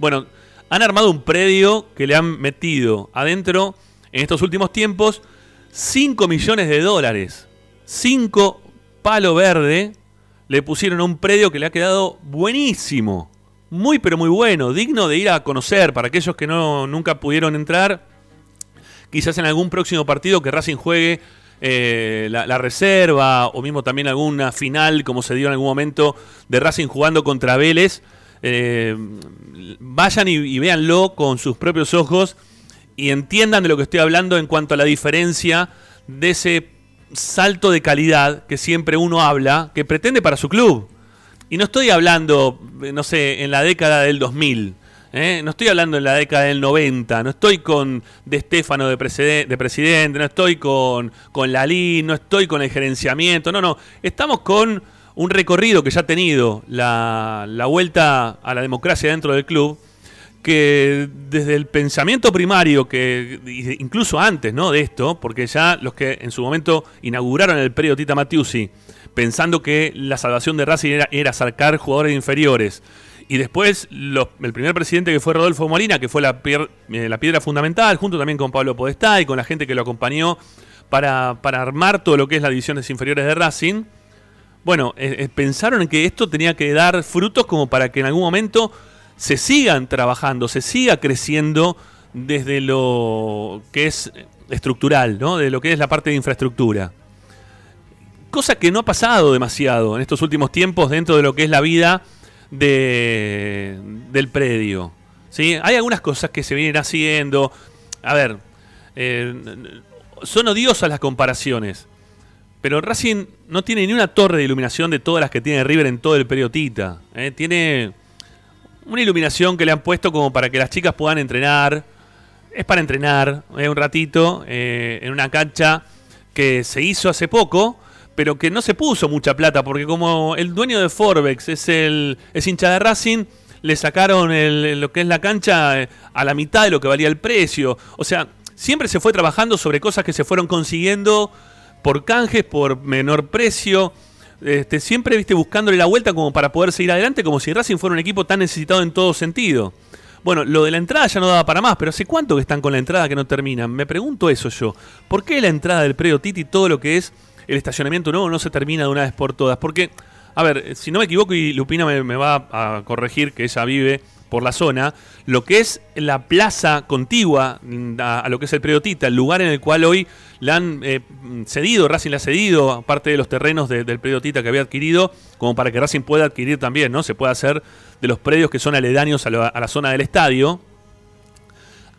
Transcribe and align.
Bueno, 0.00 0.26
han 0.68 0.82
armado 0.82 1.08
un 1.12 1.22
predio 1.22 1.86
que 1.94 2.08
le 2.08 2.16
han 2.16 2.40
metido 2.40 3.08
adentro 3.12 3.76
en 4.10 4.22
estos 4.22 4.42
últimos 4.42 4.72
tiempos 4.72 5.22
5 5.70 6.26
millones 6.26 6.68
de 6.68 6.80
dólares. 6.80 7.46
5 7.84 8.60
palo 9.02 9.34
verde 9.36 9.92
le 10.54 10.62
pusieron 10.62 11.00
un 11.00 11.18
predio 11.18 11.50
que 11.50 11.58
le 11.58 11.66
ha 11.66 11.70
quedado 11.70 12.16
buenísimo. 12.22 13.28
Muy 13.70 13.98
pero 13.98 14.16
muy 14.16 14.28
bueno, 14.28 14.72
digno 14.72 15.08
de 15.08 15.18
ir 15.18 15.28
a 15.28 15.42
conocer 15.42 15.92
para 15.92 16.06
aquellos 16.06 16.36
que 16.36 16.46
no 16.46 16.86
nunca 16.86 17.18
pudieron 17.18 17.56
entrar. 17.56 18.06
Quizás 19.10 19.36
en 19.38 19.46
algún 19.46 19.68
próximo 19.68 20.06
partido 20.06 20.42
que 20.42 20.52
Racing 20.52 20.76
juegue 20.76 21.20
eh, 21.60 22.28
la, 22.30 22.46
la 22.46 22.58
reserva 22.58 23.48
o 23.48 23.62
mismo 23.62 23.82
también 23.82 24.06
alguna 24.06 24.52
final 24.52 25.02
como 25.02 25.22
se 25.22 25.34
dio 25.34 25.48
en 25.48 25.54
algún 25.54 25.66
momento 25.66 26.14
de 26.48 26.60
Racing 26.60 26.86
jugando 26.86 27.24
contra 27.24 27.56
Vélez. 27.56 28.02
eh, 28.42 28.96
vayan 29.80 30.28
y, 30.28 30.34
y 30.34 30.60
véanlo 30.60 31.16
con 31.16 31.38
sus 31.38 31.56
propios 31.56 31.94
ojos 31.94 32.36
y 32.94 33.10
entiendan 33.10 33.64
de 33.64 33.70
lo 33.70 33.76
que 33.76 33.82
estoy 33.82 33.98
hablando 33.98 34.38
en 34.38 34.46
cuanto 34.46 34.74
a 34.74 34.76
la 34.76 34.84
diferencia 34.84 35.70
de 36.06 36.30
ese 36.30 36.73
salto 37.16 37.70
de 37.70 37.82
calidad 37.82 38.46
que 38.46 38.56
siempre 38.56 38.96
uno 38.96 39.22
habla, 39.22 39.72
que 39.74 39.84
pretende 39.84 40.22
para 40.22 40.36
su 40.36 40.48
club. 40.48 40.88
Y 41.50 41.56
no 41.56 41.64
estoy 41.64 41.90
hablando, 41.90 42.60
eh, 42.82 42.92
no 42.92 43.02
sé, 43.02 43.44
en 43.44 43.50
la 43.50 43.62
década 43.62 44.02
del 44.02 44.18
2000. 44.18 44.74
¿eh? 45.12 45.40
No 45.44 45.50
estoy 45.50 45.68
hablando 45.68 45.96
en 45.96 46.04
la 46.04 46.14
década 46.14 46.44
del 46.44 46.60
90. 46.60 47.22
No 47.22 47.30
estoy 47.30 47.58
con 47.58 48.02
De 48.24 48.40
Stefano 48.40 48.88
de, 48.88 48.96
de 48.96 49.58
presidente. 49.58 50.18
No 50.18 50.24
estoy 50.24 50.56
con, 50.56 51.12
con 51.32 51.52
Lalín. 51.52 52.06
No 52.06 52.14
estoy 52.14 52.46
con 52.46 52.62
el 52.62 52.70
gerenciamiento. 52.70 53.52
No, 53.52 53.60
no. 53.60 53.76
Estamos 54.02 54.40
con 54.40 54.82
un 55.14 55.30
recorrido 55.30 55.82
que 55.84 55.90
ya 55.90 56.00
ha 56.00 56.06
tenido 56.06 56.64
la, 56.66 57.46
la 57.48 57.66
vuelta 57.66 58.30
a 58.42 58.54
la 58.54 58.62
democracia 58.62 59.10
dentro 59.10 59.34
del 59.34 59.44
club 59.44 59.78
que 60.44 61.08
desde 61.30 61.54
el 61.54 61.66
pensamiento 61.66 62.30
primario, 62.30 62.86
que 62.86 63.40
incluso 63.78 64.20
antes 64.20 64.52
¿no? 64.52 64.70
de 64.70 64.80
esto, 64.80 65.18
porque 65.18 65.46
ya 65.46 65.78
los 65.80 65.94
que 65.94 66.18
en 66.20 66.30
su 66.30 66.42
momento 66.42 66.84
inauguraron 67.00 67.56
el 67.56 67.72
periodo 67.72 67.96
Tita 67.96 68.14
Matiusi, 68.14 68.70
pensando 69.14 69.62
que 69.62 69.90
la 69.96 70.18
salvación 70.18 70.58
de 70.58 70.66
Racing 70.66 70.90
era, 70.90 71.08
era 71.10 71.32
sacar 71.32 71.78
jugadores 71.78 72.14
inferiores, 72.14 72.82
y 73.26 73.38
después 73.38 73.88
el 73.90 74.52
primer 74.52 74.74
presidente 74.74 75.10
que 75.10 75.18
fue 75.18 75.32
Rodolfo 75.32 75.66
Molina, 75.66 75.98
que 75.98 76.10
fue 76.10 76.22
eh, 76.22 77.08
la 77.08 77.18
piedra 77.18 77.40
fundamental, 77.40 77.96
junto 77.96 78.18
también 78.18 78.36
con 78.36 78.52
Pablo 78.52 78.76
Podestá 78.76 79.22
y 79.22 79.24
con 79.24 79.38
la 79.38 79.44
gente 79.44 79.66
que 79.66 79.74
lo 79.74 79.80
acompañó 79.80 80.36
para, 80.90 81.38
para 81.40 81.62
armar 81.62 82.04
todo 82.04 82.18
lo 82.18 82.28
que 82.28 82.36
es 82.36 82.42
las 82.42 82.50
divisiones 82.50 82.90
inferiores 82.90 83.24
de 83.24 83.34
Racing, 83.34 83.84
bueno, 84.62 84.92
eh, 84.98 85.16
eh, 85.20 85.28
pensaron 85.34 85.80
en 85.80 85.88
que 85.88 86.04
esto 86.04 86.28
tenía 86.28 86.54
que 86.54 86.70
dar 86.74 87.02
frutos 87.02 87.46
como 87.46 87.66
para 87.68 87.90
que 87.90 88.00
en 88.00 88.06
algún 88.06 88.22
momento 88.22 88.70
se 89.16 89.36
sigan 89.36 89.88
trabajando, 89.88 90.48
se 90.48 90.60
siga 90.60 90.98
creciendo 90.98 91.76
desde 92.12 92.60
lo 92.60 93.62
que 93.72 93.86
es 93.86 94.12
estructural, 94.50 95.18
¿no? 95.18 95.36
De 95.36 95.50
lo 95.50 95.60
que 95.60 95.72
es 95.72 95.78
la 95.78 95.88
parte 95.88 96.10
de 96.10 96.16
infraestructura. 96.16 96.92
Cosa 98.30 98.56
que 98.56 98.70
no 98.70 98.80
ha 98.80 98.84
pasado 98.84 99.32
demasiado 99.32 99.96
en 99.96 100.02
estos 100.02 100.22
últimos 100.22 100.50
tiempos 100.50 100.90
dentro 100.90 101.16
de 101.16 101.22
lo 101.22 101.34
que 101.34 101.44
es 101.44 101.50
la 101.50 101.60
vida 101.60 102.02
de, 102.50 103.78
del 104.10 104.28
predio. 104.28 104.92
¿sí? 105.30 105.58
Hay 105.62 105.76
algunas 105.76 106.00
cosas 106.00 106.30
que 106.30 106.42
se 106.42 106.54
vienen 106.54 106.76
haciendo. 106.76 107.52
A 108.02 108.14
ver, 108.14 108.38
eh, 108.96 109.34
son 110.22 110.48
odiosas 110.48 110.88
las 110.88 110.98
comparaciones. 110.98 111.86
Pero 112.60 112.80
Racing 112.80 113.26
no 113.48 113.62
tiene 113.62 113.86
ni 113.86 113.92
una 113.92 114.08
torre 114.08 114.38
de 114.38 114.44
iluminación 114.44 114.90
de 114.90 114.98
todas 114.98 115.20
las 115.20 115.30
que 115.30 115.40
tiene 115.40 115.64
River 115.64 115.86
en 115.86 115.98
todo 115.98 116.16
el 116.16 116.26
periodo 116.26 116.50
Tita. 116.50 117.02
¿eh? 117.14 117.30
Tiene 117.30 117.92
una 118.86 119.02
iluminación 119.02 119.56
que 119.56 119.64
le 119.64 119.72
han 119.72 119.80
puesto 119.80 120.12
como 120.12 120.32
para 120.32 120.50
que 120.50 120.58
las 120.58 120.70
chicas 120.70 120.94
puedan 120.94 121.18
entrenar. 121.18 121.84
Es 122.52 122.64
para 122.64 122.80
entrenar 122.80 123.42
¿eh? 123.58 123.68
un 123.68 123.76
ratito 123.76 124.44
eh, 124.46 125.00
en 125.02 125.12
una 125.12 125.28
cancha 125.28 125.82
que 126.32 126.62
se 126.64 126.82
hizo 126.82 127.08
hace 127.08 127.26
poco, 127.26 127.78
pero 128.14 128.38
que 128.38 128.50
no 128.50 128.62
se 128.62 128.74
puso 128.74 129.08
mucha 129.08 129.34
plata, 129.34 129.64
porque 129.64 129.86
como 129.86 130.36
el 130.36 130.54
dueño 130.54 130.80
de 130.80 130.88
Forbex 130.88 131.48
es 131.48 131.68
el 131.68 132.16
es 132.32 132.46
hincha 132.46 132.70
de 132.70 132.78
Racing, 132.78 133.24
le 133.62 133.74
sacaron 133.76 134.30
el- 134.30 134.80
lo 134.80 134.92
que 134.92 135.00
es 135.00 135.06
la 135.06 135.20
cancha 135.20 135.80
eh, 135.82 135.88
a 136.12 136.24
la 136.24 136.34
mitad 136.34 136.64
de 136.64 136.70
lo 136.70 136.80
que 136.80 136.86
valía 136.88 137.08
el 137.08 137.16
precio. 137.16 137.76
O 137.96 138.04
sea, 138.04 138.28
siempre 138.54 138.86
se 138.88 139.00
fue 139.00 139.12
trabajando 139.12 139.58
sobre 139.58 139.80
cosas 139.80 140.04
que 140.04 140.12
se 140.12 140.22
fueron 140.24 140.46
consiguiendo 140.46 141.32
por 141.82 142.04
canjes, 142.04 142.44
por 142.44 142.80
menor 142.80 143.28
precio. 143.28 143.92
Este, 144.40 144.80
siempre 144.80 145.16
viste 145.16 145.34
buscándole 145.34 145.76
la 145.76 145.86
vuelta 145.86 146.12
como 146.12 146.32
para 146.32 146.52
poder 146.52 146.72
seguir 146.72 146.92
adelante, 146.92 147.24
como 147.24 147.40
si 147.40 147.52
Racing 147.52 147.76
fuera 147.76 147.94
un 147.94 147.98
equipo 147.98 148.26
tan 148.26 148.40
necesitado 148.40 148.82
en 148.82 148.90
todo 148.90 149.14
sentido. 149.14 149.72
Bueno, 150.22 150.44
lo 150.44 150.64
de 150.64 150.70
la 150.70 150.78
entrada 150.78 151.06
ya 151.06 151.20
no 151.20 151.28
daba 151.28 151.44
para 151.44 151.60
más, 151.60 151.76
pero 151.76 151.90
¿hace 151.90 152.06
cuánto 152.06 152.36
que 152.36 152.40
están 152.40 152.62
con 152.62 152.72
la 152.72 152.78
entrada 152.78 153.08
que 153.08 153.14
no 153.14 153.26
terminan? 153.26 153.70
Me 153.70 153.84
pregunto 153.84 154.30
eso 154.30 154.48
yo. 154.48 154.74
¿Por 155.06 155.22
qué 155.22 155.40
la 155.40 155.48
entrada 155.48 155.82
del 155.82 155.94
predio 155.94 156.18
Titi, 156.18 156.44
todo 156.44 156.68
lo 156.68 156.80
que 156.80 156.96
es 156.96 157.12
el 157.46 157.58
estacionamiento 157.58 158.10
nuevo, 158.10 158.30
no 158.30 158.38
se 158.38 158.48
termina 158.48 158.84
de 158.84 158.88
una 158.88 159.02
vez 159.02 159.12
por 159.12 159.34
todas? 159.34 159.58
Porque, 159.58 159.90
a 160.34 160.42
ver, 160.42 160.76
si 160.76 160.90
no 160.90 160.98
me 160.98 161.04
equivoco 161.04 161.34
y 161.34 161.52
Lupina 161.52 161.84
me, 161.84 162.02
me 162.02 162.16
va 162.16 162.48
a 162.50 162.82
corregir, 162.84 163.34
que 163.34 163.44
ella 163.44 163.64
vive 163.66 164.00
por 164.28 164.42
la 164.42 164.52
zona, 164.52 164.94
lo 165.26 165.44
que 165.44 165.60
es 165.60 165.80
la 165.94 166.26
plaza 166.26 166.84
contigua 166.86 167.60
a, 167.98 168.26
lo 168.28 168.38
que 168.38 168.46
es 168.46 168.52
el 168.52 168.60
predio 168.60 168.82
Tita, 168.82 169.06
el 169.06 169.14
lugar 169.14 169.42
en 169.42 169.48
el 169.48 169.60
cual 169.60 169.84
hoy 169.84 170.06
le 170.40 170.52
han 170.52 170.80
eh, 170.82 171.00
cedido, 171.46 171.86
Racing 171.88 172.10
le 172.10 172.16
ha 172.16 172.20
cedido 172.20 172.82
parte 172.82 173.10
de 173.10 173.16
los 173.16 173.28
terrenos 173.28 173.68
de- 173.68 173.84
del 173.84 174.00
predio 174.00 174.20
Tita 174.20 174.42
que 174.42 174.48
había 174.48 174.62
adquirido, 174.62 175.12
como 175.38 175.54
para 175.54 175.70
que 175.70 175.78
Racing 175.80 176.00
pueda 176.02 176.24
adquirir 176.24 176.58
también, 176.58 176.90
¿no? 176.90 177.02
Se 177.02 177.14
puede 177.14 177.32
hacer 177.32 177.62
de 178.00 178.08
los 178.08 178.18
predios 178.18 178.50
que 178.50 178.58
son 178.58 178.74
aledaños 178.74 179.24
a, 179.26 179.30
la- 179.30 179.48
a 179.48 179.60
la 179.60 179.68
zona 179.68 179.90
del 179.90 180.00
estadio. 180.00 180.60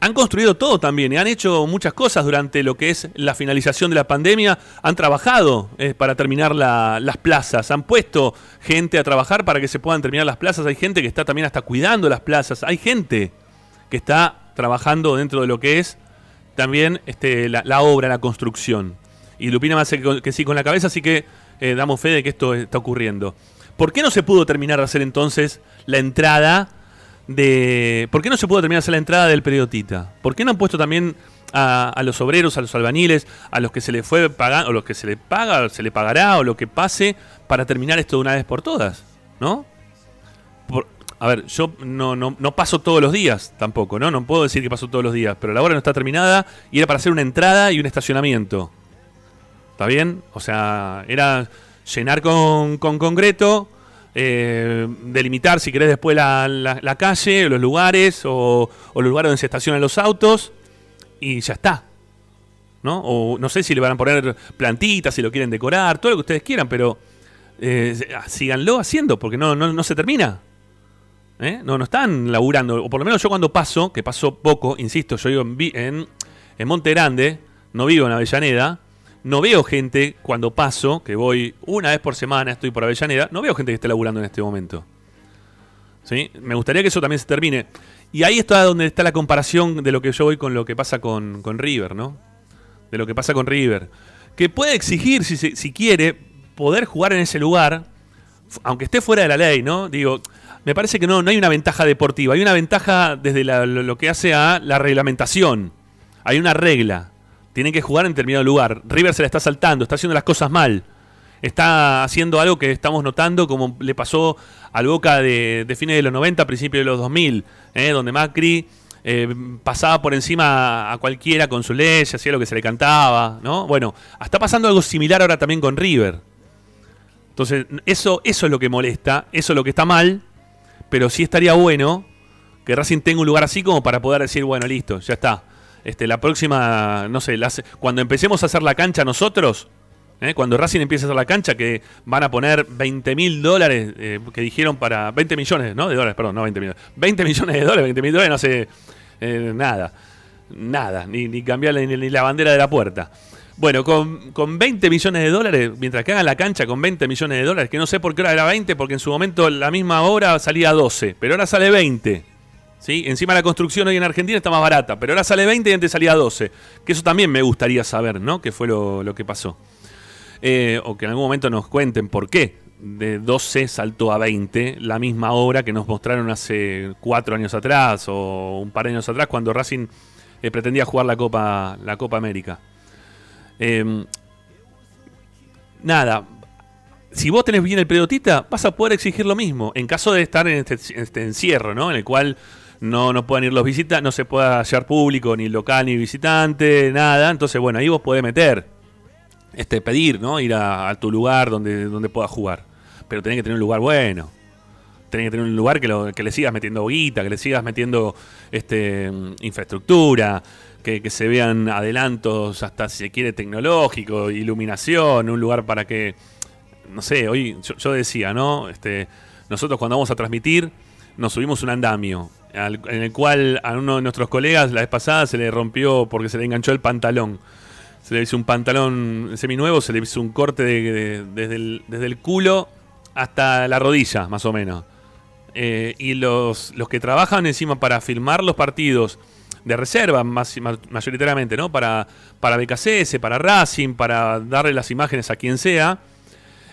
Han 0.02 0.14
construido 0.14 0.56
todo 0.56 0.80
también 0.80 1.12
y 1.14 1.18
han 1.18 1.26
hecho 1.28 1.66
muchas 1.68 1.94
cosas 1.94 2.26
durante 2.26 2.62
lo 2.64 2.76
que 2.76 2.90
es 2.90 3.08
la 3.16 3.34
finalización 3.34 3.90
de 3.90 3.96
la 3.96 4.08
pandemia. 4.08 4.60
Han 4.84 4.96
trabajado 4.96 5.70
eh, 5.78 5.94
para 5.96 6.16
terminar 6.16 6.54
la- 6.54 7.00
las 7.02 7.18
plazas. 7.18 7.72
Han 7.72 7.84
puesto 7.84 8.34
gente 8.62 9.00
a 9.00 9.04
trabajar 9.04 9.46
para 9.46 9.60
que 9.60 9.68
se 9.68 9.80
puedan 9.80 10.02
terminar 10.02 10.26
las 10.26 10.38
plazas. 10.38 10.66
Hay 10.66 10.76
gente 10.76 11.02
que 11.02 11.08
está 11.08 11.26
también 11.26 11.46
hasta 11.46 11.62
cuidando 11.62 12.08
las 12.10 12.20
plazas. 12.20 12.64
Hay 12.64 12.78
gente 12.78 13.32
que 13.90 13.98
está 13.98 14.52
trabajando 14.56 15.16
dentro 15.16 15.42
de 15.42 15.48
lo 15.48 15.60
que 15.60 15.80
es 15.80 15.98
también 16.56 17.02
este, 17.06 17.50
la, 17.50 17.82
obra, 17.82 18.08
la 18.08 18.20
construcción. 18.20 18.96
Y 19.40 19.50
Lupina 19.50 19.76
me 19.76 19.82
hace 19.82 20.02
que, 20.02 20.22
que 20.22 20.32
sí 20.32 20.46
con 20.46 20.56
la 20.56 20.64
cabeza, 20.64 20.88
así 20.88 21.02
que 21.02 21.26
eh, 21.60 21.74
damos 21.76 22.00
fe 22.00 22.10
de 22.10 22.24
que 22.24 22.30
esto 22.30 22.54
está 22.54 22.78
ocurriendo. 22.78 23.36
¿Por 23.76 23.92
qué 23.92 24.02
no 24.02 24.12
se 24.12 24.24
pudo 24.24 24.46
terminar 24.46 24.78
de 24.80 24.86
hacer 24.86 25.02
entonces 25.02 25.60
la 25.86 25.98
entrada 25.98 26.70
de... 27.28 28.08
¿Por 28.12 28.22
qué 28.22 28.30
no 28.30 28.38
se 28.38 28.48
pudo 28.48 28.62
terminar 28.62 28.80
hacer 28.80 28.92
la 28.94 28.98
entrada 28.98 29.28
del 29.28 29.42
periodista? 29.44 30.14
¿Por 30.22 30.36
qué 30.36 30.46
no 30.46 30.52
han 30.52 30.58
puesto 30.58 30.78
también 30.78 31.16
a, 31.54 31.90
a 31.90 32.04
los 32.04 32.20
obreros, 32.22 32.58
a 32.58 32.62
los 32.62 32.74
albañiles, 32.76 33.28
a 33.52 33.60
los 33.60 33.72
que 33.72 33.82
se 33.82 33.92
le 33.92 34.04
fue 34.04 34.30
pagar, 34.30 34.68
o 34.68 34.72
los 34.74 34.84
que 34.84 34.94
se 34.94 35.08
le 35.08 35.18
paga, 35.18 35.70
se 35.70 35.84
le 35.84 35.92
pagará, 35.92 36.38
o 36.38 36.44
lo 36.44 36.56
que 36.58 36.68
pase, 36.68 37.16
para 37.48 37.66
terminar 37.66 37.98
esto 38.00 38.18
de 38.18 38.22
una 38.22 38.36
vez 38.36 38.46
por 38.46 38.62
todas? 38.62 39.04
¿No? 39.40 39.66
Por- 40.68 40.88
a 41.18 41.28
ver, 41.28 41.46
yo 41.46 41.72
no, 41.80 42.16
no, 42.16 42.36
no 42.38 42.56
paso 42.56 42.82
todos 42.82 43.02
los 43.02 43.14
días 43.14 43.54
tampoco, 43.58 43.98
¿no? 44.00 44.12
No 44.12 44.26
puedo 44.26 44.44
decir 44.44 44.62
que 44.62 44.70
paso 44.70 44.90
todos 44.90 45.04
los 45.04 45.14
días, 45.14 45.38
pero 45.40 45.54
la 45.54 45.62
obra 45.62 45.74
no 45.74 45.78
está 45.78 45.94
terminada 45.94 46.46
y 46.72 46.80
era 46.80 46.88
para 46.88 46.98
hacer 46.98 47.12
una 47.12 47.22
entrada 47.22 47.72
y 47.72 47.80
un 47.80 47.86
estacionamiento. 47.86 48.70
¿Está 49.72 49.86
bien? 49.88 50.24
O 50.34 50.40
sea, 50.42 51.06
era 51.08 51.50
llenar 51.94 52.22
con, 52.22 52.78
con 52.78 53.00
concreto, 53.00 53.70
eh, 54.16 54.88
delimitar, 55.04 55.60
si 55.60 55.72
querés, 55.72 55.90
después 55.90 56.16
la, 56.16 56.48
la- 56.48 56.80
la 56.82 56.96
calle, 56.96 57.50
los 57.50 57.60
lugares 57.60 58.22
o, 58.26 58.70
los 58.96 59.04
lugares 59.04 59.30
donde 59.30 59.38
se 59.40 59.46
estacionan 59.46 59.82
los 59.82 59.98
autos 59.98 60.52
y 61.20 61.42
ya 61.42 61.54
está. 61.54 61.84
¿no? 62.82 63.02
O 63.04 63.38
no 63.38 63.50
sé 63.50 63.62
si 63.64 63.74
le 63.76 63.82
van 63.82 63.94
a 63.94 63.98
poner 63.98 64.36
plantitas, 64.58 65.14
si 65.14 65.22
lo 65.22 65.32
quieren 65.32 65.50
decorar, 65.50 65.98
todo 66.00 66.12
lo 66.12 66.16
que 66.18 66.22
ustedes 66.22 66.44
quieran, 66.44 66.70
pero 66.70 66.98
eh, 67.60 67.96
síganlo 68.28 68.80
haciendo, 68.80 69.18
porque 69.20 69.38
no, 69.38 69.56
no, 69.56 69.74
no 69.74 69.84
se 69.84 69.96
termina. 69.96 70.40
¿Eh? 71.40 71.60
No, 71.64 71.78
no 71.78 71.84
están 71.84 72.32
laburando. 72.32 72.82
O 72.86 72.90
por 72.90 73.02
lo 73.02 73.06
menos 73.06 73.22
yo 73.22 73.28
cuando 73.28 73.52
paso, 73.52 73.92
que 73.92 74.04
paso 74.04 74.36
poco, 74.36 74.76
insisto, 74.78 75.18
yo 75.18 75.44
vivo 75.44 75.76
en, 75.78 75.96
en, 75.96 76.08
en 76.58 76.68
Monte 76.68 76.92
Grande, 76.92 77.40
no 77.74 77.86
vivo 77.88 78.06
en 78.08 78.14
Avellaneda, 78.14 78.80
no 79.26 79.42
veo 79.42 79.64
gente 79.64 80.16
cuando 80.22 80.54
paso, 80.54 81.04
que 81.04 81.16
voy 81.16 81.56
una 81.66 81.90
vez 81.90 82.00
por 82.00 82.14
semana, 82.16 82.52
estoy 82.52 82.70
por 82.70 82.84
Avellaneda, 82.84 83.28
no 83.32 83.42
veo 83.42 83.56
gente 83.56 83.72
que 83.72 83.76
esté 83.76 83.88
laburando 83.88 84.20
en 84.20 84.26
este 84.28 84.40
momento. 84.42 84.86
¿Sí? 86.04 86.30
Me 86.40 86.54
gustaría 86.54 86.84
que 86.84 86.90
eso 86.90 87.02
también 87.02 87.18
se 87.20 87.26
termine. 87.26 87.66
Y 88.12 88.22
ahí 88.24 88.38
está 88.38 88.62
donde 88.64 88.86
está 88.86 89.02
la 89.02 89.12
comparación 89.12 89.82
de 89.84 89.92
lo 89.92 90.02
que 90.02 90.12
yo 90.12 90.26
voy 90.26 90.38
con 90.38 90.54
lo 90.54 90.64
que 90.64 90.76
pasa 90.76 91.00
con, 91.00 91.42
con 91.42 91.58
River, 91.58 91.96
¿no? 91.96 92.16
De 92.92 93.00
lo 93.00 93.08
que 93.08 93.16
pasa 93.16 93.34
con 93.34 93.48
River. 93.48 93.90
Que 94.36 94.48
puede 94.48 94.76
exigir, 94.76 95.24
si, 95.24 95.36
si 95.38 95.74
quiere, 95.74 96.14
poder 96.54 96.86
jugar 96.86 97.12
en 97.14 97.20
ese 97.22 97.40
lugar, 97.40 97.86
aunque 98.64 98.86
esté 98.86 99.02
fuera 99.02 99.24
de 99.24 99.30
la 99.30 99.38
ley, 99.38 99.64
¿no? 99.64 99.90
Digo, 99.90 100.22
me 100.64 100.76
parece 100.76 101.00
que 101.00 101.08
no, 101.08 101.24
no 101.24 101.32
hay 101.32 101.38
una 101.38 101.50
ventaja 101.50 101.84
deportiva, 101.84 102.36
hay 102.36 102.42
una 102.44 102.54
ventaja 102.54 103.16
desde 103.16 103.44
la- 103.44 103.66
lo 103.66 103.98
que 103.98 104.08
hace 104.08 104.36
a 104.36 104.60
la 104.60 104.78
reglamentación. 104.78 105.72
Hay 106.24 106.38
una 106.38 106.54
regla. 106.54 107.12
Tienen 107.56 107.72
que 107.72 107.82
jugar 107.82 108.06
en 108.06 108.12
determinado 108.12 108.44
lugar. 108.44 108.82
River 108.84 109.14
se 109.14 109.22
la 109.22 109.28
está 109.28 109.40
saltando, 109.40 109.84
está 109.84 109.96
haciendo 109.96 110.14
las 110.14 110.26
cosas 110.26 110.52
mal. 110.52 110.84
Está 111.42 112.04
haciendo 112.04 112.42
algo 112.42 112.60
que 112.60 112.70
estamos 112.70 113.02
notando 113.02 113.48
como 113.48 113.78
le 113.80 113.96
pasó 113.96 114.36
al 114.74 114.88
Boca 114.88 115.22
de, 115.22 115.66
fines 115.80 115.96
de 115.96 116.02
los 116.02 116.12
90, 116.12 116.46
principios 116.46 116.82
de 116.82 116.84
los 116.84 117.00
2000, 117.00 117.46
¿eh? 117.74 117.92
donde 117.92 118.12
Macri 118.12 118.68
eh, 119.06 119.34
pasaba 119.64 120.02
por 120.02 120.14
encima 120.14 120.92
a 120.92 120.98
cualquiera 120.98 121.48
con 121.48 121.64
su 121.64 121.74
ley, 121.74 122.02
hacía 122.02 122.34
lo 122.34 122.40
que 122.40 122.46
se 122.46 122.56
le 122.56 122.62
cantaba, 122.62 123.40
¿no? 123.42 123.68
Bueno, 123.68 123.96
está 124.22 124.38
pasando 124.38 124.68
algo 124.68 124.82
similar 124.82 125.22
ahora 125.22 125.40
también 125.40 125.62
con 125.62 125.78
River. 125.78 126.20
Entonces, 127.30 127.68
eso, 127.86 128.20
eso 128.26 128.48
es 128.48 128.52
lo 128.52 128.60
que 128.60 128.68
molesta, 128.68 129.28
eso 129.32 129.54
es 129.54 129.56
lo 129.56 129.64
que 129.64 129.70
está 129.70 129.86
mal, 129.86 130.24
pero 130.90 131.10
sí 131.10 131.24
estaría 131.24 131.54
bueno 131.54 132.04
que 132.66 132.76
Racing 132.76 133.00
tenga 133.00 133.22
un 133.22 133.28
lugar 133.28 133.46
así 133.46 133.64
como 133.64 133.82
para 133.82 134.02
poder 134.02 134.24
decir, 134.24 134.44
bueno, 134.44 134.68
listo, 134.68 135.00
ya 135.00 135.14
está. 135.14 135.55
Este, 135.86 136.08
la 136.08 136.20
próxima, 136.20 137.08
no 137.10 137.22
sé, 137.22 137.38
la 137.38 137.48
hace- 137.48 137.64
cuando 137.80 138.02
empecemos 138.02 138.44
a 138.44 138.48
hacer 138.48 138.62
la 138.64 138.76
cancha 138.76 139.06
nosotros, 139.06 139.70
¿eh? 140.20 140.34
cuando 140.34 140.58
Racing 140.58 140.82
empiece 140.82 141.06
a 141.06 141.08
hacer 141.08 141.16
la 141.16 141.26
cancha, 141.26 141.56
que 141.56 141.82
van 142.06 142.24
a 142.24 142.32
poner 142.32 142.66
20 142.68 143.16
mil 143.16 143.42
dólares, 143.42 143.94
eh, 143.98 144.20
que 144.34 144.42
dijeron 144.42 144.76
para 144.78 145.12
20 145.12 145.38
millones, 145.38 145.76
¿no? 145.76 145.88
De 145.88 145.96
dólares, 145.96 146.16
perdón, 146.16 146.36
no 146.36 146.42
20 146.44 146.60
millones. 146.60 146.82
20 146.96 147.24
millones 147.24 147.56
de 147.56 147.62
dólares, 147.62 147.84
20 147.84 148.02
mil 148.02 148.12
dólares, 148.12 148.30
no 148.32 148.38
sé, 148.38 148.68
eh, 149.22 149.52
nada. 149.56 149.94
Nada, 150.50 151.06
ni, 151.08 151.28
ni 151.28 151.42
cambiar 151.44 151.74
ni, 151.76 151.88
ni 151.88 152.10
la 152.10 152.22
bandera 152.24 152.52
de 152.52 152.58
la 152.58 152.70
puerta. 152.70 153.12
Bueno, 153.58 153.84
con, 153.84 154.32
con 154.32 154.60
20 154.60 154.90
millones 154.90 155.24
de 155.24 155.30
dólares, 155.30 155.72
mientras 155.80 156.04
que 156.04 156.12
hagan 156.12 156.26
la 156.26 156.36
cancha 156.36 156.66
con 156.66 156.82
20 156.82 157.08
millones 157.08 157.38
de 157.38 157.44
dólares, 157.46 157.70
que 157.70 157.78
no 157.78 157.88
sé 157.88 158.00
por 158.00 158.14
qué 158.14 158.22
ahora 158.24 158.34
era 158.34 158.46
20, 158.46 158.76
porque 158.76 158.94
en 158.96 159.00
su 159.00 159.12
momento 159.12 159.50
la 159.50 159.72
misma 159.72 160.02
hora 160.02 160.38
salía 160.40 160.72
12, 160.74 161.16
pero 161.20 161.36
ahora 161.36 161.46
sale 161.46 161.70
20. 161.72 162.26
¿Sí? 162.86 163.04
Encima 163.08 163.34
la 163.34 163.42
construcción 163.42 163.88
hoy 163.88 163.98
en 163.98 164.04
Argentina 164.04 164.38
está 164.38 164.52
más 164.52 164.62
barata, 164.62 165.00
pero 165.00 165.14
ahora 165.14 165.24
sale 165.24 165.46
20 165.46 165.72
y 165.72 165.74
antes 165.74 165.92
salía 165.92 166.14
12. 166.14 166.52
Que 166.86 166.92
eso 166.92 167.02
también 167.02 167.32
me 167.32 167.42
gustaría 167.42 167.84
saber, 167.84 168.22
¿no? 168.22 168.42
¿Qué 168.42 168.52
fue 168.52 168.68
lo, 168.68 169.02
lo 169.02 169.16
que 169.16 169.26
pasó? 169.26 169.58
Eh, 170.42 170.80
o 170.84 170.96
que 170.96 171.06
en 171.06 171.10
algún 171.10 171.24
momento 171.24 171.50
nos 171.50 171.68
cuenten 171.68 172.10
por 172.10 172.30
qué 172.30 172.60
de 172.80 173.18
12 173.18 173.68
saltó 173.68 174.12
a 174.12 174.20
20 174.20 174.78
la 174.82 175.00
misma 175.00 175.32
obra 175.32 175.64
que 175.64 175.74
nos 175.74 175.88
mostraron 175.88 176.30
hace 176.30 176.94
cuatro 177.00 177.34
años 177.34 177.56
atrás 177.56 178.06
o 178.08 178.60
un 178.60 178.70
par 178.70 178.86
de 178.86 178.92
años 178.92 179.10
atrás 179.10 179.26
cuando 179.28 179.52
Racing 179.52 179.88
eh, 180.44 180.52
pretendía 180.52 180.86
jugar 180.86 181.08
la 181.08 181.16
Copa, 181.16 181.80
la 181.84 181.98
Copa 181.98 182.18
América. 182.18 182.60
Eh, 183.58 184.06
nada, 185.82 186.28
si 187.12 187.32
vos 187.32 187.44
tenés 187.44 187.64
bien 187.64 187.80
el 187.80 187.88
periodista, 187.88 188.46
vas 188.48 188.64
a 188.66 188.76
poder 188.76 188.94
exigir 188.94 189.26
lo 189.26 189.36
mismo. 189.36 189.72
En 189.74 189.88
caso 189.88 190.14
de 190.14 190.22
estar 190.22 190.48
en 190.48 190.66
este, 190.68 190.94
en 190.94 191.02
este 191.02 191.24
encierro, 191.24 191.74
¿no? 191.74 191.90
En 191.90 191.98
el 191.98 192.04
cual 192.04 192.38
no, 192.80 193.14
no 193.14 193.26
puedan 193.26 193.46
ir 193.46 193.54
los 193.54 193.64
visitantes, 193.64 194.04
no 194.04 194.12
se 194.12 194.26
pueda 194.26 194.60
hallar 194.60 194.86
público, 194.86 195.36
ni 195.36 195.50
local, 195.50 195.86
ni 195.86 195.96
visitante, 195.96 196.92
nada. 196.94 197.30
Entonces, 197.32 197.60
bueno, 197.62 197.80
ahí 197.80 197.88
vos 197.90 198.02
podés 198.02 198.24
meter, 198.24 198.68
este, 199.54 199.82
pedir, 199.82 200.20
¿no? 200.22 200.40
Ir 200.40 200.54
a, 200.54 200.94
tu 201.00 201.12
lugar 201.12 201.50
donde, 201.50 201.86
donde 201.86 202.10
puedas 202.10 202.30
jugar. 202.32 202.66
Pero 203.08 203.22
tenés 203.22 203.38
que 203.38 203.44
tener 203.44 203.56
un 203.56 203.60
lugar 203.60 203.80
bueno. 203.80 204.30
Tenés 205.10 205.28
que 205.28 205.32
tener 205.32 205.46
un 205.46 205.56
lugar 205.56 205.80
que, 205.80 205.88
lo- 205.88 206.12
que 206.12 206.24
le 206.24 206.32
sigas 206.32 206.52
metiendo 206.52 206.86
guita, 206.88 207.24
que 207.24 207.30
le 207.30 207.38
sigas 207.38 207.64
metiendo 207.64 208.16
este, 208.52 209.12
infraestructura, 209.42 210.44
que, 210.84 211.02
que 211.02 211.10
se 211.10 211.28
vean 211.28 211.70
adelantos 211.70 212.62
hasta 212.64 212.90
si 212.90 212.98
se 212.98 213.12
quiere 213.12 213.32
tecnológico, 213.34 214.30
iluminación, 214.30 215.30
un 215.30 215.40
lugar 215.40 215.66
para 215.66 215.86
que 215.86 216.16
no 216.92 217.02
sé, 217.02 217.28
hoy 217.30 217.58
yo, 217.64 217.76
yo 217.78 217.92
decía, 217.94 218.34
¿no? 218.34 218.70
Este, 218.70 219.08
nosotros 219.50 219.80
cuando 219.80 219.96
vamos 219.96 220.12
a 220.12 220.16
transmitir 220.16 220.72
nos 221.18 221.34
subimos 221.34 221.64
un 221.64 221.70
andamio 221.70 222.30
en 222.56 223.04
el 223.04 223.12
cual 223.12 223.60
a 223.64 223.74
uno 223.74 223.98
de 223.98 224.02
nuestros 224.02 224.30
colegas 224.30 224.72
la 224.72 224.82
vez 224.82 224.90
pasada 224.90 225.28
se 225.28 225.38
le 225.38 225.52
rompió 225.52 226.08
porque 226.10 226.30
se 226.30 226.38
le 226.38 226.46
enganchó 226.46 226.72
el 226.72 226.80
pantalón. 226.80 227.40
Se 228.02 228.14
le 228.14 228.22
hizo 228.22 228.38
un 228.38 228.44
pantalón 228.44 229.32
seminuevo, 229.36 229.82
se 229.82 229.92
le 229.94 230.00
hizo 230.00 230.22
un 230.22 230.30
corte 230.30 230.64
de- 230.64 230.92
de- 230.92 231.24
desde, 231.26 231.56
el, 231.56 231.82
desde 231.88 232.06
el 232.06 232.18
culo 232.18 232.70
hasta 233.16 233.68
la 233.68 233.80
rodilla, 233.80 234.28
más 234.28 234.46
o 234.46 234.54
menos. 234.54 234.84
Eh, 235.56 235.96
y 235.98 236.14
los, 236.16 236.74
los 236.76 236.88
que 236.90 237.00
trabajan 237.00 237.46
encima 237.46 237.80
para 237.80 238.02
filmar 238.02 238.44
los 238.44 238.56
partidos 238.56 239.18
de 239.64 239.76
reserva, 239.78 240.24
más, 240.24 240.56
ma- 240.62 240.78
mayoritariamente, 240.90 241.58
¿no? 241.58 241.72
Para, 241.72 242.08
para 242.40 242.58
BKCS, 242.58 243.18
para 243.20 243.40
Racing, 243.40 243.96
para 243.96 244.40
darle 244.40 244.74
las 244.74 244.92
imágenes 244.92 245.32
a 245.32 245.36
quien 245.36 245.58
sea. 245.58 245.98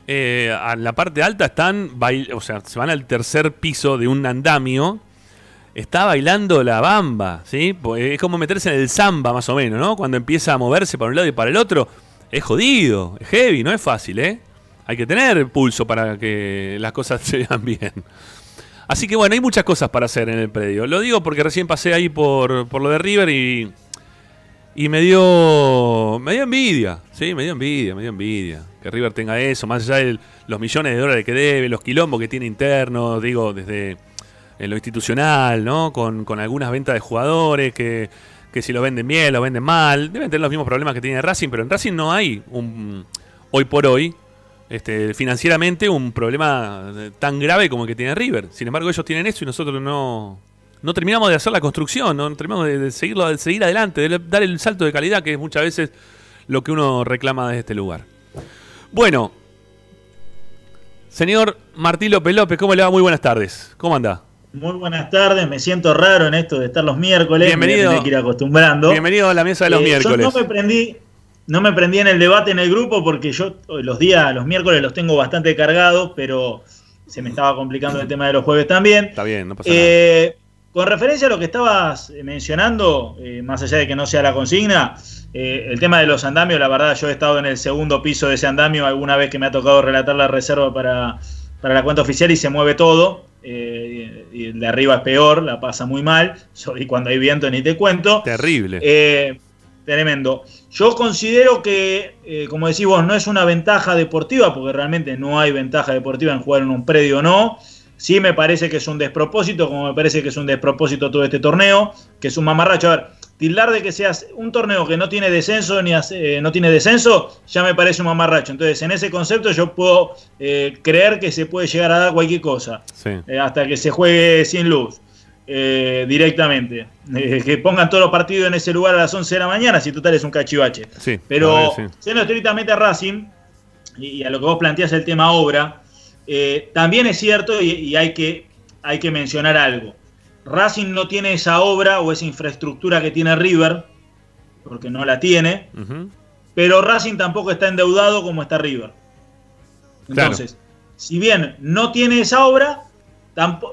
Eh, 0.08 0.54
a 0.60 0.74
la 0.76 0.92
parte 0.94 1.22
alta 1.22 1.44
están, 1.46 1.92
o 2.34 2.40
sea, 2.40 2.60
se 2.60 2.78
van 2.78 2.90
al 2.90 3.06
tercer 3.06 3.52
piso 3.52 3.96
de 3.98 4.08
un 4.08 4.26
andamio. 4.26 4.98
Está 5.74 6.04
bailando 6.04 6.62
la 6.62 6.80
bamba, 6.80 7.42
¿sí? 7.44 7.72
Pues 7.72 8.12
Es 8.12 8.18
como 8.18 8.36
meterse 8.36 8.74
en 8.74 8.80
el 8.80 8.88
samba, 8.90 9.32
más 9.32 9.48
o 9.48 9.54
menos, 9.54 9.80
¿no? 9.80 9.96
Cuando 9.96 10.18
empieza 10.18 10.52
a 10.52 10.58
moverse 10.58 10.98
para 10.98 11.08
un 11.08 11.16
lado 11.16 11.26
y 11.26 11.32
para 11.32 11.50
el 11.50 11.56
otro. 11.56 11.88
Es 12.30 12.44
jodido, 12.44 13.16
es 13.20 13.28
heavy, 13.28 13.62
no 13.64 13.72
es 13.72 13.80
fácil, 13.80 14.18
¿eh? 14.18 14.40
Hay 14.86 14.96
que 14.96 15.06
tener 15.06 15.48
pulso 15.48 15.86
para 15.86 16.18
que 16.18 16.76
las 16.80 16.92
cosas 16.92 17.20
se 17.24 17.38
vean 17.38 17.64
bien. 17.64 17.92
Así 18.86 19.06
que 19.06 19.16
bueno, 19.16 19.32
hay 19.32 19.40
muchas 19.40 19.64
cosas 19.64 19.88
para 19.88 20.06
hacer 20.06 20.28
en 20.28 20.38
el 20.38 20.50
predio. 20.50 20.86
Lo 20.86 21.00
digo 21.00 21.22
porque 21.22 21.42
recién 21.42 21.66
pasé 21.66 21.94
ahí 21.94 22.08
por, 22.10 22.68
por 22.68 22.82
lo 22.82 22.90
de 22.90 22.98
River 22.98 23.30
y, 23.30 23.72
y 24.74 24.88
me 24.90 25.00
dio 25.00 26.18
me 26.20 26.32
dio 26.32 26.42
envidia, 26.42 26.98
sí, 27.12 27.34
me 27.34 27.44
dio 27.44 27.52
envidia, 27.52 27.94
me 27.94 28.02
dio 28.02 28.10
envidia. 28.10 28.62
Que 28.82 28.90
River 28.90 29.12
tenga 29.12 29.40
eso, 29.40 29.66
más 29.66 29.88
allá 29.88 30.04
de 30.04 30.18
los 30.46 30.60
millones 30.60 30.94
de 30.94 30.98
dólares 30.98 31.24
que 31.24 31.32
debe, 31.32 31.68
los 31.70 31.80
quilombos 31.80 32.20
que 32.20 32.28
tiene 32.28 32.44
internos, 32.44 33.22
digo, 33.22 33.54
desde 33.54 33.96
en 34.62 34.70
lo 34.70 34.76
institucional, 34.76 35.64
¿no? 35.64 35.92
Con, 35.92 36.24
con 36.24 36.38
algunas 36.38 36.70
ventas 36.70 36.94
de 36.94 37.00
jugadores 37.00 37.74
que, 37.74 38.08
que 38.52 38.62
si 38.62 38.72
lo 38.72 38.80
venden 38.80 39.08
bien, 39.08 39.32
lo 39.32 39.40
venden 39.40 39.64
mal. 39.64 40.12
Deben 40.12 40.30
tener 40.30 40.40
los 40.40 40.50
mismos 40.50 40.68
problemas 40.68 40.94
que 40.94 41.00
tiene 41.00 41.20
Racing, 41.20 41.48
pero 41.48 41.64
en 41.64 41.68
Racing 41.68 41.94
no 41.94 42.12
hay 42.12 42.44
un 42.52 43.04
hoy 43.50 43.64
por 43.64 43.86
hoy 43.86 44.14
este, 44.70 45.14
financieramente 45.14 45.88
un 45.88 46.12
problema 46.12 46.92
eh, 46.96 47.10
tan 47.18 47.40
grave 47.40 47.68
como 47.68 47.82
el 47.82 47.88
que 47.88 47.96
tiene 47.96 48.14
River. 48.14 48.50
Sin 48.52 48.68
embargo, 48.68 48.88
ellos 48.88 49.04
tienen 49.04 49.26
eso 49.26 49.42
y 49.42 49.46
nosotros 49.46 49.82
no, 49.82 50.38
no 50.80 50.94
terminamos 50.94 51.28
de 51.28 51.34
hacer 51.34 51.52
la 51.52 51.60
construcción, 51.60 52.16
no 52.16 52.32
terminamos 52.36 52.68
de, 52.68 52.92
seguirlo, 52.92 53.28
de 53.28 53.38
seguir 53.38 53.64
adelante, 53.64 54.08
de 54.08 54.20
dar 54.20 54.44
el 54.44 54.60
salto 54.60 54.84
de 54.84 54.92
calidad, 54.92 55.24
que 55.24 55.32
es 55.32 55.38
muchas 55.40 55.64
veces 55.64 55.90
lo 56.46 56.62
que 56.62 56.70
uno 56.70 57.02
reclama 57.02 57.48
desde 57.48 57.60
este 57.60 57.74
lugar. 57.74 58.04
Bueno, 58.92 59.32
señor 61.08 61.58
Martín 61.74 62.12
López 62.12 62.32
López, 62.32 62.56
¿cómo 62.58 62.76
le 62.76 62.84
va? 62.84 62.90
Muy 62.90 63.02
buenas 63.02 63.20
tardes. 63.20 63.74
¿Cómo 63.76 63.96
anda? 63.96 64.22
Muy 64.54 64.72
buenas 64.72 65.08
tardes, 65.08 65.48
me 65.48 65.58
siento 65.58 65.94
raro 65.94 66.26
en 66.26 66.34
esto 66.34 66.58
de 66.58 66.66
estar 66.66 66.84
los 66.84 66.98
miércoles, 66.98 67.48
Bienvenido. 67.48 67.78
me 67.78 67.84
voy 67.84 67.86
a 67.86 67.90
tener 67.90 68.02
que 68.02 68.08
ir 68.10 68.16
acostumbrando. 68.16 68.90
Bienvenido 68.90 69.28
a 69.30 69.34
la 69.34 69.44
mesa 69.44 69.64
de 69.64 69.70
los 69.70 69.80
Eh, 69.80 69.84
miércoles. 69.84 70.18
Yo 70.18 70.30
no 70.30 70.38
me 70.38 70.44
prendí, 70.44 70.96
no 71.46 71.60
me 71.62 71.72
prendí 71.72 71.98
en 72.00 72.06
el 72.08 72.18
debate 72.18 72.50
en 72.50 72.58
el 72.58 72.70
grupo 72.70 73.02
porque 73.02 73.32
yo 73.32 73.56
los 73.68 73.98
días, 73.98 74.34
los 74.34 74.44
miércoles 74.44 74.82
los 74.82 74.92
tengo 74.92 75.16
bastante 75.16 75.56
cargados, 75.56 76.12
pero 76.14 76.64
se 77.06 77.22
me 77.22 77.30
estaba 77.30 77.54
complicando 77.56 78.00
el 78.00 78.06
tema 78.08 78.26
de 78.26 78.34
los 78.34 78.44
jueves 78.44 78.66
también. 78.66 79.06
Está 79.06 79.24
bien, 79.24 79.48
no 79.48 79.56
pasa 79.56 79.70
nada. 79.70 79.80
Eh, 79.82 80.36
con 80.70 80.86
referencia 80.86 81.26
a 81.28 81.30
lo 81.30 81.38
que 81.38 81.46
estabas 81.46 82.10
eh, 82.10 82.22
mencionando, 82.22 83.16
eh, 83.20 83.40
más 83.42 83.62
allá 83.62 83.78
de 83.78 83.86
que 83.86 83.96
no 83.96 84.04
sea 84.06 84.22
la 84.22 84.34
consigna, 84.34 84.96
eh, 85.32 85.68
el 85.70 85.80
tema 85.80 85.98
de 86.00 86.06
los 86.06 86.24
andamios, 86.24 86.60
la 86.60 86.68
verdad, 86.68 86.94
yo 86.94 87.08
he 87.08 87.12
estado 87.12 87.38
en 87.38 87.46
el 87.46 87.56
segundo 87.56 88.02
piso 88.02 88.28
de 88.28 88.34
ese 88.34 88.46
andamio 88.46 88.84
alguna 88.86 89.16
vez 89.16 89.30
que 89.30 89.38
me 89.38 89.46
ha 89.46 89.50
tocado 89.50 89.80
relatar 89.80 90.14
la 90.14 90.28
reserva 90.28 90.72
para, 90.74 91.18
para 91.62 91.72
la 91.72 91.82
cuenta 91.82 92.02
oficial 92.02 92.30
y 92.30 92.36
se 92.36 92.50
mueve 92.50 92.74
todo. 92.74 93.31
Eh, 93.42 94.26
y 94.32 94.46
el 94.46 94.60
de 94.60 94.66
arriba 94.66 94.96
es 94.96 95.00
peor, 95.00 95.42
la 95.42 95.60
pasa 95.60 95.86
muy 95.86 96.02
mal. 96.02 96.34
Y 96.76 96.86
cuando 96.86 97.10
hay 97.10 97.18
viento 97.18 97.50
ni 97.50 97.62
te 97.62 97.76
cuento. 97.76 98.22
Terrible. 98.24 98.78
Eh, 98.82 99.38
tremendo. 99.84 100.44
Yo 100.70 100.94
considero 100.94 101.62
que, 101.62 102.16
eh, 102.24 102.46
como 102.48 102.68
decís 102.68 102.86
vos, 102.86 103.04
no 103.04 103.14
es 103.14 103.26
una 103.26 103.44
ventaja 103.44 103.94
deportiva, 103.94 104.54
porque 104.54 104.72
realmente 104.72 105.16
no 105.16 105.40
hay 105.40 105.52
ventaja 105.52 105.92
deportiva 105.92 106.32
en 106.32 106.40
jugar 106.40 106.62
en 106.62 106.70
un 106.70 106.84
predio 106.84 107.18
o 107.18 107.22
no. 107.22 107.58
Sí 107.96 108.18
me 108.18 108.34
parece 108.34 108.68
que 108.68 108.78
es 108.78 108.88
un 108.88 108.98
despropósito, 108.98 109.68
como 109.68 109.88
me 109.88 109.94
parece 109.94 110.22
que 110.22 110.30
es 110.30 110.36
un 110.36 110.46
despropósito 110.46 111.10
todo 111.10 111.24
este 111.24 111.38
torneo, 111.38 111.92
que 112.20 112.28
es 112.28 112.36
un 112.36 112.44
mamarracho. 112.44 112.90
A 112.90 112.96
ver, 112.96 113.06
tildar 113.42 113.72
de 113.72 113.82
que 113.82 113.90
seas 113.90 114.26
un 114.36 114.52
torneo 114.52 114.86
que 114.86 114.96
no 114.96 115.08
tiene 115.08 115.28
descenso 115.28 115.82
ni 115.82 115.92
hace- 115.92 116.36
eh, 116.36 116.40
no 116.40 116.52
tiene 116.52 116.70
descenso, 116.70 117.40
ya 117.48 117.64
me 117.64 117.74
parece 117.74 118.00
un 118.02 118.06
mamarracho. 118.06 118.52
Entonces, 118.52 118.80
en 118.82 118.92
ese 118.92 119.10
concepto 119.10 119.50
yo 119.50 119.74
puedo 119.74 120.14
eh, 120.38 120.78
creer 120.80 121.18
que 121.18 121.32
se 121.32 121.46
puede 121.46 121.66
llegar 121.66 121.90
a 121.90 121.98
dar 121.98 122.12
cualquier 122.14 122.40
cosa, 122.40 122.82
Sí. 122.94 123.10
eh, 123.26 123.38
hasta 123.40 123.66
que 123.66 123.76
se 123.76 123.90
juegue 123.90 124.44
sin 124.44 124.68
luz. 124.68 125.00
directamente. 126.08 126.86
Que 127.44 127.58
pongan 127.58 127.90
todos 127.90 128.02
los 128.04 128.10
partidos 128.12 128.46
en 128.46 128.54
ese 128.54 128.72
lugar 128.72 128.94
a 128.94 128.98
las 128.98 129.12
11 129.12 129.34
de 129.34 129.38
la 129.40 129.48
mañana, 129.48 129.80
si 129.80 129.90
total 129.92 130.14
es 130.14 130.22
un 130.24 130.30
cachivache. 130.30 130.84
Sí, 130.98 131.18
Pero 131.28 131.72
sí. 131.76 131.82
siendo 131.98 132.22
estrictamente 132.22 132.70
a 132.72 132.76
Racing, 132.76 133.24
y 133.98 134.22
a 134.22 134.30
lo 134.30 134.38
que 134.38 134.44
vos 134.46 134.56
planteás 134.58 134.92
el 134.92 135.04
tema 135.04 135.32
obra, 135.32 135.82
también 136.72 137.06
es 137.08 137.18
cierto 137.18 137.60
y, 137.60 137.70
y 137.72 137.96
hay, 137.96 138.14
que, 138.14 138.46
hay 138.82 138.98
que 139.00 139.10
mencionar 139.10 139.56
algo. 139.56 139.94
Racing 140.44 140.92
no 140.92 141.08
tiene 141.08 141.32
esa 141.34 141.60
obra 141.60 142.00
o 142.00 142.12
esa 142.12 142.24
infraestructura 142.24 143.00
que 143.00 143.10
tiene 143.10 143.36
River, 143.36 143.84
porque 144.64 144.90
no 144.90 145.04
la 145.04 145.20
tiene, 145.20 145.68
pero 146.54 146.82
Racing 146.82 147.16
tampoco 147.16 147.50
está 147.50 147.68
endeudado 147.68 148.22
como 148.22 148.42
está 148.42 148.58
River. 148.58 148.90
Entonces, 150.08 150.58
si 150.96 151.18
bien 151.18 151.56
no 151.60 151.92
tiene 151.92 152.20
esa 152.20 152.44
obra, 152.46 152.82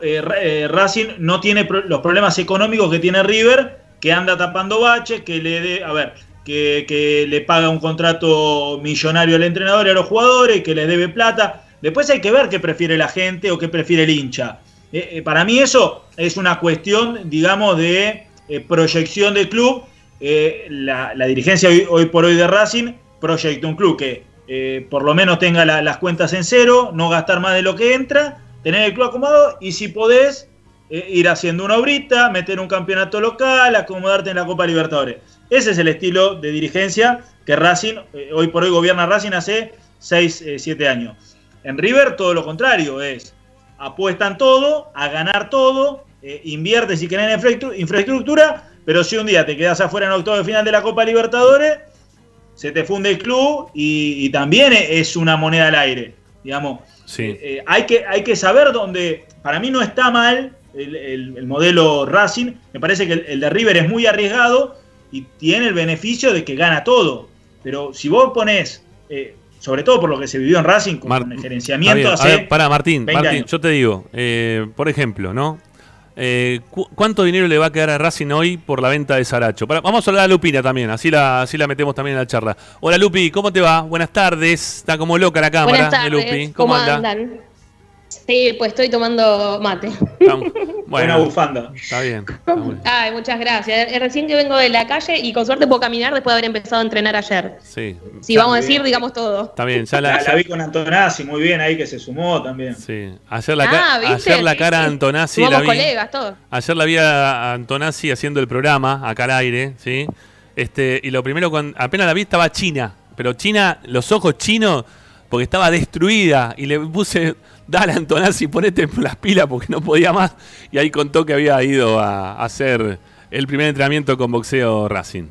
eh, 0.01 0.23
eh, 0.41 0.67
Racing 0.69 1.08
no 1.19 1.39
tiene 1.39 1.65
pro- 1.65 1.82
los 1.84 2.01
problemas 2.01 2.38
económicos 2.39 2.89
que 2.91 2.99
tiene 2.99 3.23
River, 3.23 3.79
que 3.99 4.13
anda 4.13 4.38
tapando 4.38 4.79
baches, 4.82 5.21
que 5.21 5.41
le 5.41 5.60
dé, 5.62 5.84
a 5.84 5.91
ver, 5.91 6.13
que, 6.45 6.86
que 6.88 7.25
le 7.27 7.41
paga 7.41 7.69
un 7.69 7.79
contrato 7.79 8.79
millonario 8.82 9.36
al 9.36 9.43
entrenador 9.43 9.88
y 9.88 9.89
a 9.89 9.93
los 9.93 10.05
jugadores, 10.05 10.63
que 10.63 10.73
les 10.75 10.88
debe 10.88 11.10
plata. 11.10 11.65
Después 11.82 12.10
hay 12.10 12.21
que 12.21 12.32
ver 12.32 12.49
qué 12.49 12.60
prefiere 12.60 12.97
la 12.97 13.08
gente 13.10 13.51
o 13.51 13.58
qué 13.58 13.67
prefiere 13.67 14.03
el 14.03 14.10
hincha. 14.12 14.60
Eh, 14.91 15.10
eh, 15.13 15.21
para 15.21 15.45
mí 15.45 15.60
eso 15.60 16.06
es 16.17 16.38
una 16.38 16.60
cuestión, 16.60 17.30
digamos, 17.30 17.78
de 17.78 18.28
eh, 18.47 18.60
proyección 18.62 19.34
del 19.34 19.49
club. 19.49 19.84
La, 20.69 21.13
dirigencia 21.28 21.69
hoy, 21.89 22.08
por 22.08 22.25
hoy 22.25 22.36
de 22.36 22.45
Racing 22.47 22.93
proyecta 23.21 23.67
un 23.67 23.75
club 23.75 23.97
que 23.97 24.28
por 24.89 25.04
lo 25.04 25.13
menos 25.13 25.38
tenga 25.39 25.63
la- 25.63 25.82
las 25.82 25.97
cuentas 25.97 26.34
en 26.34 26.43
cero, 26.43 26.89
no 26.93 27.08
gastar 27.08 27.39
más 27.39 27.54
de 27.54 27.62
lo 27.62 27.75
que 27.75 27.93
entra, 27.93 28.39
tener 28.63 28.82
el 28.84 28.93
club 28.93 29.06
acomodado 29.08 29.58
y 29.62 29.71
si 29.71 29.88
podés 29.89 30.49
ir 30.89 31.30
haciendo 31.30 31.63
una 31.63 31.78
obrita, 31.78 32.30
meter 32.32 32.60
un 32.60 32.67
campeonato 32.67 33.21
local, 33.21 33.75
acomodarte 33.75 34.32
en 34.32 34.38
la 34.38 34.45
Copa 34.45 34.65
Libertadores. 34.65 35.17
Ese 35.52 35.71
es 35.71 35.78
el 35.78 35.88
estilo 35.88 36.36
de 36.36 36.52
dirigencia 36.52 37.19
que 37.45 37.56
Racing, 37.56 37.95
hoy 38.34 38.47
por 38.47 38.63
hoy 38.63 38.71
gobierna 38.71 39.06
Racing 39.06 39.32
hace 39.34 39.73
6, 39.99 40.43
7 40.58 40.88
años. 40.89 41.38
En 41.63 41.78
River 41.78 42.15
todo 42.17 42.34
lo 42.34 42.43
contrario, 42.43 43.02
es 43.02 43.36
apuestan 43.79 44.37
todo, 44.37 44.91
a 44.93 45.07
ganar 45.09 45.49
todo, 45.49 46.03
eh, 46.21 46.41
invierte 46.43 46.97
si 46.97 47.07
quieren 47.07 47.29
en 47.29 47.39
infraestru- 47.39 47.77
infraestructura, 47.79 48.69
pero 48.85 49.03
si 49.03 49.17
un 49.17 49.25
día 49.27 49.45
te 49.45 49.55
quedas 49.55 49.79
afuera 49.81 50.07
en 50.07 50.11
octavo 50.13 50.37
de 50.37 50.43
final 50.43 50.65
de 50.65 50.71
la 50.71 50.81
Copa 50.81 51.05
Libertadores, 51.05 51.79
se 52.55 52.71
te 52.71 52.83
funde 52.83 53.11
el 53.11 53.17
club 53.19 53.69
y, 53.73 54.25
y 54.25 54.29
también 54.29 54.73
es 54.73 55.15
una 55.15 55.37
moneda 55.37 55.67
al 55.67 55.75
aire, 55.75 56.13
digamos. 56.43 56.81
Sí. 57.05 57.23
Eh, 57.23 57.39
eh, 57.41 57.63
hay, 57.65 57.85
que, 57.85 58.05
hay 58.05 58.23
que 58.23 58.35
saber 58.35 58.71
dónde, 58.73 59.25
para 59.41 59.59
mí 59.59 59.71
no 59.71 59.81
está 59.81 60.11
mal 60.11 60.55
el, 60.73 60.95
el- 60.95 61.37
el 61.37 61.47
modelo 61.47 62.05
Racing, 62.05 62.51
me 62.73 62.79
parece 62.79 63.07
que 63.07 63.13
el, 63.13 63.25
el 63.27 63.39
de 63.39 63.49
River 63.49 63.77
es 63.77 63.89
muy 63.89 64.05
arriesgado 64.05 64.75
y 65.11 65.21
tiene 65.37 65.67
el 65.67 65.73
beneficio 65.73 66.33
de 66.33 66.43
que 66.43 66.55
gana 66.55 66.83
todo, 66.83 67.29
pero 67.63 67.93
si 67.93 68.09
vos 68.09 68.31
pones, 68.33 68.83
eh, 69.09 69.35
sobre 69.59 69.83
todo 69.83 69.99
por 70.01 70.09
lo 70.09 70.19
que 70.19 70.27
se 70.27 70.39
vivió 70.39 70.57
en 70.57 70.63
Racing 70.65 70.95
con 70.97 71.09
Mar- 71.09 71.25
el 71.29 71.39
gerenciamiento 71.39 71.95
bien. 71.97 72.07
A 72.07 72.13
hace... 72.13 72.27
ver, 72.27 72.47
pará, 72.47 72.67
Martín, 72.67 73.05
20 73.05 73.13
Martín, 73.23 73.37
años. 73.41 73.51
yo 73.51 73.59
te 73.59 73.69
digo, 73.69 74.05
eh, 74.13 74.65
por 74.75 74.89
ejemplo, 74.89 75.33
¿no? 75.33 75.59
Eh, 76.21 76.59
cu- 76.69 76.89
¿Cuánto 76.95 77.23
dinero 77.23 77.47
le 77.47 77.57
va 77.57 77.67
a 77.67 77.71
quedar 77.71 77.91
a 77.91 77.97
Racing 77.97 78.27
hoy 78.31 78.57
por 78.57 78.81
la 78.81 78.89
venta 78.89 79.15
de 79.15 79.23
Saracho? 79.23 79.65
Pará, 79.67 79.79
vamos 79.79 80.05
a 80.05 80.11
hablar 80.11 80.25
a 80.25 80.27
Lupina 80.27 80.61
también, 80.61 80.89
así 80.89 81.09
la, 81.09 81.43
así 81.43 81.57
la 81.57 81.65
metemos 81.67 81.95
también 81.95 82.15
en 82.17 82.19
la 82.21 82.27
charla. 82.27 82.57
Hola 82.81 82.97
Lupi, 82.97 83.31
¿cómo 83.31 83.53
te 83.53 83.61
va? 83.61 83.81
Buenas 83.81 84.09
tardes. 84.11 84.77
Está 84.79 84.97
como 84.97 85.17
loca 85.17 85.39
la 85.39 85.49
cámara 85.51 85.69
Buenas 85.71 85.91
de 85.91 85.97
tardes, 85.97 86.11
Lupi. 86.11 86.53
¿Cómo, 86.53 86.75
anda? 86.75 86.95
andan? 86.97 87.48
Sí, 88.29 88.53
pues 88.59 88.69
estoy 88.69 88.89
tomando 88.89 89.59
mate. 89.59 89.89
Buena 90.19 90.43
Bueno, 90.85 91.23
bufanda. 91.25 91.71
está 91.75 92.01
bien. 92.01 92.25
está 92.29 92.55
muy 92.55 92.75
bien. 92.75 92.81
Ay, 92.85 93.11
muchas 93.11 93.39
gracias. 93.39 93.91
Eh, 93.91 93.97
Recién 93.97 94.27
que 94.27 94.35
vengo 94.35 94.55
de 94.55 94.69
la 94.69 94.85
calle 94.85 95.17
y 95.17 95.33
con 95.33 95.47
suerte 95.47 95.65
puedo 95.65 95.79
caminar 95.81 96.13
después 96.13 96.33
de 96.35 96.37
haber 96.39 96.45
empezado 96.45 96.77
a 96.79 96.83
entrenar 96.83 97.15
ayer. 97.15 97.57
Sí, 97.63 97.97
Si 98.21 98.33
ya- 98.35 98.41
vamos 98.41 98.57
a 98.57 98.61
decir, 98.61 98.83
digamos 98.83 99.13
todo. 99.13 99.45
está 99.45 99.65
bien. 99.65 99.85
Ya 99.87 99.99
la, 100.01 100.17
La, 100.17 100.21
la 100.23 100.35
vi 100.35 100.43
con 100.43 100.61
Antonazzi, 100.61 101.23
muy 101.23 101.41
bien 101.41 101.59
ahí 101.59 101.75
que 101.75 101.87
se 101.87 101.97
sumó 101.97 102.43
también. 102.43 102.75
sí. 102.75 103.11
Ayer 103.29 103.57
la, 103.57 103.67
ca- 103.67 103.95
Ah, 103.95 103.99
¿viste? 103.99 104.31
ayer 104.33 104.43
la 104.43 104.55
cara 104.55 104.79
sí. 104.81 104.85
Antonazzi 104.85 105.41
la 105.41 105.47
Somos 105.47 105.61
vi. 105.61 105.67
colegas, 105.67 106.11
todos. 106.11 106.33
Ayer 106.51 106.77
la 106.77 106.85
vi 106.85 106.97
a 106.97 107.53
Antonazzi 107.53 108.11
haciendo 108.11 108.39
el 108.39 108.47
programa 108.47 109.09
acá 109.09 109.23
al 109.23 109.31
aire, 109.31 109.73
¿sí? 109.77 110.05
Este, 110.55 110.99
y 111.03 111.09
lo 111.09 111.23
primero, 111.23 111.49
cuando 111.49 111.75
apenas 111.79 112.05
la 112.05 112.13
vi, 112.13 112.21
estaba 112.21 112.51
China. 112.51 112.93
Pero 113.15 113.33
China, 113.33 113.79
los 113.85 114.11
ojos 114.11 114.37
chinos, 114.37 114.85
porque 115.29 115.43
estaba 115.45 115.71
destruida. 115.71 116.53
Y 116.57 116.65
le 116.67 116.79
puse, 116.79 117.35
dale 117.69 117.93
Antonazzi, 117.93 118.47
ponete 118.47 118.88
las 118.97 119.15
pilas 119.15 119.47
porque 119.47 119.67
no 119.69 119.82
podía 119.82 120.12
más. 120.12 120.34
Y 120.71 120.77
ahí 120.77 120.89
contó 120.89 121.25
que 121.25 121.34
había 121.34 121.62
ido 121.63 121.99
a, 121.99 122.43
hacer 122.43 122.99
el 123.32 123.47
primer 123.47 123.67
entrenamiento 123.67 124.17
con 124.17 124.32
boxeo 124.32 124.88
Racing. 124.88 125.25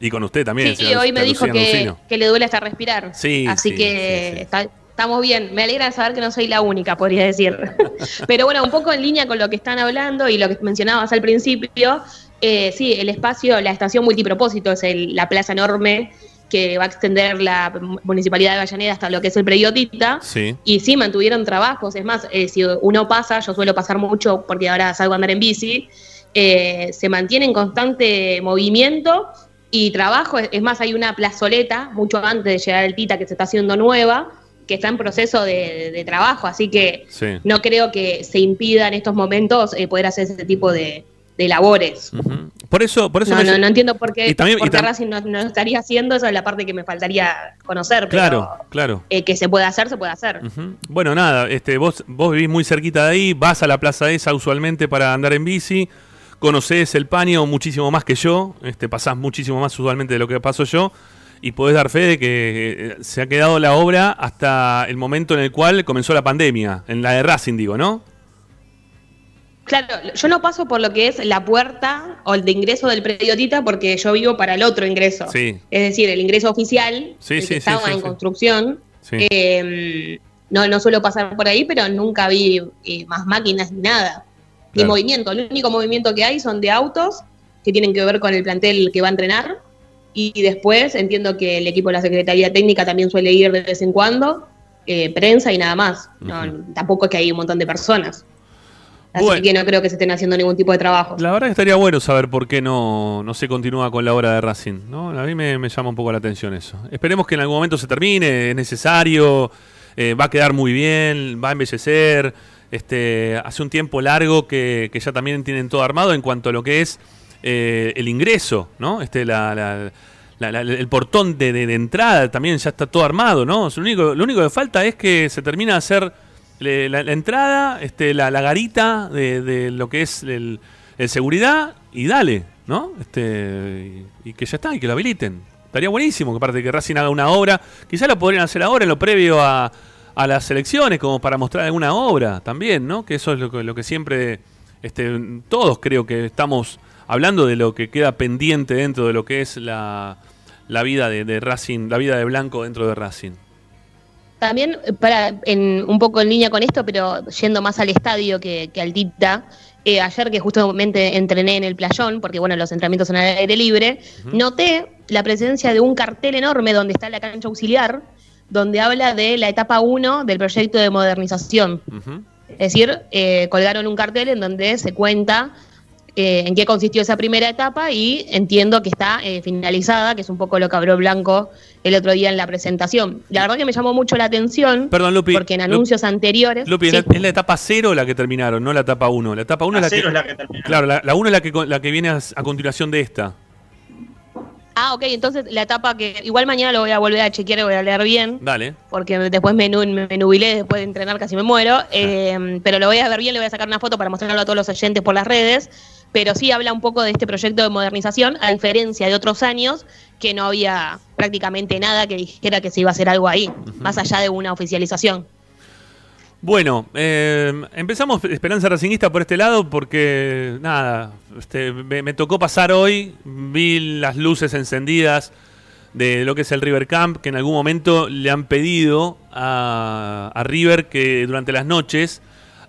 Y 0.00 0.10
con 0.10 0.24
usted 0.24 0.44
también. 0.44 0.74
Sí, 0.76 0.84
señor 0.84 1.02
hoy 1.02 1.12
me 1.12 1.22
dijo 1.22 1.46
que, 1.46 1.94
le 2.16 2.26
duele 2.26 2.44
hasta 2.44 2.58
respirar. 2.60 3.12
Sí, 3.14 3.46
Así 3.48 3.70
sí, 3.70 3.76
que 3.76 4.30
sí, 4.30 4.36
sí. 4.36 4.42
está- 4.42 4.68
estamos 4.90 5.22
bien. 5.22 5.54
Me 5.54 5.62
alegra 5.62 5.90
saber 5.92 6.12
que 6.14 6.20
no 6.20 6.30
soy 6.32 6.48
la 6.48 6.60
única, 6.60 6.96
podría 6.96 7.24
decir. 7.24 7.56
Pero 8.26 8.46
bueno, 8.46 8.64
un 8.64 8.70
poco 8.70 8.92
en 8.92 9.00
línea 9.00 9.26
con 9.26 9.38
lo 9.38 9.48
que 9.48 9.56
están 9.56 9.78
hablando 9.78 10.28
y 10.28 10.38
lo 10.38 10.48
que 10.48 10.58
mencionabas 10.60 11.12
al 11.12 11.20
principio, 11.22 12.02
eh, 12.40 12.74
sí, 12.76 12.94
el 12.94 13.08
espacio, 13.08 13.60
la 13.60 13.70
estación 13.70 14.04
multipropósito 14.04 14.72
es 14.72 14.82
el- 14.82 15.14
la 15.14 15.28
plaza 15.28 15.52
enorme 15.52 16.12
que 16.52 16.76
va 16.76 16.84
a 16.84 16.86
extender 16.86 17.40
la 17.40 17.72
Municipalidad 18.04 18.52
de 18.52 18.58
Avellaneda 18.58 18.92
hasta 18.92 19.08
lo 19.08 19.22
que 19.22 19.28
es 19.28 19.36
el 19.38 19.44
predio 19.44 19.72
Tita. 19.72 20.18
Sí. 20.20 20.54
Y 20.64 20.80
sí, 20.80 20.98
mantuvieron 20.98 21.46
trabajos. 21.46 21.96
Es 21.96 22.04
más, 22.04 22.28
eh, 22.30 22.46
si 22.46 22.62
uno 22.82 23.08
pasa, 23.08 23.40
yo 23.40 23.54
suelo 23.54 23.74
pasar 23.74 23.96
mucho 23.96 24.44
porque 24.46 24.68
ahora 24.68 24.92
salgo 24.92 25.14
a 25.14 25.16
andar 25.16 25.30
en 25.30 25.40
bici, 25.40 25.88
eh, 26.34 26.90
se 26.92 27.08
mantiene 27.08 27.46
en 27.46 27.54
constante 27.54 28.38
movimiento 28.42 29.28
y 29.70 29.90
trabajo. 29.92 30.38
Es 30.38 30.50
es 30.52 30.60
más, 30.60 30.82
hay 30.82 30.92
una 30.92 31.16
plazoleta 31.16 31.88
mucho 31.94 32.18
antes 32.18 32.44
de 32.52 32.58
llegar 32.58 32.84
el 32.84 32.94
Tita 32.94 33.16
que 33.18 33.26
se 33.26 33.32
está 33.32 33.44
haciendo 33.44 33.74
nueva, 33.76 34.28
que 34.66 34.74
está 34.74 34.88
en 34.88 34.98
proceso 34.98 35.42
de, 35.44 35.90
de 35.90 36.04
trabajo. 36.04 36.46
Así 36.46 36.68
que 36.68 37.06
Sí. 37.08 37.38
no 37.44 37.62
creo 37.62 37.90
que 37.90 38.24
se 38.24 38.38
impida 38.40 38.88
en 38.88 38.94
estos 38.94 39.14
momentos 39.14 39.72
eh, 39.74 39.88
poder 39.88 40.04
hacer 40.04 40.24
ese 40.24 40.44
tipo 40.44 40.70
de, 40.70 41.04
de 41.42 41.48
labores. 41.48 42.10
Por 42.68 42.82
eso, 42.82 43.12
por 43.12 43.22
eso 43.22 43.34
No, 43.34 43.42
no, 43.44 43.58
no 43.58 43.66
entiendo 43.66 43.96
por 43.96 44.12
qué, 44.12 44.34
también- 44.34 44.58
por 44.58 44.70
qué 44.70 44.78
Racing 44.78 45.08
no, 45.08 45.38
estaría 45.40 45.78
haciendo. 45.78 46.14
Esa 46.14 46.28
es 46.28 46.32
la 46.32 46.42
parte 46.44 46.64
que 46.64 46.72
me 46.72 46.84
faltaría 46.84 47.56
conocer. 47.66 48.08
pero, 48.08 48.10
Claro, 48.10 48.50
claro. 48.70 49.02
eh, 49.10 49.24
que 49.24 49.36
se 49.36 49.48
puede 49.48 49.64
hacer, 49.66 49.88
se 49.88 49.96
puede 49.96 50.12
hacer. 50.12 50.40
Bueno, 50.88 51.14
nada, 51.14 51.48
este, 51.48 51.76
vos, 51.78 52.02
vos 52.06 52.32
vivís 52.32 52.48
muy 52.48 52.64
cerquita 52.64 53.04
de 53.06 53.10
ahí, 53.12 53.34
vas 53.34 53.62
a 53.62 53.66
la 53.66 53.78
plaza 53.78 54.10
esa 54.10 54.32
usualmente 54.34 54.88
para 54.88 55.12
andar 55.12 55.32
en 55.34 55.44
bici, 55.44 55.88
conocés 56.38 56.94
el 56.94 57.06
paño 57.06 57.44
muchísimo 57.46 57.90
más 57.90 58.04
que 58.04 58.14
yo, 58.14 58.54
este, 58.62 58.88
pasás 58.88 59.16
muchísimo 59.16 59.60
más 59.60 59.78
usualmente 59.78 60.14
de 60.14 60.18
lo 60.18 60.26
que 60.28 60.40
paso 60.40 60.64
yo, 60.64 60.92
y 61.40 61.52
podés 61.52 61.74
dar 61.74 61.90
fe 61.90 62.00
de 62.00 62.18
que 62.18 62.76
eh, 62.78 62.96
se 63.02 63.20
ha 63.20 63.26
quedado 63.26 63.58
la 63.58 63.74
obra 63.74 64.10
hasta 64.12 64.86
el 64.88 64.96
momento 64.96 65.34
en 65.34 65.40
el 65.40 65.50
cual 65.52 65.84
comenzó 65.84 66.14
la 66.14 66.22
pandemia, 66.22 66.84
en 66.88 67.02
la 67.02 67.12
de 67.12 67.22
Racing, 67.22 67.56
digo, 67.56 67.76
¿no? 67.76 68.02
Claro, 69.64 69.86
yo 70.14 70.28
no 70.28 70.42
paso 70.42 70.66
por 70.66 70.80
lo 70.80 70.92
que 70.92 71.06
es 71.06 71.24
la 71.24 71.44
puerta 71.44 72.20
o 72.24 72.34
el 72.34 72.44
de 72.44 72.50
ingreso 72.52 72.88
del 72.88 73.02
predio 73.02 73.36
Tita 73.36 73.62
porque 73.62 73.96
yo 73.96 74.12
vivo 74.12 74.36
para 74.36 74.54
el 74.54 74.62
otro 74.62 74.84
ingreso. 74.86 75.26
Sí. 75.32 75.58
Es 75.70 75.82
decir, 75.90 76.08
el 76.10 76.20
ingreso 76.20 76.50
oficial, 76.50 77.14
Sí, 77.20 77.34
el 77.34 77.42
sí, 77.42 77.48
que 77.48 77.56
estaba 77.56 77.90
en 77.90 78.00
construcción. 78.00 78.80
Eh, 79.12 80.18
no, 80.50 80.66
no 80.68 80.80
suelo 80.80 81.00
pasar 81.00 81.36
por 81.36 81.48
ahí, 81.48 81.64
pero 81.64 81.88
nunca 81.88 82.28
vi 82.28 82.60
eh, 82.84 83.06
más 83.06 83.24
máquinas 83.26 83.70
ni 83.72 83.82
nada. 83.82 84.24
Ni 84.74 84.80
Claro. 84.80 84.88
movimiento. 84.88 85.30
El 85.32 85.48
único 85.50 85.70
movimiento 85.70 86.14
que 86.14 86.24
hay 86.24 86.40
son 86.40 86.60
de 86.60 86.70
autos 86.70 87.20
que 87.64 87.72
tienen 87.72 87.92
que 87.94 88.04
ver 88.04 88.18
con 88.20 88.34
el 88.34 88.42
plantel 88.42 88.90
que 88.92 89.00
va 89.00 89.08
a 89.08 89.10
entrenar. 89.10 89.58
Y, 90.14 90.42
después 90.42 90.94
entiendo 90.94 91.36
que 91.38 91.58
el 91.58 91.66
equipo 91.66 91.88
de 91.88 91.94
la 91.94 92.02
Secretaría 92.02 92.52
Técnica 92.52 92.84
también 92.84 93.08
suele 93.10 93.32
ir 93.32 93.50
de 93.52 93.62
vez 93.62 93.80
en 93.80 93.92
cuando. 93.92 94.46
eh, 94.86 95.10
prensa 95.14 95.52
y 95.52 95.58
nada 95.58 95.76
más. 95.76 96.10
No. 96.20 96.42
Tampoco 96.74 97.04
es 97.04 97.10
que 97.12 97.16
hay 97.16 97.30
un 97.30 97.36
montón 97.36 97.56
de 97.58 97.66
personas. 97.66 98.24
Así 99.14 99.24
Bueno. 99.26 99.42
que 99.42 99.52
no 99.52 99.64
creo 99.66 99.82
que 99.82 99.90
se 99.90 99.96
estén 99.96 100.10
haciendo 100.10 100.36
ningún 100.38 100.56
tipo 100.56 100.72
de 100.72 100.78
trabajo. 100.78 101.16
La 101.18 101.32
verdad 101.32 101.48
que 101.48 101.50
estaría 101.52 101.76
bueno 101.76 102.00
saber 102.00 102.28
por 102.28 102.48
qué 102.48 102.62
no, 102.62 103.22
no 103.22 103.34
se 103.34 103.46
continúa 103.46 103.90
con 103.90 104.04
la 104.06 104.14
obra 104.14 104.32
de 104.34 104.40
Racing. 104.40 104.80
¿no? 104.88 105.10
A 105.10 105.24
mí 105.24 105.34
me, 105.34 105.58
me 105.58 105.68
llama 105.68 105.90
un 105.90 105.94
poco 105.94 106.10
la 106.12 106.18
atención 106.18 106.54
eso. 106.54 106.78
Esperemos 106.90 107.26
que 107.26 107.34
en 107.34 107.42
algún 107.42 107.56
momento 107.56 107.76
se 107.76 107.86
termine, 107.86 108.50
es 108.50 108.56
necesario, 108.56 109.50
eh, 109.96 110.14
va 110.14 110.24
a 110.24 110.30
quedar 110.30 110.54
muy 110.54 110.72
bien, 110.72 111.40
va 111.44 111.50
a 111.50 111.52
embellecer. 111.52 112.32
Este, 112.70 113.38
hace 113.44 113.62
un 113.62 113.68
tiempo 113.68 114.00
largo 114.00 114.46
que, 114.48 114.88
que 114.90 114.98
ya 114.98 115.12
también 115.12 115.44
tienen 115.44 115.68
todo 115.68 115.82
armado 115.82 116.14
en 116.14 116.22
cuanto 116.22 116.48
a 116.48 116.52
lo 116.52 116.62
que 116.62 116.80
es 116.80 116.98
eh, 117.42 117.92
el 117.96 118.08
ingreso, 118.08 118.70
¿no? 118.78 119.02
Este, 119.02 119.26
la, 119.26 119.54
la- 119.54 119.92
la- 120.38 120.50
la- 120.52 120.60
el 120.62 120.88
portón 120.88 121.36
de, 121.36 121.52
de- 121.52 121.66
de 121.66 121.74
entrada 121.74 122.30
también 122.30 122.56
ya 122.56 122.70
está 122.70 122.86
todo 122.86 123.04
armado, 123.04 123.44
¿no? 123.44 123.68
Lo 123.76 123.82
único, 123.82 124.14
lo 124.14 124.24
único 124.24 124.40
que 124.42 124.48
falta 124.48 124.84
es 124.86 124.94
que 124.94 125.28
se 125.28 125.42
termine 125.42 125.72
de 125.72 125.78
hacer 125.78 126.12
le- 126.62 126.88
la, 126.88 127.02
la 127.02 127.12
entrada, 127.12 127.80
este, 127.82 128.14
la, 128.14 128.30
la 128.30 128.40
garita 128.40 129.08
de, 129.08 129.42
de 129.42 129.70
lo 129.70 129.88
que 129.88 130.02
es 130.02 130.22
el, 130.22 130.60
el 130.98 131.08
seguridad 131.08 131.74
y 131.92 132.06
dale, 132.06 132.44
¿no? 132.66 132.92
Este, 133.00 134.04
y, 134.24 134.32
que 134.32 134.46
ya 134.46 134.56
está, 134.56 134.74
y 134.74 134.80
que 134.80 134.86
lo 134.86 134.92
habiliten. 134.94 135.42
Estaría 135.66 135.88
buenísimo 135.88 136.32
que 136.32 136.36
aparte 136.36 136.62
que 136.62 136.70
Racing 136.70 136.96
haga 136.96 137.08
una 137.10 137.28
obra. 137.28 137.60
Quizá 137.88 138.06
lo 138.06 138.18
podrían 138.18 138.42
hacer 138.44 138.62
ahora 138.62 138.84
en 138.84 138.88
lo 138.90 138.98
previo 138.98 139.40
a, 139.40 139.72
a 140.14 140.26
las 140.26 140.50
elecciones, 140.50 140.98
como 140.98 141.18
para 141.20 141.38
mostrar 141.38 141.64
alguna 141.64 141.94
obra 141.94 142.40
también, 142.40 142.86
¿no? 142.86 143.04
Que 143.06 143.14
eso 143.14 143.32
es 143.32 143.38
lo 143.40 143.50
que, 143.50 143.62
lo 143.62 143.74
que 143.74 143.82
siempre, 143.82 144.40
este, 144.82 145.18
todos 145.48 145.78
creo 145.78 146.04
que 146.06 146.26
estamos 146.26 146.78
hablando 147.06 147.46
de 147.46 147.56
lo 147.56 147.74
que 147.74 147.88
queda 147.88 148.12
pendiente 148.12 148.74
dentro 148.74 149.06
de 149.06 149.12
lo 149.14 149.24
que 149.24 149.40
es 149.40 149.56
la, 149.56 150.18
la 150.68 150.82
vida 150.82 151.08
de 151.08 151.40
Racing, 151.40 151.88
la 151.88 151.96
vida 151.98 152.16
de 152.16 152.24
Blanco 152.24 152.64
dentro 152.64 152.86
de 152.86 152.94
Racing. 152.94 153.32
También, 154.42 154.76
para, 154.98 155.36
en, 155.44 155.84
un 155.88 156.00
poco 156.00 156.20
en 156.20 156.28
línea 156.28 156.50
con 156.50 156.64
esto, 156.64 156.84
pero 156.84 157.24
yendo 157.26 157.62
más 157.62 157.78
al 157.78 157.90
estadio 157.90 158.40
que, 158.40 158.70
que 158.74 158.80
al 158.80 158.92
Tita, 158.92 159.44
eh, 159.84 160.00
ayer 160.00 160.32
que 160.32 160.40
justamente 160.40 161.16
entrené 161.16 161.58
en 161.58 161.62
el 161.62 161.76
playón, 161.76 162.20
porque 162.20 162.40
bueno, 162.40 162.56
los 162.56 162.72
entrenamientos 162.72 163.06
son 163.06 163.18
al 163.18 163.38
aire 163.38 163.56
libre, 163.56 164.00
noté 164.32 164.96
la 165.06 165.22
presencia 165.22 165.72
de 165.72 165.78
un 165.78 165.94
cartel 165.94 166.34
enorme 166.34 166.72
donde 166.72 166.92
está 166.92 167.08
la 167.08 167.20
cancha 167.20 167.46
auxiliar, 167.46 168.02
donde 168.50 168.80
habla 168.80 169.14
de 169.14 169.38
la 169.38 169.48
etapa 169.48 169.78
1 169.78 170.24
del 170.24 170.38
proyecto 170.38 170.76
de 170.76 170.90
modernización. 170.90 171.80
Es 172.48 172.72
decir, 172.72 172.98
eh, 173.12 173.46
colgaron 173.48 173.86
un 173.86 173.94
cartel 173.94 174.26
en 174.26 174.40
donde 174.40 174.76
se 174.76 174.92
cuenta 174.92 175.52
eh, 176.14 176.44
en 176.46 176.54
qué 176.54 176.66
consistió 176.66 177.00
esa 177.02 177.16
primera 177.16 177.48
etapa 177.48 177.90
y 177.90 178.26
entiendo 178.28 178.82
que 178.82 178.90
está 178.90 179.20
eh, 179.24 179.40
finalizada, 179.42 180.14
que 180.14 180.20
es 180.20 180.28
un 180.28 180.36
poco 180.36 180.58
lo 180.58 180.68
que 180.68 180.76
habló 180.76 180.96
Blanco 180.98 181.50
el 181.84 181.94
otro 181.94 182.12
día 182.12 182.28
en 182.28 182.36
la 182.36 182.46
presentación. 182.46 183.22
La 183.30 183.40
verdad 183.42 183.56
que 183.56 183.64
me 183.64 183.72
llamó 183.72 183.94
mucho 183.94 184.16
la 184.16 184.24
atención, 184.24 184.88
Perdón, 184.90 185.14
Lupi. 185.14 185.32
porque 185.32 185.54
en 185.54 185.62
anuncios 185.62 186.04
anteriores... 186.04 186.68
Lupi, 186.68 186.90
Sí. 186.90 186.96
es 186.96 187.20
la- 187.22 187.28
etapa 187.28 187.56
0 187.56 187.94
la 187.94 188.04
que 188.04 188.14
terminaron, 188.14 188.62
no 188.62 188.72
la 188.74 188.80
etapa 188.80 189.08
1. 189.08 189.34
La 189.34 189.42
etapa 189.42 189.64
1 189.64 189.78
es 189.78 189.82
La 189.82 189.88
que. 189.90 189.96
cero 189.96 190.08
es 190.08 190.14
la 190.14 190.22
que 190.24 190.34
termina. 190.34 190.64
Claro, 190.64 190.86
la 190.86 191.14
1 191.14 191.28
es 191.28 191.32
la 191.32 191.40
que, 191.40 191.52
la 191.66 191.80
que 191.80 191.90
viene 191.90 192.10
a, 192.10 192.18
a 192.36 192.42
continuación 192.42 192.90
de 192.90 193.00
esta. 193.00 193.34
Ah, 194.74 194.94
ok, 194.94 195.02
entonces 195.08 195.44
la 195.50 195.62
etapa 195.62 195.96
que 195.98 196.20
igual 196.24 196.46
mañana 196.46 196.72
lo 196.72 196.80
voy 196.80 196.92
a 196.92 196.98
volver 196.98 197.20
a 197.20 197.30
chequear 197.30 197.58
y 197.58 197.62
voy 197.62 197.74
a 197.74 197.82
leer 197.82 198.02
bien, 198.04 198.38
Dale. 198.40 198.74
porque 198.88 199.18
después 199.18 199.54
me, 199.54 199.68
me 199.68 200.16
nubilé, 200.16 200.54
después 200.56 200.80
de 200.80 200.84
entrenar 200.84 201.18
casi 201.18 201.36
me 201.36 201.42
muero, 201.42 201.78
eh, 201.90 202.58
pero 202.64 202.78
lo 202.78 202.86
voy 202.86 202.98
a 202.98 203.08
ver 203.10 203.18
bien, 203.20 203.34
le 203.34 203.40
voy 203.40 203.46
a 203.46 203.50
sacar 203.50 203.68
una 203.68 203.78
foto 203.78 203.98
para 203.98 204.08
mostrarlo 204.08 204.40
a 204.40 204.44
todos 204.46 204.56
los 204.56 204.68
oyentes 204.70 205.02
por 205.02 205.14
las 205.14 205.26
redes, 205.26 205.68
pero 206.12 206.34
sí 206.34 206.50
habla 206.50 206.72
un 206.72 206.80
poco 206.80 207.02
de 207.02 207.10
este 207.10 207.26
proyecto 207.26 207.62
de 207.62 207.70
modernización, 207.70 208.36
a 208.40 208.52
diferencia 208.52 209.08
de 209.08 209.14
otros 209.14 209.42
años 209.42 209.86
que 210.20 210.34
no 210.34 210.44
había 210.44 210.98
prácticamente 211.16 211.80
nada 211.80 212.06
que 212.06 212.16
dijera 212.16 212.60
que 212.60 212.70
se 212.70 212.80
iba 212.80 212.90
a 212.90 212.92
hacer 212.92 213.08
algo 213.08 213.28
ahí, 213.28 213.50
más 213.78 213.98
allá 213.98 214.20
de 214.20 214.28
una 214.28 214.52
oficialización. 214.52 215.26
Bueno, 216.40 216.86
eh, 216.94 217.52
empezamos 217.74 218.24
Esperanza 218.24 218.68
Racingista 218.68 219.10
por 219.10 219.22
este 219.22 219.36
lado 219.36 219.70
porque, 219.70 220.58
nada, 220.60 221.12
este, 221.38 221.72
me, 221.72 222.02
me 222.02 222.14
tocó 222.14 222.38
pasar 222.38 222.72
hoy, 222.72 223.14
vi 223.24 223.98
las 224.00 224.16
luces 224.16 224.52
encendidas 224.54 225.32
de 225.94 226.24
lo 226.24 226.34
que 226.34 226.42
es 226.42 226.50
el 226.50 226.60
River 226.60 226.88
Camp, 226.88 227.18
que 227.18 227.28
en 227.28 227.36
algún 227.36 227.52
momento 227.52 228.08
le 228.08 228.30
han 228.30 228.44
pedido 228.44 229.18
a, 229.30 230.32
a 230.34 230.42
River 230.42 230.88
que 230.88 231.26
durante 231.26 231.52
las 231.52 231.64
noches 231.64 232.22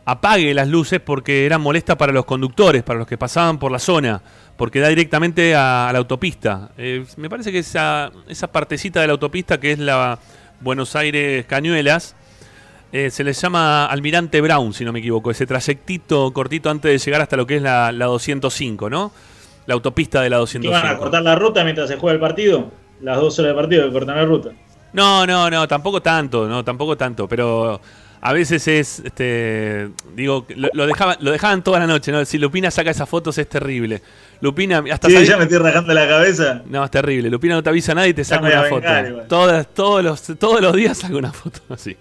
apague 0.05 0.53
las 0.53 0.67
luces 0.67 0.99
porque 0.99 1.45
eran 1.45 1.61
molestas 1.61 1.95
para 1.95 2.11
los 2.11 2.25
conductores, 2.25 2.83
para 2.83 2.99
los 2.99 3.07
que 3.07 3.17
pasaban 3.17 3.57
por 3.57 3.71
la 3.71 3.79
zona, 3.79 4.21
porque 4.57 4.79
da 4.79 4.89
directamente 4.89 5.55
a, 5.55 5.87
a 5.89 5.93
la 5.93 5.99
autopista. 5.99 6.71
Eh, 6.77 7.05
me 7.17 7.29
parece 7.29 7.51
que 7.51 7.59
esa, 7.59 8.11
esa 8.27 8.51
partecita 8.51 9.01
de 9.01 9.07
la 9.07 9.13
autopista 9.13 9.59
que 9.59 9.71
es 9.71 9.79
la 9.79 10.19
Buenos 10.59 10.95
Aires 10.95 11.45
Cañuelas, 11.45 12.15
eh, 12.91 13.09
se 13.09 13.23
les 13.23 13.41
llama 13.41 13.85
Almirante 13.87 14.39
Brown, 14.39 14.73
si 14.73 14.85
no 14.85 14.93
me 14.93 14.99
equivoco, 14.99 15.31
ese 15.31 15.47
trayectito 15.47 16.31
cortito 16.31 16.69
antes 16.69 16.91
de 16.91 16.97
llegar 16.97 17.21
hasta 17.21 17.35
lo 17.35 17.47
que 17.47 17.55
es 17.55 17.61
la, 17.61 17.91
la 17.91 18.05
205, 18.05 18.89
¿no? 18.89 19.11
La 19.65 19.73
autopista 19.73 20.21
de 20.21 20.29
la 20.29 20.37
¿Que 20.45 20.59
iban 20.59 20.85
a 20.85 20.93
205. 20.93 20.99
cortar 20.99 21.23
la 21.23 21.35
ruta 21.35 21.63
mientras 21.63 21.87
se 21.89 21.97
juega 21.97 22.13
el 22.13 22.19
partido? 22.19 22.69
Las 23.01 23.17
dos 23.17 23.39
horas 23.39 23.51
de 23.51 23.55
partido 23.55 23.85
que 23.87 23.93
cortan 23.93 24.15
la 24.15 24.25
ruta. 24.25 24.49
No, 24.93 25.25
no, 25.25 25.49
no, 25.49 25.67
tampoco 25.67 26.01
tanto, 26.01 26.47
no, 26.47 26.63
tampoco 26.63 26.95
tanto, 26.95 27.27
pero 27.27 27.81
a 28.25 28.31
veces 28.31 28.65
es, 28.69 28.99
este, 29.03 29.89
digo, 30.15 30.45
lo, 30.55 30.69
lo 30.73 30.87
dejaban, 30.87 31.17
lo 31.19 31.31
dejaban 31.31 31.61
toda 31.61 31.79
la 31.79 31.87
noche, 31.87 32.09
¿no? 32.11 32.23
Si 32.23 32.37
Lupina 32.37 32.71
saca 32.71 32.89
esas 32.91 33.09
fotos 33.09 33.37
es 33.37 33.49
terrible. 33.49 34.01
Lupina, 34.39 34.81
hasta 34.91 35.09
Sí, 35.09 35.13
salir- 35.15 35.27
ya 35.29 35.37
me 35.37 35.43
estoy 35.43 35.57
rajando 35.57 35.93
la 35.93 36.07
cabeza. 36.07 36.61
No, 36.65 36.85
es 36.85 36.91
terrible. 36.91 37.29
Lupina 37.29 37.55
no 37.55 37.63
te 37.63 37.69
avisa 37.69 37.93
nada 37.93 38.07
y 38.07 38.13
te 38.13 38.23
saca 38.23 38.45
una 38.47 38.59
a 38.61 38.63
foto. 38.63 38.75
vengar 38.75 39.07
igual. 39.07 39.27
Todas, 39.27 39.67
todos, 39.73 40.03
los, 40.03 40.21
todos 40.39 40.61
los 40.61 40.73
días 40.73 40.97
saca 40.97 41.15
una 41.17 41.33
foto 41.33 41.59
así. 41.69 41.97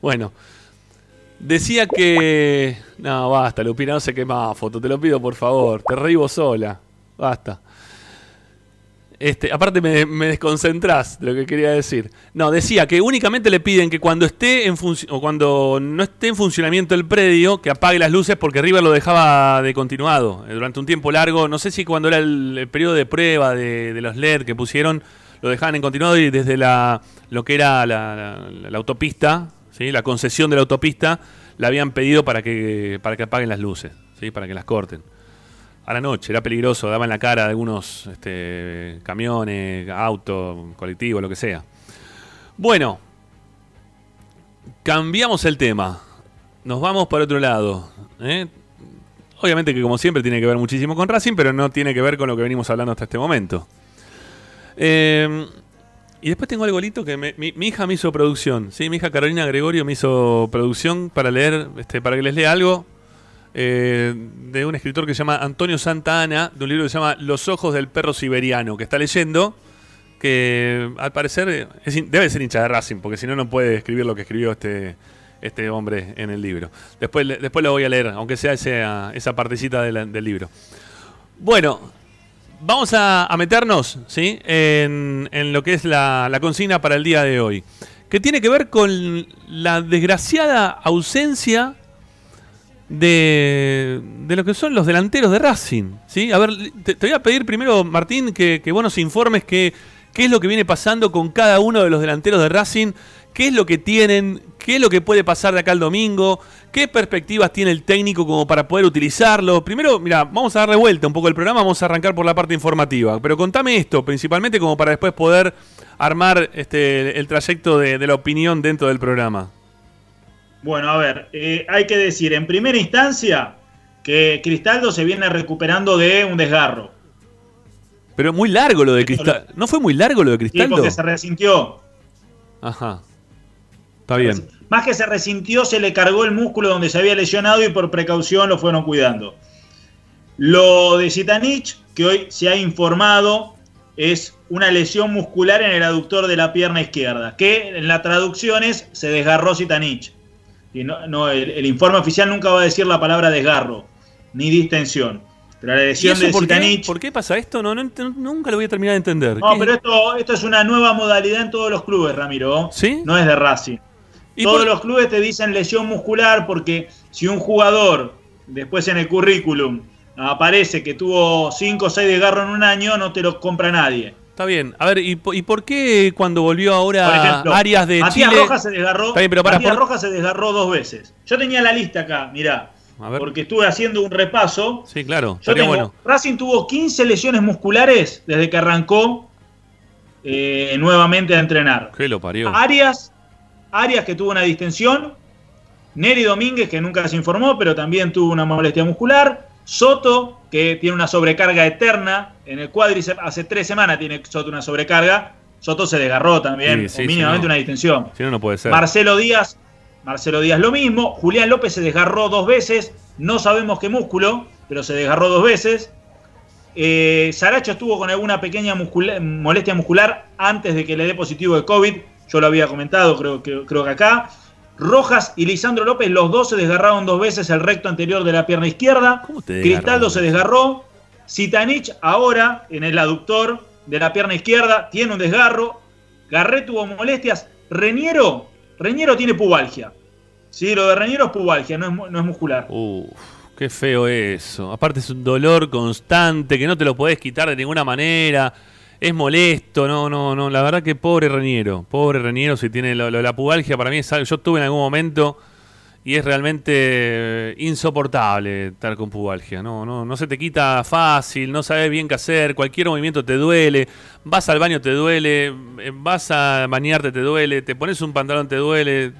bueno. 0.00 0.32
Decía 1.38 1.86
que. 1.86 2.76
No, 2.98 3.30
basta, 3.30 3.62
Lupina, 3.64 3.94
no 3.94 4.00
sé 4.00 4.14
qué 4.14 4.24
más 4.24 4.56
foto. 4.56 4.80
Te 4.80 4.88
lo 4.88 5.00
pido, 5.00 5.20
por 5.20 5.34
favor. 5.34 5.82
Te 5.82 5.96
reí 5.96 6.14
vos 6.14 6.32
sola. 6.32 6.78
Basta. 7.18 7.60
Este, 9.24 9.52
aparte 9.52 9.80
me, 9.80 10.04
me 10.04 10.26
desconcentrás 10.26 11.20
de 11.20 11.26
lo 11.28 11.34
que 11.34 11.46
quería 11.46 11.70
decir. 11.70 12.10
No, 12.34 12.50
decía 12.50 12.88
que 12.88 13.00
únicamente 13.00 13.50
le 13.50 13.60
piden 13.60 13.88
que 13.88 14.00
cuando 14.00 14.26
esté 14.26 14.66
en 14.66 14.74
o 15.10 15.20
cuando 15.20 15.78
no 15.80 16.02
esté 16.02 16.26
en 16.26 16.34
funcionamiento 16.34 16.96
el 16.96 17.06
predio, 17.06 17.62
que 17.62 17.70
apague 17.70 18.00
las 18.00 18.10
luces 18.10 18.34
porque 18.36 18.60
River 18.60 18.82
lo 18.82 18.90
dejaba 18.90 19.62
de 19.62 19.72
continuado 19.74 20.44
eh, 20.48 20.54
durante 20.54 20.80
un 20.80 20.86
tiempo 20.86 21.12
largo. 21.12 21.46
No 21.46 21.60
sé 21.60 21.70
si 21.70 21.84
cuando 21.84 22.08
era 22.08 22.18
el, 22.18 22.68
periodo 22.72 22.94
de 22.94 23.06
prueba 23.06 23.54
de, 23.54 23.94
de 23.94 24.00
los 24.00 24.16
LED 24.16 24.42
que 24.42 24.56
pusieron, 24.56 25.04
lo 25.40 25.50
dejaban 25.50 25.76
en 25.76 25.82
continuado 25.82 26.18
y 26.18 26.30
desde 26.30 26.56
la 26.56 27.00
lo 27.30 27.44
que 27.44 27.54
era 27.54 27.86
la, 27.86 28.16
la- 28.60 28.70
la 28.70 28.76
autopista, 28.78 29.50
la 29.78 30.02
concesión 30.02 30.50
de 30.50 30.56
la 30.56 30.62
autopista, 30.62 31.20
le 31.58 31.66
habían 31.68 31.92
pedido 31.92 32.24
para 32.24 32.42
que, 32.42 32.98
para 33.00 33.16
que 33.16 33.22
apaguen 33.22 33.48
las 33.50 33.60
luces, 33.60 33.92
¿sí? 34.18 34.32
para 34.32 34.48
que 34.48 34.54
las 34.54 34.64
corten 34.64 35.02
a 35.84 35.94
la 35.94 36.00
noche, 36.00 36.32
era 36.32 36.42
peligroso, 36.42 36.88
daban 36.88 37.08
la 37.08 37.18
cara 37.18 37.44
de 37.44 37.50
algunos 37.50 38.06
este, 38.06 39.00
camiones, 39.02 39.88
autos, 39.88 40.74
colectivos, 40.76 41.20
lo 41.20 41.28
que 41.28 41.36
sea. 41.36 41.64
Bueno, 42.56 43.00
cambiamos 44.82 45.44
el 45.44 45.56
tema. 45.56 46.00
Nos 46.64 46.80
vamos 46.80 47.08
para 47.08 47.24
otro 47.24 47.40
lado. 47.40 47.90
¿eh? 48.20 48.46
Obviamente 49.40 49.74
que 49.74 49.82
como 49.82 49.98
siempre 49.98 50.22
tiene 50.22 50.40
que 50.40 50.46
ver 50.46 50.56
muchísimo 50.56 50.94
con 50.94 51.08
Racing, 51.08 51.34
pero 51.34 51.52
no 51.52 51.70
tiene 51.70 51.92
que 51.94 52.00
ver 52.00 52.16
con 52.16 52.28
lo 52.28 52.36
que 52.36 52.42
venimos 52.42 52.70
hablando 52.70 52.92
hasta 52.92 53.04
este 53.04 53.18
momento. 53.18 53.66
Eh, 54.76 55.46
y 56.20 56.28
después 56.28 56.46
tengo 56.46 56.62
algo 56.62 56.80
lito 56.80 57.04
que 57.04 57.16
mi 57.16 57.66
hija 57.66 57.88
me 57.88 57.94
hizo 57.94 58.12
producción. 58.12 58.70
¿sí? 58.70 58.88
Mi 58.88 58.98
hija 58.98 59.10
Carolina 59.10 59.44
Gregorio 59.46 59.84
me 59.84 59.94
hizo 59.94 60.48
producción 60.52 61.10
para 61.10 61.32
leer, 61.32 61.68
este, 61.78 62.00
para 62.00 62.14
que 62.14 62.22
les 62.22 62.36
lea 62.36 62.52
algo 62.52 62.86
eh, 63.54 64.14
de 64.16 64.66
un 64.66 64.74
escritor 64.74 65.06
que 65.06 65.14
se 65.14 65.18
llama 65.18 65.36
Antonio 65.36 65.78
Santa 65.78 66.22
Ana, 66.22 66.50
de 66.54 66.64
un 66.64 66.70
libro 66.70 66.84
que 66.84 66.88
se 66.88 66.98
llama 66.98 67.16
Los 67.18 67.48
ojos 67.48 67.74
del 67.74 67.88
perro 67.88 68.12
siberiano, 68.12 68.76
que 68.76 68.84
está 68.84 68.98
leyendo, 68.98 69.56
que 70.20 70.90
al 70.98 71.12
parecer 71.12 71.68
debe 71.84 72.30
ser 72.30 72.42
hincha 72.42 72.62
de 72.62 72.68
Racing, 72.68 72.96
porque 72.96 73.16
si 73.16 73.26
no, 73.26 73.36
no 73.36 73.50
puede 73.50 73.74
escribir 73.74 74.06
lo 74.06 74.14
que 74.14 74.22
escribió 74.22 74.52
este, 74.52 74.96
este 75.40 75.68
hombre 75.68 76.14
en 76.16 76.30
el 76.30 76.40
libro. 76.40 76.70
Después, 77.00 77.26
después 77.26 77.62
lo 77.62 77.72
voy 77.72 77.84
a 77.84 77.88
leer, 77.88 78.06
aunque 78.08 78.36
sea 78.36 78.52
esa, 78.52 79.12
esa 79.14 79.34
partecita 79.34 79.82
de 79.82 80.06
del 80.06 80.24
libro. 80.24 80.48
Bueno, 81.38 81.80
vamos 82.60 82.94
a, 82.94 83.26
a 83.26 83.36
meternos 83.36 83.98
¿sí? 84.06 84.38
en, 84.44 85.28
en 85.32 85.52
lo 85.52 85.62
que 85.62 85.74
es 85.74 85.84
la, 85.84 86.28
la 86.30 86.40
consigna 86.40 86.80
para 86.80 86.94
el 86.94 87.02
día 87.02 87.24
de 87.24 87.40
hoy, 87.40 87.64
que 88.08 88.20
tiene 88.20 88.40
que 88.40 88.48
ver 88.48 88.70
con 88.70 89.26
la 89.48 89.82
desgraciada 89.82 90.68
ausencia 90.68 91.74
de, 92.92 94.02
de 94.26 94.36
lo 94.36 94.44
que 94.44 94.52
son 94.52 94.74
los 94.74 94.86
delanteros 94.86 95.30
de 95.30 95.38
Racing. 95.38 95.94
¿sí? 96.06 96.30
A 96.30 96.38
ver, 96.38 96.50
te, 96.84 96.94
voy 97.00 97.12
a 97.12 97.22
pedir 97.22 97.46
primero, 97.46 97.84
Martín, 97.84 98.32
que, 98.32 98.60
que 98.62 98.70
vos 98.70 98.82
nos 98.82 98.98
informes 98.98 99.44
qué, 99.44 99.72
qué 100.12 100.26
es 100.26 100.30
lo 100.30 100.40
que 100.40 100.46
viene 100.46 100.64
pasando 100.64 101.10
con 101.10 101.30
cada 101.30 101.58
uno 101.58 101.82
de 101.82 101.88
los 101.88 102.02
delanteros 102.02 102.40
de 102.42 102.50
Racing, 102.50 102.92
qué 103.32 103.48
es 103.48 103.54
lo 103.54 103.64
que 103.64 103.78
tienen, 103.78 104.42
qué 104.58 104.74
es 104.74 104.80
lo 104.80 104.90
que 104.90 105.00
puede 105.00 105.24
pasar 105.24 105.54
de 105.54 105.60
acá 105.60 105.72
al 105.72 105.78
domingo, 105.78 106.38
qué 106.70 106.86
perspectivas 106.86 107.50
tiene 107.50 107.70
el 107.70 107.82
técnico 107.82 108.26
como 108.26 108.46
para 108.46 108.68
poder 108.68 108.84
utilizarlo. 108.84 109.64
Primero, 109.64 109.98
mira, 109.98 110.24
vamos 110.24 110.54
a 110.56 110.60
darle 110.60 110.76
vuelta 110.76 111.06
un 111.06 111.14
poco 111.14 111.28
el 111.28 111.34
programa, 111.34 111.60
vamos 111.60 111.82
a 111.82 111.86
arrancar 111.86 112.14
por 112.14 112.26
la 112.26 112.34
parte 112.34 112.52
informativa, 112.52 113.18
pero 113.20 113.38
contame 113.38 113.76
esto, 113.76 114.04
principalmente 114.04 114.60
como 114.60 114.76
para 114.76 114.90
después 114.90 115.14
poder 115.14 115.54
armar 115.96 116.50
este, 116.52 117.18
el 117.18 117.26
trayecto 117.26 117.78
de 117.78 118.06
la 118.06 118.14
opinión 118.14 118.60
dentro 118.60 118.88
del 118.88 118.98
programa. 118.98 119.50
Bueno, 120.62 120.90
a 120.90 120.96
ver, 120.96 121.28
eh, 121.32 121.66
hay 121.68 121.86
que 121.86 121.96
decir 121.96 122.32
en 122.32 122.46
primera 122.46 122.78
instancia 122.78 123.56
que 124.02 124.40
Cristaldo 124.42 124.92
se 124.92 125.04
viene 125.04 125.28
recuperando 125.28 125.96
de 125.96 126.24
un 126.24 126.36
desgarro. 126.36 126.90
Pero 128.16 128.32
muy 128.32 128.48
largo 128.48 128.84
lo 128.84 128.94
de 128.94 129.04
Cristal. 129.04 129.46
¿No 129.54 129.66
fue 129.66 129.80
muy 129.80 129.94
largo 129.94 130.22
lo 130.22 130.32
de 130.32 130.38
Cristaldo? 130.38 130.76
porque 130.76 130.90
se 130.90 131.02
resintió. 131.02 131.80
Ajá. 132.60 133.02
Está 134.00 134.16
bien. 134.16 134.48
Más 134.68 134.84
que 134.84 134.94
se 134.94 135.06
resintió, 135.06 135.64
se 135.64 135.80
le 135.80 135.92
cargó 135.92 136.24
el 136.24 136.32
músculo 136.32 136.68
donde 136.68 136.88
se 136.88 136.98
había 136.98 137.14
lesionado 137.14 137.64
y 137.64 137.68
por 137.70 137.90
precaución 137.90 138.48
lo 138.48 138.58
fueron 138.58 138.84
cuidando. 138.84 139.34
Lo 140.36 140.96
de 140.98 141.10
Zitanich, 141.10 141.78
que 141.94 142.04
hoy 142.04 142.26
se 142.30 142.48
ha 142.48 142.56
informado, 142.56 143.54
es 143.96 144.36
una 144.48 144.70
lesión 144.70 145.12
muscular 145.12 145.62
en 145.62 145.72
el 145.72 145.82
aductor 145.82 146.26
de 146.26 146.36
la 146.36 146.52
pierna 146.52 146.80
izquierda, 146.80 147.36
que 147.36 147.76
en 147.76 147.88
la 147.88 148.02
traducción 148.02 148.62
es 148.62 148.88
se 148.92 149.08
desgarró 149.08 149.54
Zitanich. 149.54 150.12
Y 150.74 150.84
no, 150.84 151.06
no, 151.06 151.28
el, 151.28 151.50
el 151.50 151.66
informe 151.66 151.98
oficial 151.98 152.28
nunca 152.28 152.50
va 152.50 152.60
a 152.60 152.64
decir 152.64 152.86
la 152.86 152.98
palabra 152.98 153.30
desgarro, 153.30 153.84
ni 154.32 154.50
distensión. 154.50 155.20
Pero 155.60 155.76
la 155.76 155.82
¿Y 155.82 155.86
lesión 155.88 156.18
de 156.18 156.28
por 156.30 156.46
qué? 156.46 156.54
Zitanich. 156.54 156.86
¿Por 156.86 156.98
qué 156.98 157.12
pasa 157.12 157.36
esto? 157.36 157.62
No, 157.62 157.74
no 157.74 157.82
nunca 158.16 158.50
lo 158.50 158.56
voy 158.56 158.64
a 158.64 158.68
terminar 158.68 158.92
de 158.94 158.96
entender. 158.96 159.38
No, 159.38 159.54
pero 159.58 159.74
esto, 159.74 160.16
esto 160.16 160.32
es 160.32 160.42
una 160.42 160.64
nueva 160.64 160.92
modalidad 160.92 161.42
en 161.42 161.50
todos 161.50 161.70
los 161.70 161.84
clubes, 161.84 162.16
Ramiro. 162.16 162.70
¿Sí? 162.72 163.02
No 163.04 163.16
es 163.16 163.26
de 163.26 163.36
Racing. 163.36 163.78
¿Y 164.34 164.44
Todos 164.44 164.58
por- 164.58 164.66
los 164.66 164.80
clubes 164.80 165.08
te 165.08 165.20
dicen 165.20 165.52
lesión 165.52 165.86
muscular 165.86 166.46
porque 166.46 166.88
si 167.10 167.28
un 167.28 167.38
jugador 167.38 168.14
después 168.46 168.88
en 168.88 168.96
el 168.96 169.06
currículum 169.06 169.82
aparece 170.16 170.82
que 170.82 170.94
tuvo 170.94 171.52
5 171.52 171.86
o 171.86 171.90
6 171.90 172.08
desgarros 172.08 172.44
en 172.44 172.50
un 172.50 172.62
año, 172.64 172.96
no 172.96 173.12
te 173.12 173.22
lo 173.22 173.38
compra 173.38 173.70
nadie. 173.70 174.14
Está 174.32 174.46
bien. 174.46 174.74
A 174.78 174.86
ver, 174.86 174.98
¿y, 174.98 175.20
y 175.34 175.42
por 175.42 175.62
qué 175.64 176.12
cuando 176.16 176.40
volvió 176.42 176.72
ahora 176.74 177.26
ejemplo, 177.28 177.54
Arias 177.54 177.86
de 177.86 178.00
Matías 178.00 178.30
Chile? 178.30 178.42
Rojas 178.42 178.62
se 178.62 178.70
desgarró. 178.70 179.08
Está 179.08 179.20
bien, 179.20 179.30
pero 179.30 179.42
para, 179.42 179.56
Matías 179.58 179.72
por- 179.72 179.80
Rojas 179.80 180.00
se 180.00 180.10
desgarró 180.10 180.52
dos 180.52 180.70
veces. 180.70 181.14
Yo 181.26 181.36
tenía 181.36 181.60
la 181.60 181.72
lista 181.72 182.00
acá, 182.00 182.30
mirá. 182.32 182.70
A 182.98 183.10
ver. 183.10 183.18
Porque 183.18 183.42
estuve 183.42 183.66
haciendo 183.66 184.00
un 184.02 184.10
repaso. 184.10 184.84
Sí, 184.86 185.04
claro. 185.04 185.38
Yo 185.42 185.54
tengo, 185.54 185.68
bueno. 185.68 185.92
Racing 186.04 186.36
tuvo 186.38 186.66
15 186.66 187.04
lesiones 187.04 187.42
musculares 187.42 188.22
desde 188.26 188.48
que 188.48 188.56
arrancó 188.56 189.28
eh, 190.24 190.76
nuevamente 190.78 191.34
a 191.34 191.40
entrenar. 191.40 191.90
¿Qué 191.96 192.08
lo 192.08 192.20
parió? 192.20 192.54
Arias, 192.54 193.12
Arias 193.70 194.04
que 194.04 194.14
tuvo 194.14 194.30
una 194.30 194.42
distensión. 194.42 195.14
Neri 195.94 196.22
Domínguez, 196.22 196.70
que 196.70 196.80
nunca 196.80 197.06
se 197.06 197.16
informó, 197.16 197.58
pero 197.58 197.74
también 197.74 198.12
tuvo 198.12 198.32
una 198.32 198.46
molestia 198.46 198.82
muscular. 198.84 199.48
Soto, 199.64 200.40
que 200.50 200.76
tiene 200.76 200.94
una 200.94 201.06
sobrecarga 201.06 201.66
eterna. 201.66 202.34
En 202.46 202.58
el 202.58 202.70
cuádriceps, 202.70 203.20
hace 203.22 203.44
tres 203.44 203.66
semanas 203.66 203.98
tiene 203.98 204.20
Soto 204.28 204.48
una 204.48 204.62
sobrecarga. 204.62 205.32
Soto 205.60 205.86
se 205.86 205.98
desgarró 205.98 206.42
también, 206.42 206.88
Sí, 206.88 206.96
sí, 206.96 207.02
o 207.02 207.06
mínimamente 207.06 207.42
no. 207.42 207.46
una 207.46 207.54
distensión. 207.54 208.08
Si 208.16 208.22
no, 208.24 208.30
no 208.32 208.40
puede 208.40 208.58
ser. 208.58 208.70
Marcelo 208.72 209.16
Díaz, 209.16 209.56
Marcelo 210.04 210.40
Díaz 210.40 210.58
lo 210.58 210.72
mismo. 210.72 211.12
Julián 211.14 211.48
López 211.48 211.72
se 211.74 211.80
desgarró 211.80 212.28
dos 212.28 212.46
veces. 212.46 212.92
No 213.18 213.38
sabemos 213.38 213.78
qué 213.78 213.88
músculo, 213.88 214.46
pero 214.68 214.82
se 214.82 214.94
desgarró 214.94 215.28
dos 215.28 215.44
veces. 215.44 215.92
Eh, 216.74 217.30
Saracho 217.34 217.72
estuvo 217.72 217.98
con 217.98 218.10
alguna 218.10 218.40
pequeña 218.40 218.74
muscula- 218.74 219.20
molestia 219.20 219.74
muscular 219.74 220.26
antes 220.38 220.74
de 220.74 220.84
que 220.84 220.96
le 220.96 221.04
dé 221.06 221.14
positivo 221.14 221.54
de 221.54 221.64
COVID. 221.64 221.96
Yo 222.28 222.40
lo 222.40 222.46
había 222.46 222.66
comentado, 222.66 223.16
creo, 223.16 223.42
que 223.42 223.64
creo 223.66 223.84
que 223.84 223.90
acá. 223.90 224.30
Rojas 224.78 225.32
y 225.36 225.46
Lisandro 225.46 225.84
López, 225.84 226.10
los 226.10 226.30
dos 226.30 226.48
se 226.50 226.56
desgarraron 226.56 227.06
dos 227.06 227.20
veces 227.20 227.50
el 227.50 227.60
recto 227.60 227.88
anterior 227.88 228.24
de 228.24 228.32
la 228.32 228.46
pierna 228.46 228.66
izquierda. 228.66 229.22
Cristaldo 229.46 230.10
se 230.10 230.22
desgarró. 230.22 230.84
Zitanich 231.28 231.92
ahora 232.00 232.66
en 232.70 232.84
el 232.84 232.98
aductor 232.98 233.60
de 233.86 233.98
la 233.98 234.12
pierna 234.12 234.34
izquierda 234.34 234.90
tiene 234.90 235.12
un 235.12 235.18
desgarro. 235.18 235.80
Garré 236.30 236.62
tuvo 236.62 236.86
molestias. 236.86 237.46
Reñero, 237.70 238.46
Reñero 238.78 239.16
tiene 239.16 239.34
pubalgia. 239.34 239.92
Sí, 240.50 240.74
lo 240.74 240.88
de 240.88 240.94
Reñero 240.94 241.26
es 241.26 241.30
pubalgia, 241.30 241.78
no 241.78 241.86
es, 241.86 242.10
no 242.10 242.18
es 242.18 242.24
muscular. 242.24 242.66
Uf, 242.68 243.08
qué 243.56 243.70
feo 243.70 244.08
eso. 244.08 244.72
Aparte 244.72 245.00
es 245.00 245.08
un 245.10 245.22
dolor 245.24 245.70
constante 245.70 246.58
que 246.58 246.66
no 246.66 246.76
te 246.76 246.84
lo 246.84 246.96
podés 246.96 247.18
quitar 247.18 247.48
de 247.48 247.56
ninguna 247.56 247.84
manera. 247.84 248.52
Es 249.02 249.12
molesto, 249.12 249.88
no, 249.88 250.08
no, 250.08 250.36
no. 250.36 250.48
La 250.48 250.62
verdad 250.62 250.80
que 250.80 250.94
pobre 250.94 251.28
Reñero. 251.28 251.84
Pobre 251.90 252.20
Reñero 252.20 252.56
si 252.56 252.70
tiene 252.70 252.94
lo, 252.94 253.10
la 253.10 253.34
pubalgia. 253.34 253.76
Para 253.76 253.90
mí 253.90 253.96
es 253.96 254.12
algo. 254.12 254.24
Yo 254.24 254.38
tuve 254.38 254.60
en 254.60 254.64
algún 254.66 254.78
momento 254.78 255.38
y 256.04 256.14
es 256.14 256.24
realmente 256.24 256.72
eh, 256.72 257.54
insoportable 257.58 258.68
estar 258.68 258.94
con 258.94 259.10
pubalgia. 259.10 259.60
No, 259.60 259.84
no, 259.84 260.04
no 260.04 260.16
se 260.16 260.28
te 260.28 260.38
quita 260.38 260.84
fácil, 260.84 261.50
no 261.50 261.64
sabes 261.64 261.90
bien 261.90 262.06
qué 262.06 262.14
hacer. 262.14 262.54
Cualquier 262.54 262.86
movimiento 262.86 263.24
te 263.24 263.34
duele. 263.34 263.88
Vas 264.22 264.48
al 264.48 264.60
baño 264.60 264.80
te 264.80 264.92
duele. 264.92 265.46
eh, 265.80 265.90
Vas 265.92 266.30
a 266.30 266.68
bañarte 266.68 267.10
te 267.10 267.22
duele. 267.22 267.60
Te 267.62 267.74
pones 267.74 268.00
un 268.02 268.12
pantalón 268.12 268.46
te 268.46 268.54
duele. 268.54 269.12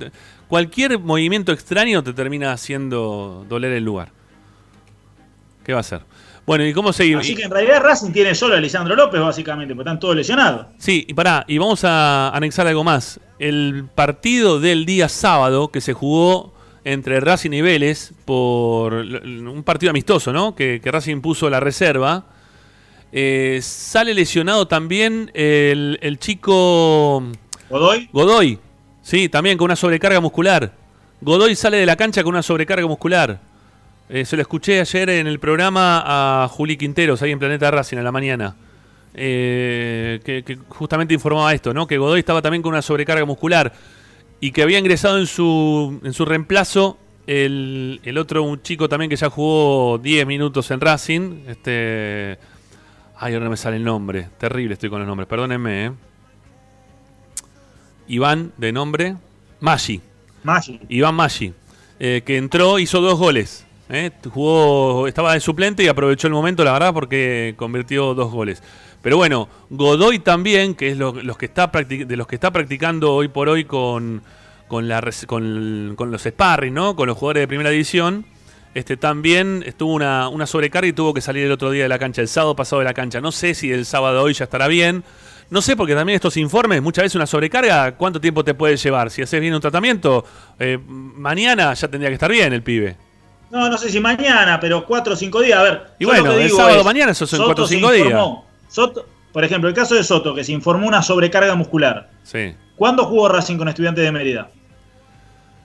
Cualquier 0.46 1.00
movimiento 1.00 1.50
extraño 1.50 2.04
te 2.04 2.12
termina 2.12 2.52
haciendo 2.52 3.44
doler 3.48 3.72
el 3.72 3.84
lugar. 3.84 4.12
¿Qué 5.64 5.72
va 5.72 5.80
a 5.80 5.82
ser? 5.82 6.02
Bueno, 6.44 6.66
¿y 6.66 6.72
cómo 6.72 6.92
seguimos? 6.92 7.24
Así 7.24 7.36
que 7.36 7.44
en 7.44 7.50
realidad 7.50 7.80
Racing 7.82 8.10
tiene 8.12 8.34
solo 8.34 8.56
a 8.56 8.60
Lisandro 8.60 8.96
López, 8.96 9.20
básicamente, 9.20 9.74
porque 9.74 9.88
están 9.88 10.00
todos 10.00 10.16
lesionados. 10.16 10.66
Sí, 10.78 11.04
y 11.08 11.14
pará, 11.14 11.44
y 11.46 11.58
vamos 11.58 11.84
a 11.84 12.30
anexar 12.30 12.66
algo 12.66 12.82
más. 12.82 13.20
El 13.38 13.84
partido 13.94 14.58
del 14.58 14.84
día 14.84 15.08
sábado 15.08 15.68
que 15.70 15.80
se 15.80 15.92
jugó 15.92 16.52
entre 16.84 17.20
Racing 17.20 17.52
y 17.52 17.60
Vélez 17.60 18.12
por 18.24 18.92
un 18.94 19.62
partido 19.64 19.90
amistoso, 19.90 20.32
¿no? 20.32 20.56
Que, 20.56 20.80
que 20.82 20.90
Racing 20.90 21.20
puso 21.20 21.48
la 21.48 21.60
reserva. 21.60 22.24
eh, 23.12 23.60
sale 23.62 24.12
lesionado 24.14 24.66
también 24.66 25.30
el, 25.34 25.98
el 26.02 26.18
chico 26.18 27.22
Godoy, 27.70 28.08
Godoy. 28.12 28.58
Sí, 29.00 29.28
también 29.28 29.56
con 29.58 29.66
una 29.66 29.76
sobrecarga 29.76 30.20
muscular. 30.20 30.72
Godoy 31.20 31.54
sale 31.54 31.76
de 31.76 31.86
la 31.86 31.94
cancha 31.94 32.24
con 32.24 32.30
una 32.34 32.42
sobrecarga 32.42 32.86
muscular. 32.86 33.40
Eh, 34.08 34.24
se 34.24 34.36
lo 34.36 34.42
escuché 34.42 34.80
ayer 34.80 35.08
en 35.10 35.26
el 35.26 35.38
programa 35.38 36.02
a 36.44 36.48
Juli 36.48 36.76
Quinteros, 36.76 37.22
ahí 37.22 37.30
en 37.30 37.38
Planeta 37.38 37.70
Racing, 37.70 37.96
a 37.98 38.02
la 38.02 38.12
mañana. 38.12 38.56
Eh, 39.14 40.20
que, 40.24 40.42
que 40.42 40.56
justamente 40.68 41.14
informaba 41.14 41.52
esto, 41.52 41.72
¿no? 41.74 41.86
Que 41.86 41.98
Godoy 41.98 42.20
estaba 42.20 42.42
también 42.42 42.62
con 42.62 42.70
una 42.72 42.82
sobrecarga 42.82 43.24
muscular. 43.24 43.72
Y 44.40 44.50
que 44.52 44.62
había 44.62 44.78
ingresado 44.78 45.18
en 45.18 45.26
su, 45.26 46.00
en 46.02 46.12
su 46.12 46.24
reemplazo 46.24 46.98
el, 47.26 48.00
el 48.02 48.18
otro 48.18 48.42
un 48.42 48.60
chico 48.62 48.88
también 48.88 49.08
que 49.08 49.16
ya 49.16 49.30
jugó 49.30 49.98
10 49.98 50.26
minutos 50.26 50.70
en 50.70 50.80
Racing. 50.80 51.44
Este. 51.46 52.38
Ay, 53.16 53.34
ahora 53.34 53.44
no 53.44 53.50
me 53.50 53.56
sale 53.56 53.76
el 53.76 53.84
nombre. 53.84 54.28
Terrible 54.38 54.74
estoy 54.74 54.90
con 54.90 54.98
los 54.98 55.06
nombres, 55.06 55.28
perdónenme, 55.28 55.86
¿eh? 55.86 55.92
Iván, 58.08 58.52
de 58.56 58.72
nombre. 58.72 59.16
Maggi. 59.60 60.00
Maggi. 60.42 60.80
Iván 60.88 61.14
Maggi. 61.14 61.52
eh, 62.00 62.22
que 62.26 62.36
entró, 62.36 62.78
hizo 62.80 63.00
dos 63.00 63.18
goles. 63.18 63.64
¿Eh? 63.92 64.10
Jugó, 64.28 65.06
estaba 65.06 65.34
de 65.34 65.40
suplente 65.40 65.84
y 65.84 65.88
aprovechó 65.88 66.26
el 66.26 66.32
momento, 66.32 66.64
la 66.64 66.72
verdad, 66.72 66.92
porque 66.92 67.54
convirtió 67.56 68.14
dos 68.14 68.32
goles. 68.32 68.62
Pero 69.02 69.16
bueno, 69.16 69.48
Godoy 69.70 70.18
también, 70.20 70.74
que 70.74 70.90
es 70.90 70.96
lo- 70.96 71.12
los 71.22 71.36
que 71.36 71.46
está 71.46 71.66
de 71.68 72.16
los 72.16 72.26
que 72.26 72.36
está 72.36 72.50
practicando 72.50 73.14
hoy 73.14 73.28
por 73.28 73.48
hoy 73.48 73.64
con, 73.64 74.22
con 74.68 74.88
los 74.88 76.22
sparring, 76.22 76.72
¿no? 76.74 76.96
Con 76.96 77.06
los 77.08 77.18
jugadores 77.18 77.42
de 77.42 77.48
primera 77.48 77.70
división. 77.70 78.24
Este 78.74 78.96
también 78.96 79.62
estuvo 79.66 79.92
una, 79.92 80.28
una 80.28 80.46
sobrecarga 80.46 80.88
y 80.88 80.92
tuvo 80.94 81.12
que 81.12 81.20
salir 81.20 81.44
el 81.44 81.52
otro 81.52 81.70
día 81.70 81.82
de 81.82 81.88
la 81.90 81.98
cancha, 81.98 82.22
el 82.22 82.28
sábado 82.28 82.56
pasado 82.56 82.80
de 82.80 82.86
la 82.86 82.94
cancha. 82.94 83.20
No 83.20 83.30
sé 83.30 83.54
si 83.54 83.70
el 83.70 83.84
sábado 83.84 84.22
hoy 84.22 84.32
ya 84.32 84.44
estará 84.44 84.66
bien. 84.66 85.04
No 85.50 85.60
sé, 85.60 85.76
porque 85.76 85.94
también 85.94 86.14
estos 86.14 86.38
informes, 86.38 86.80
muchas 86.80 87.02
veces 87.02 87.16
una 87.16 87.26
sobrecarga, 87.26 87.96
¿cuánto 87.96 88.18
tiempo 88.18 88.42
te 88.42 88.54
puede 88.54 88.78
llevar? 88.78 89.10
Si 89.10 89.20
haces 89.20 89.38
bien 89.38 89.52
un 89.54 89.60
tratamiento, 89.60 90.24
eh, 90.58 90.78
mañana 90.86 91.74
ya 91.74 91.88
tendría 91.88 92.08
que 92.08 92.14
estar 92.14 92.30
bien 92.32 92.54
el 92.54 92.62
pibe. 92.62 92.96
No, 93.52 93.68
no 93.68 93.76
sé 93.78 93.90
si 93.90 94.00
mañana, 94.00 94.58
pero 94.58 94.84
cuatro 94.86 95.12
o 95.12 95.16
cinco 95.16 95.40
días. 95.40 95.58
A 95.58 95.62
ver. 95.62 95.82
Y 95.98 96.04
bueno, 96.06 96.24
lo 96.24 96.30
que 96.30 96.36
el 96.38 96.44
digo 96.46 96.56
sábado 96.56 96.78
es, 96.78 96.84
mañana 96.84 97.12
esos 97.12 97.28
son 97.30 97.36
Soto 97.36 97.48
cuatro 97.48 97.64
o 97.64 97.68
se 97.68 97.74
cinco 97.76 97.92
días. 97.92 98.06
informó. 98.06 98.46
Soto- 98.68 99.06
por 99.32 99.44
ejemplo, 99.44 99.68
el 99.68 99.74
caso 99.74 99.94
de 99.94 100.02
Soto, 100.02 100.34
que 100.34 100.42
se 100.42 100.52
informó 100.52 100.86
una 100.88 101.02
sobrecarga 101.02 101.54
muscular. 101.54 102.10
Sí. 102.22 102.54
¿Cuándo 102.76 103.04
jugó 103.04 103.28
Racing 103.28 103.58
con 103.58 103.68
Estudiantes 103.68 104.02
de 104.04 104.10
Mérida? 104.10 104.48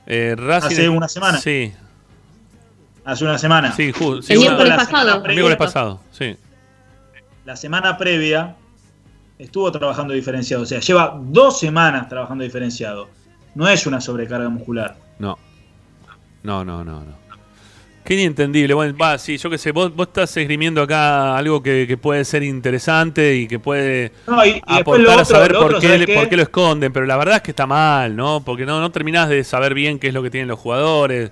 Eh, 0.06 0.36
Racing- 0.38 0.68
Hace 0.68 0.90
una 0.90 1.08
semana. 1.08 1.38
Sí, 1.40 1.74
Hace 3.06 3.24
una 3.24 3.38
semana. 3.38 3.72
sí, 3.74 3.84
El 3.84 4.40
miércoles 4.40 4.74
pasado. 4.74 4.86
semana 4.86 5.14
el 5.16 5.22
previa- 5.22 5.34
miércoles 5.36 5.58
pasado, 5.58 6.02
sí. 6.12 6.36
La 7.46 7.56
semana 7.56 7.98
previa 7.98 8.56
estuvo 9.40 9.72
trabajando 9.72 10.14
diferenciado. 10.14 10.64
O 10.64 10.66
sea, 10.66 10.82
lleva 10.82 11.18
dos 11.22 11.58
semanas 11.60 12.10
trabajando 12.10 12.44
diferenciado. 12.44 13.08
No 13.56 13.68
es 13.70 13.88
una 13.88 14.02
sobrecarga 14.02 14.50
muscular. 14.50 14.98
No. 15.20 15.38
No, 16.44 16.66
no, 16.66 16.84
no, 16.84 17.00
no. 17.06 17.27
Qué 18.08 18.14
inentendible. 18.14 18.74
Bueno, 18.74 18.98
va, 18.98 19.18
sí, 19.18 19.38
yo 19.38 19.50
qué 19.50 19.58
sé, 19.58 19.74
vos, 19.74 19.94
vos 19.94 20.08
estás 20.08 20.38
esgrimiendo 20.38 20.82
acá 20.82 21.36
algo 21.38 21.62
que, 21.62 21.84
que 21.86 21.98
puede 21.98 22.24
ser 22.24 22.42
interesante 22.42 23.36
y 23.36 23.48
que 23.50 23.60
puede 23.60 24.14
No, 24.26 24.46
y, 24.46 24.50
y 24.50 24.54
después 24.54 25.02
aportar 25.02 25.20
a 25.20 25.26
saber 25.26 25.54
por, 25.54 25.80
qué, 25.82 25.88
¿sabes 25.90 26.06
qué? 26.06 26.16
por 26.16 26.30
qué 26.30 26.38
lo 26.38 26.44
esconden, 26.44 26.94
pero 26.94 27.06
la 27.06 27.18
verdad 27.18 27.36
es 27.36 27.42
que 27.42 27.52
está 27.52 27.68
mal, 27.68 28.16
¿no? 28.16 28.42
Porque 28.46 28.66
no, 28.66 28.80
no 28.80 28.92
terminás 28.92 29.28
de 29.28 29.44
saber 29.44 29.74
bien 29.74 30.00
qué 30.00 30.08
es 30.08 30.14
lo 30.14 30.24
que 30.24 30.30
tienen 30.30 30.48
los 30.48 30.58
jugadores. 30.58 31.32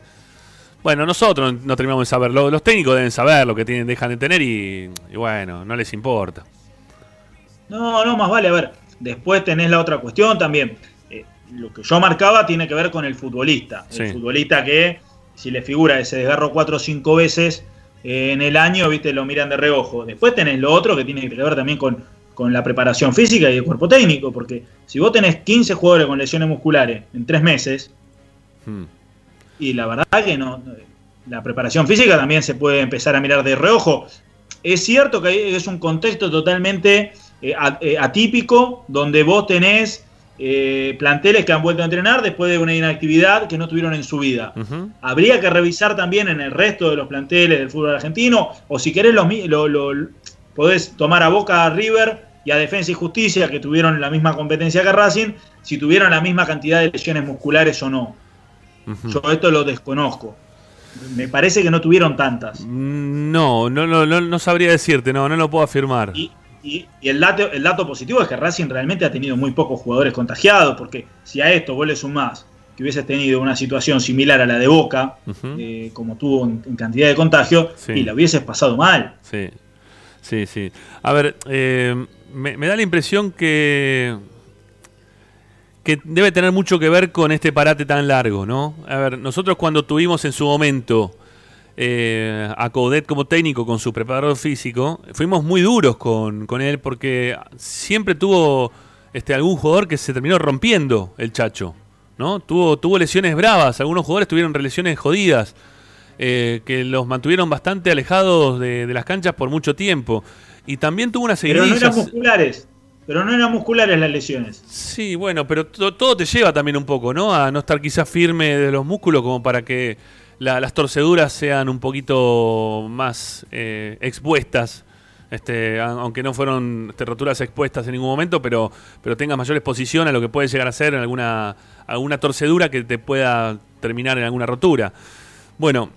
Bueno, 0.83 1.05
nosotros 1.05 1.53
no 1.63 1.75
terminamos 1.77 2.01
de 2.01 2.09
saberlo. 2.09 2.51
Los 2.51 2.61
técnicos 2.61 2.93
deben 2.95 3.09
saber 3.11 3.47
lo 3.47 3.55
que 3.55 3.63
tienen, 3.63 3.87
dejan 3.87 4.09
de 4.09 4.17
tener 4.17 4.41
y, 4.41 4.89
y 5.11 5.15
bueno, 5.15 5.63
no 5.63 5.77
les 5.77 5.93
importa. 5.93 6.43
No, 7.69 8.03
no, 8.03 8.17
más 8.17 8.29
vale. 8.29 8.49
A 8.49 8.51
ver, 8.51 8.71
después 8.99 9.45
tenés 9.45 9.69
la 9.69 9.79
otra 9.79 9.97
cuestión 9.99 10.37
también. 10.37 10.77
Eh, 11.09 11.23
lo 11.53 11.73
que 11.73 11.83
yo 11.83 11.99
marcaba 12.01 12.45
tiene 12.45 12.67
que 12.67 12.73
ver 12.75 12.91
con 12.91 13.05
el 13.05 13.15
futbolista. 13.15 13.85
El 13.91 14.07
Sí. 14.07 14.13
futbolista 14.13 14.63
que, 14.63 14.99
si 15.35 15.51
le 15.51 15.61
figura 15.61 15.99
ese 15.99 16.17
desgarro 16.17 16.51
cuatro 16.51 16.77
o 16.77 16.79
cinco 16.79 17.15
veces 17.15 17.63
eh, 18.03 18.31
en 18.31 18.41
el 18.41 18.57
año, 18.57 18.89
viste, 18.89 19.13
lo 19.13 19.25
miran 19.25 19.49
de 19.49 19.57
reojo. 19.57 20.05
Después 20.05 20.35
tenés 20.35 20.59
lo 20.59 20.71
otro 20.71 20.95
que 20.95 21.05
tiene 21.05 21.29
que 21.29 21.35
ver 21.35 21.55
también 21.55 21.77
con, 21.77 22.03
con 22.33 22.51
la 22.53 22.63
preparación 22.63 23.13
física 23.13 23.49
y 23.49 23.57
el 23.57 23.63
cuerpo 23.63 23.87
técnico. 23.87 24.31
Porque 24.31 24.63
si 24.85 24.99
vos 24.99 25.11
tenés 25.11 25.37
15 25.37 25.73
jugadores 25.73 26.07
con 26.07 26.17
lesiones 26.17 26.47
musculares 26.47 27.03
en 27.13 27.25
tres 27.25 27.41
meses, 27.41 27.91
Hmm. 28.65 28.83
y 29.59 29.73
la 29.73 29.87
verdad 29.87 30.25
que 30.25 30.37
no. 30.37 30.61
La 31.29 31.41
preparación 31.41 31.87
física 31.87 32.17
también 32.17 32.43
se 32.43 32.55
puede 32.55 32.81
empezar 32.81 33.15
a 33.15 33.21
mirar 33.21 33.43
de 33.43 33.55
reojo. 33.55 34.07
Es 34.63 34.83
cierto 34.83 35.21
que 35.21 35.55
es 35.55 35.67
un 35.67 35.79
contexto 35.79 36.29
totalmente 36.29 37.13
eh, 37.41 37.55
eh, 37.81 37.97
atípico 37.99 38.83
donde 38.87 39.23
vos 39.23 39.47
tenés 39.47 40.04
eh, 40.37 40.95
planteles 40.99 41.45
que 41.45 41.53
han 41.53 41.61
vuelto 41.61 41.81
a 41.81 41.85
entrenar 41.85 42.21
después 42.21 42.51
de 42.51 42.57
una 42.57 42.73
inactividad 42.75 43.47
que 43.47 43.57
no 43.57 43.67
tuvieron 43.67 43.93
en 43.93 44.03
su 44.03 44.19
vida. 44.19 44.53
Habría 45.01 45.39
que 45.39 45.49
revisar 45.49 45.95
también 45.95 46.27
en 46.27 46.41
el 46.41 46.51
resto 46.51 46.89
de 46.89 46.97
los 46.97 47.07
planteles 47.07 47.59
del 47.59 47.69
fútbol 47.69 47.95
argentino, 47.95 48.49
o 48.67 48.77
si 48.79 48.91
querés, 48.91 49.13
los, 49.13 49.27
lo, 49.47 49.67
lo- 49.67 50.07
podés 50.55 50.91
tomar 50.97 51.21
a 51.23 51.29
Boca, 51.29 51.65
a 51.65 51.69
River 51.69 52.25
y 52.45 52.51
a 52.51 52.57
Defensa 52.57 52.91
y 52.91 52.93
Justicia, 52.93 53.49
que 53.49 53.59
tuvieron 53.59 53.99
la 53.99 54.09
misma 54.09 54.35
competencia 54.35 54.83
que 54.83 54.91
Racing, 54.91 55.33
si 55.61 55.77
tuvieron 55.77 56.11
la 56.11 56.21
misma 56.21 56.45
cantidad 56.45 56.79
de 56.81 56.91
lesiones 56.91 57.25
musculares 57.25 57.81
o 57.83 57.89
no. 57.89 58.15
Yo 59.07 59.21
esto 59.31 59.49
lo 59.51 59.63
desconozco. 59.63 60.35
Me 61.15 61.27
parece 61.27 61.61
que 61.63 61.71
no 61.71 61.81
tuvieron 61.81 62.15
tantas. 62.15 62.61
Mm, 62.61 63.31
No, 63.31 63.69
no, 63.69 63.85
no, 63.87 64.05
no, 64.05 64.21
no 64.21 64.39
sabría 64.39 64.69
decirte, 64.69 65.11
no, 65.11 65.27
no 65.27 65.35
lo 65.35 65.49
puedo 65.49 65.63
afirmar. 65.63 66.11
Y, 66.13 66.31
y- 66.65 66.85
y 67.01 67.09
el, 67.09 67.19
dato, 67.19 67.51
el 67.51 67.61
dato 67.63 67.85
positivo 67.87 68.21
es 68.21 68.27
que 68.27 68.35
Racing 68.35 68.67
realmente 68.69 69.05
ha 69.05 69.11
tenido 69.11 69.37
muy 69.37 69.51
pocos 69.51 69.79
jugadores 69.81 70.11
contagiados, 70.13 70.75
porque 70.77 71.05
si 71.23 71.39
a 71.41 71.51
esto 71.53 71.75
vos 71.75 71.85
le 71.87 71.95
sumás 71.95 72.45
que 72.75 72.83
hubiese 72.83 73.03
tenido 73.03 73.39
una 73.39 73.55
situación 73.55 74.01
similar 74.01 74.41
a 74.41 74.45
la 74.45 74.57
de 74.59 74.67
Boca, 74.67 75.15
eh, 75.57 75.91
como 75.93 76.17
tuvo 76.17 76.43
en, 76.45 76.61
en 76.67 76.75
cantidad 76.75 77.07
de 77.07 77.15
contagio, 77.15 77.69
Sí. 77.75 77.93
y 77.93 78.03
la 78.03 78.13
hubieses 78.13 78.41
pasado 78.41 78.75
mal. 78.75 79.15
Sí, 79.21 79.49
sí, 80.21 80.45
sí. 80.45 80.71
A 81.01 81.13
ver, 81.13 81.37
eh, 81.47 81.95
me, 82.33 82.57
me 82.57 82.67
da 82.67 82.75
la 82.75 82.81
impresión 82.81 83.31
que 83.31 84.17
que 85.83 85.99
debe 86.03 86.31
tener 86.31 86.51
mucho 86.51 86.79
que 86.79 86.89
ver 86.89 87.11
con 87.11 87.31
este 87.31 87.53
parate 87.53 87.85
tan 87.85 88.07
largo, 88.07 88.45
¿no? 88.45 88.73
A 88.87 88.97
ver, 88.97 89.19
nosotros 89.19 89.55
cuando 89.55 89.85
tuvimos 89.85 90.25
en 90.25 90.31
su 90.31 90.43
momento 90.45 91.11
eh, 91.77 92.49
a 92.57 92.69
Coudet 92.69 93.05
como 93.05 93.25
técnico 93.25 93.65
con 93.65 93.79
su 93.79 93.91
preparador 93.93 94.37
físico, 94.37 95.01
fuimos 95.13 95.43
muy 95.43 95.61
duros 95.61 95.97
con, 95.97 96.45
con 96.47 96.61
él 96.61 96.79
porque 96.79 97.37
siempre 97.57 98.15
tuvo 98.15 98.71
este, 99.13 99.33
algún 99.33 99.57
jugador 99.57 99.87
que 99.87 99.97
se 99.97 100.13
terminó 100.13 100.37
rompiendo 100.39 101.13
el 101.17 101.31
chacho, 101.33 101.75
¿no? 102.17 102.39
Tuvo, 102.39 102.77
tuvo 102.77 102.97
lesiones 102.97 103.35
bravas, 103.35 103.79
algunos 103.81 104.05
jugadores 104.05 104.27
tuvieron 104.27 104.53
lesiones 104.53 104.97
jodidas 104.97 105.55
eh, 106.17 106.61
que 106.65 106.85
los 106.85 107.05
mantuvieron 107.07 107.49
bastante 107.49 107.91
alejados 107.91 108.59
de, 108.59 108.87
de 108.87 108.93
las 108.93 109.03
canchas 109.03 109.33
por 109.33 109.49
mucho 109.49 109.75
tiempo. 109.75 110.23
Y 110.65 110.77
también 110.77 111.11
tuvo 111.11 111.25
una 111.25 111.35
Pero 111.35 111.65
no 111.65 111.75
eran 111.75 111.95
musculares. 111.95 112.67
Pero 113.05 113.23
no 113.23 113.33
eran 113.33 113.51
musculares 113.51 113.99
las 113.99 114.09
lesiones. 114.09 114.63
Sí, 114.65 115.13
bueno, 115.15 115.45
pero 115.45 115.67
to- 115.67 115.93
todo 115.93 116.17
te 116.17 116.25
lleva 116.25 116.51
también 116.51 116.75
un 116.77 116.85
poco, 116.85 117.13
¿no? 117.13 117.35
A 117.35 117.51
no 117.51 117.59
estar 117.59 117.79
quizás 117.79 118.09
firme 118.09 118.57
de 118.57 118.71
los 118.71 118.83
músculos 118.83 119.21
como 119.21 119.43
para 119.43 119.63
que 119.63 119.97
la- 120.39 120.59
las 120.59 120.73
torceduras 120.73 121.31
sean 121.33 121.69
un 121.69 121.79
poquito 121.79 122.85
más 122.89 123.45
eh, 123.51 123.97
expuestas. 124.01 124.83
Este, 125.31 125.81
aunque 125.81 126.21
no 126.23 126.33
fueron 126.33 126.87
este, 126.91 127.03
roturas 127.03 127.41
expuestas 127.41 127.85
en 127.87 127.93
ningún 127.93 128.07
momento, 128.09 128.41
pero, 128.41 128.71
pero 129.01 129.17
tengas 129.17 129.37
mayor 129.37 129.57
exposición 129.57 130.07
a 130.07 130.11
lo 130.11 130.21
que 130.21 130.29
puede 130.29 130.47
llegar 130.47 130.67
a 130.67 130.71
ser 130.71 130.93
en 130.93 131.01
alguna, 131.01 131.55
alguna 131.87 132.19
torcedura 132.19 132.69
que 132.69 132.83
te 132.83 132.99
pueda 132.99 133.57
terminar 133.81 134.17
en 134.19 134.23
alguna 134.23 134.45
rotura. 134.45 134.93
Bueno, 135.57 135.89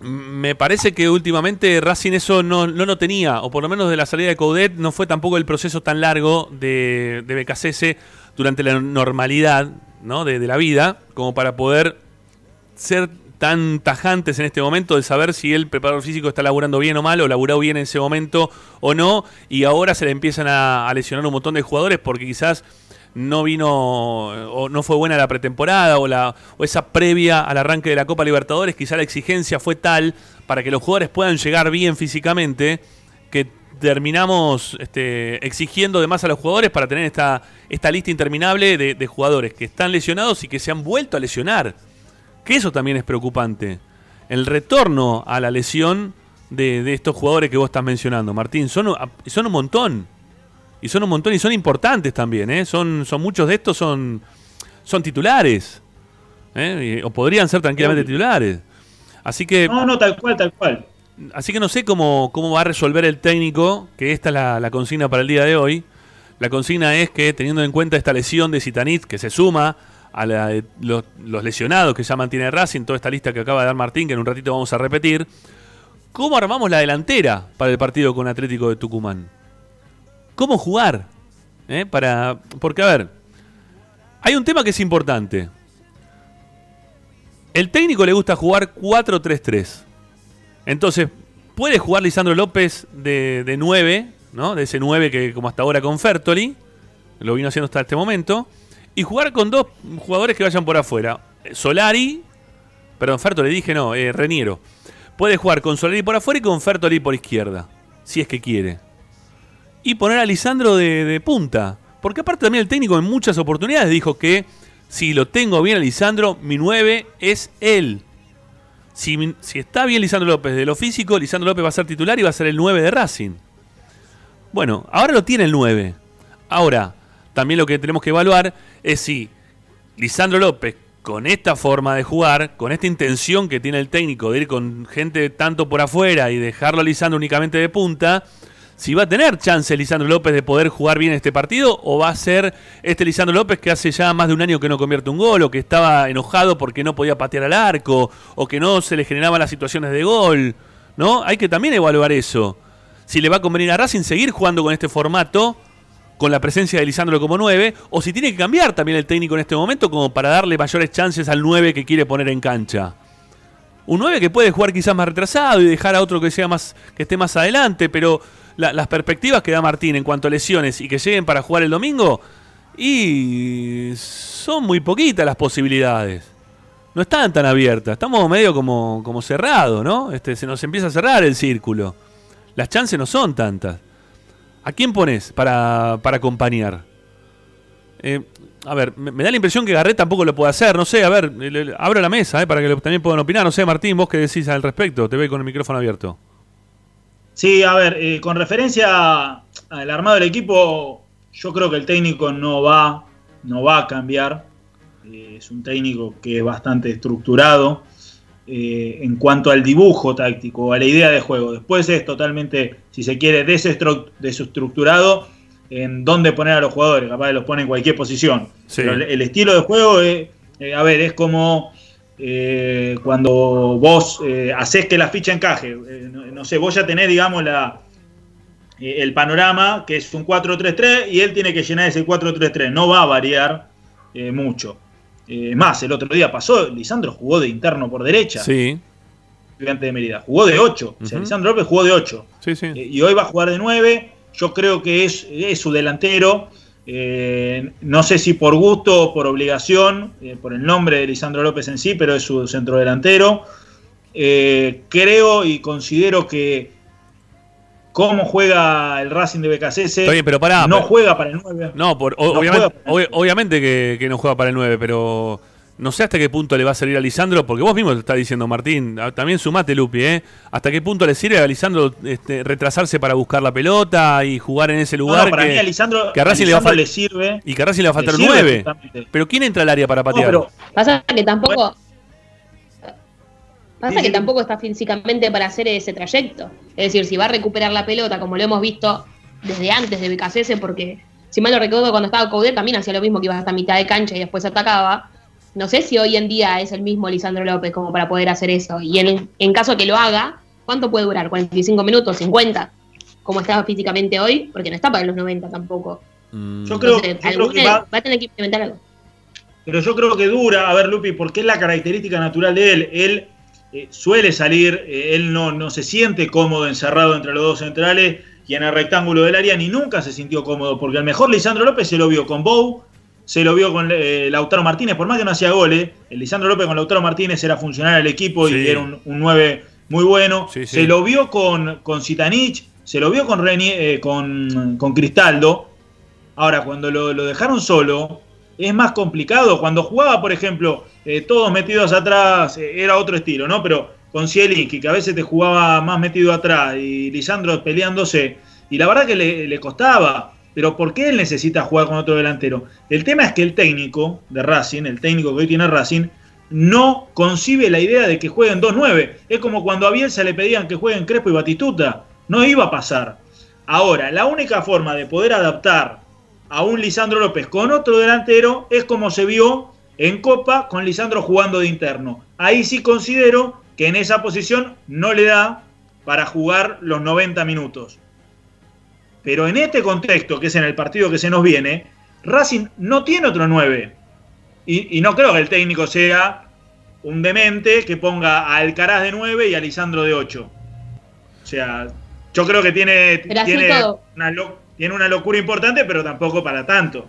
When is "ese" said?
17.84-18.00, 94.64-94.80, 231.88-232.06, 274.78-274.96, 285.68-285.92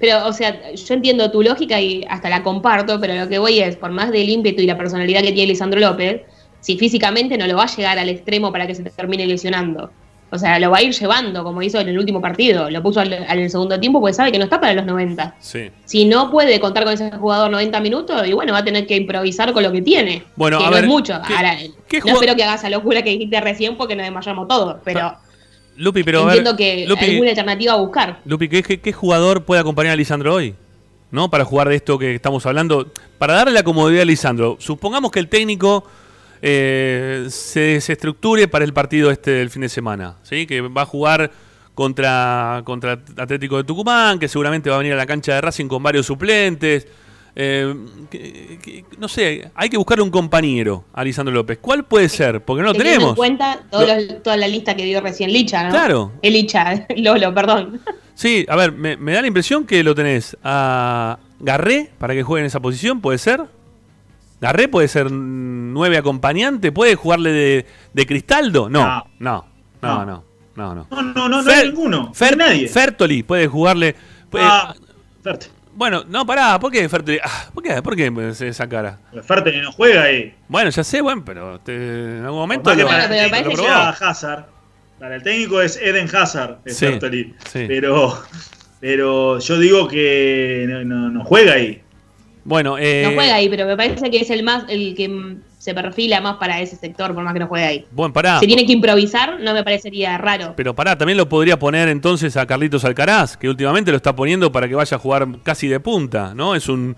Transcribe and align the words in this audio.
Pero, 0.00 0.26
o 0.26 0.32
sea, 0.32 0.72
yo 0.72 0.94
entiendo 0.94 1.30
tu 1.30 1.42
lógica 1.42 1.80
y 1.80 2.04
hasta 2.08 2.28
la 2.28 2.42
comparto, 2.42 2.98
pero 3.00 3.14
lo 3.14 3.28
que 3.28 3.38
voy 3.38 3.60
es, 3.60 3.76
por 3.76 3.90
más 3.90 4.10
del 4.10 4.28
ímpetu 4.28 4.62
y 4.62 4.66
la 4.66 4.76
personalidad 4.76 5.20
que 5.22 5.32
tiene 5.32 5.48
Lisandro 5.48 5.78
López, 5.80 6.22
si 6.60 6.76
físicamente 6.76 7.38
no 7.38 7.46
lo 7.46 7.56
va 7.56 7.64
a 7.64 7.76
llegar 7.76 7.98
al 7.98 8.08
extremo 8.08 8.50
para 8.50 8.66
que 8.66 8.74
se 8.74 8.82
termine 8.82 9.26
lesionando. 9.26 9.90
O 10.30 10.38
sea, 10.38 10.58
lo 10.58 10.70
va 10.70 10.78
a 10.78 10.82
ir 10.82 10.92
llevando, 10.92 11.44
como 11.44 11.62
hizo 11.62 11.78
en 11.78 11.88
el 11.88 11.96
último 11.96 12.20
partido. 12.20 12.68
Lo 12.68 12.82
puso 12.82 12.98
al, 12.98 13.12
al 13.28 13.48
segundo 13.50 13.78
tiempo 13.78 14.00
porque 14.00 14.14
sabe 14.14 14.32
que 14.32 14.38
no 14.38 14.44
está 14.44 14.60
para 14.60 14.72
los 14.74 14.84
90. 14.84 15.36
Sí. 15.38 15.70
Si 15.84 16.04
no 16.06 16.28
puede 16.32 16.58
contar 16.58 16.82
con 16.82 16.92
ese 16.94 17.12
jugador 17.12 17.52
90 17.52 17.78
minutos, 17.80 18.26
y 18.26 18.32
bueno, 18.32 18.52
va 18.52 18.58
a 18.58 18.64
tener 18.64 18.84
que 18.88 18.96
improvisar 18.96 19.52
con 19.52 19.62
lo 19.62 19.70
que 19.70 19.82
tiene. 19.82 20.24
Bueno, 20.34 20.58
que 20.58 20.64
a 20.64 20.68
no 20.70 20.74
ver, 20.74 20.84
es 20.84 20.90
mucho. 20.90 21.20
¿qué- 21.28 21.34
Ahora, 21.36 21.56
qué 21.86 22.00
no 22.00 22.14
espero 22.14 22.34
que 22.34 22.42
haga 22.42 22.54
esa 22.56 22.68
locura 22.70 23.02
que 23.02 23.10
dijiste 23.10 23.40
recién 23.40 23.76
porque 23.76 23.94
nos 23.94 24.04
desmayamos 24.06 24.48
todos, 24.48 24.78
pero 24.82 25.14
Lupi, 25.76 26.02
pero 26.04 26.22
a 26.22 26.26
ver, 26.26 26.38
entiendo 26.38 26.56
que 26.56 26.86
Lupi, 26.86 27.04
alguna 27.04 27.30
alternativa 27.30 27.72
a 27.72 27.76
buscar. 27.76 28.20
Lupi, 28.24 28.48
¿qué, 28.48 28.62
qué, 28.62 28.80
qué 28.80 28.92
jugador 28.92 29.44
puede 29.44 29.60
acompañar 29.60 29.92
a 29.92 29.96
Lisandro 29.96 30.34
hoy? 30.34 30.54
¿No? 31.10 31.30
Para 31.30 31.44
jugar 31.44 31.68
de 31.68 31.76
esto 31.76 31.98
que 31.98 32.14
estamos 32.14 32.44
hablando. 32.46 32.92
Para 33.18 33.34
darle 33.34 33.52
la 33.52 33.62
comodidad 33.62 34.02
a 34.02 34.04
Lisandro. 34.04 34.56
Supongamos 34.58 35.10
que 35.10 35.20
el 35.20 35.28
técnico 35.28 35.84
eh, 36.42 37.26
se 37.30 37.60
desestructure 37.60 38.48
para 38.48 38.64
el 38.64 38.72
partido 38.72 39.10
este 39.10 39.30
del 39.30 39.50
fin 39.50 39.62
de 39.62 39.68
semana. 39.68 40.16
¿sí? 40.22 40.46
Que 40.46 40.60
va 40.60 40.82
a 40.82 40.86
jugar 40.86 41.30
contra, 41.74 42.62
contra 42.64 43.00
Atlético 43.16 43.56
de 43.56 43.64
Tucumán, 43.64 44.18
que 44.18 44.28
seguramente 44.28 44.70
va 44.70 44.76
a 44.76 44.78
venir 44.78 44.92
a 44.92 44.96
la 44.96 45.06
cancha 45.06 45.34
de 45.34 45.40
Racing 45.40 45.66
con 45.66 45.82
varios 45.82 46.06
suplentes. 46.06 46.86
Eh, 47.36 47.74
que- 48.10 48.58
que- 48.62 48.84
no 48.98 49.08
sé, 49.08 49.50
hay 49.56 49.68
que 49.68 49.76
buscarle 49.76 50.04
un 50.04 50.10
compañero 50.10 50.84
a 50.92 51.02
Lisandro 51.02 51.34
López. 51.34 51.58
¿Cuál 51.60 51.84
puede 51.84 52.08
ser? 52.08 52.44
Porque 52.44 52.62
no 52.62 52.68
lo 52.68 52.72
Teniendo 52.74 52.92
tenemos. 52.92 53.10
en 53.10 53.16
cuenta 53.16 53.58
todos 53.70 53.88
los- 53.88 54.22
toda 54.22 54.36
la 54.36 54.46
lista 54.46 54.76
que 54.76 54.84
dio 54.84 55.00
recién 55.00 55.32
Licha, 55.32 55.64
¿no? 55.64 55.70
Claro. 55.70 56.12
El 56.22 56.32
Licha, 56.34 56.86
Lolo, 56.96 57.34
perdón. 57.34 57.80
Sí, 58.14 58.46
a 58.48 58.54
ver, 58.54 58.70
me, 58.72 58.96
me 58.96 59.12
da 59.12 59.20
la 59.22 59.26
impresión 59.26 59.66
que 59.66 59.82
lo 59.82 59.94
tenés 59.96 60.36
a 60.44 61.18
Garré 61.40 61.90
para 61.98 62.14
que 62.14 62.22
juegue 62.22 62.42
en 62.42 62.46
esa 62.46 62.60
posición, 62.60 63.00
¿puede 63.00 63.18
ser? 63.18 63.42
Garré 64.40 64.68
puede 64.68 64.86
ser 64.88 65.10
nueve 65.10 65.96
acompañante, 65.96 66.70
¿puede 66.70 66.94
jugarle 66.94 67.32
de, 67.32 67.66
de 67.94 68.06
Cristaldo? 68.06 68.68
No, 68.68 68.80
no, 69.18 69.44
no, 69.82 70.04
no, 70.04 70.04
no, 70.04 70.74
no. 70.74 70.86
No, 70.90 71.02
no, 71.02 71.12
no, 71.28 71.28
no 71.28 71.42
Fer- 71.42 71.54
hay 71.62 71.68
ninguno. 71.68 72.12
Fer- 72.14 72.36
no 72.36 72.44
hay 72.44 72.50
nadie. 72.50 72.68
Fertoli 72.68 73.22
puede 73.24 73.48
jugarle. 73.48 73.96
puede- 74.30 74.44
Ah. 74.46 74.74
Bueno, 75.76 76.04
no, 76.08 76.24
pará, 76.24 76.58
¿por 76.60 76.70
qué 76.70 76.88
Fertoli? 76.88 77.18
Ah, 77.22 77.46
¿Por 77.52 77.62
qué? 77.62 77.82
¿Por 77.82 77.96
qué 77.96 78.12
esa 78.40 78.68
cara? 78.68 78.98
Ferte 79.22 79.52
no 79.60 79.72
juega 79.72 80.04
ahí. 80.04 80.32
Bueno, 80.48 80.70
ya 80.70 80.84
sé, 80.84 81.00
bueno, 81.00 81.22
pero 81.24 81.58
te- 81.60 81.74
en 82.18 82.24
algún 82.24 82.38
momento 82.40 82.70
más 82.70 82.76
que 82.76 82.82
lo, 82.82 82.88
para 82.88 83.08
pero 83.08 83.56
lo. 83.56 83.66
Hazard. 84.08 84.44
Para 85.00 85.16
el 85.16 85.22
técnico 85.22 85.60
es 85.60 85.76
Eden 85.76 86.08
Hazard, 86.14 86.58
es 86.64 86.76
Sí, 86.76 86.86
Fertoli. 86.86 87.34
sí. 87.52 87.64
Pero, 87.66 88.22
pero 88.80 89.38
yo 89.40 89.58
digo 89.58 89.88
que 89.88 90.64
no, 90.68 90.84
no- 90.84 91.10
no 91.10 91.24
juega 91.24 91.54
ahí. 91.54 91.82
Bueno, 92.44 92.76
eh, 92.78 93.02
No 93.06 93.14
juega 93.14 93.34
ahí, 93.34 93.48
pero 93.48 93.66
me 93.66 93.76
parece 93.76 94.10
que 94.10 94.20
es 94.20 94.30
el 94.30 94.42
más, 94.44 94.64
el 94.68 94.94
que 94.94 95.36
se 95.64 95.72
perfila 95.72 96.20
más 96.20 96.36
para 96.36 96.60
ese 96.60 96.76
sector, 96.76 97.14
por 97.14 97.24
más 97.24 97.32
que 97.32 97.40
no 97.40 97.46
juegue 97.46 97.64
ahí. 97.64 97.86
Bueno, 97.90 98.12
pará. 98.12 98.38
Si 98.38 98.46
tiene 98.46 98.66
que 98.66 98.72
improvisar, 98.72 99.40
no 99.40 99.54
me 99.54 99.64
parecería 99.64 100.18
raro. 100.18 100.52
Pero 100.54 100.74
pará, 100.74 100.98
también 100.98 101.16
lo 101.16 101.26
podría 101.26 101.58
poner 101.58 101.88
entonces 101.88 102.36
a 102.36 102.44
Carlitos 102.44 102.84
Alcaraz, 102.84 103.38
que 103.38 103.48
últimamente 103.48 103.90
lo 103.90 103.96
está 103.96 104.14
poniendo 104.14 104.52
para 104.52 104.68
que 104.68 104.74
vaya 104.74 104.98
a 104.98 105.00
jugar 105.00 105.26
casi 105.42 105.66
de 105.66 105.80
punta, 105.80 106.34
¿no? 106.34 106.54
Es 106.54 106.68
un, 106.68 106.94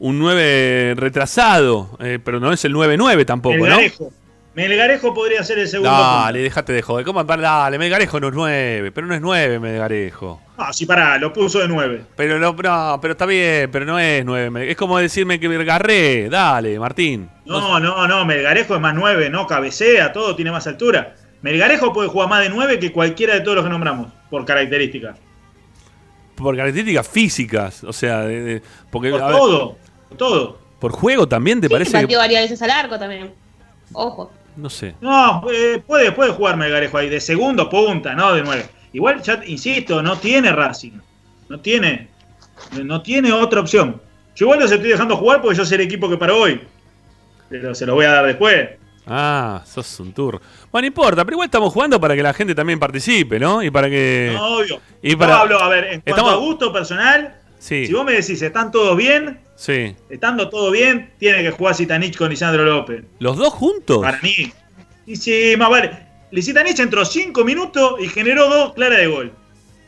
un 0.00 0.18
9 0.18 0.94
retrasado, 0.96 1.96
eh, 2.00 2.18
pero 2.24 2.40
no 2.40 2.52
es 2.52 2.64
el 2.64 2.74
9-9 2.74 3.24
tampoco, 3.24 3.54
¿no? 3.54 3.62
Melgarejo. 3.62 4.10
Melgarejo 4.56 5.14
podría 5.14 5.44
ser 5.44 5.60
el 5.60 5.68
segundo. 5.68 5.88
Dale, 5.88 6.40
dejate 6.40 6.72
de 6.72 6.82
joder. 6.82 7.06
¿Cómo? 7.06 7.22
Dale, 7.22 7.78
Melgarejo 7.78 8.18
no 8.18 8.26
es 8.30 8.34
9, 8.34 8.90
pero 8.90 9.06
no 9.06 9.14
es 9.14 9.20
9 9.20 9.60
Melgarejo. 9.60 10.40
No, 10.58 10.72
sí, 10.72 10.86
pará, 10.86 11.16
lo 11.18 11.32
puso 11.32 11.60
de 11.60 11.68
9. 11.68 12.04
Pero 12.16 12.38
no, 12.40 12.52
no, 12.52 13.00
pero 13.00 13.12
está 13.12 13.24
bien, 13.26 13.70
pero 13.70 13.84
no 13.84 13.96
es 13.98 14.24
9. 14.24 14.68
Es 14.70 14.76
como 14.76 14.98
decirme 14.98 15.38
que 15.38 15.64
Garré, 15.64 16.28
dale, 16.28 16.78
Martín. 16.80 17.30
No, 17.46 17.78
no, 17.78 18.08
no, 18.08 18.24
Melgarejo 18.24 18.74
es 18.74 18.80
más 18.80 18.92
9, 18.94 19.30
no 19.30 19.46
cabecea, 19.46 20.12
todo 20.12 20.34
tiene 20.34 20.50
más 20.50 20.66
altura. 20.66 21.14
Melgarejo 21.42 21.92
puede 21.92 22.08
jugar 22.08 22.28
más 22.28 22.42
de 22.42 22.48
9 22.50 22.80
que 22.80 22.90
cualquiera 22.90 23.34
de 23.34 23.40
todos 23.42 23.54
los 23.58 23.64
que 23.64 23.70
nombramos, 23.70 24.12
por 24.28 24.44
características. 24.44 25.16
Por 26.34 26.56
características 26.56 27.06
físicas, 27.08 27.84
o 27.84 27.92
sea, 27.92 28.22
de- 28.22 28.40
de- 28.42 28.62
porque 28.90 29.10
Por 29.10 29.20
ver, 29.20 29.30
todo, 29.30 29.76
por 30.08 30.18
todo. 30.18 30.58
por 30.80 30.90
juego 30.92 31.28
también 31.28 31.60
te 31.60 31.68
Sí, 31.68 31.72
parece, 31.72 31.92
pateó 32.02 32.18
varias 32.18 32.42
veces 32.42 32.60
al 32.62 32.70
arco 32.70 32.98
también. 32.98 33.32
Ojo. 33.92 34.32
no 34.56 34.68
sé. 34.68 34.96
No, 35.00 35.42
eh, 35.52 35.80
puede, 35.86 36.10
puede 36.10 36.32
jugar 36.32 36.56
Melgarejo 36.56 36.98
ahí, 36.98 37.08
de 37.08 37.20
segundo 37.20 37.70
punta, 37.70 38.14
no 38.14 38.32
de 38.34 38.42
9. 38.42 38.64
Igual, 38.98 39.22
ya 39.22 39.40
insisto, 39.46 40.02
no 40.02 40.18
tiene 40.18 40.50
Racing. 40.50 40.90
No 41.48 41.60
tiene. 41.60 42.08
No 42.82 43.00
tiene 43.00 43.30
otra 43.32 43.60
opción. 43.60 44.02
Yo 44.34 44.46
igual 44.46 44.58
los 44.58 44.72
estoy 44.72 44.88
dejando 44.90 45.16
jugar 45.16 45.40
porque 45.40 45.56
yo 45.56 45.64
soy 45.64 45.76
el 45.76 45.82
equipo 45.82 46.10
que 46.10 46.16
para 46.16 46.34
hoy. 46.34 46.60
Pero 47.48 47.76
se 47.76 47.86
los 47.86 47.94
voy 47.94 48.06
a 48.06 48.10
dar 48.10 48.26
después. 48.26 48.70
Ah, 49.06 49.62
sos 49.64 50.00
un 50.00 50.12
tour. 50.12 50.40
Bueno, 50.72 50.82
no 50.82 50.86
importa, 50.88 51.24
pero 51.24 51.36
igual 51.36 51.46
estamos 51.46 51.72
jugando 51.72 52.00
para 52.00 52.16
que 52.16 52.24
la 52.24 52.34
gente 52.34 52.56
también 52.56 52.80
participe, 52.80 53.38
¿no? 53.38 53.62
Y 53.62 53.70
para 53.70 53.88
que. 53.88 54.32
No, 54.34 54.56
obvio. 54.56 54.80
y 55.00 55.14
para- 55.14 55.38
Pablo, 55.38 55.60
a 55.62 55.68
ver, 55.68 55.84
en 55.84 56.00
cuanto 56.00 56.10
Estamos- 56.10 56.32
a 56.32 56.36
gusto 56.36 56.72
personal, 56.72 57.36
Sí, 57.60 57.86
si 57.86 57.92
vos 57.92 58.04
me 58.04 58.14
decís, 58.14 58.42
¿están 58.42 58.72
todos 58.72 58.96
bien? 58.96 59.38
sí. 59.54 59.94
Estando 60.10 60.48
todo 60.50 60.72
bien, 60.72 61.12
tiene 61.20 61.44
que 61.44 61.52
jugar 61.52 61.76
Zitanich 61.76 62.16
con 62.18 62.30
Lisandro 62.30 62.64
López. 62.64 63.04
¿Los 63.20 63.36
dos 63.36 63.52
juntos? 63.54 63.98
Para 64.02 64.20
mí. 64.22 64.52
Y 65.06 65.14
sí, 65.14 65.54
más 65.56 65.70
vale. 65.70 66.07
Lizitanich 66.30 66.78
entró 66.80 67.04
5 67.04 67.44
minutos 67.44 67.94
y 68.00 68.08
generó 68.08 68.48
dos 68.48 68.74
claras 68.74 68.98
de 68.98 69.06
gol. 69.06 69.32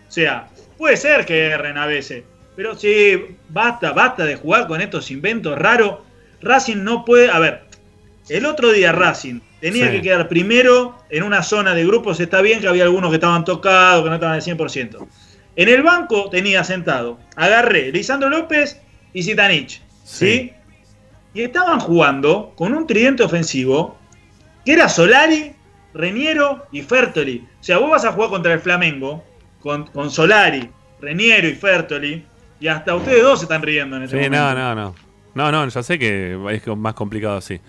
O 0.08 0.10
sea, 0.10 0.48
puede 0.78 0.96
ser 0.96 1.24
que 1.26 1.46
erren 1.48 1.76
a 1.78 1.86
veces. 1.86 2.24
Pero 2.56 2.76
sí, 2.76 3.36
basta, 3.48 3.92
basta 3.92 4.24
de 4.24 4.36
jugar 4.36 4.66
con 4.66 4.80
estos 4.80 5.10
inventos 5.10 5.58
raros. 5.58 6.00
Racing 6.42 6.78
no 6.82 7.04
puede. 7.04 7.30
A 7.30 7.38
ver, 7.38 7.62
el 8.28 8.46
otro 8.46 8.70
día 8.72 8.92
Racing 8.92 9.40
tenía 9.60 9.86
Sí. 9.86 9.92
que 9.92 10.02
quedar 10.02 10.28
primero 10.28 10.96
en 11.10 11.22
una 11.22 11.42
zona 11.42 11.74
de 11.74 11.84
grupos. 11.86 12.18
Está 12.20 12.40
bien 12.40 12.60
que 12.60 12.68
había 12.68 12.84
algunos 12.84 13.10
que 13.10 13.16
estaban 13.16 13.44
tocados, 13.44 14.02
que 14.02 14.08
no 14.08 14.14
estaban 14.14 14.34
al 14.36 14.42
100%. 14.42 15.06
En 15.56 15.68
el 15.68 15.82
banco 15.82 16.30
tenía 16.30 16.64
sentado, 16.64 17.18
agarré 17.36 17.92
Lisandro 17.92 18.28
López 18.30 18.80
y 19.12 19.22
Zitanich. 19.22 19.82
¿sí? 20.04 20.26
Sí. 20.26 20.52
Y 21.34 21.42
estaban 21.42 21.78
jugando 21.80 22.52
con 22.56 22.72
un 22.74 22.86
tridente 22.86 23.22
ofensivo 23.22 23.96
que 24.64 24.72
era 24.72 24.88
Solari, 24.88 25.52
Reniero 25.94 26.66
y 26.72 26.82
Fertoli. 26.82 27.46
O 27.60 27.64
sea, 27.64 27.78
vos 27.78 27.90
vas 27.90 28.04
a 28.04 28.12
jugar 28.12 28.30
contra 28.30 28.52
el 28.52 28.60
Flamengo 28.60 29.24
con, 29.60 29.86
con 29.88 30.10
Solari, 30.10 30.68
Reniero 31.00 31.48
y 31.48 31.54
Fertoli. 31.54 32.24
Y 32.60 32.68
hasta 32.68 32.94
ustedes 32.94 33.22
dos 33.22 33.38
se 33.40 33.44
están 33.46 33.62
riendo 33.62 33.96
en 33.96 34.02
este 34.04 34.16
Sí, 34.16 34.22
momento. 34.28 34.54
no, 34.54 34.54
no, 34.54 34.74
no. 34.74 34.94
No, 35.34 35.50
no, 35.52 35.68
ya 35.68 35.82
sé 35.82 35.98
que 35.98 36.36
es 36.50 36.66
más 36.76 36.94
complicado 36.94 37.36
así. 37.38 37.60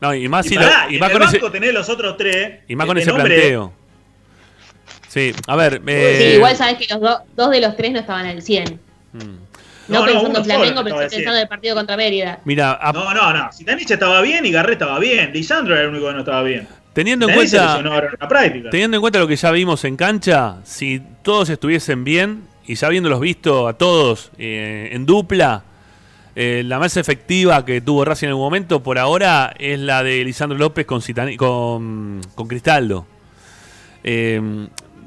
No, 0.00 0.14
y 0.14 0.28
más, 0.28 0.46
Y, 0.46 0.50
si 0.50 0.54
pará, 0.56 0.84
lo- 0.86 0.90
y 0.92 0.96
y 0.96 0.98
más 1.00 1.10
en 1.10 1.16
el 1.16 1.22
con 1.22 1.34
ese, 1.36 1.50
tenés 1.50 1.74
los 1.74 1.88
otros 1.88 2.16
tres. 2.16 2.60
y 2.68 2.76
más 2.76 2.86
con 2.86 2.96
que 2.96 3.02
ese 3.02 3.10
nombre- 3.10 3.34
planteo. 3.34 3.72
Sí, 5.08 5.32
a 5.46 5.56
ver. 5.56 5.74
Sí, 5.84 5.90
eh, 5.92 6.32
igual 6.36 6.54
sabes 6.56 6.76
que 6.76 6.86
los 6.92 7.00
do- 7.00 7.22
dos 7.34 7.50
de 7.50 7.60
los 7.60 7.76
tres 7.76 7.92
no 7.92 7.98
estaban 8.00 8.26
al 8.26 8.42
100. 8.42 8.78
mm. 9.12 9.18
No, 9.88 10.04
pensando 10.04 10.38
en 10.40 10.44
Flamengo, 10.44 10.84
pero 10.84 10.96
pensando 10.98 11.30
en 11.32 11.38
el 11.38 11.48
partido 11.48 11.74
contra 11.74 11.96
Mérida. 11.96 12.40
Mira, 12.44 12.78
a- 12.80 12.92
No, 12.92 13.14
no, 13.14 13.32
no. 13.32 13.50
Zitanich 13.52 13.90
estaba 13.90 14.20
bien 14.20 14.44
y 14.44 14.50
Garré 14.52 14.74
estaba 14.74 14.98
bien. 14.98 15.32
Lisandro 15.32 15.72
era 15.74 15.84
el 15.84 15.88
único 15.88 16.08
que 16.08 16.12
no 16.12 16.18
estaba 16.18 16.42
bien. 16.42 16.68
Teniendo 16.98 17.26
en 17.28 17.34
cuenta. 17.36 17.82
Teniendo 18.70 18.96
en 18.96 19.00
cuenta 19.00 19.18
lo 19.20 19.28
que 19.28 19.36
ya 19.36 19.50
vimos 19.52 19.84
en 19.84 19.96
cancha, 19.96 20.56
si 20.64 21.00
todos 21.22 21.48
estuviesen 21.48 22.04
bien 22.04 22.42
y 22.66 22.74
ya 22.74 22.88
habiéndolos 22.88 23.20
visto 23.20 23.68
a 23.68 23.74
todos 23.78 24.30
eh, 24.38 24.90
en 24.92 25.06
dupla, 25.06 25.62
eh, 26.34 26.62
la 26.64 26.78
más 26.78 26.96
efectiva 26.96 27.64
que 27.64 27.80
tuvo 27.80 28.04
Racing 28.04 28.26
en 28.26 28.30
algún 28.30 28.44
momento 28.44 28.82
por 28.82 28.98
ahora 28.98 29.54
es 29.58 29.78
la 29.78 30.02
de 30.02 30.24
Lisandro 30.24 30.58
López 30.58 30.86
con, 30.86 31.00
Citani- 31.00 31.36
con, 31.36 32.20
con 32.34 32.46
Cristaldo. 32.48 33.06
Eh, 34.04 34.40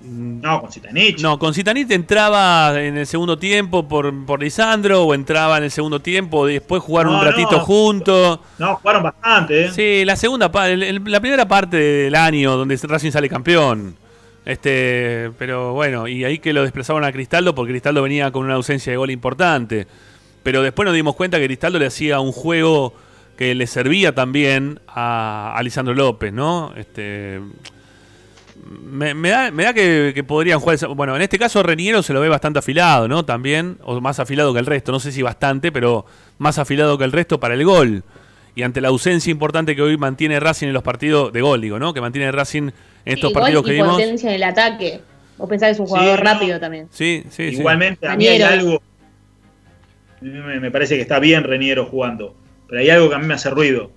No, 0.03 0.61
con 0.61 0.71
Zitanich. 0.71 1.19
no, 1.21 1.37
con 1.37 1.53
Citanit 1.53 1.91
entraba 1.91 2.81
en 2.81 2.97
el 2.97 3.05
segundo 3.05 3.37
tiempo 3.37 3.87
por, 3.87 4.25
por 4.25 4.41
Lisandro 4.41 5.03
o 5.03 5.13
entraba 5.13 5.57
en 5.59 5.65
el 5.65 5.71
segundo 5.71 5.99
tiempo, 5.99 6.47
después 6.47 6.81
jugaron 6.81 7.13
No, 7.13 7.19
un 7.19 7.25
ratito 7.25 7.57
no. 7.57 7.59
juntos. 7.59 8.39
No, 8.57 8.75
jugaron 8.77 9.03
bastante, 9.03 9.65
¿eh? 9.65 9.71
Sí, 9.71 10.05
la 10.05 10.15
segunda 10.15 10.51
la 10.55 11.19
primera 11.19 11.47
parte 11.47 11.77
del 11.77 12.15
año 12.15 12.57
donde 12.57 12.75
Racing 12.77 13.11
sale 13.11 13.29
campeón. 13.29 13.95
Este, 14.43 15.29
pero 15.37 15.73
bueno, 15.73 16.07
y 16.07 16.23
ahí 16.23 16.39
que 16.39 16.51
lo 16.51 16.63
desplazaron 16.63 17.03
a 17.03 17.11
Cristaldo 17.11 17.53
porque 17.53 17.71
Cristaldo 17.73 18.01
venía 18.01 18.31
con 18.31 18.43
una 18.45 18.55
ausencia 18.55 18.91
de 18.91 18.97
gol 18.97 19.11
importante. 19.11 19.85
Pero 20.41 20.63
después 20.63 20.85
nos 20.87 20.95
dimos 20.95 21.15
cuenta 21.15 21.37
que 21.37 21.45
Cristaldo 21.45 21.77
le 21.77 21.85
hacía 21.85 22.19
un 22.19 22.31
juego 22.31 22.95
que 23.37 23.53
le 23.53 23.67
servía 23.67 24.15
también 24.15 24.79
a, 24.87 25.53
a 25.55 25.61
Lisandro 25.63 25.93
López, 25.93 26.33
¿no? 26.33 26.73
Este 26.75 27.39
me, 28.83 29.13
me 29.13 29.29
da, 29.29 29.51
me 29.51 29.63
da 29.63 29.73
que, 29.73 30.11
que 30.15 30.23
podrían 30.23 30.59
jugar. 30.59 30.75
esa- 30.75 30.87
Bueno, 30.87 31.15
en 31.15 31.21
este 31.21 31.37
caso 31.39 31.61
Reniero 31.63 32.01
se 32.03 32.13
lo 32.13 32.21
ve 32.21 32.29
bastante 32.29 32.59
afilado, 32.59 33.07
¿no? 33.07 33.25
También, 33.25 33.77
o 33.83 33.99
más 34.01 34.19
afilado 34.19 34.53
que 34.53 34.59
el 34.59 34.65
resto. 34.65 34.91
No 34.91 34.99
sé 34.99 35.11
si 35.11 35.21
bastante, 35.21 35.71
pero 35.71 36.05
más 36.37 36.57
afilado 36.59 36.97
que 36.97 37.03
el 37.03 37.11
resto 37.11 37.39
para 37.39 37.53
el 37.55 37.63
gol. 37.65 38.03
Y 38.55 38.63
ante 38.63 38.81
la 38.81 38.89
ausencia 38.89 39.31
importante 39.31 39.75
que 39.75 39.81
hoy 39.81 39.97
mantiene 39.97 40.39
Racing 40.39 40.67
en 40.67 40.73
los 40.73 40.83
partidos 40.83 41.31
de 41.31 41.41
gol, 41.41 41.61
digo, 41.61 41.79
¿no? 41.79 41.93
Que 41.93 42.01
mantiene 42.01 42.31
Racing 42.31 42.63
en 42.63 42.73
estos 43.13 43.29
Sí, 43.29 43.33
partidos 43.33 43.61
gol 43.63 43.69
que 43.69 43.75
y 43.77 43.81
vimos. 43.81 43.93
potencia 43.93 44.29
en 44.29 44.35
el 44.35 44.43
ataque. 44.43 45.01
Vos 45.37 45.49
pensás 45.49 45.67
que 45.69 45.71
es 45.73 45.79
un 45.79 45.87
Sí, 45.87 45.91
jugador 45.93 46.19
no. 46.19 46.25
rápido 46.31 46.59
también. 46.59 46.87
Sí, 46.91 47.23
sí, 47.29 47.49
sí. 47.51 47.57
Igualmente, 47.57 48.07
a 48.07 48.15
mí 48.15 48.27
hay 48.27 48.41
algo. 48.41 48.81
Me, 50.21 50.59
me 50.59 50.69
parece 50.71 50.95
que 50.95 51.01
está 51.01 51.19
bien 51.19 51.43
Reniero 51.43 51.85
jugando. 51.85 52.35
Pero 52.67 52.81
hay 52.81 52.89
algo 52.89 53.09
que 53.09 53.15
a 53.15 53.19
mí 53.19 53.25
me 53.25 53.33
hace 53.33 53.49
ruido. 53.49 53.91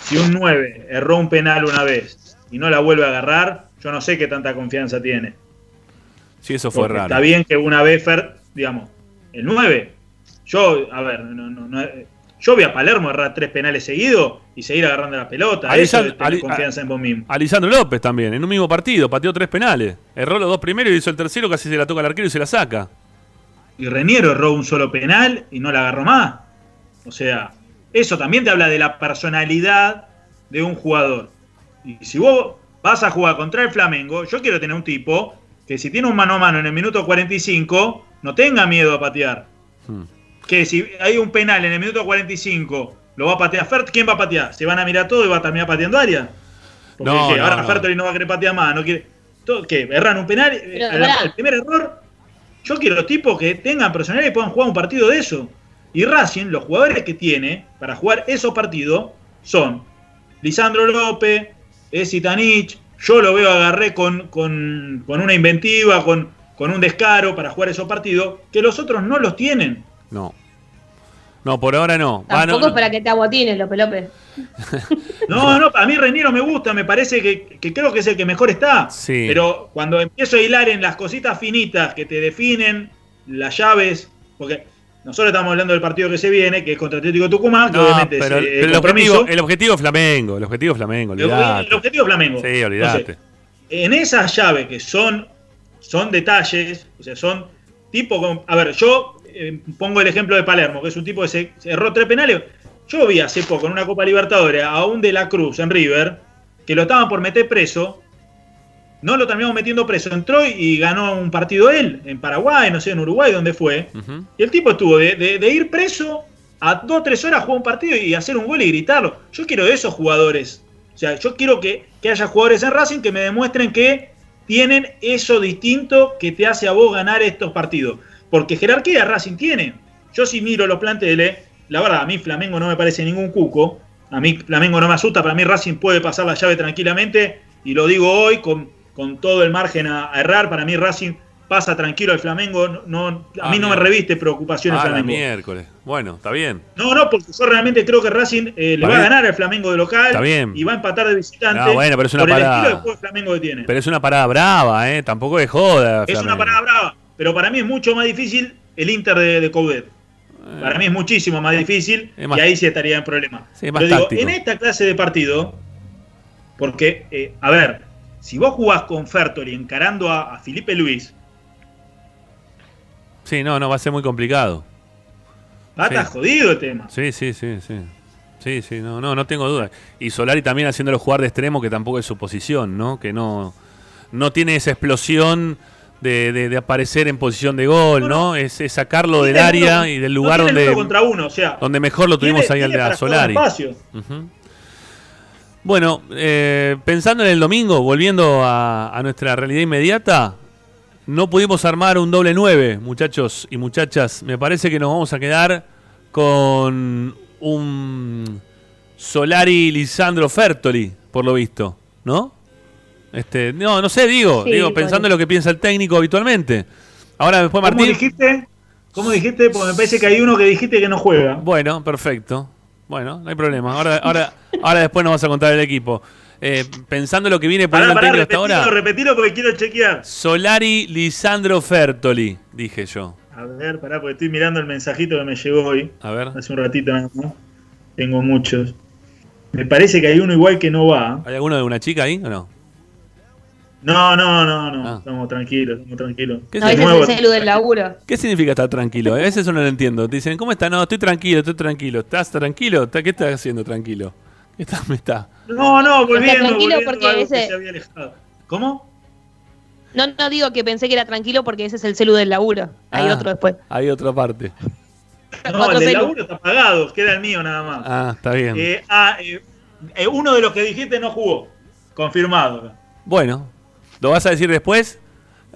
Si 0.00 0.16
un 0.16 0.32
9 0.32 0.86
erró 0.90 1.18
un 1.18 1.28
penal 1.28 1.64
una 1.64 1.82
vez 1.82 2.36
y 2.50 2.58
no 2.58 2.70
la 2.70 2.78
vuelve 2.80 3.04
a 3.04 3.08
agarrar, 3.08 3.68
yo 3.84 3.92
no 3.92 4.00
sé 4.00 4.16
qué 4.16 4.26
tanta 4.26 4.54
confianza 4.54 5.00
tiene. 5.02 5.34
Sí, 6.40 6.54
eso 6.54 6.70
fue 6.70 6.84
Porque 6.84 6.94
raro. 6.94 7.04
Está 7.06 7.20
bien 7.20 7.44
que 7.44 7.58
una 7.58 7.82
vez, 7.82 8.02
Fer, 8.02 8.36
digamos, 8.54 8.88
el 9.34 9.44
9. 9.44 9.92
Yo, 10.46 10.88
a 10.90 11.02
ver, 11.02 11.20
no, 11.20 11.50
no, 11.50 11.68
no, 11.68 11.86
yo 12.40 12.56
vi 12.56 12.62
a 12.62 12.72
Palermo 12.72 13.10
errar 13.10 13.34
tres 13.34 13.50
penales 13.50 13.84
seguidos 13.84 14.40
y 14.56 14.62
seguir 14.62 14.86
agarrando 14.86 15.18
la 15.18 15.28
pelota. 15.28 15.74
Eso 15.76 16.02
Ali- 16.18 16.40
confianza 16.40 16.80
en 16.80 16.88
vos 16.88 16.98
mismo. 16.98 17.24
A 17.28 17.36
Lisandro 17.36 17.70
López 17.70 18.00
también, 18.00 18.32
en 18.32 18.42
un 18.42 18.48
mismo 18.48 18.66
partido, 18.68 19.08
pateó 19.08 19.32
tres 19.34 19.48
penales. 19.48 19.96
Erró 20.16 20.38
los 20.38 20.48
dos 20.48 20.58
primeros 20.58 20.90
y 20.92 20.96
hizo 20.96 21.10
el 21.10 21.16
tercero, 21.16 21.48
casi 21.50 21.68
se 21.68 21.76
la 21.76 21.86
toca 21.86 22.00
al 22.00 22.06
arquero 22.06 22.26
y 22.26 22.30
se 22.30 22.38
la 22.38 22.46
saca. 22.46 22.88
Y 23.76 23.86
Reniero 23.88 24.32
erró 24.32 24.52
un 24.52 24.64
solo 24.64 24.90
penal 24.90 25.44
y 25.50 25.60
no 25.60 25.70
la 25.72 25.80
agarró 25.80 26.04
más. 26.04 26.36
O 27.04 27.12
sea, 27.12 27.50
eso 27.92 28.16
también 28.16 28.44
te 28.44 28.50
habla 28.50 28.68
de 28.68 28.78
la 28.78 28.98
personalidad 28.98 30.08
de 30.48 30.62
un 30.62 30.74
jugador. 30.74 31.30
Y 31.84 32.02
si 32.04 32.18
vos 32.18 32.56
vas 32.84 33.02
a 33.02 33.10
jugar 33.10 33.36
contra 33.36 33.62
el 33.62 33.70
Flamengo, 33.70 34.24
yo 34.24 34.42
quiero 34.42 34.60
tener 34.60 34.76
un 34.76 34.84
tipo 34.84 35.34
que 35.66 35.78
si 35.78 35.90
tiene 35.90 36.06
un 36.06 36.14
mano 36.14 36.34
a 36.34 36.38
mano 36.38 36.58
en 36.58 36.66
el 36.66 36.72
minuto 36.72 37.06
45, 37.06 38.06
no 38.22 38.34
tenga 38.34 38.66
miedo 38.66 38.92
a 38.94 39.00
patear. 39.00 39.46
Hmm. 39.88 40.02
Que 40.46 40.66
si 40.66 40.86
hay 41.00 41.16
un 41.16 41.30
penal 41.30 41.64
en 41.64 41.72
el 41.72 41.80
minuto 41.80 42.04
45, 42.04 42.94
lo 43.16 43.26
va 43.26 43.32
a 43.32 43.38
patear 43.38 43.66
Fert, 43.66 43.90
¿quién 43.90 44.06
va 44.06 44.12
a 44.12 44.18
patear? 44.18 44.52
Se 44.52 44.66
van 44.66 44.78
a 44.78 44.84
mirar 44.84 45.08
todo 45.08 45.24
y 45.24 45.28
va 45.28 45.38
a 45.38 45.42
terminar 45.42 45.66
pateando 45.66 45.96
área. 45.98 46.28
Porque 46.98 47.10
No, 47.10 47.18
ahora 47.42 47.56
no. 47.56 47.66
Fertoli 47.66 47.96
no 47.96 48.04
va 48.04 48.10
a 48.10 48.12
querer 48.12 48.28
patear 48.28 48.54
más, 48.54 48.74
no 48.74 48.84
quiere. 48.84 49.06
todo- 49.46 49.62
¿Qué? 49.66 49.88
¿Erran 49.90 50.18
un 50.18 50.26
penal? 50.26 50.50
Pero, 50.62 50.86
el, 50.86 51.00
pará. 51.00 51.16
el 51.24 51.32
primer 51.32 51.54
error 51.54 52.02
yo 52.64 52.76
quiero 52.76 53.04
tipos 53.06 53.38
que 53.38 53.54
tengan 53.56 53.92
personalidad 53.92 54.28
y 54.30 54.32
puedan 54.32 54.50
jugar 54.50 54.68
un 54.68 54.74
partido 54.74 55.08
de 55.08 55.18
eso. 55.18 55.48
Y 55.94 56.04
Racing, 56.04 56.46
los 56.46 56.64
jugadores 56.64 57.02
que 57.04 57.14
tiene 57.14 57.64
para 57.80 57.96
jugar 57.96 58.24
esos 58.26 58.52
partidos 58.52 59.12
son 59.42 59.82
Lisandro 60.42 60.86
López, 60.86 61.48
Zitanich, 62.04 62.78
yo 62.98 63.20
lo 63.20 63.34
veo 63.34 63.50
agarré 63.50 63.94
con, 63.94 64.28
con, 64.28 65.04
con 65.06 65.20
una 65.20 65.34
inventiva, 65.34 66.04
con, 66.04 66.30
con 66.56 66.70
un 66.70 66.80
descaro 66.80 67.36
para 67.36 67.50
jugar 67.50 67.68
esos 67.68 67.86
partidos, 67.86 68.40
que 68.52 68.62
los 68.62 68.78
otros 68.78 69.02
no 69.02 69.18
los 69.18 69.36
tienen. 69.36 69.84
No. 70.10 70.34
No, 71.44 71.60
por 71.60 71.76
ahora 71.76 71.98
no. 71.98 72.22
Va, 72.22 72.40
Tampoco 72.40 72.60
no, 72.60 72.66
es 72.68 72.72
para 72.72 72.90
que 72.90 73.02
te 73.02 73.10
aguatines, 73.10 73.58
López 73.58 73.78
López. 73.78 74.08
No, 75.28 75.58
no, 75.58 75.70
a 75.72 75.86
mí 75.86 75.96
Reniero 75.96 76.32
me 76.32 76.40
gusta, 76.40 76.74
me 76.74 76.84
parece 76.84 77.22
que, 77.22 77.58
que 77.60 77.72
creo 77.72 77.92
que 77.92 78.00
es 78.00 78.06
el 78.06 78.16
que 78.16 78.24
mejor 78.24 78.50
está. 78.50 78.90
Sí. 78.90 79.26
Pero 79.28 79.70
cuando 79.72 80.00
empiezo 80.00 80.36
a 80.36 80.40
hilar 80.40 80.68
en 80.68 80.82
las 80.82 80.96
cositas 80.96 81.38
finitas 81.38 81.94
que 81.94 82.04
te 82.04 82.20
definen, 82.20 82.90
las 83.26 83.56
llaves, 83.56 84.10
porque 84.36 84.66
nosotros 85.04 85.28
estamos 85.28 85.50
hablando 85.52 85.72
del 85.72 85.80
partido 85.82 86.08
que 86.10 86.18
se 86.18 86.30
viene, 86.30 86.64
que 86.64 86.72
es 86.72 86.78
contra 86.78 86.98
Atlético 86.98 87.28
Tucumán, 87.28 87.70
que 87.70 87.76
No, 87.78 87.84
obviamente 87.84 88.18
pero, 88.18 88.38
es 88.38 88.44
eh, 88.44 88.48
pero 88.60 88.66
el, 88.70 88.76
objetivo, 88.76 89.26
el 89.28 89.38
objetivo 89.40 89.74
es 89.74 89.80
Flamengo, 89.80 90.36
el 90.38 90.44
objetivo 90.44 90.74
Flamengo, 90.74 91.12
El- 91.14 91.22
olvidate. 91.24 91.66
el 91.68 91.74
objetivo 91.74 92.04
Flamengo. 92.06 92.40
Sí, 92.40 92.62
olvidate. 92.64 92.98
Entonces, 93.00 93.18
en 93.70 93.92
esas 93.92 94.34
llaves 94.36 94.66
que 94.66 94.80
son, 94.80 95.26
son 95.80 96.10
detalles, 96.10 96.86
o 96.98 97.02
sea, 97.02 97.16
son 97.16 97.46
tipo. 97.90 98.44
A 98.46 98.56
ver, 98.56 98.72
yo 98.72 99.16
eh, 99.26 99.58
pongo 99.78 100.00
el 100.00 100.06
ejemplo 100.06 100.36
de 100.36 100.42
Palermo, 100.44 100.80
que 100.82 100.88
es 100.88 100.96
un 100.96 101.04
tipo 101.04 101.22
que 101.22 101.28
se, 101.28 101.52
se 101.58 101.70
erró 101.70 101.92
tres 101.92 102.06
penales. 102.06 102.42
Yo 102.88 103.06
vi 103.06 103.20
hace 103.20 103.42
poco 103.42 103.66
en 103.66 103.72
una 103.72 103.86
Copa 103.86 104.04
Libertadores 104.04 104.62
a 104.62 104.84
un 104.84 105.00
de 105.00 105.12
la 105.12 105.28
Cruz 105.28 105.58
en 105.58 105.70
River, 105.70 106.18
que 106.66 106.74
lo 106.74 106.82
estaban 106.82 107.08
por 107.08 107.20
meter 107.20 107.48
preso. 107.48 108.02
No 109.04 109.16
lo 109.16 109.26
terminamos 109.26 109.54
metiendo 109.54 109.86
preso. 109.86 110.12
Entró 110.12 110.44
y 110.46 110.78
ganó 110.78 111.18
un 111.18 111.30
partido 111.30 111.70
él, 111.70 112.00
en 112.06 112.18
Paraguay, 112.20 112.70
no 112.70 112.80
sé, 112.80 112.90
en 112.92 113.00
Uruguay, 113.00 113.32
donde 113.32 113.52
fue. 113.52 113.88
Y 114.38 114.42
el 114.42 114.50
tipo 114.50 114.70
estuvo 114.70 114.96
de, 114.98 115.14
de- 115.16 115.38
de 115.38 115.48
ir 115.50 115.70
preso 115.70 116.24
a 116.60 116.76
dos 116.76 117.00
o 117.00 117.02
tres 117.02 117.24
horas 117.24 117.40
a 117.40 117.42
jugar 117.42 117.58
un 117.58 117.62
partido 117.62 117.96
y 117.96 118.14
hacer 118.14 118.36
un 118.36 118.46
gol 118.46 118.62
y 118.62 118.68
gritarlo. 118.68 119.16
Yo 119.32 119.46
quiero 119.46 119.66
esos 119.66 119.92
jugadores. 119.92 120.62
O 120.94 120.98
sea, 120.98 121.18
yo 121.18 121.36
quiero 121.36 121.60
que, 121.60 121.84
que 122.00 122.10
haya 122.10 122.26
jugadores 122.26 122.62
en 122.62 122.70
Racing 122.70 123.00
que 123.00 123.12
me 123.12 123.20
demuestren 123.20 123.72
que 123.72 124.10
tienen 124.46 124.86
eso 125.02 125.40
distinto 125.40 126.14
que 126.18 126.32
te 126.32 126.46
hace 126.46 126.66
a 126.68 126.72
vos 126.72 126.94
ganar 126.94 127.20
estos 127.22 127.52
partidos. 127.52 127.98
Porque 128.30 128.56
jerarquía 128.56 129.04
Racing 129.04 129.36
tiene. 129.36 129.74
Yo 130.14 130.24
si 130.24 130.40
miro 130.40 130.66
los 130.66 130.78
planteles, 130.78 131.38
la 131.68 131.82
verdad, 131.82 132.00
a 132.02 132.06
mí 132.06 132.16
Flamengo 132.18 132.58
no 132.58 132.68
me 132.68 132.76
parece 132.76 133.04
ningún 133.04 133.28
cuco. 133.32 133.80
A 134.10 134.20
mí 134.20 134.36
Flamengo 134.36 134.80
no 134.80 134.88
me 134.88 134.94
asusta. 134.94 135.22
Para 135.22 135.34
mí 135.34 135.44
Racing 135.44 135.74
puede 135.74 136.00
pasar 136.00 136.24
la 136.24 136.34
llave 136.34 136.56
tranquilamente. 136.56 137.40
Y 137.64 137.74
lo 137.74 137.86
digo 137.86 138.10
hoy 138.10 138.38
con, 138.38 138.70
con 138.94 139.18
todo 139.18 139.42
el 139.42 139.50
margen 139.50 139.86
a, 139.86 140.12
a 140.12 140.20
errar. 140.20 140.48
Para 140.48 140.64
mí 140.64 140.76
Racing 140.76 141.14
pasa 141.48 141.76
tranquilo 141.76 142.12
al 142.12 142.18
Flamengo. 142.20 142.68
No, 142.68 142.82
no- 142.86 143.26
a 143.42 143.48
Ah, 143.48 143.50
mí 143.50 143.58
no 143.58 143.68
me 143.68 143.76
reviste 143.76 144.16
preocupación 144.16 144.74
el 144.74 144.80
Ah, 144.80 144.84
la 144.84 144.90
Flamengo. 144.90 145.08
miércoles. 145.18 145.66
Bueno, 145.84 146.14
está 146.16 146.30
bien. 146.30 146.62
No, 146.76 146.94
no, 146.94 147.10
porque 147.10 147.26
yo 147.38 147.46
realmente 147.46 147.84
creo 147.84 148.00
que 148.00 148.08
Racing 148.10 148.52
eh, 148.56 148.76
le 148.78 148.86
va 148.86 148.96
a 148.96 149.00
ganar 149.02 149.26
al 149.26 149.34
Flamengo 149.34 149.70
de 149.70 149.76
local 149.76 150.06
Está 150.06 150.20
bien. 150.20 150.52
y 150.54 150.64
va 150.64 150.72
a 150.72 150.76
empatar 150.76 151.06
de 151.08 151.14
visitante 151.16 151.60
No, 151.60 151.74
bueno, 151.74 151.96
pero 151.96 152.06
es 152.06 152.14
una 152.14 152.22
por 152.22 152.30
el 152.30 152.36
parada. 152.36 152.56
estilo 152.56 152.76
de 152.76 152.82
juego 152.82 152.96
de 152.96 153.00
Flamengo 153.00 153.34
que 153.34 153.40
tiene. 153.40 153.64
Pero 153.64 153.78
es 153.78 153.86
una 153.86 154.00
parada 154.00 154.26
brava, 154.26 154.90
¿eh? 154.90 155.02
Tampoco 155.02 155.38
es 155.38 155.50
joda. 155.50 156.04
es 156.08 156.18
una 156.20 156.38
parada 156.38 156.60
brava, 156.62 156.96
pero 157.16 157.34
para 157.34 157.50
mí 157.50 157.58
es 157.58 157.66
mucho 157.66 157.94
más 157.94 158.06
difícil 158.06 158.56
el 158.76 158.90
Inter 158.90 159.18
de, 159.18 159.40
de 159.40 159.50
Coudet. 159.50 159.86
Para 160.60 160.78
mí 160.78 160.86
es 160.86 160.92
muchísimo 160.92 161.40
más 161.40 161.56
difícil 161.56 162.12
más- 162.26 162.38
y 162.38 162.40
ahí 162.42 162.54
sí 162.56 162.66
estaría 162.66 162.98
en 162.98 163.04
problema. 163.04 163.46
Sí, 163.54 163.66
es 163.66 163.72
más 163.72 163.82
Pero 163.82 164.08
digo, 164.08 164.22
en 164.22 164.28
esta 164.30 164.56
clase 164.58 164.84
de 164.84 164.94
partido, 164.94 165.54
porque, 166.58 167.06
eh, 167.10 167.32
a 167.40 167.50
ver, 167.50 167.80
si 168.24 168.38
vos 168.38 168.54
jugás 168.54 168.84
con 168.84 169.06
Fertoli 169.06 169.52
encarando 169.54 170.08
a, 170.10 170.34
a 170.34 170.38
Felipe 170.38 170.74
Luis, 170.74 171.12
Sí, 173.24 173.42
no, 173.42 173.58
no, 173.58 173.68
va 173.68 173.76
a 173.76 173.78
ser 173.78 173.92
muy 173.92 174.02
complicado. 174.02 174.64
va 175.78 175.84
a 175.84 175.88
Sí. 175.88 175.94
estar 175.94 176.12
jodido 176.12 176.50
el 176.52 176.58
tema. 176.58 176.88
Sí, 176.90 177.10
sí, 177.12 177.32
sí, 177.32 177.58
sí. 177.66 177.80
Sí, 178.38 178.60
sí, 178.62 178.80
no, 178.80 179.00
no, 179.00 179.14
no 179.14 179.26
tengo 179.26 179.48
duda. 179.48 179.70
Y 179.98 180.10
Solari 180.10 180.42
también 180.42 180.68
haciéndolo 180.68 180.98
jugar 180.98 181.20
de 181.22 181.26
extremo, 181.28 181.60
que 181.62 181.70
tampoco 181.70 181.98
es 181.98 182.04
su 182.06 182.16
posición, 182.18 182.76
¿no? 182.76 183.00
Que 183.00 183.12
no, 183.14 183.54
no 184.12 184.30
tiene 184.32 184.56
esa 184.56 184.70
explosión 184.72 185.56
de, 186.02 186.32
de- 186.32 186.48
de 186.50 186.56
aparecer 186.58 187.08
en 187.08 187.16
posición 187.16 187.56
de 187.56 187.66
gol, 187.66 188.06
No. 188.08 188.36
Es, 188.36 188.60
es 188.60 188.72
sacarlo 188.74 189.22
del 189.22 189.38
área 189.38 189.78
uno- 189.78 189.86
y 189.86 189.98
del 189.98 190.12
lugar 190.12 190.42
donde, 190.42 190.66
uno 190.68 190.74
contra 190.76 191.00
uno, 191.02 191.26
o 191.26 191.30
sea, 191.30 191.56
donde 191.60 191.80
mejor 191.80 192.08
lo 192.10 192.18
tuvimos 192.18 192.42
tiene- 192.46 192.56
ahí 192.56 192.62
al 192.62 192.90
de 192.90 192.96
Solari. 192.96 193.34
Ujú. 193.34 194.28
Bueno, 195.64 196.02
eh, 196.10 196.76
pensando 196.84 197.24
en 197.24 197.30
el 197.30 197.40
domingo, 197.40 197.80
volviendo 197.82 198.42
a, 198.44 198.96
a 198.96 199.02
nuestra 199.02 199.34
realidad 199.34 199.62
inmediata, 199.62 200.36
no 201.06 201.28
pudimos 201.30 201.64
armar 201.64 201.96
un 201.98 202.10
doble 202.10 202.34
9, 202.34 202.78
muchachos 202.78 203.46
y 203.50 203.56
muchachas. 203.56 204.22
Me 204.22 204.36
parece 204.36 204.70
que 204.70 204.78
nos 204.78 204.90
vamos 204.90 205.12
a 205.14 205.18
quedar 205.18 205.66
con 206.12 207.14
un 207.40 208.40
Solari 208.96 209.70
Lisandro 209.72 210.28
Fertoli, 210.28 210.92
por 211.10 211.24
lo 211.24 211.34
visto, 211.34 211.76
¿no? 212.04 212.32
Este, 213.12 213.52
no, 213.52 213.80
no 213.80 213.88
sé, 213.88 214.06
digo, 214.06 214.44
Sí, 214.44 214.52
digo 214.52 214.74
pensando 214.74 215.08
en 215.08 215.12
lo 215.12 215.18
que 215.18 215.26
piensa 215.26 215.48
el 215.50 215.58
técnico 215.60 215.96
habitualmente. 215.96 216.66
Ahora 217.16 217.42
después 217.42 217.62
¿Cómo 217.62 217.74
Martín. 217.76 217.88
dijiste? 217.88 218.48
¿Cómo 218.92 219.10
dijiste? 219.10 219.50
Porque 219.50 219.68
me 219.68 219.74
parece 219.74 219.98
que 219.98 220.06
hay 220.06 220.20
uno 220.20 220.36
que 220.36 220.44
dijiste 220.44 220.80
que 220.80 220.88
no 220.88 220.98
juega. 220.98 221.34
Bueno, 221.34 221.82
perfecto. 221.82 222.48
Bueno, 222.88 223.20
no 223.20 223.28
hay 223.28 223.34
problema. 223.34 223.72
Ahora, 223.74 223.96
ahora, 223.98 224.32
ahora 224.62 224.80
después 224.80 225.04
nos 225.04 225.12
vas 225.12 225.24
a 225.24 225.28
contar 225.28 225.52
el 225.52 225.60
equipo. 225.60 226.02
Eh, 226.40 226.64
pensando 226.88 227.28
en 227.28 227.32
lo 227.32 227.40
que 227.40 227.48
viene 227.48 227.68
poniendo 227.68 227.94
el 227.94 228.00
técnico 228.00 228.22
hasta 228.22 228.36
ahora. 228.36 228.64
repetilo 228.66 229.14
porque 229.16 229.32
quiero 229.32 229.52
chequear. 229.52 230.04
Solari 230.04 230.86
Lisandro 230.88 231.60
Fertoli, 231.62 232.36
dije 232.52 232.84
yo. 232.86 233.16
A 233.34 233.44
ver, 233.46 233.80
pará, 233.80 234.00
porque 234.00 234.12
estoy 234.12 234.28
mirando 234.28 234.60
el 234.60 234.66
mensajito 234.66 235.16
que 235.18 235.24
me 235.24 235.34
llegó 235.36 235.64
hoy. 235.64 235.90
A 236.02 236.10
ver, 236.10 236.28
Hace 236.28 236.52
un 236.52 236.58
ratito 236.58 236.92
nada 236.92 237.08
más. 237.14 237.32
Tengo 237.96 238.20
muchos. 238.22 238.74
Me 239.52 239.64
parece 239.64 240.00
que 240.00 240.08
hay 240.08 240.20
uno 240.20 240.32
igual 240.32 240.58
que 240.58 240.70
no 240.70 240.86
va. 240.88 241.22
¿hay 241.24 241.34
alguno 241.36 241.56
de 241.56 241.62
una 241.62 241.80
chica 241.80 242.02
ahí 242.02 242.20
o 242.22 242.28
no? 242.28 242.48
No, 243.84 244.16
no, 244.16 244.44
no, 244.46 244.70
no. 244.70 244.88
Ah. 244.88 244.96
Estamos 244.98 245.28
tranquilos, 245.28 245.78
estamos 245.78 245.96
tranquilos. 245.98 246.40
¿Qué 246.50 246.58
No, 246.58 246.68
es 246.68 246.78
nuevo. 246.78 247.00
el 247.00 247.06
celu 247.06 247.28
del 247.30 247.44
laburo. 247.44 247.96
¿Qué 248.06 248.16
significa 248.16 248.52
estar 248.52 248.68
tranquilo? 248.68 249.12
A 249.12 249.16
veces 249.18 249.38
eso 249.42 249.52
no 249.52 249.60
lo 249.60 249.66
entiendo. 249.66 250.08
Te 250.08 250.16
dicen, 250.16 250.38
¿cómo 250.38 250.52
está? 250.52 250.70
No, 250.70 250.82
estoy 250.82 250.96
tranquilo, 250.98 251.40
estoy 251.40 251.54
tranquilo. 251.54 252.00
¿Estás 252.00 252.30
tranquilo? 252.30 252.90
¿Qué 252.90 253.10
estás 253.10 253.34
haciendo 253.34 253.62
tranquilo? 253.62 254.14
¿Qué 254.56 254.62
está, 254.62 254.80
me 254.88 254.94
está? 254.94 255.28
No, 255.48 255.82
no, 255.82 256.06
volviendo. 256.06 256.46
tranquilo 256.46 256.76
volviendo 256.76 256.84
porque 256.90 257.06
a 257.06 257.10
algo 257.10 257.28
que 257.28 257.36
ese- 257.36 257.46
se 257.48 257.54
había 257.54 257.70
alejado. 257.70 258.14
¿Cómo? 258.46 258.88
No, 259.92 260.06
no 260.06 260.30
digo 260.30 260.52
que 260.52 260.64
pensé 260.64 260.88
que 260.88 260.94
era 260.94 261.04
tranquilo 261.04 261.44
porque 261.44 261.66
ese 261.66 261.76
es 261.76 261.84
el 261.84 261.94
celu 261.94 262.14
del 262.14 262.30
laburo. 262.30 262.70
Hay 262.90 263.08
Ah, 263.08 263.14
otro 263.14 263.30
después. 263.30 263.56
Hay 263.68 263.90
otra 263.90 264.12
parte. 264.12 264.50
No, 265.52 265.58
Otro 265.60 265.72
el 265.72 265.78
del 265.80 265.88
celu. 265.90 266.00
laburo 266.00 266.22
está 266.22 266.34
apagado, 266.36 266.92
queda 266.92 267.12
el 267.14 267.20
mío 267.20 267.42
nada 267.42 267.62
más. 267.62 267.82
Ah, 267.84 268.12
está 268.16 268.32
bien. 268.32 268.54
Eh, 268.58 268.82
ah, 268.88 269.18
eh, 269.20 269.42
eh, 269.94 270.06
uno 270.08 270.34
de 270.34 270.40
los 270.40 270.52
que 270.52 270.62
dijiste 270.62 270.98
no 270.98 271.10
jugó. 271.10 271.48
Confirmado. 271.94 272.72
Bueno, 273.04 273.48
¿lo 274.04 274.10
vas 274.10 274.26
a 274.26 274.30
decir 274.30 274.50
después? 274.50 274.98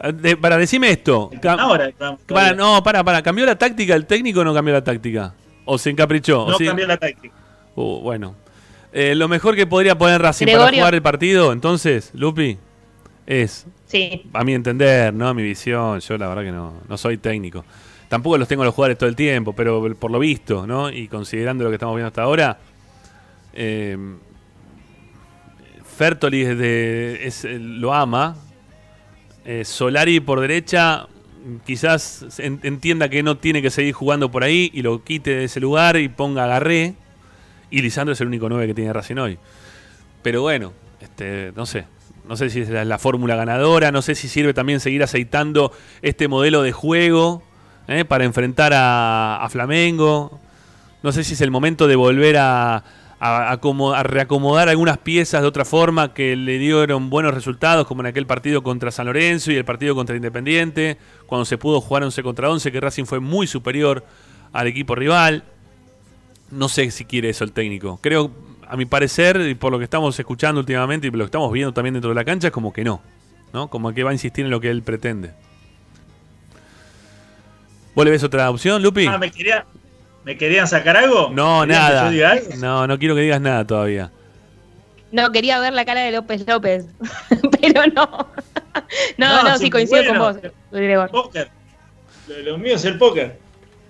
Ah, 0.01 0.11
de- 0.11 0.37
para 0.39 0.57
decirme 0.57 0.91
esto. 0.91 1.31
Ahora, 1.59 1.91
Para, 2.27 2.55
no, 2.55 2.83
para, 2.83 3.05
para. 3.05 3.21
¿Cambió 3.23 3.45
la 3.45 3.57
táctica 3.59 3.95
el 3.95 4.07
técnico 4.07 4.41
o 4.41 4.45
no 4.45 4.55
cambió 4.55 4.73
la 4.73 4.83
táctica? 4.83 5.35
¿O 5.67 5.77
se 5.77 5.91
encaprichó? 5.91 6.45
¿O 6.45 6.51
no 6.53 6.57
sí? 6.57 6.65
cambió 6.65 6.87
la 6.87 6.97
táctica. 6.97 7.35
Uh, 7.75 8.01
bueno. 8.01 8.35
Eh, 8.91 9.15
lo 9.15 9.29
mejor 9.29 9.55
que 9.55 9.67
podría 9.67 9.99
poner 9.99 10.23
Racing 10.23 10.47
para 10.47 10.71
jugar 10.73 10.95
el 10.95 11.03
partido, 11.03 11.53
entonces, 11.53 12.11
Lupi, 12.15 12.57
es, 13.27 13.67
Sí. 13.85 14.23
a 14.33 14.45
mi 14.45 14.55
entender, 14.55 15.13
¿no? 15.13 15.35
Mi 15.35 15.43
visión, 15.43 16.01
yo 16.01 16.17
la 16.17 16.27
verdad 16.29 16.43
que 16.43 16.53
no, 16.53 16.73
no 16.89 16.97
soy 16.97 17.19
técnico. 17.19 17.67
Tampoco 18.09 18.39
los 18.39 18.49
tengo 18.49 18.63
a 18.63 18.65
los 18.65 18.75
jugadores 18.75 18.97
todo 18.97 19.11
el 19.11 19.15
tiempo, 19.17 19.53
pero 19.53 19.95
por 19.97 20.11
lo 20.11 20.19
visto, 20.19 20.67
¿no? 20.67 20.89
Y 20.91 21.07
considerando 21.09 21.65
lo 21.65 21.71
que 21.71 21.75
estamos 21.77 21.95
viendo 21.97 22.09
hasta 22.09 22.23
ahora, 22.23 22.57
eh, 23.53 23.99
Fertoli 25.99 26.43
es 26.43 27.45
eh, 27.45 27.59
lo 27.61 27.93
ama. 27.93 28.37
Eh, 29.45 29.65
Solari 29.65 30.21
por 30.21 30.41
derecha, 30.41 31.09
quizás 31.67 32.39
en- 32.39 32.61
entienda 32.63 33.09
que 33.09 33.25
no 33.25 33.37
tiene 33.37 33.61
que 33.63 33.71
seguir 33.71 33.95
jugando 33.95 34.31
por 34.31 34.45
ahí 34.45 34.71
y 34.73 34.83
lo 34.83 35.03
quite 35.03 35.31
de 35.35 35.45
ese 35.45 35.59
lugar 35.59 35.97
y 35.97 36.09
ponga 36.09 36.45
a 36.45 36.47
Garré. 36.47 36.95
Y 37.69 37.83
Lisandro 37.83 38.13
es 38.13 38.21
el 38.21 38.29
único 38.29 38.49
9 38.49 38.69
que 38.69 38.75
tiene 38.75 38.93
Racing 38.93 39.17
hoy. 39.17 39.39
Pero 40.23 40.41
bueno, 40.43 40.73
este, 41.01 41.53
no 41.57 41.67
sé. 41.67 41.87
No 42.29 42.37
sé 42.37 42.49
si 42.49 42.61
es 42.61 42.69
la, 42.69 42.85
la 42.85 42.99
fórmula 42.99 43.35
ganadora, 43.35 43.91
no 43.91 44.01
sé 44.01 44.15
si 44.15 44.29
sirve 44.29 44.55
también 44.55 44.79
seguir 44.79 45.03
aceitando 45.03 45.73
este 46.01 46.29
modelo 46.29 46.63
de 46.63 46.71
juego 46.71 47.43
¿eh? 47.89 48.05
para 48.05 48.25
enfrentar 48.25 48.73
a 48.73 49.45
Flamengo. 49.51 50.39
No 51.03 51.11
sé 51.11 51.25
si 51.25 51.35
es 51.35 51.41
el 51.41 51.51
momento 51.51 51.89
de 51.89 51.97
volver 51.97 52.37
a, 52.39 52.85
a, 53.21 53.53
a 53.53 54.03
reacomodar 54.03 54.69
algunas 54.69 54.99
piezas 54.99 55.43
de 55.43 55.49
otra 55.49 55.65
forma 55.65 56.15
que 56.15 56.37
le 56.37 56.59
dieron 56.59 57.11
buenos 57.11 57.35
resultados, 57.35 57.87
como 57.87 58.03
en 58.03 58.07
aquel 58.07 58.27
partido 58.27 58.63
contra 58.63 58.91
San 58.91 59.07
Lorenzo 59.07 59.53
y 59.53 59.57
el 59.57 59.65
partido 59.65 59.95
contra 59.95 60.17
Independiente, 60.17 60.99
cuando 61.27 61.45
se 61.45 61.59
pudo 61.59 61.81
jugar 61.81 62.05
11 62.05 62.23
contra 62.23 62.51
11, 62.51 62.71
que 62.71 62.81
Racing 62.81 63.05
fue 63.05 63.21
muy 63.21 63.47
superior 63.47 64.05
al 64.53 64.67
equipo 64.67 64.95
rival. 64.95 65.45
No 66.51 66.69
sé 66.69 66.91
si 66.91 67.05
quiere 67.05 67.29
eso 67.29 67.45
el 67.45 67.53
técnico. 67.53 67.99
Creo, 68.03 68.31
a 68.67 68.77
mi 68.77 68.87
parecer, 68.87 69.41
y 69.41 69.55
por 69.55 69.73
lo 69.73 69.79
que 69.79 69.85
estamos 69.85 70.19
escuchando 70.19 70.61
últimamente 70.61 71.09
y 71.09 71.11
lo 71.11 71.19
que 71.19 71.25
estamos 71.25 71.53
viendo 71.53 71.73
también 71.73 71.95
dentro 71.95 72.11
de 72.11 72.15
la 72.15 72.25
cancha, 72.25 72.49
es 72.49 72.53
como 72.53 72.73
que 72.73 72.85
no. 72.85 73.01
¿no? 73.53 73.69
Como 73.69 73.93
que 73.93 74.03
va 74.03 74.11
a 74.11 74.13
insistir 74.13 74.45
en 74.45 74.51
lo 74.51 74.61
que 74.61 74.71
él 74.71 74.83
pretende. 74.83 75.33
¿Vos 77.95 78.05
le 78.05 78.11
ves 78.11 78.23
otra 78.23 78.49
opción, 78.51 78.83
Lupi? 78.83 79.07
Ah, 79.07 79.19
¿me, 79.19 79.31
quería, 79.31 79.67
¿Me 80.29 80.37
querían 80.37 80.69
sacar 80.69 80.95
algo? 80.95 81.31
No, 81.31 81.63
¿Querían 81.63 81.87
que 81.87 81.93
nada. 81.95 82.05
yo 82.05 82.11
diga 82.11 82.31
algo? 82.33 82.49
No, 82.59 82.87
no 82.87 82.99
quiero 82.99 83.15
que 83.15 83.23
digas 83.23 83.41
nada 83.41 83.67
todavía. 83.67 84.11
No, 85.11 85.33
quería 85.33 85.59
ver 85.59 85.73
la 85.73 85.87
cara 85.87 86.03
de 86.03 86.13
López 86.13 86.47
López, 86.47 86.85
pero 87.63 87.87
no. 87.95 88.29
No, 89.17 89.43
No, 89.43 89.43
no, 89.49 89.57
sí, 89.57 89.65
sí, 89.65 89.71
coincido 89.71 90.03
bueno. 90.05 90.21
con 90.21 90.35
vos, 90.43 90.53
Gregor. 90.71 91.11
Póker. 91.11 91.49
Lo, 92.29 92.39
lo 92.43 92.59
mío 92.59 92.75
es 92.75 92.85
el 92.85 92.99
póker. 92.99 93.39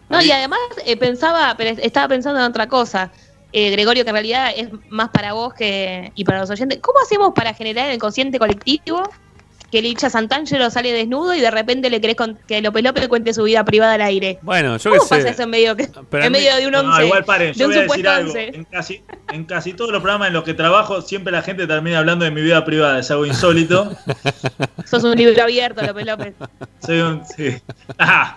No, 0.08 0.22
y 0.22 0.30
además 0.30 0.60
eh, 0.86 0.96
pensaba, 0.96 1.56
pero 1.58 1.70
estaba 1.82 2.06
pensando 2.06 2.38
en 2.38 2.46
otra 2.46 2.68
cosa. 2.68 3.10
Eh, 3.52 3.72
Gregorio, 3.72 4.04
que 4.04 4.10
en 4.10 4.14
realidad 4.14 4.52
es 4.56 4.68
más 4.90 5.08
para 5.08 5.32
vos 5.32 5.54
que 5.54 6.12
y 6.14 6.22
para 6.24 6.38
los 6.38 6.50
oyentes. 6.50 6.78
¿Cómo 6.80 7.00
hacemos 7.00 7.32
para 7.34 7.52
generar 7.52 7.86
en 7.86 7.94
el 7.94 7.98
consciente 7.98 8.38
colectivo 8.38 9.02
que 9.70 9.80
el 9.80 9.86
hincha 9.86 10.08
Santangelo 10.08 10.70
sale 10.70 10.92
desnudo 10.92 11.34
y 11.34 11.40
de 11.40 11.50
repente 11.50 11.90
le 11.90 12.00
querés 12.00 12.16
con- 12.16 12.38
que 12.46 12.60
López 12.62 12.82
López 12.82 13.08
cuente 13.08 13.34
su 13.34 13.42
vida 13.42 13.64
privada 13.64 13.94
al 13.94 14.00
aire. 14.02 14.38
Bueno, 14.42 14.76
yo 14.78 14.90
qué 14.92 14.98
¿Cómo 14.98 15.08
sé. 15.08 15.16
pasa 15.16 15.28
eso 15.28 15.42
en 15.42 15.50
medio, 15.50 15.76
que- 15.76 15.88
Pero 16.10 16.24
en 16.24 16.32
mí- 16.32 16.38
medio 16.38 16.56
de 16.56 16.66
un 16.66 16.72
No, 16.72 16.80
once? 16.80 17.04
igual 17.04 17.24
paren, 17.24 17.52
yo 17.52 17.66
voy 17.68 17.76
a 17.76 17.82
decir 17.82 18.08
algo. 18.08 18.32
En 18.36 18.64
casi, 18.64 19.02
en 19.32 19.44
casi 19.44 19.74
todos 19.74 19.90
los 19.92 20.00
programas 20.00 20.28
en 20.28 20.34
los 20.34 20.44
que 20.44 20.54
trabajo, 20.54 21.02
siempre 21.02 21.32
la 21.32 21.42
gente 21.42 21.66
termina 21.66 21.98
hablando 21.98 22.24
de 22.24 22.30
mi 22.30 22.40
vida 22.40 22.64
privada. 22.64 22.98
Es 23.00 23.10
algo 23.10 23.26
insólito. 23.26 23.94
Sos 24.86 25.04
un 25.04 25.16
libro 25.16 25.42
abierto, 25.42 25.84
López 25.84 26.06
López. 26.06 26.34
Soy 26.84 27.00
un. 27.00 27.22
Sí. 27.26 27.56
Ah, 27.98 28.36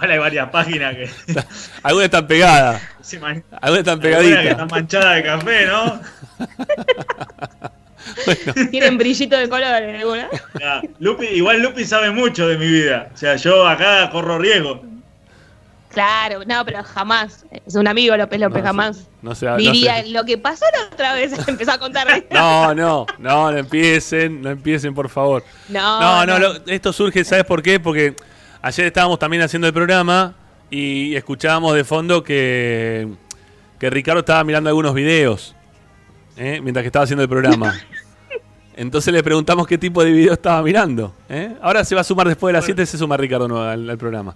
hay 0.00 0.18
varias 0.18 0.48
páginas 0.50 0.94
que. 0.96 1.10
Algunas 1.82 2.06
están 2.06 2.26
pegadas. 2.26 2.82
man- 3.20 3.44
Algunas 3.60 3.78
están 3.78 3.92
algunas 3.94 3.98
que 4.00 4.08
pegaditas. 4.08 4.44
están 4.46 4.68
manchadas 4.68 5.16
de 5.16 5.22
café, 5.22 5.66
¿no? 5.66 6.00
Tienen 8.70 8.98
brillito 8.98 9.36
de 9.36 9.48
colores 9.48 10.00
alguna. 10.00 10.28
Ya, 10.60 10.82
Lupi, 10.98 11.26
igual 11.26 11.60
Lupi 11.62 11.84
sabe 11.84 12.10
mucho 12.10 12.46
de 12.48 12.58
mi 12.58 12.66
vida. 12.66 13.10
O 13.14 13.16
sea, 13.16 13.36
yo 13.36 13.66
acá 13.66 14.10
corro 14.10 14.38
riesgo. 14.38 14.82
Claro, 15.90 16.40
no, 16.46 16.64
pero 16.64 16.82
jamás. 16.82 17.44
Es 17.66 17.74
un 17.74 17.86
amigo 17.86 18.16
López 18.16 18.40
López, 18.40 18.62
No, 18.62 18.66
jamás. 18.68 19.08
No 19.20 19.34
se 19.34 19.44
no 19.44 19.56
Diría 19.58 20.02
se- 20.02 20.08
lo 20.08 20.24
que 20.24 20.38
pasó 20.38 20.64
la 20.72 20.86
otra 20.94 21.12
vez. 21.14 21.32
Empezó 21.48 21.72
a 21.72 21.78
contar. 21.78 22.06
No, 22.30 22.74
no, 22.74 23.06
no, 23.18 23.52
no 23.52 23.58
empiecen, 23.58 24.40
no 24.40 24.50
empiecen, 24.50 24.94
por 24.94 25.10
favor. 25.10 25.44
No, 25.68 26.00
No, 26.00 26.26
no, 26.26 26.38
no. 26.38 26.54
lo- 26.54 26.60
esto 26.66 26.92
surge, 26.94 27.24
¿sabes 27.24 27.44
por 27.44 27.62
qué? 27.62 27.78
Porque 27.78 28.16
ayer 28.62 28.86
estábamos 28.86 29.18
también 29.18 29.42
haciendo 29.42 29.66
el 29.68 29.74
programa 29.74 30.34
y 30.70 31.14
escuchábamos 31.14 31.74
de 31.74 31.84
fondo 31.84 32.24
que, 32.24 33.08
que 33.78 33.90
Ricardo 33.90 34.20
estaba 34.20 34.42
mirando 34.44 34.70
algunos 34.70 34.94
videos 34.94 35.54
¿eh? 36.36 36.60
mientras 36.62 36.82
que 36.82 36.88
estaba 36.88 37.04
haciendo 37.04 37.22
el 37.22 37.28
programa. 37.28 37.74
Entonces 38.76 39.12
le 39.12 39.22
preguntamos 39.22 39.66
qué 39.66 39.76
tipo 39.76 40.02
de 40.02 40.10
video 40.12 40.32
estaba 40.32 40.62
mirando. 40.62 41.14
¿eh? 41.28 41.54
Ahora 41.60 41.84
se 41.84 41.94
va 41.94 42.00
a 42.00 42.04
sumar 42.04 42.26
después 42.26 42.52
de 42.52 42.58
las 42.58 42.64
7, 42.64 42.86
se 42.86 42.96
suma 42.96 43.16
Ricardo 43.16 43.62
al, 43.68 43.88
al 43.90 43.98
programa. 43.98 44.34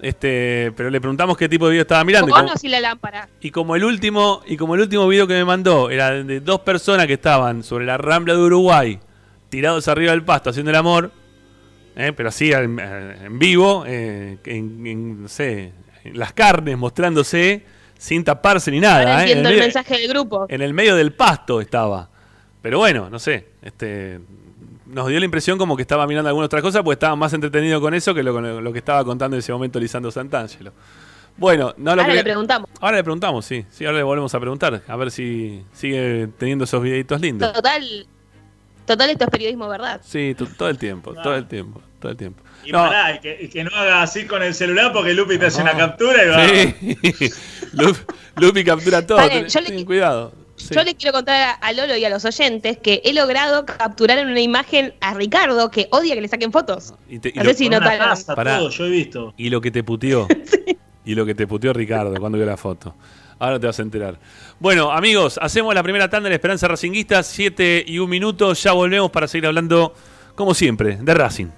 Este, 0.00 0.72
pero 0.76 0.90
le 0.90 1.00
preguntamos 1.00 1.36
qué 1.36 1.48
tipo 1.48 1.66
de 1.66 1.72
video 1.72 1.82
estaba 1.82 2.04
mirando. 2.04 2.28
y 2.28 2.32
como- 2.32 2.52
o 2.52 2.56
sin 2.56 2.70
la 2.70 2.80
lámpara. 2.80 3.28
y 3.40 3.50
como 3.50 3.74
el 3.74 3.84
último, 3.84 4.42
y 4.46 4.56
como 4.56 4.74
el 4.74 4.82
último 4.82 5.08
video 5.08 5.26
que 5.26 5.34
me 5.34 5.44
mandó 5.44 5.90
era 5.90 6.10
de, 6.10 6.24
de 6.24 6.40
dos 6.40 6.60
personas 6.60 7.06
que 7.06 7.14
estaban 7.14 7.62
sobre 7.62 7.84
la 7.86 7.96
rambla 7.96 8.34
de 8.34 8.40
Uruguay, 8.40 9.00
tirados 9.48 9.88
arriba 9.88 10.10
del 10.12 10.22
pasto 10.22 10.50
haciendo 10.50 10.70
el 10.70 10.76
amor, 10.76 11.10
eh, 11.96 12.12
pero 12.14 12.28
así 12.28 12.52
en, 12.52 12.78
en 12.78 13.38
vivo, 13.38 13.84
eh, 13.86 14.38
en, 14.44 14.86
en, 14.86 15.22
no 15.22 15.28
sé, 15.28 15.72
en 16.04 16.18
las 16.18 16.32
carnes 16.32 16.76
mostrándose 16.76 17.64
sin 18.04 18.22
taparse 18.22 18.70
ni 18.70 18.80
nada. 18.80 18.98
Ahora 18.98 19.12
eh, 19.12 19.14
en, 19.32 19.38
entiendo 19.38 19.48
el 19.48 19.54
el 19.54 19.60
medio, 19.60 19.64
mensaje 19.66 19.98
del 19.98 20.08
grupo. 20.08 20.46
en 20.48 20.60
el 20.62 20.74
medio 20.74 20.94
del 20.94 21.12
pasto 21.14 21.60
estaba. 21.62 22.10
Pero 22.60 22.78
bueno, 22.78 23.08
no 23.08 23.18
sé, 23.18 23.48
este 23.62 24.20
nos 24.86 25.08
dio 25.08 25.18
la 25.18 25.24
impresión 25.24 25.56
como 25.58 25.74
que 25.76 25.82
estaba 25.82 26.06
mirando 26.06 26.28
alguna 26.28 26.44
otra 26.46 26.60
cosa 26.60 26.82
porque 26.82 26.94
estaba 26.94 27.16
más 27.16 27.32
entretenido 27.32 27.80
con 27.80 27.94
eso 27.94 28.12
que 28.14 28.22
lo, 28.22 28.32
con 28.34 28.62
lo 28.62 28.72
que 28.72 28.78
estaba 28.78 29.02
contando 29.04 29.36
en 29.36 29.38
ese 29.38 29.52
momento 29.52 29.80
Lisandro 29.80 30.10
Santangelo. 30.10 30.72
Bueno, 31.38 31.72
no 31.78 31.96
lo 31.96 32.02
Ahora 32.02 32.12
que- 32.12 32.18
le 32.18 32.24
preguntamos. 32.24 32.68
Ahora 32.80 32.96
le 32.98 33.02
preguntamos, 33.04 33.44
sí. 33.46 33.64
Sí, 33.70 33.86
ahora 33.86 33.96
le 33.98 34.04
volvemos 34.04 34.32
a 34.34 34.38
preguntar. 34.40 34.82
A 34.86 34.96
ver 34.96 35.10
si 35.10 35.64
sigue 35.72 36.28
teniendo 36.38 36.64
esos 36.64 36.80
videitos 36.82 37.20
lindos. 37.20 37.52
Total, 37.54 38.06
total 38.86 39.10
esto 39.10 39.24
es 39.24 39.30
periodismo, 39.30 39.66
¿verdad? 39.68 40.00
Sí, 40.04 40.34
to- 40.36 40.46
todo 40.46 40.68
el 40.68 40.76
tiempo, 40.78 41.12
todo 41.14 41.34
el 41.34 41.46
tiempo, 41.48 41.80
todo 41.98 42.12
el 42.12 42.18
tiempo. 42.18 42.42
Y 42.64 42.72
No, 42.72 42.78
pará, 42.78 43.14
y 43.14 43.18
que, 43.20 43.38
y 43.42 43.48
que 43.48 43.64
no 43.64 43.70
haga 43.74 44.02
así 44.02 44.24
con 44.26 44.42
el 44.42 44.54
celular 44.54 44.92
porque 44.92 45.14
Lupi 45.14 45.38
te 45.38 45.46
hace 45.46 45.62
una 45.62 45.76
captura 45.76 46.24
y 46.24 46.28
va. 46.28 46.48
sí. 46.48 47.30
Lup- 47.74 48.12
Lupi 48.36 48.64
captura 48.64 49.06
todo. 49.06 49.18
Ten- 49.28 49.46
yo 49.48 49.60
le- 49.60 49.66
ten 49.68 49.84
cuidado. 49.84 50.32
Sí. 50.56 50.72
Yo 50.74 50.82
le 50.84 50.94
quiero 50.94 51.12
contar 51.12 51.56
a- 51.60 51.72
Lolo 51.72 51.96
y 51.96 52.04
a 52.04 52.10
los 52.10 52.24
oyentes 52.24 52.78
que 52.78 53.02
he 53.04 53.12
logrado 53.12 53.66
capturar 53.66 54.18
en 54.18 54.28
una 54.28 54.40
imagen 54.40 54.94
a 55.00 55.12
Ricardo 55.14 55.70
que 55.70 55.88
odia 55.90 56.14
que 56.14 56.20
le 56.20 56.28
saquen 56.28 56.52
fotos. 56.52 56.94
Y, 57.08 57.18
te- 57.18 57.30
y 57.30 57.32
No 57.38 57.44
lo, 57.44 57.50
sé 57.50 57.56
si 57.56 57.68
notaron. 57.68 58.16
todo, 58.24 58.70
yo 58.70 58.86
he 58.86 58.90
visto. 58.90 59.34
y 59.36 59.50
lo 59.50 59.60
que 59.60 59.70
te 59.70 59.82
puteó. 59.84 60.28
Y 61.06 61.14
lo 61.14 61.26
que 61.26 61.34
te 61.34 61.46
puteó 61.46 61.74
Ricardo 61.74 62.14
cuando 62.18 62.38
vio 62.38 62.46
la 62.46 62.56
foto. 62.56 62.94
Ahora 63.38 63.60
te 63.60 63.66
vas 63.66 63.78
a 63.78 63.82
enterar. 63.82 64.18
Bueno, 64.58 64.90
amigos, 64.90 65.38
hacemos 65.42 65.74
la 65.74 65.82
primera 65.82 66.08
tanda 66.08 66.28
en 66.28 66.30
la 66.30 66.36
Esperanza 66.36 66.66
Racinguista, 66.66 67.22
7 67.22 67.84
y 67.86 67.98
un 67.98 68.08
minuto. 68.08 68.54
Ya 68.54 68.72
volvemos 68.72 69.10
para 69.10 69.28
seguir 69.28 69.46
hablando, 69.48 69.92
como 70.34 70.54
siempre, 70.54 70.96
de 70.96 71.12
Racing. 71.12 71.48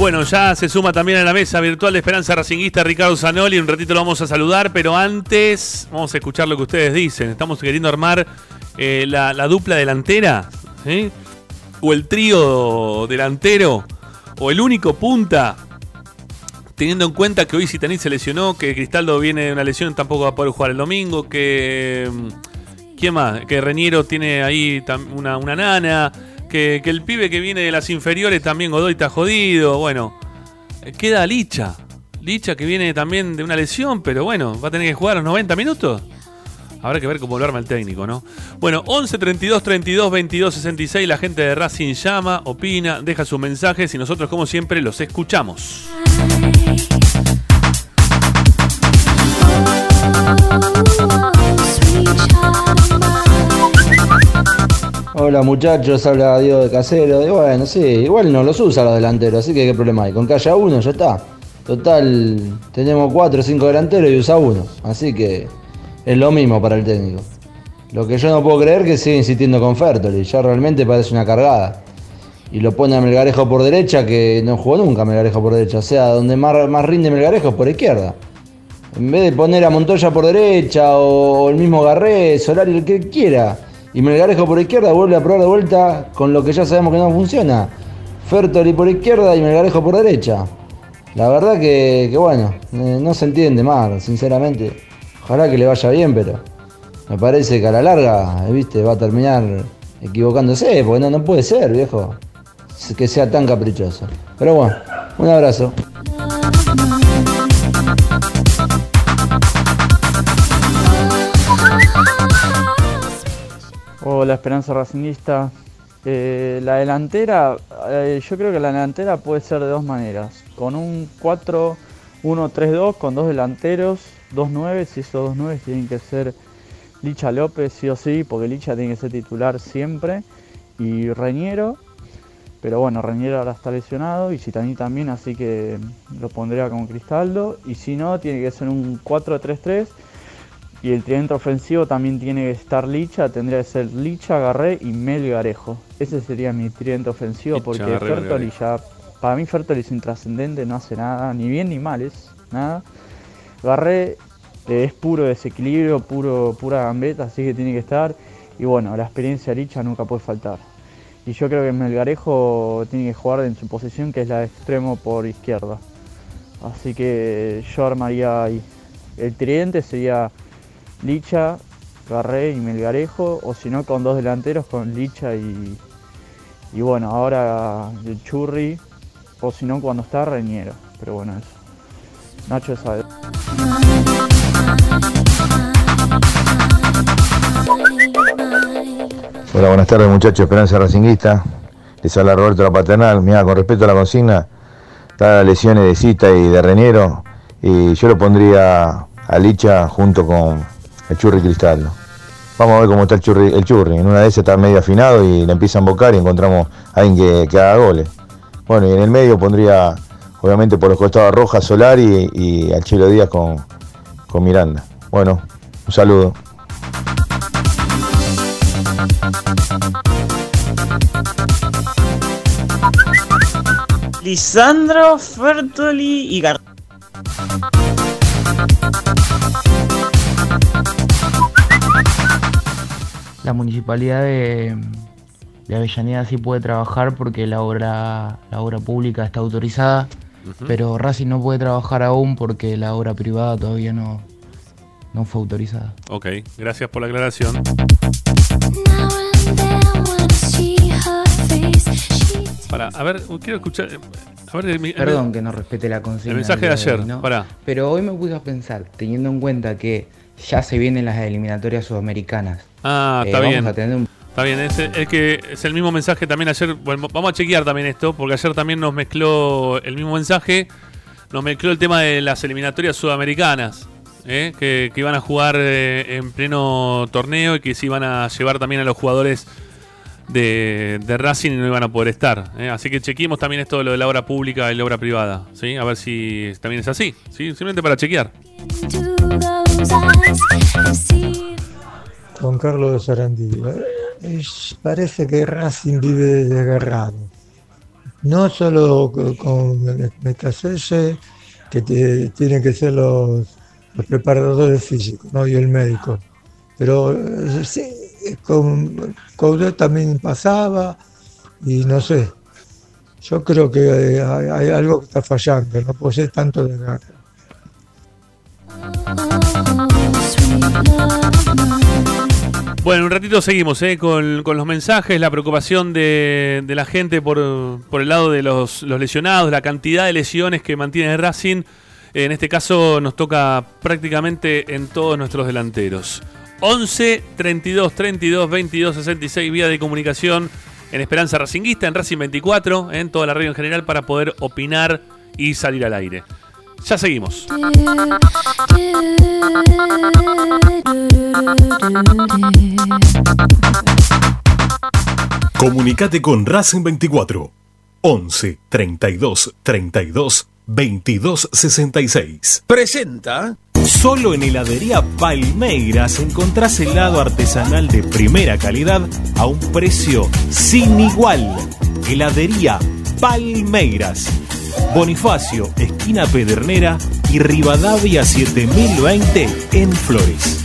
Bueno, 0.00 0.22
ya 0.22 0.56
se 0.56 0.70
suma 0.70 0.94
también 0.94 1.18
a 1.18 1.24
la 1.24 1.34
mesa 1.34 1.60
virtual 1.60 1.92
de 1.92 1.98
Esperanza 1.98 2.34
Racinguista 2.34 2.82
Ricardo 2.82 3.18
Zanoli. 3.18 3.58
Un 3.58 3.68
ratito 3.68 3.92
lo 3.92 4.00
vamos 4.00 4.18
a 4.22 4.26
saludar, 4.26 4.72
pero 4.72 4.96
antes 4.96 5.86
vamos 5.92 6.14
a 6.14 6.16
escuchar 6.16 6.48
lo 6.48 6.56
que 6.56 6.62
ustedes 6.62 6.94
dicen. 6.94 7.28
Estamos 7.28 7.58
queriendo 7.58 7.86
armar 7.86 8.26
eh, 8.78 9.04
la, 9.06 9.34
la 9.34 9.46
dupla 9.46 9.76
delantera, 9.76 10.48
o 11.82 11.92
el 11.92 12.08
trío 12.08 13.06
delantero, 13.08 13.84
o 14.38 14.50
el 14.50 14.62
único 14.62 14.94
punta. 14.94 15.54
Teniendo 16.76 17.04
en 17.04 17.12
cuenta 17.12 17.44
que 17.44 17.58
hoy 17.58 17.66
Sitanit 17.66 18.00
se 18.00 18.08
lesionó, 18.08 18.56
que 18.56 18.74
Cristaldo 18.74 19.20
viene 19.20 19.42
de 19.42 19.52
una 19.52 19.64
lesión, 19.64 19.94
tampoco 19.94 20.22
va 20.22 20.30
a 20.30 20.34
poder 20.34 20.50
jugar 20.50 20.70
el 20.70 20.78
domingo, 20.78 21.28
que. 21.28 22.08
mm, 22.10 22.28
¿Quién 22.96 23.12
más? 23.12 23.44
Que 23.44 23.60
Reñero 23.60 24.04
tiene 24.04 24.42
ahí 24.44 24.82
una, 25.14 25.36
una 25.36 25.54
nana. 25.54 26.10
Que, 26.50 26.82
el 26.84 27.02
pibe 27.02 27.30
que 27.30 27.38
viene 27.38 27.60
de 27.60 27.70
las 27.70 27.88
inferiores 27.90 28.42
también 28.42 28.72
Godoy 28.72 28.92
está 28.92 29.08
jodido. 29.08 29.78
Bueno, 29.78 30.18
queda 30.98 31.26
Licha. 31.26 31.76
Licha 32.20 32.56
que 32.56 32.66
viene 32.66 32.92
también 32.92 33.36
de 33.36 33.44
una 33.44 33.56
lesión, 33.56 34.02
pero 34.02 34.24
bueno, 34.24 34.60
va 34.60 34.68
a 34.68 34.70
tener 34.70 34.88
que 34.88 34.94
jugar 34.94 35.16
los 35.16 35.24
90 35.24 35.56
minutos. 35.56 36.02
Habrá 36.82 36.98
que 36.98 37.06
ver 37.06 37.20
cómo 37.20 37.38
lo 37.38 37.44
arma 37.44 37.58
el 37.58 37.66
técnico, 37.66 38.06
¿no? 38.06 38.24
Bueno, 38.58 38.82
11 38.86 39.18
32 39.18 39.62
32 39.62 40.10
22 40.10 40.54
66. 40.54 41.06
La 41.06 41.18
gente 41.18 41.42
de 41.42 41.54
Racing 41.54 41.94
llama, 41.94 42.42
opina, 42.44 43.00
deja 43.00 43.24
sus 43.24 43.38
mensajes 43.38 43.94
y 43.94 43.98
nosotros, 43.98 44.28
como 44.28 44.46
siempre, 44.46 44.82
los 44.82 45.00
escuchamos. 45.00 45.88
Hola 55.22 55.42
muchachos, 55.42 56.06
habla 56.06 56.38
Diego 56.38 56.60
de 56.60 56.70
Casero. 56.70 57.20
Y 57.22 57.28
bueno, 57.28 57.66
sí, 57.66 57.78
igual 57.78 58.32
no 58.32 58.42
los 58.42 58.58
usa 58.58 58.84
los 58.84 58.94
delanteros, 58.94 59.40
así 59.40 59.52
que 59.52 59.66
qué 59.66 59.74
problema 59.74 60.04
hay. 60.04 60.12
Con 60.12 60.26
que 60.26 60.32
haya 60.32 60.56
uno 60.56 60.80
ya 60.80 60.92
está. 60.92 61.22
Total, 61.66 62.40
tenemos 62.72 63.12
cuatro 63.12 63.40
o 63.40 63.42
cinco 63.42 63.66
delanteros 63.66 64.10
y 64.10 64.16
usa 64.16 64.38
uno. 64.38 64.64
Así 64.82 65.12
que 65.12 65.46
es 66.06 66.16
lo 66.16 66.30
mismo 66.30 66.62
para 66.62 66.76
el 66.76 66.84
técnico. 66.84 67.20
Lo 67.92 68.06
que 68.06 68.16
yo 68.16 68.30
no 68.30 68.42
puedo 68.42 68.60
creer 68.60 68.82
que 68.82 68.96
sigue 68.96 69.18
insistiendo 69.18 69.60
con 69.60 69.76
Fertoli. 69.76 70.24
Ya 70.24 70.40
realmente 70.40 70.86
parece 70.86 71.12
una 71.12 71.26
cargada. 71.26 71.82
Y 72.50 72.60
lo 72.60 72.72
pone 72.72 72.96
a 72.96 73.02
Melgarejo 73.02 73.46
por 73.46 73.62
derecha, 73.62 74.06
que 74.06 74.40
no 74.42 74.56
jugó 74.56 74.78
nunca 74.78 75.04
Melgarejo 75.04 75.42
por 75.42 75.52
derecha. 75.52 75.80
O 75.80 75.82
sea, 75.82 76.06
donde 76.06 76.34
más, 76.34 76.66
más 76.66 76.86
rinde 76.86 77.10
Melgarejo 77.10 77.50
es 77.50 77.54
por 77.56 77.68
izquierda. 77.68 78.14
En 78.96 79.10
vez 79.10 79.24
de 79.24 79.32
poner 79.32 79.66
a 79.66 79.70
Montoya 79.70 80.10
por 80.10 80.24
derecha 80.24 80.96
o 80.96 81.50
el 81.50 81.56
mismo 81.56 81.82
Garré, 81.82 82.38
Solari, 82.38 82.78
el 82.78 82.84
que 82.86 83.00
quiera. 83.10 83.66
Y 83.92 84.02
Melgarejo 84.02 84.46
por 84.46 84.60
izquierda 84.60 84.92
vuelve 84.92 85.16
a 85.16 85.20
probar 85.20 85.40
de 85.40 85.46
vuelta 85.46 86.08
con 86.14 86.32
lo 86.32 86.44
que 86.44 86.52
ya 86.52 86.64
sabemos 86.64 86.92
que 86.92 86.98
no 86.98 87.10
funciona. 87.10 87.68
Fertoli 88.28 88.72
por 88.72 88.88
izquierda 88.88 89.34
y 89.34 89.40
Melgarejo 89.40 89.82
por 89.82 89.96
derecha. 89.96 90.46
La 91.16 91.28
verdad 91.28 91.58
que, 91.58 92.14
bueno, 92.16 92.54
eh, 92.72 92.98
no 93.00 93.12
se 93.14 93.24
entiende 93.24 93.64
más, 93.64 94.02
sinceramente. 94.02 94.72
Ojalá 95.24 95.50
que 95.50 95.58
le 95.58 95.66
vaya 95.66 95.90
bien, 95.90 96.14
pero 96.14 96.38
me 97.08 97.18
parece 97.18 97.60
que 97.60 97.66
a 97.66 97.72
la 97.72 97.82
larga, 97.82 98.46
eh, 98.48 98.52
viste, 98.52 98.82
va 98.82 98.92
a 98.92 98.98
terminar 98.98 99.42
equivocándose, 100.00 100.84
porque 100.84 101.10
no 101.10 101.24
puede 101.24 101.42
ser, 101.42 101.72
viejo, 101.72 102.14
que 102.96 103.08
sea 103.08 103.28
tan 103.28 103.46
caprichoso. 103.46 104.06
Pero 104.38 104.54
bueno, 104.54 104.76
un 105.18 105.28
abrazo. 105.28 105.72
Hola 114.22 114.34
Esperanza 114.34 114.74
Racingista. 114.74 115.50
Eh, 116.04 116.60
la 116.62 116.76
delantera, 116.76 117.56
eh, 117.88 118.20
yo 118.22 118.36
creo 118.36 118.52
que 118.52 118.60
la 118.60 118.68
delantera 118.70 119.16
puede 119.16 119.40
ser 119.40 119.60
de 119.60 119.68
dos 119.68 119.82
maneras. 119.82 120.44
Con 120.56 120.74
un 120.74 121.08
4-1-3-2 121.22 122.98
con 122.98 123.14
dos 123.14 123.28
delanteros, 123.28 124.00
dos 124.32 124.50
9 124.50 124.86
y 124.94 125.00
esos 125.00 125.12
dos 125.28 125.36
9 125.38 125.58
tienen 125.64 125.88
que 125.88 125.98
ser 125.98 126.34
Licha 127.00 127.32
López 127.32 127.72
sí 127.72 127.88
o 127.88 127.96
sí, 127.96 128.22
porque 128.22 128.46
Licha 128.46 128.76
tiene 128.76 128.92
que 128.92 129.00
ser 129.00 129.10
titular 129.10 129.58
siempre. 129.58 130.22
Y 130.78 131.10
Reñero, 131.14 131.78
pero 132.60 132.78
bueno, 132.78 133.00
Reñero 133.00 133.38
ahora 133.38 133.52
está 133.52 133.70
lesionado 133.70 134.34
y 134.34 134.38
Chitaní 134.38 134.74
también, 134.74 135.08
así 135.08 135.34
que 135.34 135.78
lo 136.20 136.28
pondría 136.28 136.68
con 136.68 136.86
Cristaldo. 136.86 137.58
Y 137.64 137.74
si 137.74 137.96
no, 137.96 138.20
tiene 138.20 138.42
que 138.42 138.50
ser 138.50 138.68
un 138.68 139.00
4-3-3. 139.02 139.86
Y 140.82 140.92
el 140.92 141.02
tridente 141.02 141.34
ofensivo 141.34 141.86
también 141.86 142.18
tiene 142.18 142.44
que 142.44 142.50
estar 142.52 142.88
Licha, 142.88 143.28
tendría 143.28 143.58
que 143.58 143.64
ser 143.64 143.92
Licha, 143.92 144.38
Garré 144.38 144.78
y 144.80 144.92
Melgarejo. 144.92 145.76
Ese 145.98 146.20
sería 146.20 146.52
mi 146.52 146.70
tridente 146.70 147.10
ofensivo 147.10 147.56
Licha, 147.56 147.64
porque 147.64 147.84
Garré, 147.84 147.98
Fertoli 147.98 148.46
Melgarejo. 148.46 148.78
ya, 148.78 149.20
para 149.20 149.36
mí 149.36 149.44
Fertoli 149.44 149.80
es 149.80 149.90
intrascendente, 149.90 150.64
no 150.64 150.76
hace 150.76 150.96
nada, 150.96 151.34
ni 151.34 151.48
bien 151.48 151.68
ni 151.68 151.78
mal, 151.78 152.00
es 152.00 152.30
nada. 152.50 152.82
Garré 153.62 154.16
eh, 154.68 154.84
es 154.84 154.94
puro 154.94 155.24
desequilibrio, 155.24 156.00
puro, 156.00 156.56
pura 156.58 156.84
gambeta, 156.84 157.24
así 157.24 157.42
que 157.44 157.52
tiene 157.52 157.72
que 157.72 157.78
estar. 157.78 158.14
Y 158.58 158.64
bueno, 158.64 158.96
la 158.96 159.04
experiencia 159.04 159.54
de 159.54 159.60
Licha 159.60 159.82
nunca 159.82 160.04
puede 160.06 160.20
faltar. 160.20 160.58
Y 161.26 161.32
yo 161.32 161.48
creo 161.48 161.62
que 161.62 161.72
Melgarejo 161.72 162.86
tiene 162.90 163.06
que 163.06 163.14
jugar 163.14 163.40
en 163.40 163.54
su 163.54 163.68
posición, 163.68 164.12
que 164.12 164.22
es 164.22 164.28
la 164.28 164.38
de 164.38 164.46
extremo 164.46 164.96
por 164.96 165.26
izquierda. 165.26 165.78
Así 166.62 166.94
que 166.94 167.62
yo 167.74 167.86
armaría 167.86 168.44
ahí. 168.44 168.62
El 169.16 169.34
tridente 169.34 169.82
sería 169.82 170.30
Licha, 171.02 171.56
Garré 172.08 172.50
y 172.52 172.56
Melgarejo, 172.56 173.40
o 173.42 173.54
si 173.54 173.70
no 173.70 173.84
con 173.84 174.02
dos 174.02 174.16
delanteros 174.16 174.66
con 174.66 174.94
Licha 174.94 175.34
y, 175.34 175.78
y 176.72 176.80
bueno, 176.80 177.10
ahora 177.10 177.90
el 178.04 178.22
Churri, 178.22 178.78
o 179.40 179.50
si 179.50 179.64
no 179.64 179.80
cuando 179.80 180.02
está 180.02 180.24
Reñero. 180.24 180.72
Pero 180.98 181.14
bueno, 181.14 181.32
eso. 181.32 181.48
Nacho 182.48 182.76
sabe. 182.76 183.04
Hola, 189.54 189.68
buenas 189.68 189.86
tardes 189.86 190.08
muchachos, 190.08 190.40
Esperanza 190.40 190.78
Racinguista. 190.78 191.42
Les 192.02 192.16
habla 192.16 192.34
Roberto 192.34 192.62
La 192.62 192.70
Paternal. 192.70 193.22
Mira, 193.22 193.44
con 193.44 193.56
respecto 193.56 193.84
a 193.84 193.88
la 193.88 193.94
consigna, 193.94 194.46
está 195.10 195.42
lesiones 195.44 195.84
de 195.84 195.94
Cita 195.94 196.30
y 196.30 196.48
de 196.48 196.62
Reñero, 196.62 197.24
y 197.62 197.94
yo 197.94 198.08
lo 198.08 198.18
pondría 198.18 199.06
a 199.26 199.38
Licha 199.38 199.88
junto 199.88 200.26
con 200.26 200.64
el 201.10 201.18
Churri 201.18 201.40
Cristaldo. 201.40 201.90
Vamos 202.56 202.76
a 202.76 202.80
ver 202.80 202.88
cómo 202.88 203.02
está 203.02 203.16
el 203.16 203.20
Churri. 203.20 203.52
El 203.52 203.64
churri. 203.64 203.96
En 203.98 204.06
una 204.06 204.20
de 204.20 204.28
esas 204.28 204.38
está 204.38 204.56
medio 204.56 204.78
afinado 204.78 205.24
y 205.24 205.44
le 205.44 205.52
empieza 205.52 205.78
a 205.78 205.80
embocar 205.80 206.14
y 206.14 206.18
encontramos 206.18 206.68
a 206.94 207.00
alguien 207.00 207.16
que, 207.16 207.48
que 207.48 207.60
haga 207.60 207.76
goles. 207.76 208.08
Bueno, 208.66 208.86
y 208.86 208.92
en 208.92 209.00
el 209.00 209.10
medio 209.10 209.38
pondría, 209.38 209.94
obviamente 210.40 210.78
por 210.78 210.90
los 210.90 210.98
costados 210.98 211.34
Rojas, 211.34 211.64
Solari 211.64 212.30
y, 212.32 212.68
y 212.68 212.72
al 212.72 212.84
Chelo 212.84 213.08
Díaz 213.08 213.28
con, 213.28 213.56
con 214.28 214.44
Miranda. 214.44 214.84
Bueno, 215.10 215.42
un 215.86 215.92
saludo. 215.92 216.34
Lisandro, 224.22 225.18
Fertoli 225.18 226.36
y 226.36 226.40
Gar. 226.42 226.60
La 233.44 233.52
municipalidad 233.52 234.22
de, 234.22 234.76
de 235.66 235.76
Avellaneda 235.76 236.24
sí 236.26 236.36
puede 236.36 236.60
trabajar 236.60 237.14
porque 237.14 237.46
la 237.46 237.62
obra, 237.62 238.38
la 238.50 238.60
obra 238.60 238.78
pública 238.78 239.24
está 239.24 239.40
autorizada, 239.40 240.08
pero 240.66 240.98
Racing 240.98 241.26
no 241.28 241.40
puede 241.40 241.58
trabajar 241.58 242.02
aún 242.02 242.36
porque 242.36 242.76
la 242.76 242.94
obra 242.94 243.14
privada 243.14 243.56
todavía 243.56 243.92
no, 243.92 244.20
no 245.14 245.24
fue 245.24 245.40
autorizada. 245.40 245.94
Ok, 246.10 246.26
gracias 246.58 246.90
por 246.90 247.00
la 247.02 247.08
aclaración. 247.08 247.62
Para, 252.68 252.88
a 252.88 253.02
ver, 253.02 253.22
quiero 253.40 253.56
escuchar. 253.56 253.88
A 254.52 254.56
ver, 254.56 254.78
mi- 254.78 254.92
Perdón 254.92 255.32
que 255.32 255.42
no 255.42 255.50
respete 255.50 255.88
la 255.88 256.02
consigna. 256.02 256.30
El 256.32 256.36
mensaje 256.36 256.60
de 256.62 256.66
hoy, 256.68 256.72
ayer, 256.72 257.06
¿no? 257.06 257.20
pará. 257.20 257.46
Pero 257.64 257.90
hoy 257.90 258.02
me 258.02 258.12
puse 258.12 258.34
a 258.34 258.40
pensar, 258.40 258.84
teniendo 258.96 259.28
en 259.28 259.40
cuenta 259.40 259.76
que 259.76 260.08
ya 260.48 260.62
se 260.62 260.78
vienen 260.78 261.04
las 261.04 261.16
eliminatorias 261.18 261.84
sudamericanas. 261.86 262.64
Ah, 262.82 263.22
eh, 263.24 263.28
está 263.28 263.38
vamos 263.38 263.52
bien. 263.52 263.66
a 263.66 263.72
tener 263.72 263.96
un 263.96 264.08
Está 264.30 264.44
bien, 264.44 264.60
es, 264.60 265.08
que 265.08 265.40
es 265.50 265.64
el 265.64 265.74
mismo 265.74 265.90
mensaje 265.90 266.24
también 266.24 266.48
ayer. 266.48 266.74
Bueno, 266.74 267.08
vamos 267.12 267.30
a 267.30 267.32
chequear 267.32 267.64
también 267.64 267.88
esto, 267.88 268.12
porque 268.12 268.34
ayer 268.34 268.54
también 268.54 268.78
nos 268.78 268.94
mezcló 268.94 269.82
el 269.82 269.96
mismo 269.96 270.14
mensaje. 270.14 270.68
Nos 271.32 271.42
mezcló 271.42 271.72
el 271.72 271.78
tema 271.78 272.00
de 272.00 272.20
las 272.20 272.42
eliminatorias 272.44 272.96
sudamericanas, 272.96 273.88
¿eh? 274.24 274.52
que, 274.56 274.92
que 274.94 275.00
iban 275.00 275.16
a 275.16 275.20
jugar 275.20 275.56
eh, 275.58 276.16
en 276.16 276.30
pleno 276.30 277.06
torneo 277.10 277.56
y 277.56 277.60
que 277.60 277.74
se 277.74 277.86
iban 277.86 278.04
a 278.04 278.28
llevar 278.28 278.60
también 278.60 278.80
a 278.80 278.84
los 278.84 278.96
jugadores 278.96 279.48
de, 280.28 281.00
de 281.04 281.18
Racing 281.18 281.50
y 281.50 281.56
no 281.56 281.66
iban 281.66 281.82
a 281.82 281.88
poder 281.88 282.08
estar. 282.08 282.52
¿eh? 282.56 282.68
Así 282.68 282.88
que 282.88 283.00
chequemos 283.00 283.38
también 283.40 283.60
esto 283.60 283.78
de 283.78 283.84
lo 283.84 283.90
de 283.92 283.98
la 283.98 284.06
obra 284.06 284.26
pública 284.26 284.70
y 284.70 284.76
la 284.76 284.84
obra 284.84 284.98
privada, 284.98 285.44
¿sí? 285.54 285.76
a 285.76 285.82
ver 285.84 285.96
si 285.96 286.52
también 286.60 286.80
es 286.80 286.88
así, 286.88 287.14
¿sí? 287.30 287.48
simplemente 287.48 287.82
para 287.82 287.96
chequear. 287.96 288.30
Juan 292.40 292.58
Carlos 292.58 293.04
Sarandí. 293.04 293.50
Es- 294.22 294.76
parece 294.82 295.26
que 295.26 295.46
Racing 295.46 296.00
vive 296.00 296.44
desgarrado. 296.44 297.14
No 298.22 298.48
solo 298.50 299.10
co- 299.12 299.36
con 299.36 299.84
Metacese, 300.22 301.18
que 301.70 301.82
tienen 301.82 302.62
que 302.62 302.72
ser 302.72 302.92
los, 302.94 303.46
los 303.94 304.06
preparadores 304.06 304.84
físicos 304.84 305.32
¿no? 305.32 305.46
y 305.46 305.54
el 305.54 305.68
médico. 305.68 306.18
Pero 306.76 307.12
eh, 307.12 307.64
sí, 307.64 307.90
con 308.42 309.14
Coudet 309.36 309.76
también 309.76 310.18
pasaba 310.18 310.98
y 311.64 311.84
no 311.84 312.00
sé. 312.00 312.30
Yo 313.22 313.44
creo 313.44 313.70
que 313.70 314.16
eh, 314.16 314.22
hay, 314.22 314.70
algo 314.70 315.00
que 315.00 315.06
está 315.06 315.22
fallando, 315.22 315.80
no 315.82 316.12
ser 316.12 316.30
tanto 316.30 316.66
desgarro. 316.66 317.20
Bueno, 322.82 323.04
un 323.04 323.10
ratito 323.10 323.42
seguimos 323.42 323.82
¿eh? 323.82 323.98
con, 323.98 324.42
los 324.42 324.66
mensajes, 324.66 325.20
la 325.20 325.30
preocupación 325.30 325.92
de, 325.92 326.64
la 326.66 326.86
gente 326.86 327.20
por, 327.20 327.38
el 327.38 328.08
lado 328.08 328.30
de 328.30 328.42
los, 328.42 328.82
lesionados, 328.82 329.50
la 329.50 329.60
cantidad 329.60 330.06
de 330.06 330.14
lesiones 330.14 330.62
que 330.62 330.76
mantiene 330.76 331.18
Racing. 331.18 331.62
En 332.14 332.32
este 332.32 332.48
caso 332.48 332.98
nos 333.02 333.14
toca 333.16 333.66
prácticamente 333.82 334.74
en 334.74 334.88
todos 334.88 335.18
nuestros 335.18 335.46
delanteros. 335.46 336.22
11 336.60 337.22
32 337.36 337.92
32 337.94 338.50
22 338.50 338.96
66 338.96 339.52
vía 339.52 339.68
de 339.68 339.78
comunicación 339.78 340.50
en 340.90 341.00
Esperanza 341.02 341.36
Racinguista, 341.36 341.86
en 341.86 341.94
Racing 341.94 342.18
24, 342.18 342.92
en 342.92 343.10
toda 343.10 343.26
la 343.26 343.34
radio 343.34 343.50
en 343.50 343.54
general 343.54 343.84
para 343.84 344.02
poder 344.02 344.34
opinar 344.40 345.02
y 345.36 345.52
salir 345.52 345.84
al 345.84 345.92
aire. 345.92 346.24
Ya 346.84 346.98
seguimos. 346.98 347.46
Comunicate 355.58 356.22
con 356.22 356.46
Racing 356.46 356.82
24 356.82 357.52
11 358.02 358.58
32 358.68 359.54
32 359.62 360.48
22 360.66 361.48
66. 361.52 362.64
Presenta. 362.66 363.56
Solo 363.84 364.34
en 364.34 364.42
heladería 364.42 365.02
Palmeiras 365.18 366.20
encontrás 366.20 366.78
helado 366.80 367.20
artesanal 367.20 367.88
de 367.88 368.02
primera 368.02 368.56
calidad 368.56 369.02
a 369.36 369.46
un 369.46 369.58
precio 369.72 370.28
sin 370.50 371.00
igual. 371.00 371.56
Heladería 372.08 372.78
Palmeiras. 373.20 374.26
Bonifacio, 374.94 375.70
esquina 375.76 376.24
Pedernera 376.26 376.96
y 377.30 377.38
Rivadavia 377.38 378.24
7020 378.24 379.48
en 379.72 379.92
Flores. 379.92 380.64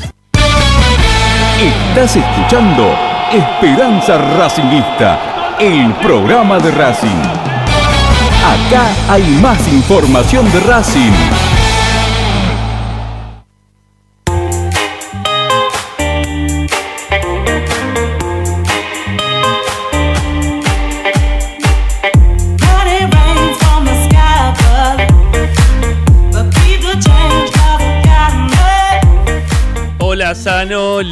Estás 1.61 2.15
escuchando 2.15 2.95
Esperanza 3.33 4.17
Racingista, 4.37 5.57
el 5.59 5.93
programa 5.95 6.57
de 6.59 6.71
Racing. 6.71 7.21
Acá 8.45 8.87
hay 9.09 9.23
más 9.41 9.67
información 9.67 10.49
de 10.53 10.59
Racing. 10.61 11.44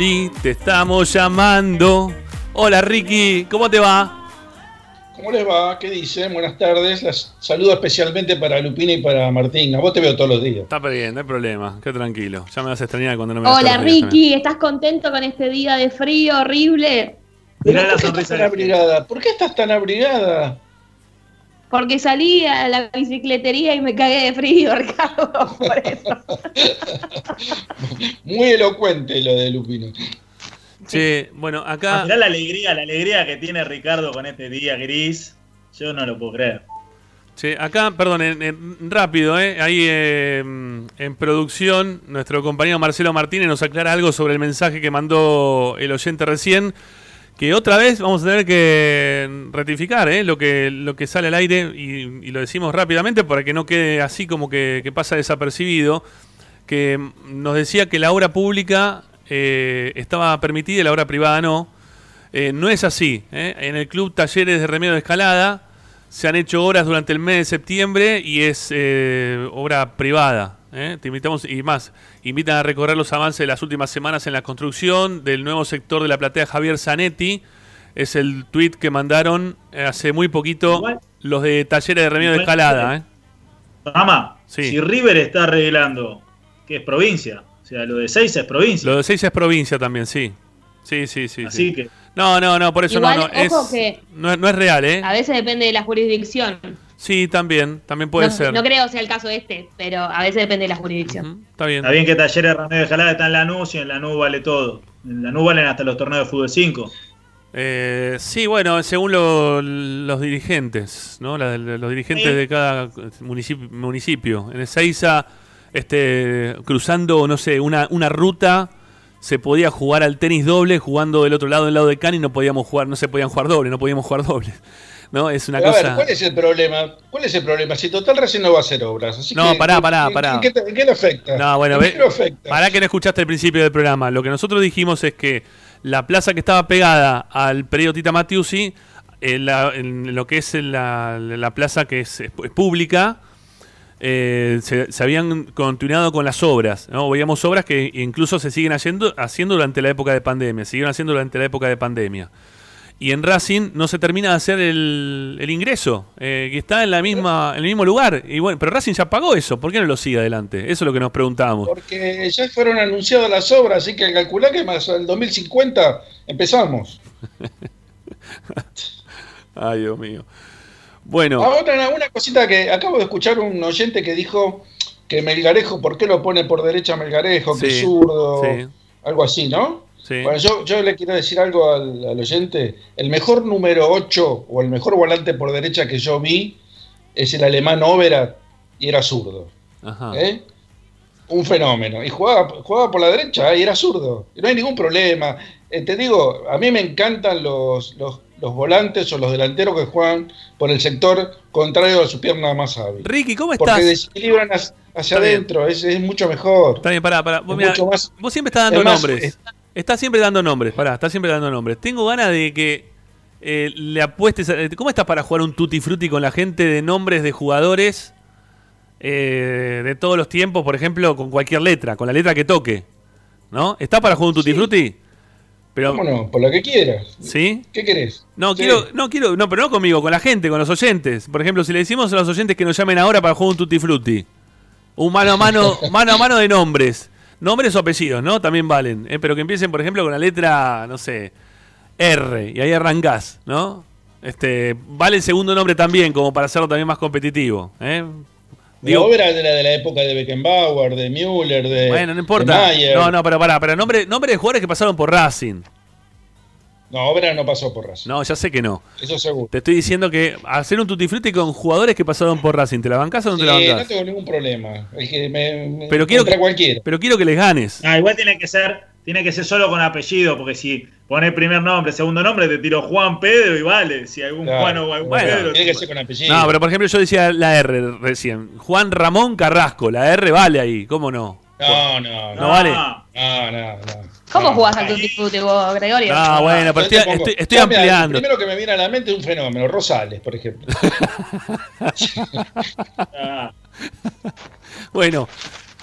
Te 0.04 0.50
estamos 0.50 1.14
llamando. 1.14 2.14
Hola 2.52 2.82
Ricky, 2.82 3.48
¿cómo 3.50 3.70
te 3.70 3.80
va? 3.80 4.28
¿Cómo 5.16 5.32
les 5.32 5.48
va? 5.48 5.80
¿Qué 5.80 5.90
dicen? 5.90 6.34
Buenas 6.34 6.58
tardes. 6.58 7.04
Las 7.04 7.34
saludo 7.40 7.72
especialmente 7.72 8.36
para 8.36 8.60
Lupina 8.60 8.92
y 8.92 9.02
para 9.02 9.32
Martín. 9.32 9.74
A 9.76 9.80
vos 9.80 9.94
te 9.94 10.02
veo 10.02 10.14
todos 10.18 10.30
los 10.30 10.44
días. 10.44 10.64
Está 10.64 10.80
bien, 10.80 11.14
no 11.14 11.22
hay 11.22 11.26
problema, 11.26 11.80
qué 11.82 11.94
tranquilo. 11.94 12.44
Ya 12.54 12.64
me 12.64 12.72
vas 12.72 12.82
a 12.82 12.84
extrañar 12.84 13.16
cuando 13.16 13.34
no 13.34 13.40
me 13.40 13.50
Hola 13.50 13.78
Ricky, 13.78 14.34
¿estás 14.34 14.58
contento 14.58 15.10
con 15.10 15.24
este 15.24 15.50
día 15.50 15.78
de 15.78 15.90
frío 15.90 16.42
horrible? 16.42 17.16
Pero 17.64 17.80
¿Por 17.80 17.98
qué 17.98 18.08
estás 18.08 18.28
tan 18.28 18.42
abrigada? 18.42 19.08
¿Por 19.08 19.20
qué 19.22 19.30
estás 19.30 19.56
tan 19.56 19.72
abrigada? 19.72 20.60
Porque 21.74 21.98
salí 21.98 22.46
a 22.46 22.68
la 22.68 22.92
bicicletería 22.94 23.74
y 23.74 23.82
me 23.82 23.96
cagué 23.96 24.26
de 24.26 24.34
frío, 24.34 24.76
Ricardo. 24.76 25.58
Por 25.58 25.76
eso. 25.80 26.24
Muy 28.26 28.50
elocuente 28.52 29.20
lo 29.24 29.34
de 29.34 29.50
Lupino. 29.50 29.88
Che, 30.88 31.32
bueno, 31.34 31.64
acá. 31.66 32.02
Ah, 32.02 32.04
mirá 32.04 32.18
la 32.18 32.28
alegría, 32.28 32.76
la 32.76 32.84
alegría 32.84 33.26
que 33.26 33.38
tiene 33.38 33.64
Ricardo 33.64 34.12
con 34.12 34.28
este 34.28 34.52
día 34.52 34.76
gris. 34.76 35.36
Yo 35.80 35.94
no 35.94 36.06
lo 36.06 36.20
puedo 36.20 36.34
creer. 36.34 36.62
Che, 37.36 37.58
acá, 37.60 37.90
perdón, 37.90 38.22
en- 38.22 38.44
en- 38.44 38.92
rápido, 38.92 39.40
¿eh? 39.40 39.60
ahí 39.60 39.88
eh, 39.90 40.44
en 41.00 41.16
producción, 41.16 42.04
nuestro 42.06 42.44
compañero 42.44 42.78
Marcelo 42.78 43.14
Martínez 43.14 43.48
nos 43.48 43.64
aclara 43.64 43.94
algo 43.94 44.12
sobre 44.12 44.34
el 44.34 44.40
mensaje 44.40 44.80
que 44.80 44.92
mandó 44.92 45.76
el 45.80 45.92
oyente 45.92 46.24
recién, 46.24 46.76
que 47.38 47.54
otra 47.54 47.78
vez 47.78 48.00
vamos 48.00 48.22
a 48.24 48.26
tener 48.26 48.46
que 48.46 49.48
rectificar 49.52 50.08
¿eh? 50.10 50.24
lo, 50.24 50.38
que, 50.38 50.70
lo 50.72 50.96
que 50.96 51.08
sale 51.08 51.30
al 51.30 51.34
aire 51.34 51.72
y, 51.76 52.32
lo 52.32 52.40
decimos 52.40 52.74
rápidamente 52.74 53.24
para 53.24 53.44
que 53.44 53.54
no 53.54 53.66
quede 53.66 54.02
así 54.02 54.28
como 54.28 54.50
que, 54.50 54.92
pasa 54.94 55.16
desapercibido, 55.16 56.04
que 56.66 57.00
nos 57.28 57.56
decía 57.56 57.90
que 57.90 58.00
la 58.00 58.12
obra 58.12 58.34
pública 58.34 59.04
eh, 59.30 59.92
estaba 59.96 60.40
permitida 60.40 60.82
y 60.82 60.84
la 60.84 60.92
obra 60.92 61.08
privada 61.08 61.42
no. 61.42 61.68
Eh, 62.34 62.52
no 62.52 62.68
es 62.68 62.84
así. 62.84 63.24
¿eh? 63.32 63.56
En 63.60 63.76
el 63.76 63.88
Club 63.88 64.14
Talleres 64.16 64.60
de 64.60 64.66
Remedio 64.66 64.94
de 64.94 65.00
Escalada 65.00 65.70
se 66.10 66.28
han 66.28 66.36
hecho 66.36 66.66
horas 66.66 66.86
durante 66.86 67.14
el 67.14 67.20
mes 67.20 67.38
de 67.38 67.46
septiembre 67.46 68.22
y 68.26 68.42
es 68.42 68.70
eh, 68.72 69.48
obra 69.54 69.96
privada. 69.96 70.58
Te 70.72 71.08
invitamos, 71.08 71.46
y 71.46 71.62
más, 71.62 71.94
invitan 72.24 72.56
a 72.58 72.64
recorrer 72.64 72.96
los 72.98 73.12
avances 73.14 73.40
de 73.40 73.48
las 73.48 73.62
últimas 73.62 73.90
semanas 73.90 74.26
en 74.28 74.34
la 74.34 74.42
construcción 74.42 75.24
del 75.24 75.44
nuevo 75.44 75.66
sector 75.66 76.02
de 76.02 76.08
la 76.08 76.18
platea 76.18 76.46
Javier 76.46 76.78
Zanetti. 76.78 77.42
Es 77.96 78.16
el 78.16 78.46
tweet 78.50 78.72
que 78.72 78.90
mandaron 78.90 79.56
eh, 79.72 79.84
hace 79.84 80.14
muy 80.14 80.28
poquito 80.28 80.78
Igual- 80.78 81.00
los 81.22 81.44
de 81.44 81.64
Talleres 81.66 82.04
de 82.06 82.10
Remedio 82.10 82.32
de 82.32 82.38
Escalada. 82.40 82.96
¿eh? 82.98 83.02
Mamá, 83.94 84.38
Sí. 84.46 84.64
si 84.72 84.80
River 84.80 85.18
está 85.18 85.44
arreglando 85.44 86.22
que 86.68 86.78
es 86.78 86.82
provincia, 86.84 87.44
o 87.62 87.66
sea, 87.66 87.86
lo 87.86 87.96
de 87.98 88.08
6 88.08 88.36
es 88.36 88.46
provincia. 88.46 88.90
Lo 88.90 88.98
de 88.98 89.04
seis 89.04 89.24
es 89.24 89.32
provincia 89.32 89.78
también, 89.78 90.06
sí. 90.06 90.32
Sí, 90.84 91.08
sí, 91.08 91.28
sí. 91.28 91.46
Así 91.46 91.70
sí. 91.70 91.74
que- 91.74 91.90
No, 92.16 92.40
no, 92.40 92.58
no, 92.60 92.74
por 92.74 92.86
eso 92.86 93.00
Igual, 93.00 93.20
no, 93.20 93.28
no. 93.28 93.34
Es, 93.34 93.52
que 93.72 94.00
no, 94.16 94.32
es- 94.32 94.38
no 94.40 94.48
es 94.50 94.56
real, 94.56 94.86
¿eh? 94.86 95.02
a 95.04 95.12
veces 95.12 95.36
depende 95.36 95.66
de 95.66 95.74
la 95.74 95.84
jurisdicción. 95.84 96.60
Sí, 97.04 97.28
también, 97.28 97.82
también 97.86 98.10
puede 98.10 98.28
no, 98.30 98.34
ser. 98.34 98.54
no 98.54 98.64
creo 98.64 98.88
sea 98.88 99.02
el 99.02 99.10
caso 99.10 99.28
este, 99.28 99.68
pero 99.78 100.00
a 100.04 100.20
veces 100.20 100.36
depende 100.36 100.64
de 100.64 100.70
la 100.70 100.78
jurisdicción. 100.78 101.46
Está 101.52 101.66
bien. 101.66 101.80
Está 101.80 101.92
bien 101.92 102.06
que 102.06 102.16
Talleres 102.16 102.56
Remedio 102.56 102.84
de 102.84 102.88
Jalada 102.88 103.12
está 103.12 103.26
en 103.26 103.34
Lanús 103.34 103.76
y 103.76 103.80
en 103.80 103.90
Lanús 103.90 104.18
vale 104.18 104.40
todo. 104.40 104.82
En 105.06 105.22
Lanús 105.22 105.44
valen 105.44 105.66
hasta 105.66 105.84
los 105.84 105.98
torneos 105.98 106.26
de 106.26 106.32
fútbol 106.32 106.48
5. 106.48 106.90
Eh, 107.52 108.16
sí, 108.20 108.48
bueno, 108.48 108.82
según 108.84 109.12
lo- 109.12 109.62
los 109.62 110.22
dirigentes, 110.22 111.18
¿no? 111.20 111.38
La- 111.38 111.58
la- 111.58 111.78
los 111.78 111.90
dirigentes 111.90 112.26
Sí. 112.26 112.34
de 112.34 112.48
cada 112.48 112.90
municipio. 113.20 113.68
municipio. 113.70 114.50
En 114.54 114.62
Ezeiza, 114.62 115.26
este, 115.74 116.56
cruzando, 116.64 117.28
no 117.28 117.36
sé, 117.36 117.60
una, 117.60 117.88
una 117.90 118.08
ruta, 118.08 118.70
se 119.20 119.40
podía 119.40 119.70
jugar 119.72 120.04
al 120.04 120.18
tenis 120.20 120.46
doble 120.46 120.80
jugando 120.80 121.26
del 121.26 121.34
otro 121.34 121.50
lado, 121.50 121.66
del 121.66 121.74
lado 121.74 121.88
de 121.88 121.98
Cani, 121.98 122.20
no 122.20 122.32
podíamos 122.32 122.66
jugar, 122.66 122.88
no 122.88 122.96
se 122.96 123.08
podían 123.10 123.28
jugar 123.30 123.50
doble, 123.50 123.70
no 123.70 123.78
podíamos 123.78 124.06
jugar 124.06 124.24
doble. 124.26 124.54
¿No? 125.14 125.30
Es 125.30 125.48
una 125.48 125.60
a 125.60 125.62
cosa. 125.62 125.82
ver, 125.84 125.94
¿cuál 125.96 126.10
es 126.10 126.22
el 126.24 126.34
problema? 126.34 126.96
¿Cuál 127.12 127.24
es 127.26 127.36
el 127.36 127.44
problema? 127.46 127.76
Si 127.76 127.90
total 127.90 128.18
recién 128.18 128.42
no 128.42 128.52
va 128.52 128.58
a 128.58 128.62
hacer 128.62 128.84
obras. 128.84 129.20
Así 129.20 129.36
No, 129.36 129.52
que, 129.52 129.58
pará, 129.60 129.80
pará, 129.80 130.08
¿en- 130.08 130.14
pará. 130.14 130.34
¿En 130.34 130.42
qué, 130.42 130.52
en 130.68 130.74
qué 130.74 130.84
le 130.86 130.92
afecta? 130.92 131.38
No, 131.38 131.56
bueno, 131.60 131.76
¿En 131.76 131.82
ve, 131.82 132.04
afecta? 132.06 132.50
para 132.50 132.72
que 132.72 132.80
no 132.80 132.86
escuchaste 132.86 133.22
el 133.22 133.28
principio 133.28 133.62
del 133.62 133.72
programa. 133.72 134.10
Lo 134.10 134.24
que 134.24 134.30
nosotros 134.30 134.60
dijimos 134.62 135.04
es 135.04 135.14
que 135.14 135.44
la 135.84 136.08
plaza 136.08 136.34
que 136.34 136.40
estaba 136.40 136.68
pegada 136.68 137.20
al 137.30 137.66
periodo 137.66 137.94
Tita 137.94 138.12
Matiusi, 138.12 138.74
en, 139.22 139.46
la- 139.46 139.72
en 139.76 140.16
lo 140.16 140.26
que 140.26 140.40
es 140.40 140.56
la, 140.56 141.20
la 141.20 141.54
plaza 141.54 141.86
que 141.86 142.00
es, 142.00 142.20
es 142.20 142.32
pública, 142.56 143.20
eh, 144.00 144.60
se, 144.64 144.92
se 144.92 145.04
habían 145.04 145.44
continuado 145.46 146.12
con 146.12 146.26
las 146.26 146.42
obras. 146.44 146.90
¿no? 146.90 147.10
Veíamos 147.10 147.46
obras 147.46 147.66
que 147.66 147.90
incluso 147.94 148.40
se 148.40 148.50
siguen 148.52 148.74
haciendo, 148.74 149.14
haciendo 149.18 149.54
durante 149.54 149.82
la 149.84 149.90
época 149.90 150.12
de 150.12 150.22
pandemia, 150.22 150.66
siguieron 150.66 150.90
haciendo 150.90 151.14
durante 151.14 151.38
la 151.38 151.46
época 151.46 151.68
de 151.68 151.78
pandemia. 151.78 152.30
Y 153.00 153.12
en 153.12 153.22
Racing 153.22 153.72
no 153.74 153.88
se 153.88 154.00
termina 154.00 154.30
de 154.30 154.36
hacer 154.36 154.60
el, 154.60 155.38
el 155.42 155.50
ingreso, 155.50 156.06
eh, 156.20 156.50
que 156.52 156.60
está 156.60 156.84
en 156.84 156.92
la 156.92 157.02
misma 157.02 157.52
en 157.52 157.58
el 157.58 157.64
mismo 157.64 157.84
lugar. 157.84 158.24
Y 158.26 158.40
bueno, 158.40 158.58
pero 158.58 158.72
Racing 158.72 158.94
ya 158.94 159.10
pagó 159.10 159.36
eso, 159.36 159.60
¿por 159.60 159.72
qué 159.72 159.80
no 159.80 159.86
lo 159.86 159.98
sigue 159.98 160.20
adelante? 160.20 160.72
Eso 160.72 160.72
es 160.72 160.82
lo 160.82 160.94
que 160.94 161.02
nos 161.02 161.12
preguntábamos. 161.12 161.68
Porque 161.68 162.30
ya 162.30 162.48
fueron 162.50 162.78
anunciadas 162.78 163.30
las 163.30 163.52
obras, 163.52 163.80
así 163.80 163.96
que 163.96 164.14
calculá 164.14 164.52
que 164.52 164.64
más 164.64 164.88
el 164.88 165.06
2050 165.06 166.02
empezamos. 166.28 167.02
Ay, 169.56 169.82
Dios 169.82 170.00
mío. 170.00 170.26
Bueno, 171.06 171.44
Ahora 171.44 171.90
una, 171.90 172.10
cosita 172.10 172.48
que 172.48 172.72
acabo 172.72 172.98
de 172.98 173.04
escuchar 173.04 173.40
un 173.40 173.62
oyente 173.62 174.02
que 174.02 174.16
dijo 174.16 174.64
que 175.08 175.22
Melgarejo, 175.22 175.82
¿por 175.82 175.98
qué 175.98 176.08
lo 176.08 176.22
pone 176.22 176.46
por 176.46 176.64
derecha 176.64 176.96
Melgarejo? 176.96 177.60
Que 177.60 177.70
Sí, 177.70 177.82
zurdo, 177.82 178.42
sí. 178.42 178.68
algo 179.04 179.24
así, 179.24 179.50
¿no? 179.50 179.83
Sí. 180.04 180.22
Bueno, 180.22 180.38
yo, 180.38 180.66
yo 180.66 180.82
le 180.84 180.96
quiero 180.96 181.14
decir 181.16 181.40
algo 181.40 181.74
al, 181.74 182.04
al 182.06 182.20
oyente. 182.20 182.76
El 182.98 183.10
mejor 183.10 183.46
número 183.46 183.90
8 183.90 184.46
o 184.50 184.62
el 184.62 184.68
mejor 184.68 184.96
volante 184.96 185.34
por 185.34 185.52
derecha 185.52 185.88
que 185.88 185.98
yo 185.98 186.20
vi 186.20 186.58
es 187.16 187.34
el 187.34 187.44
alemán 187.44 187.82
Overa 187.84 188.36
y 188.80 188.90
era 188.90 189.02
zurdo. 189.02 189.48
Ajá. 189.82 190.12
¿eh? 190.20 190.44
Un 191.30 191.46
fenómeno. 191.46 192.04
Y 192.04 192.10
jugaba, 192.10 192.50
jugaba 192.64 192.92
por 192.92 193.00
la 193.02 193.08
derecha 193.08 193.56
y 193.56 193.64
era 193.64 193.76
zurdo. 193.76 194.26
Y 194.36 194.42
no 194.42 194.50
hay 194.50 194.56
ningún 194.56 194.76
problema. 194.76 195.38
Eh, 195.70 195.82
te 195.84 195.96
digo, 195.96 196.44
a 196.50 196.58
mí 196.58 196.70
me 196.70 196.82
encantan 196.82 197.42
los, 197.42 197.96
los, 197.96 198.20
los 198.42 198.54
volantes 198.54 199.12
o 199.14 199.18
los 199.18 199.32
delanteros 199.32 199.74
que 199.80 199.86
juegan 199.86 200.32
por 200.58 200.70
el 200.70 200.82
sector 200.82 201.40
contrario 201.52 202.02
a 202.04 202.08
su 202.08 202.20
pierna 202.20 202.54
más 202.54 202.78
hábil. 202.78 203.06
Ricky, 203.06 203.36
¿cómo 203.36 203.54
Porque 203.58 203.72
estás? 203.72 203.86
desequilibran 203.86 204.50
hacia, 204.52 204.76
hacia 204.96 205.18
adentro, 205.18 205.66
es, 205.66 205.84
es 205.86 206.00
mucho 206.02 206.28
mejor. 206.28 206.76
Está 206.78 206.90
bien, 206.90 207.02
pará, 207.02 207.24
pará. 207.24 207.40
Vos, 207.40 207.56
mirá, 207.56 207.70
mucho 207.70 207.86
más- 207.86 208.12
vos 208.20 208.34
siempre 208.34 208.50
estás 208.50 208.66
dando 208.66 208.80
es 208.82 208.86
más- 208.86 209.02
nombres. 209.02 209.40
Estás 209.76 210.00
siempre 210.00 210.22
dando 210.22 210.44
nombres, 210.44 210.74
pará, 210.74 210.94
estás 210.96 211.12
siempre 211.12 211.32
dando 211.32 211.50
nombres. 211.50 211.78
Tengo 211.80 212.06
ganas 212.06 212.30
de 212.30 212.54
que 212.54 212.90
eh, 213.42 213.72
le 213.76 214.02
apuestes. 214.02 214.50
a- 214.50 214.56
¿Cómo 214.76 214.90
estás 214.90 215.06
para 215.06 215.24
jugar 215.24 215.42
un 215.42 215.54
tutti 215.54 215.80
frutti 215.82 216.10
con 216.10 216.22
la 216.22 216.32
gente 216.32 216.66
de 216.66 216.82
nombres 216.82 217.24
de 217.24 217.32
jugadores 217.32 218.14
eh, 219.00 219.82
de 219.84 219.96
todos 219.96 220.16
los 220.18 220.30
tiempos, 220.30 220.64
por 220.64 220.76
ejemplo, 220.76 221.16
con 221.16 221.30
cualquier 221.30 221.62
letra, 221.62 221.96
con 221.96 222.08
la 222.08 222.14
letra 222.14 222.34
que 222.34 222.46
toque? 222.46 222.84
¿No? 223.52 223.76
¿Estás 223.80 224.00
para 224.02 224.16
jugar 224.16 224.30
un 224.30 224.34
tutti 224.36 224.54
frutti? 224.54 224.96
Pero, 225.74 225.96
¿Cómo 225.98 226.04
no? 226.04 226.30
Por 226.30 226.40
la 226.42 226.52
que 226.52 226.62
quieras. 226.62 227.18
¿Sí? 227.20 227.64
¿Qué 227.74 227.84
querés? 227.84 228.26
No, 228.36 228.52
Sí. 228.52 228.58
quiero, 228.64 228.86
no 228.94 229.10
quiero, 229.10 229.36
no, 229.36 229.50
pero 229.50 229.64
no 229.64 229.70
conmigo, 229.72 230.02
con 230.04 230.12
la 230.12 230.20
gente, 230.20 230.50
con 230.50 230.60
los 230.60 230.70
oyentes. 230.70 231.28
Por 231.32 231.42
ejemplo, 231.42 231.64
si 231.64 231.74
le 231.74 231.80
decimos 231.80 232.14
a 232.14 232.16
los 232.16 232.28
oyentes 232.30 232.56
que 232.56 232.64
nos 232.64 232.78
llamen 232.78 233.00
ahora 233.00 233.22
para 233.22 233.34
jugar 233.34 233.52
un 233.52 233.58
tutti 233.58 233.80
frutti. 233.80 234.24
Un 234.96 235.12
mano 235.12 235.32
a 235.32 235.38
mano, 235.38 235.80
mano 235.92 236.12
a 236.14 236.18
mano 236.18 236.38
de 236.38 236.48
nombres. 236.48 237.10
Nombres 237.44 237.76
o 237.76 237.80
apellidos, 237.80 238.24
¿no? 238.24 238.40
También 238.40 238.70
valen. 238.70 239.06
¿eh? 239.10 239.20
Pero 239.20 239.36
que 239.36 239.42
empiecen, 239.42 239.70
por 239.70 239.82
ejemplo, 239.82 240.02
con 240.02 240.14
la 240.14 240.18
letra, 240.18 240.88
no 240.88 240.98
sé, 240.98 241.34
R, 241.98 242.54
y 242.56 242.62
ahí 242.62 242.72
arrancás, 242.72 243.42
¿no? 243.46 243.84
Este, 244.22 244.74
vale 244.88 245.18
el 245.18 245.22
segundo 245.22 245.54
nombre 245.54 245.76
también, 245.76 246.14
como 246.14 246.32
para 246.32 246.46
hacerlo 246.46 246.70
también 246.70 246.88
más 246.88 246.98
competitivo. 246.98 247.74
¿eh? 247.82 248.02
Digo, 248.82 249.04
Overa 249.04 249.34
de 249.34 249.44
la, 249.44 249.50
de 249.50 249.62
la 249.62 249.74
época 249.74 250.00
de 250.00 250.14
Beckenbauer, 250.14 250.96
de 250.96 251.10
Müller, 251.10 251.68
de. 251.68 251.90
bueno, 251.90 252.08
no 252.08 252.14
de 252.14 252.20
importa. 252.22 252.62
Mayer. 252.68 252.96
No, 252.96 253.12
no, 253.12 253.22
pero 253.22 253.38
pará, 253.38 253.60
pero 253.60 253.76
nombre, 253.76 254.06
nombre 254.06 254.32
de 254.32 254.38
jugadores 254.38 254.62
que 254.62 254.68
pasaron 254.70 254.96
por 254.96 255.12
Racing. 255.12 255.64
No, 256.94 257.10
Overa 257.10 257.34
no 257.34 257.44
pasó 257.46 257.74
por 257.74 257.88
Racing. 257.88 258.08
No, 258.08 258.22
ya 258.22 258.36
sé 258.36 258.52
que 258.52 258.62
no. 258.62 258.84
Eso 259.02 259.18
seguro. 259.18 259.48
Te 259.52 259.58
estoy 259.58 259.74
diciendo 259.74 260.12
que 260.12 260.36
hacer 260.46 260.80
un 260.80 260.86
tutti 260.88 261.08
frutti 261.08 261.32
con 261.32 261.52
jugadores 261.52 261.96
que 261.96 262.06
pasaron 262.06 262.40
por 262.40 262.56
Racing, 262.56 262.82
¿te 262.82 262.88
la 262.90 262.98
bancás 262.98 263.26
o 263.26 263.32
no 263.32 263.38
te 263.38 263.44
la 263.46 263.54
bancás? 263.54 263.78
no 263.80 263.86
tengo 263.88 264.04
ningún 264.04 264.24
problema. 264.26 264.88
Es 264.96 265.10
que 265.10 265.28
me, 265.28 265.68
me- 265.68 265.88
Pero 265.90 266.06
quiero 266.06 266.24
que, 266.24 266.38
cualquiera. 266.38 266.82
pero 266.84 267.00
quiero 267.00 267.18
que 267.18 267.26
les 267.26 267.36
ganes. 267.36 267.82
Ah, 267.84 267.98
igual 267.98 268.16
tiene 268.16 268.38
que 268.38 268.46
ser, 268.48 268.82
tiene 269.04 269.24
que 269.24 269.32
ser 269.32 269.44
solo 269.44 269.70
con 269.70 269.82
apellido, 269.82 270.38
porque 270.38 270.54
si 270.54 270.88
pones 271.08 271.34
primer 271.34 271.64
nombre, 271.64 271.92
segundo 271.92 272.22
nombre, 272.22 272.48
te 272.48 272.60
tiro 272.60 272.84
Juan 272.84 273.20
Pedro 273.20 273.58
y 273.58 273.64
vale. 273.64 274.06
Si 274.06 274.22
algún 274.22 274.46
Claro. 274.46 274.62
Juan 274.62 274.78
o 274.78 274.94
algún 274.94 275.10
Bueno, 275.10 275.28
Pedro. 275.36 275.52
Tiene 275.54 275.72
que 275.72 275.78
ser 275.78 275.88
con 275.88 275.98
apellido. 275.98 276.32
No, 276.38 276.46
pero 276.46 276.60
por 276.60 276.70
ejemplo 276.70 276.88
yo 276.88 277.00
decía 277.00 277.34
la 277.34 277.58
R 277.60 277.92
recién. 278.02 278.58
Juan 278.60 278.92
Ramón 278.92 279.36
Carrasco, 279.36 279.90
la 279.90 280.14
R 280.14 280.30
vale 280.32 280.60
ahí, 280.60 280.86
¿cómo 280.86 281.12
no? 281.12 281.42
No, 281.60 282.00
no, 282.02 282.36
¿No 282.36 282.50
vale? 282.50 282.70
No, 282.72 283.52
no, 283.52 283.52
no. 283.78 284.13
¿Cómo 284.34 284.54
jugás 284.54 284.76
al 284.78 284.88
Tutti 284.88 285.10
Frutti 285.10 285.40
vos, 285.40 285.74
Gregorio? 285.76 286.12
Ah, 286.16 286.40
bueno, 286.42 286.74
pero 286.74 286.86
estoy, 286.88 287.00
pongo- 287.00 287.14
estoy- 287.18 287.36
estoy 287.38 287.58
Ya, 287.60 287.68
mira, 287.68 287.80
ampliando. 287.82 288.18
El 288.18 288.22
primero 288.24 288.38
que 288.40 288.46
me 288.48 288.56
viene 288.56 288.72
a 288.74 288.78
la 288.78 288.90
mente 288.90 289.12
es 289.12 289.18
un 289.18 289.24
fenómeno, 289.24 289.68
Rosales, 289.68 290.20
por 290.22 290.36
ejemplo. 290.36 290.68
Bueno, 294.92 295.28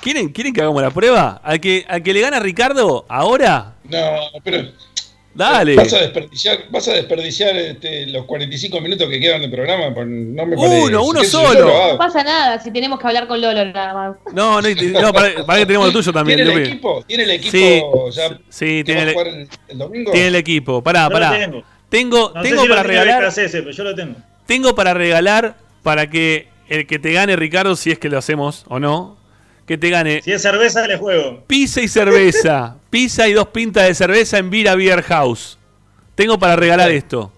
¿quieren, 0.00 0.28
¿quieren 0.30 0.52
que 0.52 0.60
hagamos 0.60 0.82
la 0.82 0.90
prueba? 0.90 1.40
Al 1.42 1.60
que, 1.60 1.84
al 1.88 2.02
que 2.02 2.12
le 2.14 2.20
gana 2.20 2.38
Ricardo, 2.40 3.04
ahora, 3.08 3.74
No, 3.84 3.98
pero 4.44 4.68
dale. 5.34 5.74
vas 5.76 5.92
a 5.92 5.98
desperdiciar, 6.00 6.58
vas 6.70 6.88
a 6.88 6.92
desperdiciar 6.92 7.56
este, 7.56 8.06
los 8.06 8.24
45 8.26 8.80
minutos 8.80 9.08
que 9.08 9.20
quedan 9.20 9.40
de 9.42 9.48
programa, 9.48 9.92
pues 9.94 10.06
no 10.06 10.46
me 10.46 10.56
parece. 10.56 10.82
Uno, 10.82 11.04
uno 11.04 11.24
solo. 11.24 11.92
No 11.92 11.98
pasa 11.98 12.22
nada 12.24 12.58
si 12.60 12.70
tenemos 12.72 12.98
que 12.98 13.06
hablar 13.06 13.26
con 13.26 13.40
Lolo 13.40 13.64
nada 13.66 13.94
más. 13.94 14.16
No, 14.34 14.60
no, 14.60 14.68
no 15.00 15.12
para, 15.12 15.44
para 15.46 15.58
que 15.60 15.66
tenemos 15.66 15.86
lo 15.88 15.92
tuyo 15.92 16.12
también. 16.12 16.36
¿Tiene 16.38 16.50
el 16.52 16.58
Lupi. 16.58 16.68
equipo? 16.70 17.04
¿Tiene 17.06 17.22
el 17.24 17.30
equipo 17.30 18.10
Sí, 18.10 18.16
ya 18.16 18.38
sí, 18.48 18.66
que 18.78 18.84
tiene 18.84 19.00
va 19.00 19.06
a 19.06 19.08
el- 19.08 19.12
jugar 19.14 19.26
el, 19.28 19.48
el 19.68 19.78
domingo? 19.78 20.12
Tiene 20.12 20.26
el 20.28 20.34
equipo. 20.36 20.82
Pará, 20.82 21.04
Yo 21.04 21.08
lo 21.10 21.14
pará. 21.14 21.38
tengo. 21.38 21.62
Tengo, 21.88 22.32
No 22.34 22.42
tengo 22.42 22.56
sé 22.58 22.62
si 22.62 22.68
para 22.68 22.82
regalar. 22.82 23.32
Pero 23.34 23.70
yo 23.70 23.84
lo 23.84 23.94
tengo. 23.94 24.14
Tengo 24.46 24.74
para 24.74 24.94
regalar 24.94 25.56
para 25.82 26.08
que 26.08 26.48
el 26.68 26.86
que 26.86 26.98
te 26.98 27.12
gane, 27.12 27.34
Ricardo, 27.36 27.74
si 27.76 27.90
es 27.90 27.98
que 27.98 28.08
lo 28.08 28.18
hacemos 28.18 28.64
o 28.68 28.78
no, 28.78 29.16
que 29.66 29.76
te 29.78 29.90
gane 29.90 30.22
Si 30.22 30.30
es 30.32 30.42
cerveza, 30.42 30.86
le 30.86 30.96
juego. 30.98 31.42
pizza 31.46 31.80
y 31.80 31.88
cerveza. 31.88 32.76
Pizza 32.90 33.28
y 33.28 33.32
dos 33.32 33.48
pintas 33.48 33.86
de 33.86 33.94
cerveza 33.94 34.38
en 34.38 34.50
Vira 34.50 34.74
Beer 34.74 35.02
House. 35.02 35.56
Tengo 36.14 36.38
para 36.38 36.56
regalar 36.56 36.90
esto. 36.90 37.32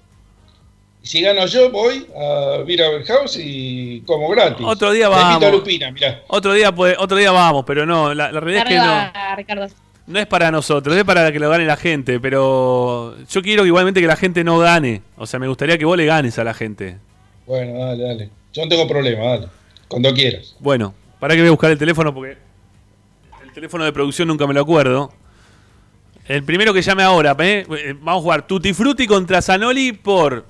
Y 1.03 1.07
si 1.07 1.21
gano 1.21 1.47
yo, 1.47 1.71
voy 1.71 2.07
a 2.17 2.63
Vira 2.65 2.87
House 3.07 3.37
y 3.41 4.01
como 4.03 4.29
gratis. 4.29 4.65
Otro 4.67 4.93
día 4.93 5.07
invito 5.07 5.19
a 5.21 5.39
vamos. 5.39 5.53
Lupina, 5.53 5.91
mirá. 5.91 6.23
Otro 6.29 6.53
día, 6.53 6.73
puede- 6.75 6.97
otro 6.99 7.17
día 7.17 7.33
vamos, 7.33 7.65
pero 7.67 7.85
no, 7.87 8.15
la, 8.15 8.31
la 8.33 8.41
realidad 8.41 8.65
es 8.67 8.69
que 8.69 8.79
no, 8.79 9.37
Ricardo. 9.37 9.67
no 10.07 10.19
es 10.19 10.27
para 10.27 10.51
nosotros, 10.51 10.97
es 10.97 11.05
para 11.05 11.31
que 11.33 11.39
lo 11.41 11.51
gane 11.51 11.65
la 11.67 11.77
gente. 11.77 12.21
Pero 12.21 13.17
yo 13.29 13.43
quiero 13.43 13.67
igualmente 13.67 14.01
que 14.01 14.07
la 14.07 14.17
gente 14.17 14.45
no 14.45 14.59
gane. 14.59 15.03
O 15.17 15.27
sea, 15.27 15.41
me 15.41 15.49
gustaría 15.49 15.77
que 15.77 15.85
vos 15.85 15.97
le 15.97 16.07
ganes 16.07 16.39
a 16.39 16.45
la 16.45 16.55
gente. 16.55 16.99
Bueno, 17.47 17.79
dale, 17.85 18.03
dale. 18.05 18.31
Yo 18.53 18.63
no 18.63 18.69
tengo 18.69 18.87
problema, 18.87 19.25
dale. 19.25 19.49
Cuando 19.89 20.15
quieras. 20.15 20.55
Bueno, 20.61 20.95
para 21.19 21.35
que 21.35 21.41
voy 21.41 21.49
a 21.49 21.53
buscar 21.53 21.71
el 21.73 21.79
teléfono 21.79 22.15
porque 22.15 22.37
el 23.45 23.53
teléfono 23.53 23.85
de 23.85 23.93
producción 23.93 24.29
nunca 24.29 24.47
me 24.47 24.55
lo 24.55 24.61
acuerdo. 24.61 25.13
El 26.27 26.45
primero 26.45 26.73
que 26.73 26.83
llame 26.83 27.03
ahora, 27.03 27.35
¿eh? 27.41 27.67
Eh, 27.69 27.95
vamos 28.01 28.21
a 28.21 28.23
jugar 28.23 28.47
Tutti 28.47 28.73
Frutti 28.73 29.09
contra 29.09 29.43
Zanoli 29.43 29.93
por 29.93 30.47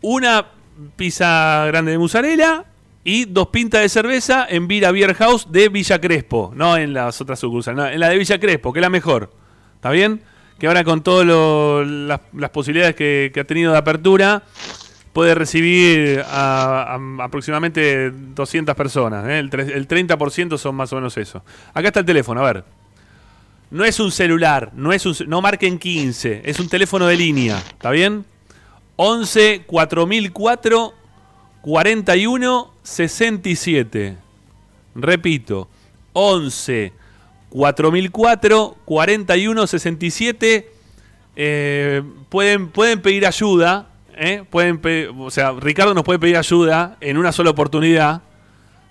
una 0.00 0.46
pizza 0.94 1.64
grande 1.66 1.90
de 1.90 1.98
mozzarella 1.98 2.64
y 3.02 3.24
dos 3.24 3.48
pintas 3.48 3.80
de 3.80 3.88
cerveza 3.88 4.46
en 4.48 4.68
Vira 4.68 4.92
Beer 4.92 5.14
House 5.14 5.50
de 5.50 5.68
Villa 5.68 6.00
Crespo, 6.00 6.52
no 6.54 6.76
en 6.76 6.92
las 6.92 7.20
otras 7.20 7.40
sucursales, 7.40 7.76
no, 7.76 7.86
en 7.88 7.98
la 7.98 8.08
de 8.08 8.18
Villa 8.18 8.38
Crespo, 8.38 8.72
que 8.72 8.78
es 8.78 8.82
la 8.82 8.88
mejor. 8.88 9.32
¿Está 9.74 9.90
bien? 9.90 10.22
Que 10.60 10.68
ahora 10.68 10.84
con 10.84 11.02
todas 11.02 11.26
las, 11.26 12.50
posibilidades 12.50 12.94
que, 12.94 13.32
ha 13.36 13.44
tenido 13.44 13.72
de 13.72 13.78
apertura, 13.78 14.44
puede 15.12 15.34
recibir 15.34 16.22
a, 16.24 16.98
aproximadamente 17.20 18.12
200 18.12 18.76
personas. 18.76 19.26
¿eh? 19.28 19.40
El, 19.40 19.50
el 19.52 19.88
30% 19.88 20.56
son 20.56 20.76
más 20.76 20.92
o 20.92 20.96
menos 20.96 21.16
eso. 21.16 21.44
Acá 21.74 21.88
está 21.88 22.00
el 22.00 22.06
teléfono, 22.06 22.44
a 22.44 22.52
ver. 22.52 22.64
No 23.70 23.84
es 23.84 23.98
un 24.00 24.12
celular, 24.12 24.70
no 24.74 24.92
es 24.92 25.04
un, 25.06 25.14
no 25.28 25.40
marquen 25.42 25.78
15, 25.78 26.42
es 26.44 26.60
un 26.60 26.68
teléfono 26.68 27.06
de 27.06 27.16
línea, 27.16 27.58
¿está 27.58 27.90
bien? 27.90 28.24
11 28.96 29.62
4004 29.66 30.94
41 31.62 32.70
67. 32.82 34.16
Repito, 34.94 35.68
11 36.12 36.92
4004 37.50 38.76
41 38.84 39.66
67. 39.66 40.70
Eh, 41.38 42.02
pueden, 42.28 42.68
pueden 42.68 43.02
pedir 43.02 43.26
ayuda. 43.26 43.88
¿eh? 44.16 44.44
Pueden 44.48 44.78
pe- 44.78 45.08
o 45.08 45.30
sea, 45.30 45.52
Ricardo 45.52 45.92
nos 45.92 46.04
puede 46.04 46.18
pedir 46.18 46.36
ayuda 46.36 46.96
en 47.00 47.18
una 47.18 47.32
sola 47.32 47.50
oportunidad. 47.50 48.22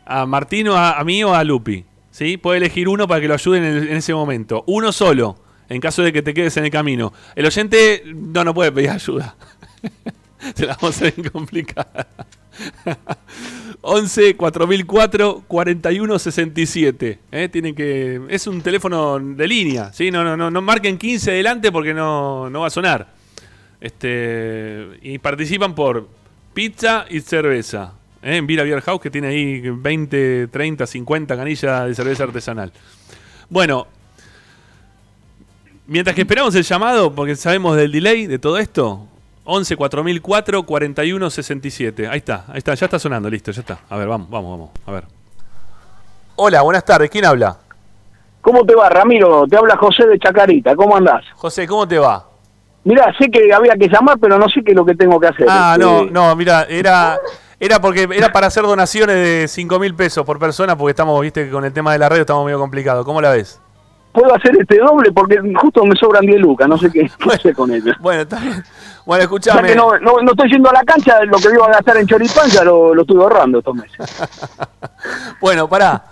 A 0.06 0.26
Martino, 0.28 0.76
a, 0.76 1.00
a 1.00 1.04
mí 1.04 1.24
o 1.24 1.34
a 1.34 1.44
Lupi. 1.44 1.86
¿Sí? 2.16 2.38
Puede 2.38 2.60
elegir 2.60 2.88
uno 2.88 3.10
para 3.10 3.20
que 3.20 3.28
lo 3.28 3.34
ayuden 3.34 3.64
en, 3.66 3.98
ese 3.98 4.14
momento. 4.14 4.64
Uno 4.68 4.94
solo. 4.94 5.38
en 5.68 5.82
caso 5.82 6.02
de 6.02 6.14
que 6.14 6.22
te 6.22 6.34
quedes 6.34 6.56
en 6.56 6.64
el 6.64 6.72
camino. 6.72 7.12
El 7.36 7.46
oyente 7.46 8.04
no, 8.06 8.44
no 8.46 8.54
puede 8.54 8.72
pedir 8.72 8.92
ayuda. 8.92 9.36
Se 10.56 10.66
la 10.66 10.78
vamos 10.80 11.02
a 11.02 11.08
hacer 11.08 11.32
complicada. 11.32 12.08
11 13.82 14.38
4004 14.38 15.44
41 15.46 16.20
67. 16.20 17.20
¿eh? 17.32 17.50
Tienen 17.50 17.76
que. 17.76 18.22
Es 18.30 18.48
un 18.48 18.62
teléfono 18.62 19.20
de 19.20 19.48
línea. 19.48 19.92
¿sí? 19.92 20.10
No, 20.10 20.24
no, 20.24 20.38
no, 20.38 20.50
no 20.50 20.62
marquen 20.62 20.98
15 20.98 21.32
adelante 21.32 21.70
porque 21.70 21.94
no, 21.94 22.50
no 22.50 22.62
va 22.62 22.68
a 22.68 22.70
sonar. 22.70 23.14
Este, 23.82 24.88
y 25.02 25.18
participan 25.18 25.76
por 25.76 26.08
pizza 26.54 27.06
y 27.10 27.20
cerveza. 27.20 27.94
¿Eh? 28.26 28.38
En 28.38 28.48
Vira 28.48 28.64
Beer 28.64 28.82
House 28.82 29.00
que 29.00 29.10
tiene 29.10 29.28
ahí 29.28 29.62
20, 29.62 30.48
30, 30.48 30.86
50 30.86 31.38
canillas 31.38 31.86
de 31.88 31.96
cerveza 31.96 32.24
artesanal. 32.24 32.74
Bueno, 33.50 33.88
mientras 35.88 36.16
que 36.16 36.24
esperamos 36.24 36.56
el 36.56 36.64
llamado, 36.64 37.14
porque 37.14 37.36
sabemos 37.36 37.78
del 37.78 37.92
delay 37.92 38.28
de 38.28 38.40
todo 38.40 38.58
esto, 38.58 39.08
11 39.46 39.76
4004 39.78 40.64
41 40.64 41.30
67. 41.30 42.08
Ahí 42.08 42.18
está, 42.18 42.46
ahí 42.48 42.58
está, 42.58 42.74
ya 42.74 42.86
está 42.86 43.00
sonando, 43.00 43.30
listo, 43.30 43.52
ya 43.52 43.62
está. 43.62 43.80
A 43.90 43.96
ver, 43.98 44.08
vamos, 44.08 44.30
vamos, 44.30 44.52
vamos. 44.52 44.70
A 44.88 44.92
ver. 44.92 45.04
Hola, 46.36 46.64
buenas 46.64 46.84
tardes. 46.84 47.10
¿Quién 47.10 47.26
habla? 47.26 47.58
¿Cómo 48.42 48.66
te 48.66 48.76
va, 48.76 48.90
Ramiro? 48.90 49.46
Te 49.48 49.56
habla 49.58 49.78
José 49.78 50.06
de 50.08 50.20
Chacarita. 50.20 50.76
¿Cómo 50.76 50.98
andás? 50.98 51.24
José, 51.36 51.66
¿cómo 51.68 51.88
te 51.88 51.98
va? 51.98 52.28
Mirá, 52.84 53.12
sé 53.18 53.30
que 53.32 53.52
había 53.52 53.76
que 53.76 53.88
llamar, 53.88 54.18
pero 54.20 54.38
no 54.38 54.48
sé 54.50 54.64
qué 54.64 54.72
es 54.72 54.78
lo 54.78 54.86
que 54.86 54.94
tengo 54.94 55.20
que 55.20 55.28
hacer. 55.28 55.48
Ah, 55.50 55.76
Este, 55.80 55.86
no, 55.86 56.06
no, 56.06 56.36
mira, 56.36 56.64
era 56.70 57.18
era 57.60 57.80
porque 57.80 58.08
era 58.12 58.32
para 58.32 58.48
hacer 58.48 58.64
donaciones 58.64 59.16
de 59.16 59.48
5 59.48 59.80
mil 59.80 59.96
pesos 59.96 60.26
por 60.26 60.40
persona, 60.40 60.78
porque 60.78 60.92
estamos, 60.92 61.20
viste, 61.22 61.46
que 61.46 61.52
con 61.52 61.66
el 61.66 61.74
tema 61.74 61.94
de 61.94 62.00
la 62.00 62.10
radio 62.10 62.22
estamos 62.22 62.46
medio 62.46 62.60
complicados. 62.60 63.06
¿Cómo 63.06 63.22
la 63.22 63.32
ves? 63.32 63.62
Puedo 64.12 64.34
hacer 64.34 64.56
este 64.58 64.78
doble 64.78 65.12
porque 65.12 65.38
justo 65.56 65.84
me 65.84 65.96
sobran 65.96 66.26
10 66.26 66.40
lucas, 66.40 66.70
no 66.70 66.78
sé 66.78 66.90
qué, 66.90 67.10
qué 67.20 67.34
hacer 67.34 67.54
con 67.54 67.72
ellos. 67.74 67.96
Bueno, 68.00 68.22
está 68.22 68.40
bien. 68.40 68.64
Bueno, 69.06 69.24
escuchame. 69.24 69.68
que 69.68 69.76
no, 69.76 69.98
no, 70.00 70.22
no 70.22 70.32
estoy 70.32 70.50
yendo 70.52 70.70
a 70.70 70.74
la 70.74 70.84
cancha, 70.84 71.24
lo 71.26 71.38
que 71.38 71.50
iba 71.54 71.66
a 71.66 71.72
gastar 71.72 71.98
en 71.98 72.08
choripán 72.08 72.50
ya 72.50 72.64
lo, 72.64 72.96
lo 72.96 73.02
estuve 73.02 73.22
ahorrando 73.22 73.60
estos 73.60 73.76
meses. 73.76 73.98
Bueno, 75.40 75.70
pará. 75.70 76.04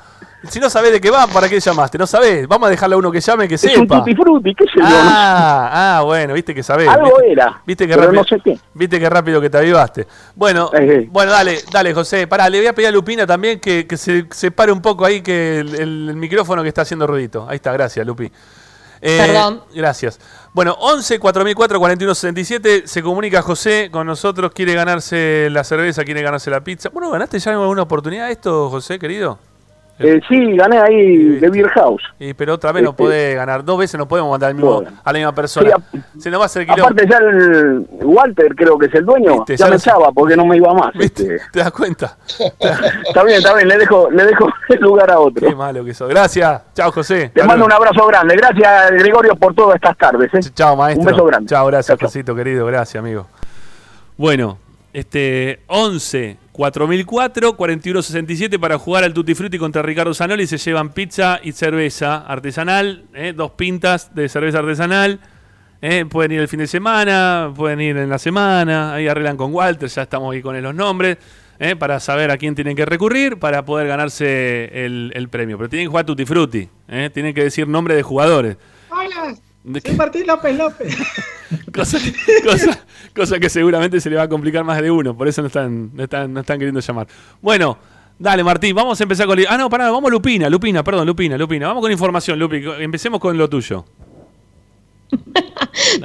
Si 0.49 0.59
no 0.59 0.69
sabés 0.69 0.91
de 0.91 0.99
qué 0.99 1.09
va, 1.09 1.25
¿para 1.27 1.47
qué 1.47 1.59
llamaste? 1.59 1.97
¿No 1.97 2.05
sabés? 2.05 2.47
Vamos 2.47 2.67
a 2.67 2.69
dejarle 2.69 2.95
a 2.95 2.97
uno 2.97 3.11
que 3.11 3.21
llame 3.21 3.47
que 3.47 3.55
Es 3.55 3.63
un 3.63 3.69
sepa. 3.71 3.99
tutti 3.99 4.13
frutti, 4.15 4.53
qué 4.53 4.65
sé 4.65 4.71
yo. 4.75 4.81
Ah, 4.85 5.97
ah, 5.99 6.01
bueno, 6.03 6.33
viste 6.33 6.53
que 6.53 6.61
sabés. 6.63 6.87
Algo 6.89 7.05
viste, 7.17 7.31
era, 7.31 7.61
Viste 7.65 7.87
que 7.87 7.93
pero 7.93 8.03
rápido, 8.07 8.21
no 8.23 8.27
sé 8.27 8.41
qué. 8.43 8.59
Viste 8.73 8.99
que 8.99 9.09
rápido 9.09 9.39
que 9.39 9.49
te 9.49 9.57
avivaste. 9.57 10.05
Bueno, 10.35 10.69
bueno, 11.09 11.31
dale, 11.31 11.59
dale, 11.71 11.93
José. 11.93 12.27
Pará, 12.27 12.49
le 12.49 12.57
voy 12.59 12.67
a 12.67 12.73
pedir 12.73 12.89
a 12.89 12.91
Lupina 12.91 13.25
también 13.25 13.59
que, 13.59 13.87
que 13.87 13.95
se, 13.95 14.25
se 14.31 14.51
pare 14.51 14.71
un 14.71 14.81
poco 14.81 15.05
ahí 15.05 15.21
que 15.21 15.59
el, 15.59 15.75
el- 15.75 16.09
el 16.09 16.15
micrófono 16.17 16.61
que 16.61 16.67
está 16.69 16.81
haciendo 16.81 17.07
ruidito. 17.07 17.45
Ahí 17.49 17.55
está, 17.55 17.71
gracias, 17.71 18.05
Lupi. 18.05 18.29
Eh, 19.05 19.17
Perdón. 19.25 19.61
Gracias. 19.73 20.19
Bueno, 20.53 20.75
11 20.79 21.19
4004 21.19 21.79
41 21.79 22.15
67 22.15 22.83
se 22.85 23.01
comunica 23.03 23.41
José 23.41 23.89
con 23.91 24.07
nosotros, 24.07 24.51
quiere 24.53 24.73
ganarse 24.75 25.47
la 25.51 25.63
cerveza, 25.63 26.03
quiere 26.03 26.21
ganarse 26.21 26.49
la 26.49 26.61
pizza. 26.61 26.89
Bueno, 26.89 27.09
¿ganaste 27.11 27.39
ya 27.39 27.51
en 27.51 27.57
alguna 27.59 27.81
oportunidad 27.81 28.29
esto, 28.31 28.69
José, 28.69 28.99
querido? 28.99 29.39
Eh, 29.99 30.19
sí, 30.27 30.55
gané 30.57 30.79
ahí 30.79 31.39
de 31.39 31.49
Beer 31.49 31.69
House. 31.69 32.01
Y, 32.19 32.33
pero 32.33 32.55
otra 32.55 32.71
vez 32.71 32.83
no 32.83 32.89
Este- 32.89 33.03
podés 33.03 33.35
ganar. 33.35 33.63
Dos 33.63 33.77
veces 33.77 33.97
no 33.97 34.07
podemos 34.07 34.31
mandar 34.31 34.49
al 34.49 34.55
mismo, 34.55 34.81
a 35.03 35.11
la 35.13 35.19
misma 35.19 35.35
persona. 35.35 35.75
Se 36.17 36.31
nos 36.31 36.39
va 36.39 36.43
a 36.43 36.47
hacer 36.47 36.63
quilombo. 36.65 36.85
Aparte 36.85 37.07
ya 37.07 37.17
el 37.19 37.85
Walter, 38.01 38.55
creo 38.55 38.77
que 38.77 38.87
es 38.87 38.93
el 38.95 39.05
dueño, 39.05 39.33
Viste, 39.35 39.55
ya 39.55 39.65
ya 39.65 39.69
me 39.69 39.75
echaba 39.77 40.11
porque 40.11 40.35
no 40.35 40.45
me 40.45 40.57
iba 40.57 40.73
más. 40.73 40.93
este. 40.99 41.37
¿Te 41.51 41.59
das 41.59 41.71
cuenta? 41.71 42.17
Está 43.07 43.23
bien, 43.23 43.37
está 43.37 43.53
bien, 43.55 43.67
le 43.67 43.77
dejo, 43.77 44.09
le 44.09 44.25
dejo 44.25 44.47
el 44.69 44.79
lugar 44.79 45.11
a 45.11 45.19
otro. 45.19 45.47
Qué 45.47 45.55
malo 45.55 45.85
que 45.85 45.93
sos. 45.93 46.09
Gracias. 46.09 46.61
Chao, 46.73 46.91
José. 46.91 47.31
Te 47.33 47.43
mando 47.43 47.63
un 47.65 47.71
abrazo 47.71 48.05
grande. 48.07 48.35
Gracias, 48.35 48.91
Gregorio, 48.93 49.35
por 49.35 49.53
todas 49.53 49.75
estas 49.75 49.95
tardes. 49.97 50.33
¿eh? 50.33 50.39
Chao, 50.55 50.75
maestro. 50.75 51.01
Un 51.01 51.05
beso 51.11 51.25
grande. 51.25 51.49
Chao, 51.49 51.67
gracias, 51.67 51.97
Josito, 51.99 52.35
querido. 52.35 52.65
Gracias, 52.65 52.99
amigo. 52.99 53.27
Bueno, 54.17 54.57
este 54.93 55.59
11 55.67 56.37
4004 56.51 57.57
4167 57.57 58.59
para 58.59 58.77
jugar 58.77 59.03
al 59.03 59.13
Tutti 59.13 59.35
Frutti 59.35 59.57
contra 59.57 59.81
Ricardo 59.81 60.13
Zanoli. 60.13 60.47
Se 60.47 60.57
llevan 60.57 60.93
pizza 60.93 61.39
y 61.43 61.51
cerveza 61.51 62.17
artesanal, 62.17 63.05
¿eh? 63.13 63.33
dos 63.35 63.51
pintas 63.51 64.13
de 64.15 64.29
cerveza 64.29 64.59
artesanal. 64.59 65.19
¿eh? 65.81 66.05
Pueden 66.05 66.31
ir 66.31 66.39
el 66.39 66.47
fin 66.47 66.59
de 66.59 66.67
semana, 66.67 67.51
pueden 67.55 67.81
ir 67.81 67.97
en 67.97 68.09
la 68.09 68.19
semana. 68.19 68.93
Ahí 68.93 69.07
arreglan 69.07 69.35
con 69.35 69.53
Walter, 69.53 69.89
ya 69.89 70.03
estamos 70.03 70.33
ahí 70.33 70.41
con 70.41 70.61
los 70.61 70.75
nombres. 70.75 71.17
¿eh? 71.59 71.75
Para 71.75 71.99
saber 71.99 72.31
a 72.31 72.37
quién 72.37 72.55
tienen 72.55 72.75
que 72.75 72.85
recurrir 72.85 73.37
para 73.37 73.65
poder 73.65 73.87
ganarse 73.87 74.85
el, 74.85 75.27
premio. 75.29 75.57
Pero 75.57 75.69
tienen 75.69 75.87
que 75.87 75.89
jugar 75.89 76.05
Tutti 76.05 76.25
Frutti. 76.25 76.69
¿eh? 76.87 77.09
Tienen 77.13 77.33
que 77.33 77.43
decir 77.43 77.67
nombre 77.67 77.95
de 77.95 78.03
jugadores. 78.03 78.57
Hola, 78.89 79.35
¿De 79.63 79.81
Martín 79.93 80.27
López 80.27 80.57
López. 80.57 80.95
cosa, 81.73 81.97
que, 81.99 82.13
cosa- 82.43 82.85
cosa 83.15 83.39
que 83.39 83.49
seguramente 83.49 84.01
se 84.01 84.09
le 84.09 84.17
va 84.17 84.23
a 84.23 84.29
complicar 84.29 84.63
más 84.63 84.81
de 84.81 84.91
uno, 84.91 85.15
por 85.15 85.27
eso 85.27 85.41
no 85.41 85.47
están, 85.47 85.91
no 85.93 86.03
están, 86.03 86.33
no 86.33 86.41
están 86.41 86.59
queriendo 86.59 86.81
llamar. 86.81 87.07
Bueno, 87.41 87.77
dale 88.19 88.43
Martín, 88.43 88.75
vamos 88.75 88.99
a 88.99 89.03
empezar 89.03 89.25
con... 89.27 89.39
Ah, 89.47 89.57
no, 89.57 89.69
pará, 89.69 89.89
vamos 89.89 90.11
Lupina, 90.11 90.49
Lupina, 90.49 90.83
perdón, 90.83 91.07
Lupina, 91.07 91.37
Lupina. 91.37 91.67
Vamos 91.67 91.81
con 91.81 91.91
información, 91.91 92.37
Lupi, 92.39 92.61
empecemos 92.79 93.19
con 93.21 93.37
lo 93.37 93.49
tuyo. 93.49 93.85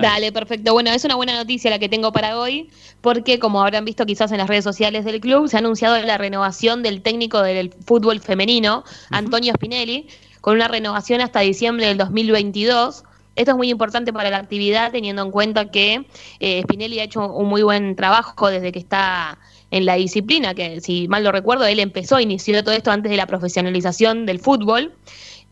Dale, 0.00 0.32
perfecto. 0.32 0.72
Bueno, 0.72 0.90
es 0.90 1.04
una 1.04 1.14
buena 1.14 1.34
noticia 1.36 1.70
la 1.70 1.78
que 1.78 1.88
tengo 1.88 2.12
para 2.12 2.38
hoy, 2.38 2.68
porque 3.00 3.38
como 3.38 3.62
habrán 3.62 3.84
visto 3.84 4.04
quizás 4.06 4.30
en 4.32 4.38
las 4.38 4.48
redes 4.48 4.64
sociales 4.64 5.04
del 5.04 5.20
club, 5.20 5.48
se 5.48 5.56
ha 5.56 5.60
anunciado 5.60 5.98
la 6.02 6.18
renovación 6.18 6.82
del 6.82 7.02
técnico 7.02 7.42
del 7.42 7.72
fútbol 7.86 8.20
femenino, 8.20 8.84
Antonio 9.10 9.52
Spinelli, 9.54 10.06
con 10.40 10.56
una 10.56 10.68
renovación 10.68 11.20
hasta 11.20 11.40
diciembre 11.40 11.86
del 11.86 11.96
2022. 11.98 13.04
Esto 13.38 13.52
es 13.52 13.56
muy 13.56 13.70
importante 13.70 14.12
para 14.12 14.30
la 14.30 14.38
actividad, 14.38 14.90
teniendo 14.90 15.22
en 15.22 15.30
cuenta 15.30 15.70
que 15.70 16.04
eh, 16.40 16.62
Spinelli 16.64 16.98
ha 16.98 17.04
hecho 17.04 17.32
un 17.32 17.48
muy 17.48 17.62
buen 17.62 17.94
trabajo 17.94 18.48
desde 18.50 18.72
que 18.72 18.80
está 18.80 19.38
en 19.70 19.86
la 19.86 19.94
disciplina, 19.94 20.54
que 20.54 20.80
si 20.80 21.06
mal 21.06 21.22
lo 21.22 21.30
recuerdo, 21.30 21.64
él 21.64 21.78
empezó, 21.78 22.18
inició 22.18 22.64
todo 22.64 22.74
esto 22.74 22.90
antes 22.90 23.10
de 23.10 23.16
la 23.16 23.26
profesionalización 23.26 24.26
del 24.26 24.40
fútbol. 24.40 24.92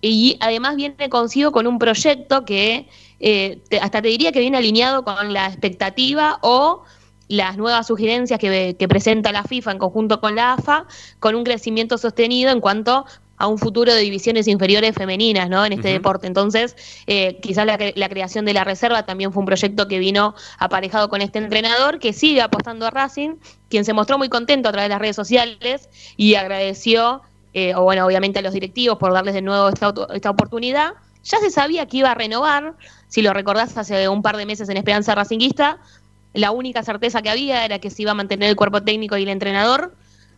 Y 0.01 0.37
además 0.41 0.75
viene 0.75 1.09
consigo 1.09 1.53
con 1.53 1.69
un 1.69 1.79
proyecto 1.79 2.45
que 2.45 2.89
eh, 3.21 3.63
hasta 3.81 4.03
te 4.03 4.09
diría 4.09 4.33
que 4.33 4.41
viene 4.41 4.59
alineado 4.59 5.05
con 5.05 5.33
la 5.33 5.47
expectativa 5.47 6.41
o 6.43 6.83
las 7.29 7.57
nuevas 7.57 7.87
sugerencias 7.87 8.41
que, 8.41 8.75
que 8.77 8.89
presenta 8.89 9.31
la 9.31 9.45
FIFA 9.45 9.73
en 9.73 9.79
conjunto 9.79 10.21
con 10.21 10.35
la 10.35 10.55
AFA, 10.55 10.87
con 11.21 11.37
un 11.37 11.45
crecimiento 11.45 11.99
sostenido 11.99 12.51
en 12.51 12.61
cuanto 12.61 13.07
a 13.39 13.47
un 13.47 13.59
futuro 13.59 13.95
de 13.95 14.01
divisiones 14.01 14.49
inferiores 14.49 14.95
femeninas 14.95 15.49
¿no? 15.49 15.65
en 15.65 15.73
este 15.73 15.89
deporte. 15.89 16.27
Entonces, 16.27 16.77
eh, 17.07 17.39
quizás 17.43 17.67
la, 17.67 17.79
la 17.95 18.09
creación 18.09 18.45
de 18.45 18.55
la 18.55 18.65
reserva 18.65 19.05
también 19.05 19.33
fue 19.33 19.41
un 19.41 19.47
proyecto 19.47 19.89
que 19.89 19.99
vino 19.99 20.35
aparejado 20.59 21.09
con 21.09 21.23
este 21.23 21.39
entrenador 21.39 21.99
que 21.99 22.13
sigue 22.13 22.43
apostando 22.43 22.87
a 22.87 22.91
Racing, 22.91 23.37
quien 23.69 23.85
se 23.85 23.93
mostró 23.93 24.19
muy 24.19 24.29
contento 24.29 24.69
a 24.69 24.73
través 24.73 24.87
de 24.89 24.95
las 24.95 25.01
redes 25.01 25.17
sociales 25.17 25.89
y 26.17 26.35
agradeció, 26.35 27.23
eh, 27.53 27.75
o 27.75 27.83
bueno, 27.83 28.07
obviamente 28.07 28.39
a 28.39 28.43
los 28.43 28.53
directivos 28.53 28.99
por 28.99 29.13
darles 29.13 29.35
de 29.35 29.43
nuevo 29.43 29.69
esta, 29.69 29.93
esta 30.15 30.31
oportunidad. 30.31 30.95
Ya 31.25 31.39
se 31.39 31.51
sabía 31.51 31.87
que 31.87 31.99
iba 31.99 32.13
a 32.13 32.15
renovar, 32.15 32.75
si 33.09 33.21
lo 33.21 33.33
recordás 33.33 33.77
hace 33.77 34.09
un 34.09 34.23
par 34.23 34.37
de 34.37 34.47
meses 34.47 34.69
en 34.69 34.77
Esperanza 34.77 35.15
Racinguista, 35.15 35.79
la 36.37 36.51
única 36.51 36.83
certeza 36.83 37.23
que 37.23 37.31
había 37.31 37.65
era 37.65 37.79
que 37.79 37.91
se 37.91 38.03
iba 38.03 38.13
a 38.13 38.15
mantener 38.15 38.51
el 38.51 38.57
cuerpo 38.57 38.83
técnico 38.83 39.17
y 39.17 39.23
el 39.23 39.31
entrenador, 39.31 39.97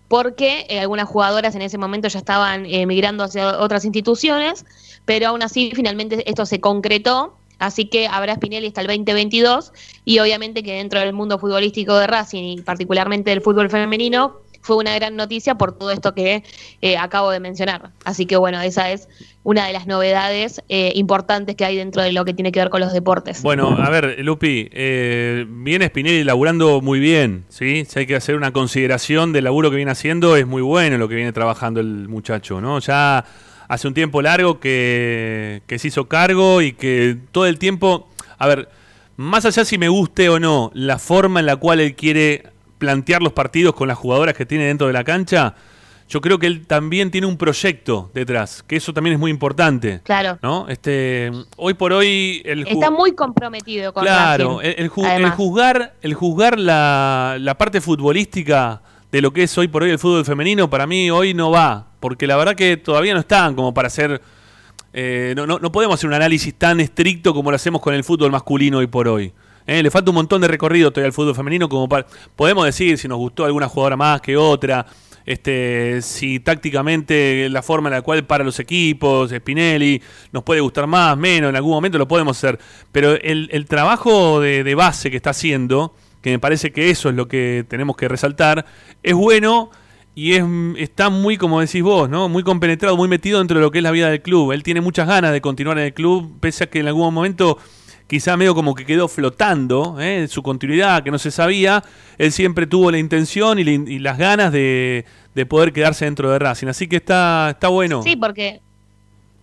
porque 0.09 0.67
eh, 0.69 0.81
algunas 0.81 1.09
jugadoras 1.09 1.55
en 1.55 1.63
ese 1.63 1.79
momento 1.79 2.09
ya 2.09 2.19
estaban 2.19 2.67
eh, 2.67 2.87
migrando 2.87 3.25
hacia 3.25 3.61
otras 3.61 3.85
instituciones, 3.85 4.65
pero 5.05 5.29
aún 5.29 5.43
así 5.43 5.71
finalmente 5.75 6.29
esto 6.29 6.47
se 6.47 6.61
concretó, 6.61 7.37
así 7.59 7.87
que 7.87 8.09
habrá 8.09 8.35
Spinelli 8.35 8.69
hasta 8.69 8.81
el 8.81 8.87
2022 8.87 9.73
y 10.05 10.19
obviamente 10.19 10.63
que 10.63 10.75
dentro 10.75 11.01
del 11.01 11.13
mundo 11.13 11.39
futbolístico 11.39 11.97
de 11.97 12.07
Racing 12.07 12.59
y 12.59 12.63
particularmente 12.63 13.31
del 13.31 13.43
fútbol 13.43 13.71
femenino 13.71 14.41
fue 14.61 14.77
una 14.77 14.95
gran 14.95 15.17
noticia 15.17 15.57
por 15.57 15.73
todo 15.73 15.91
esto 15.91 16.15
que 16.15 16.43
eh, 16.83 16.97
acabo 16.97 17.31
de 17.31 17.41
mencionar. 17.41 17.91
Así 18.05 18.27
que 18.27 18.37
bueno, 18.37 18.61
esa 18.61 18.91
es 18.91 19.09
una 19.43 19.67
de 19.67 19.73
las 19.73 19.87
novedades 19.87 20.63
eh, 20.69 20.93
importantes 20.95 21.57
que 21.57 21.65
hay 21.65 21.77
dentro 21.77 22.03
de 22.03 22.13
lo 22.13 22.25
que 22.25 22.35
tiene 22.35 22.53
que 22.53 22.61
ver 22.61 22.69
con 22.69 22.81
los 22.81 22.93
deportes. 22.93 23.43
Bueno, 23.43 23.69
a 23.79 23.89
ver, 23.89 24.19
Lupi, 24.21 24.69
eh, 24.73 25.47
viene 25.49 25.87
Spinelli 25.87 26.25
laburando 26.25 26.81
muy 26.81 27.01
bien, 27.01 27.45
¿sí? 27.49 27.87
Si 27.89 28.01
hay 28.01 28.07
que 28.07 28.17
hacer 28.17 28.37
una 28.37 28.53
consideración 28.53 29.33
del 29.33 29.45
laburo 29.45 29.71
que 29.71 29.77
viene 29.77 29.91
haciendo, 29.91 30.37
es 30.37 30.47
muy 30.47 30.63
bueno 30.63 30.99
lo 30.99 31.09
que 31.09 31.15
viene 31.15 31.33
trabajando 31.33 31.81
el 31.81 32.09
muchacho, 32.09 32.61
¿no? 32.61 32.79
Ya 32.81 33.25
hace 33.69 33.89
un 33.89 33.95
tiempo 33.95 34.21
largo 34.21 34.61
que, 34.61 35.63
que 35.67 35.79
se 35.79 35.89
hizo 35.89 36.09
cargo 36.09 36.61
y 36.61 36.73
que 36.73 37.17
todo 37.33 37.47
el 37.47 37.59
tiempo, 37.59 38.09
a 38.39 38.47
ver, 38.47 38.69
más 39.17 39.45
allá 39.45 39.65
si 39.65 39.79
me 39.79 39.89
guste 39.89 40.29
o 40.29 40.39
no 40.39 40.71
la 40.75 40.99
forma 40.99 41.41
en 41.41 41.47
la 41.47 41.57
cual 41.57 41.81
él 41.81 41.95
quiere 41.95 42.45
plantear 42.79 43.23
los 43.23 43.33
partidos 43.33 43.75
con 43.75 43.89
las 43.89 43.99
jugadoras 43.99 44.35
que 44.35 44.47
tiene 44.47 44.65
dentro 44.65 44.87
de 44.87 44.93
la 44.93 45.05
cancha, 45.05 45.55
yo 46.09 46.21
creo 46.23 46.39
que 46.39 46.47
él 46.47 46.67
también 46.67 47.11
tiene 47.11 47.27
un 47.27 47.37
proyecto 47.37 48.11
detrás, 48.15 48.63
que 48.67 48.77
eso 48.77 48.95
también 48.95 49.13
es 49.15 49.21
muy 49.21 49.31
importante. 49.31 50.01
Claro. 50.05 50.39
¿No? 50.43 50.67
Este, 50.69 51.31
hoy 51.57 51.75
por 51.75 51.93
hoy 51.93 52.41
el 52.47 52.67
Está 52.67 52.91
muy 52.91 53.13
comprometido 53.13 53.93
con 53.93 54.05
Claro, 54.05 54.59
Racing, 54.59 54.71
el, 54.79 54.85
el 54.85 54.91
ju- 54.91 55.05
el 55.05 55.11
además. 55.11 55.35
juzgar, 55.35 55.95
el 56.01 56.15
juzgar 56.15 56.59
la, 56.59 57.37
la 57.39 57.59
parte 57.59 57.81
futbolística 57.83 58.81
de 59.13 59.21
lo 59.23 59.33
que 59.33 59.43
es 59.43 59.59
hoy 59.59 59.69
por 59.69 59.83
hoy 59.83 59.91
el 59.91 59.99
fútbol 59.99 60.25
femenino, 60.25 60.71
para 60.71 60.87
mí 60.87 61.11
hoy 61.11 61.35
no 61.35 61.51
va, 61.51 61.89
porque 62.01 62.27
la 62.27 62.37
verdad 62.37 62.55
que 62.55 62.77
todavía 62.79 63.13
no 63.15 63.21
están 63.21 63.55
como 63.55 63.75
para 63.75 63.91
ser 63.91 64.21
eh, 64.95 65.35
no, 65.37 65.47
no, 65.47 65.59
no 65.59 65.71
podemos 65.71 65.95
hacer 65.97 66.09
un 66.09 66.15
análisis 66.15 66.55
tan 66.55 66.81
estricto 66.81 67.35
como 67.35 67.51
lo 67.51 67.57
hacemos 67.57 67.83
con 67.83 67.93
el 67.95 68.03
fútbol 68.05 68.31
masculino 68.31 68.79
hoy 68.79 68.87
por 68.87 69.07
hoy. 69.09 69.33
Eh, 69.69 69.83
le 69.83 69.91
falta 69.91 70.11
un 70.11 70.15
montón 70.15 70.41
de 70.41 70.49
recorrido 70.49 70.91
todavía 70.91 71.09
al 71.09 71.13
fútbol 71.13 71.35
femenino 71.35 71.69
como 71.69 71.87
para... 71.91 72.07
Podemos 72.35 72.65
decir 72.65 72.97
si 72.97 73.07
nos 73.07 73.19
gustó 73.19 73.45
alguna 73.45 73.69
jugadora 73.69 73.99
más 73.99 74.23
que 74.23 74.35
otra, 74.35 74.87
este, 75.27 76.01
si 76.01 76.41
tácticamente 76.41 77.51
la 77.51 77.61
forma 77.61 77.91
en 77.91 77.97
la 77.97 78.01
cual 78.01 78.25
para 78.25 78.45
los 78.45 78.59
equipos, 78.61 79.31
Spinelli, 79.31 80.01
nos 80.33 80.43
puede 80.43 80.63
gustar 80.63 80.87
más, 80.87 81.19
menos, 81.19 81.51
en 81.51 81.57
algún 81.57 81.73
momento 81.73 81.99
lo 81.99 82.09
podemos 82.09 82.39
hacer. 82.39 82.59
Pero 82.93 83.13
el, 83.13 83.67
trabajo 83.67 84.41
de, 84.41 84.65
de 84.65 84.75
base 84.75 85.11
que 85.11 85.19
está 85.19 85.31
haciendo, 85.31 85.95
que 86.23 86.31
me 86.31 86.39
parece 86.39 86.73
que 86.73 86.89
eso 86.89 87.11
es 87.11 87.15
lo 87.15 87.29
que 87.29 87.67
tenemos 87.69 87.95
que 87.95 88.09
resaltar, 88.09 88.65
es 89.03 89.15
bueno 89.15 89.71
y 90.15 90.33
es, 90.33 90.45
está 90.79 91.11
muy, 91.11 91.37
como 91.37 91.61
decís 91.61 91.83
vos, 91.83 92.09
¿no? 92.09 92.31
Muy 92.31 92.43
compenetrado, 92.43 92.97
muy 92.97 93.07
metido 93.07 93.39
dentro 93.39 93.59
de 93.59 93.65
lo 93.67 93.71
que 93.71 93.81
es 93.81 93.85
la 93.85 93.91
vida 93.91 94.09
del 94.09 94.23
club. 94.23 94.53
Él 94.53 94.63
tiene 94.63 94.81
muchas 94.81 95.07
ganas 95.07 95.31
de 95.31 95.43
continuar 95.43 95.77
en 95.77 95.85
el 95.85 95.93
club, 95.93 96.39
pese 96.41 96.65
a 96.65 96.71
que 96.71 96.81
en 96.81 96.89
algún 96.89 97.13
momento 97.13 97.59
quizá 98.09 98.37
medio 98.37 98.55
como 98.57 98.75
que 98.75 98.85
quedó 98.85 99.07
flotando, 99.07 99.97
¿eh? 100.01 100.27
su 100.29 100.43
continuidad, 100.43 101.03
que 101.05 101.11
no 101.13 101.19
se 101.19 101.31
sabía. 101.31 101.85
Él 102.19 102.33
siempre 102.33 102.67
tuvo 102.67 102.91
la 102.91 102.99
intención 102.99 103.59
y, 103.61 103.65
la 103.65 103.71
y 103.71 103.99
las 104.01 104.19
ganas 104.19 104.51
de, 104.53 105.05
de 105.37 105.47
poder 105.47 105.73
quedarse 105.73 106.05
dentro 106.07 106.31
de 106.31 106.39
Racing. 106.41 106.67
Así 106.67 106.89
que 106.89 106.97
está, 106.97 107.51
está 107.51 107.69
bueno. 107.69 108.03
Sí, 108.03 108.17
porque 108.17 108.61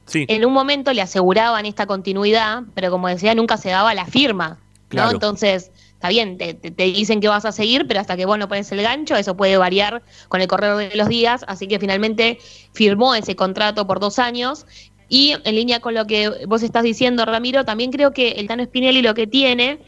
Sí. 0.08 0.26
en 0.28 0.46
un 0.46 0.54
momento 0.54 0.92
le 0.94 1.02
aseguraban 1.02 1.66
esta 1.66 1.88
continuidad, 1.88 2.64
pero 2.76 2.92
como 2.92 3.08
decía, 3.08 3.34
nunca 3.34 3.58
se 3.58 3.70
daba 3.70 3.94
la 3.94 4.06
firma. 4.06 4.50
¿no? 4.50 4.58
Claro. 4.90 5.12
Entonces, 5.14 5.72
está 5.94 6.10
bien, 6.10 6.38
te, 6.38 6.54
te- 6.54 6.70
te 6.70 6.84
dicen 6.84 7.20
que 7.22 7.28
vas 7.28 7.44
a 7.46 7.52
seguir, 7.52 7.88
pero 7.88 8.00
hasta 8.02 8.16
que 8.16 8.26
vos 8.28 8.38
no 8.38 8.48
pones 8.48 8.72
el 8.72 8.82
gancho, 8.84 9.16
eso 9.16 9.36
puede 9.36 9.58
variar 9.58 10.04
con 10.28 10.42
el 10.42 10.48
correr 10.48 10.76
de 10.90 10.96
los 10.96 11.08
días. 11.08 11.44
Así 11.48 11.68
que 11.68 11.80
finalmente 11.80 12.38
firmó 12.74 13.16
ese 13.16 13.36
contrato 13.36 13.88
por 13.88 14.00
dos 14.00 14.20
años. 14.20 14.68
Y 15.10 15.36
en 15.44 15.56
línea 15.56 15.80
con 15.80 15.94
lo 15.94 16.06
que 16.08 16.46
vos 16.48 16.64
estás 16.64 16.84
diciendo, 16.84 17.26
Ramiro, 17.26 17.66
también 17.66 17.92
creo 17.92 18.12
que 18.12 18.32
el 18.32 18.48
Tano 18.48 18.64
Spinelli 18.64 19.02
lo 19.02 19.14
que 19.14 19.28
tiene 19.28 19.80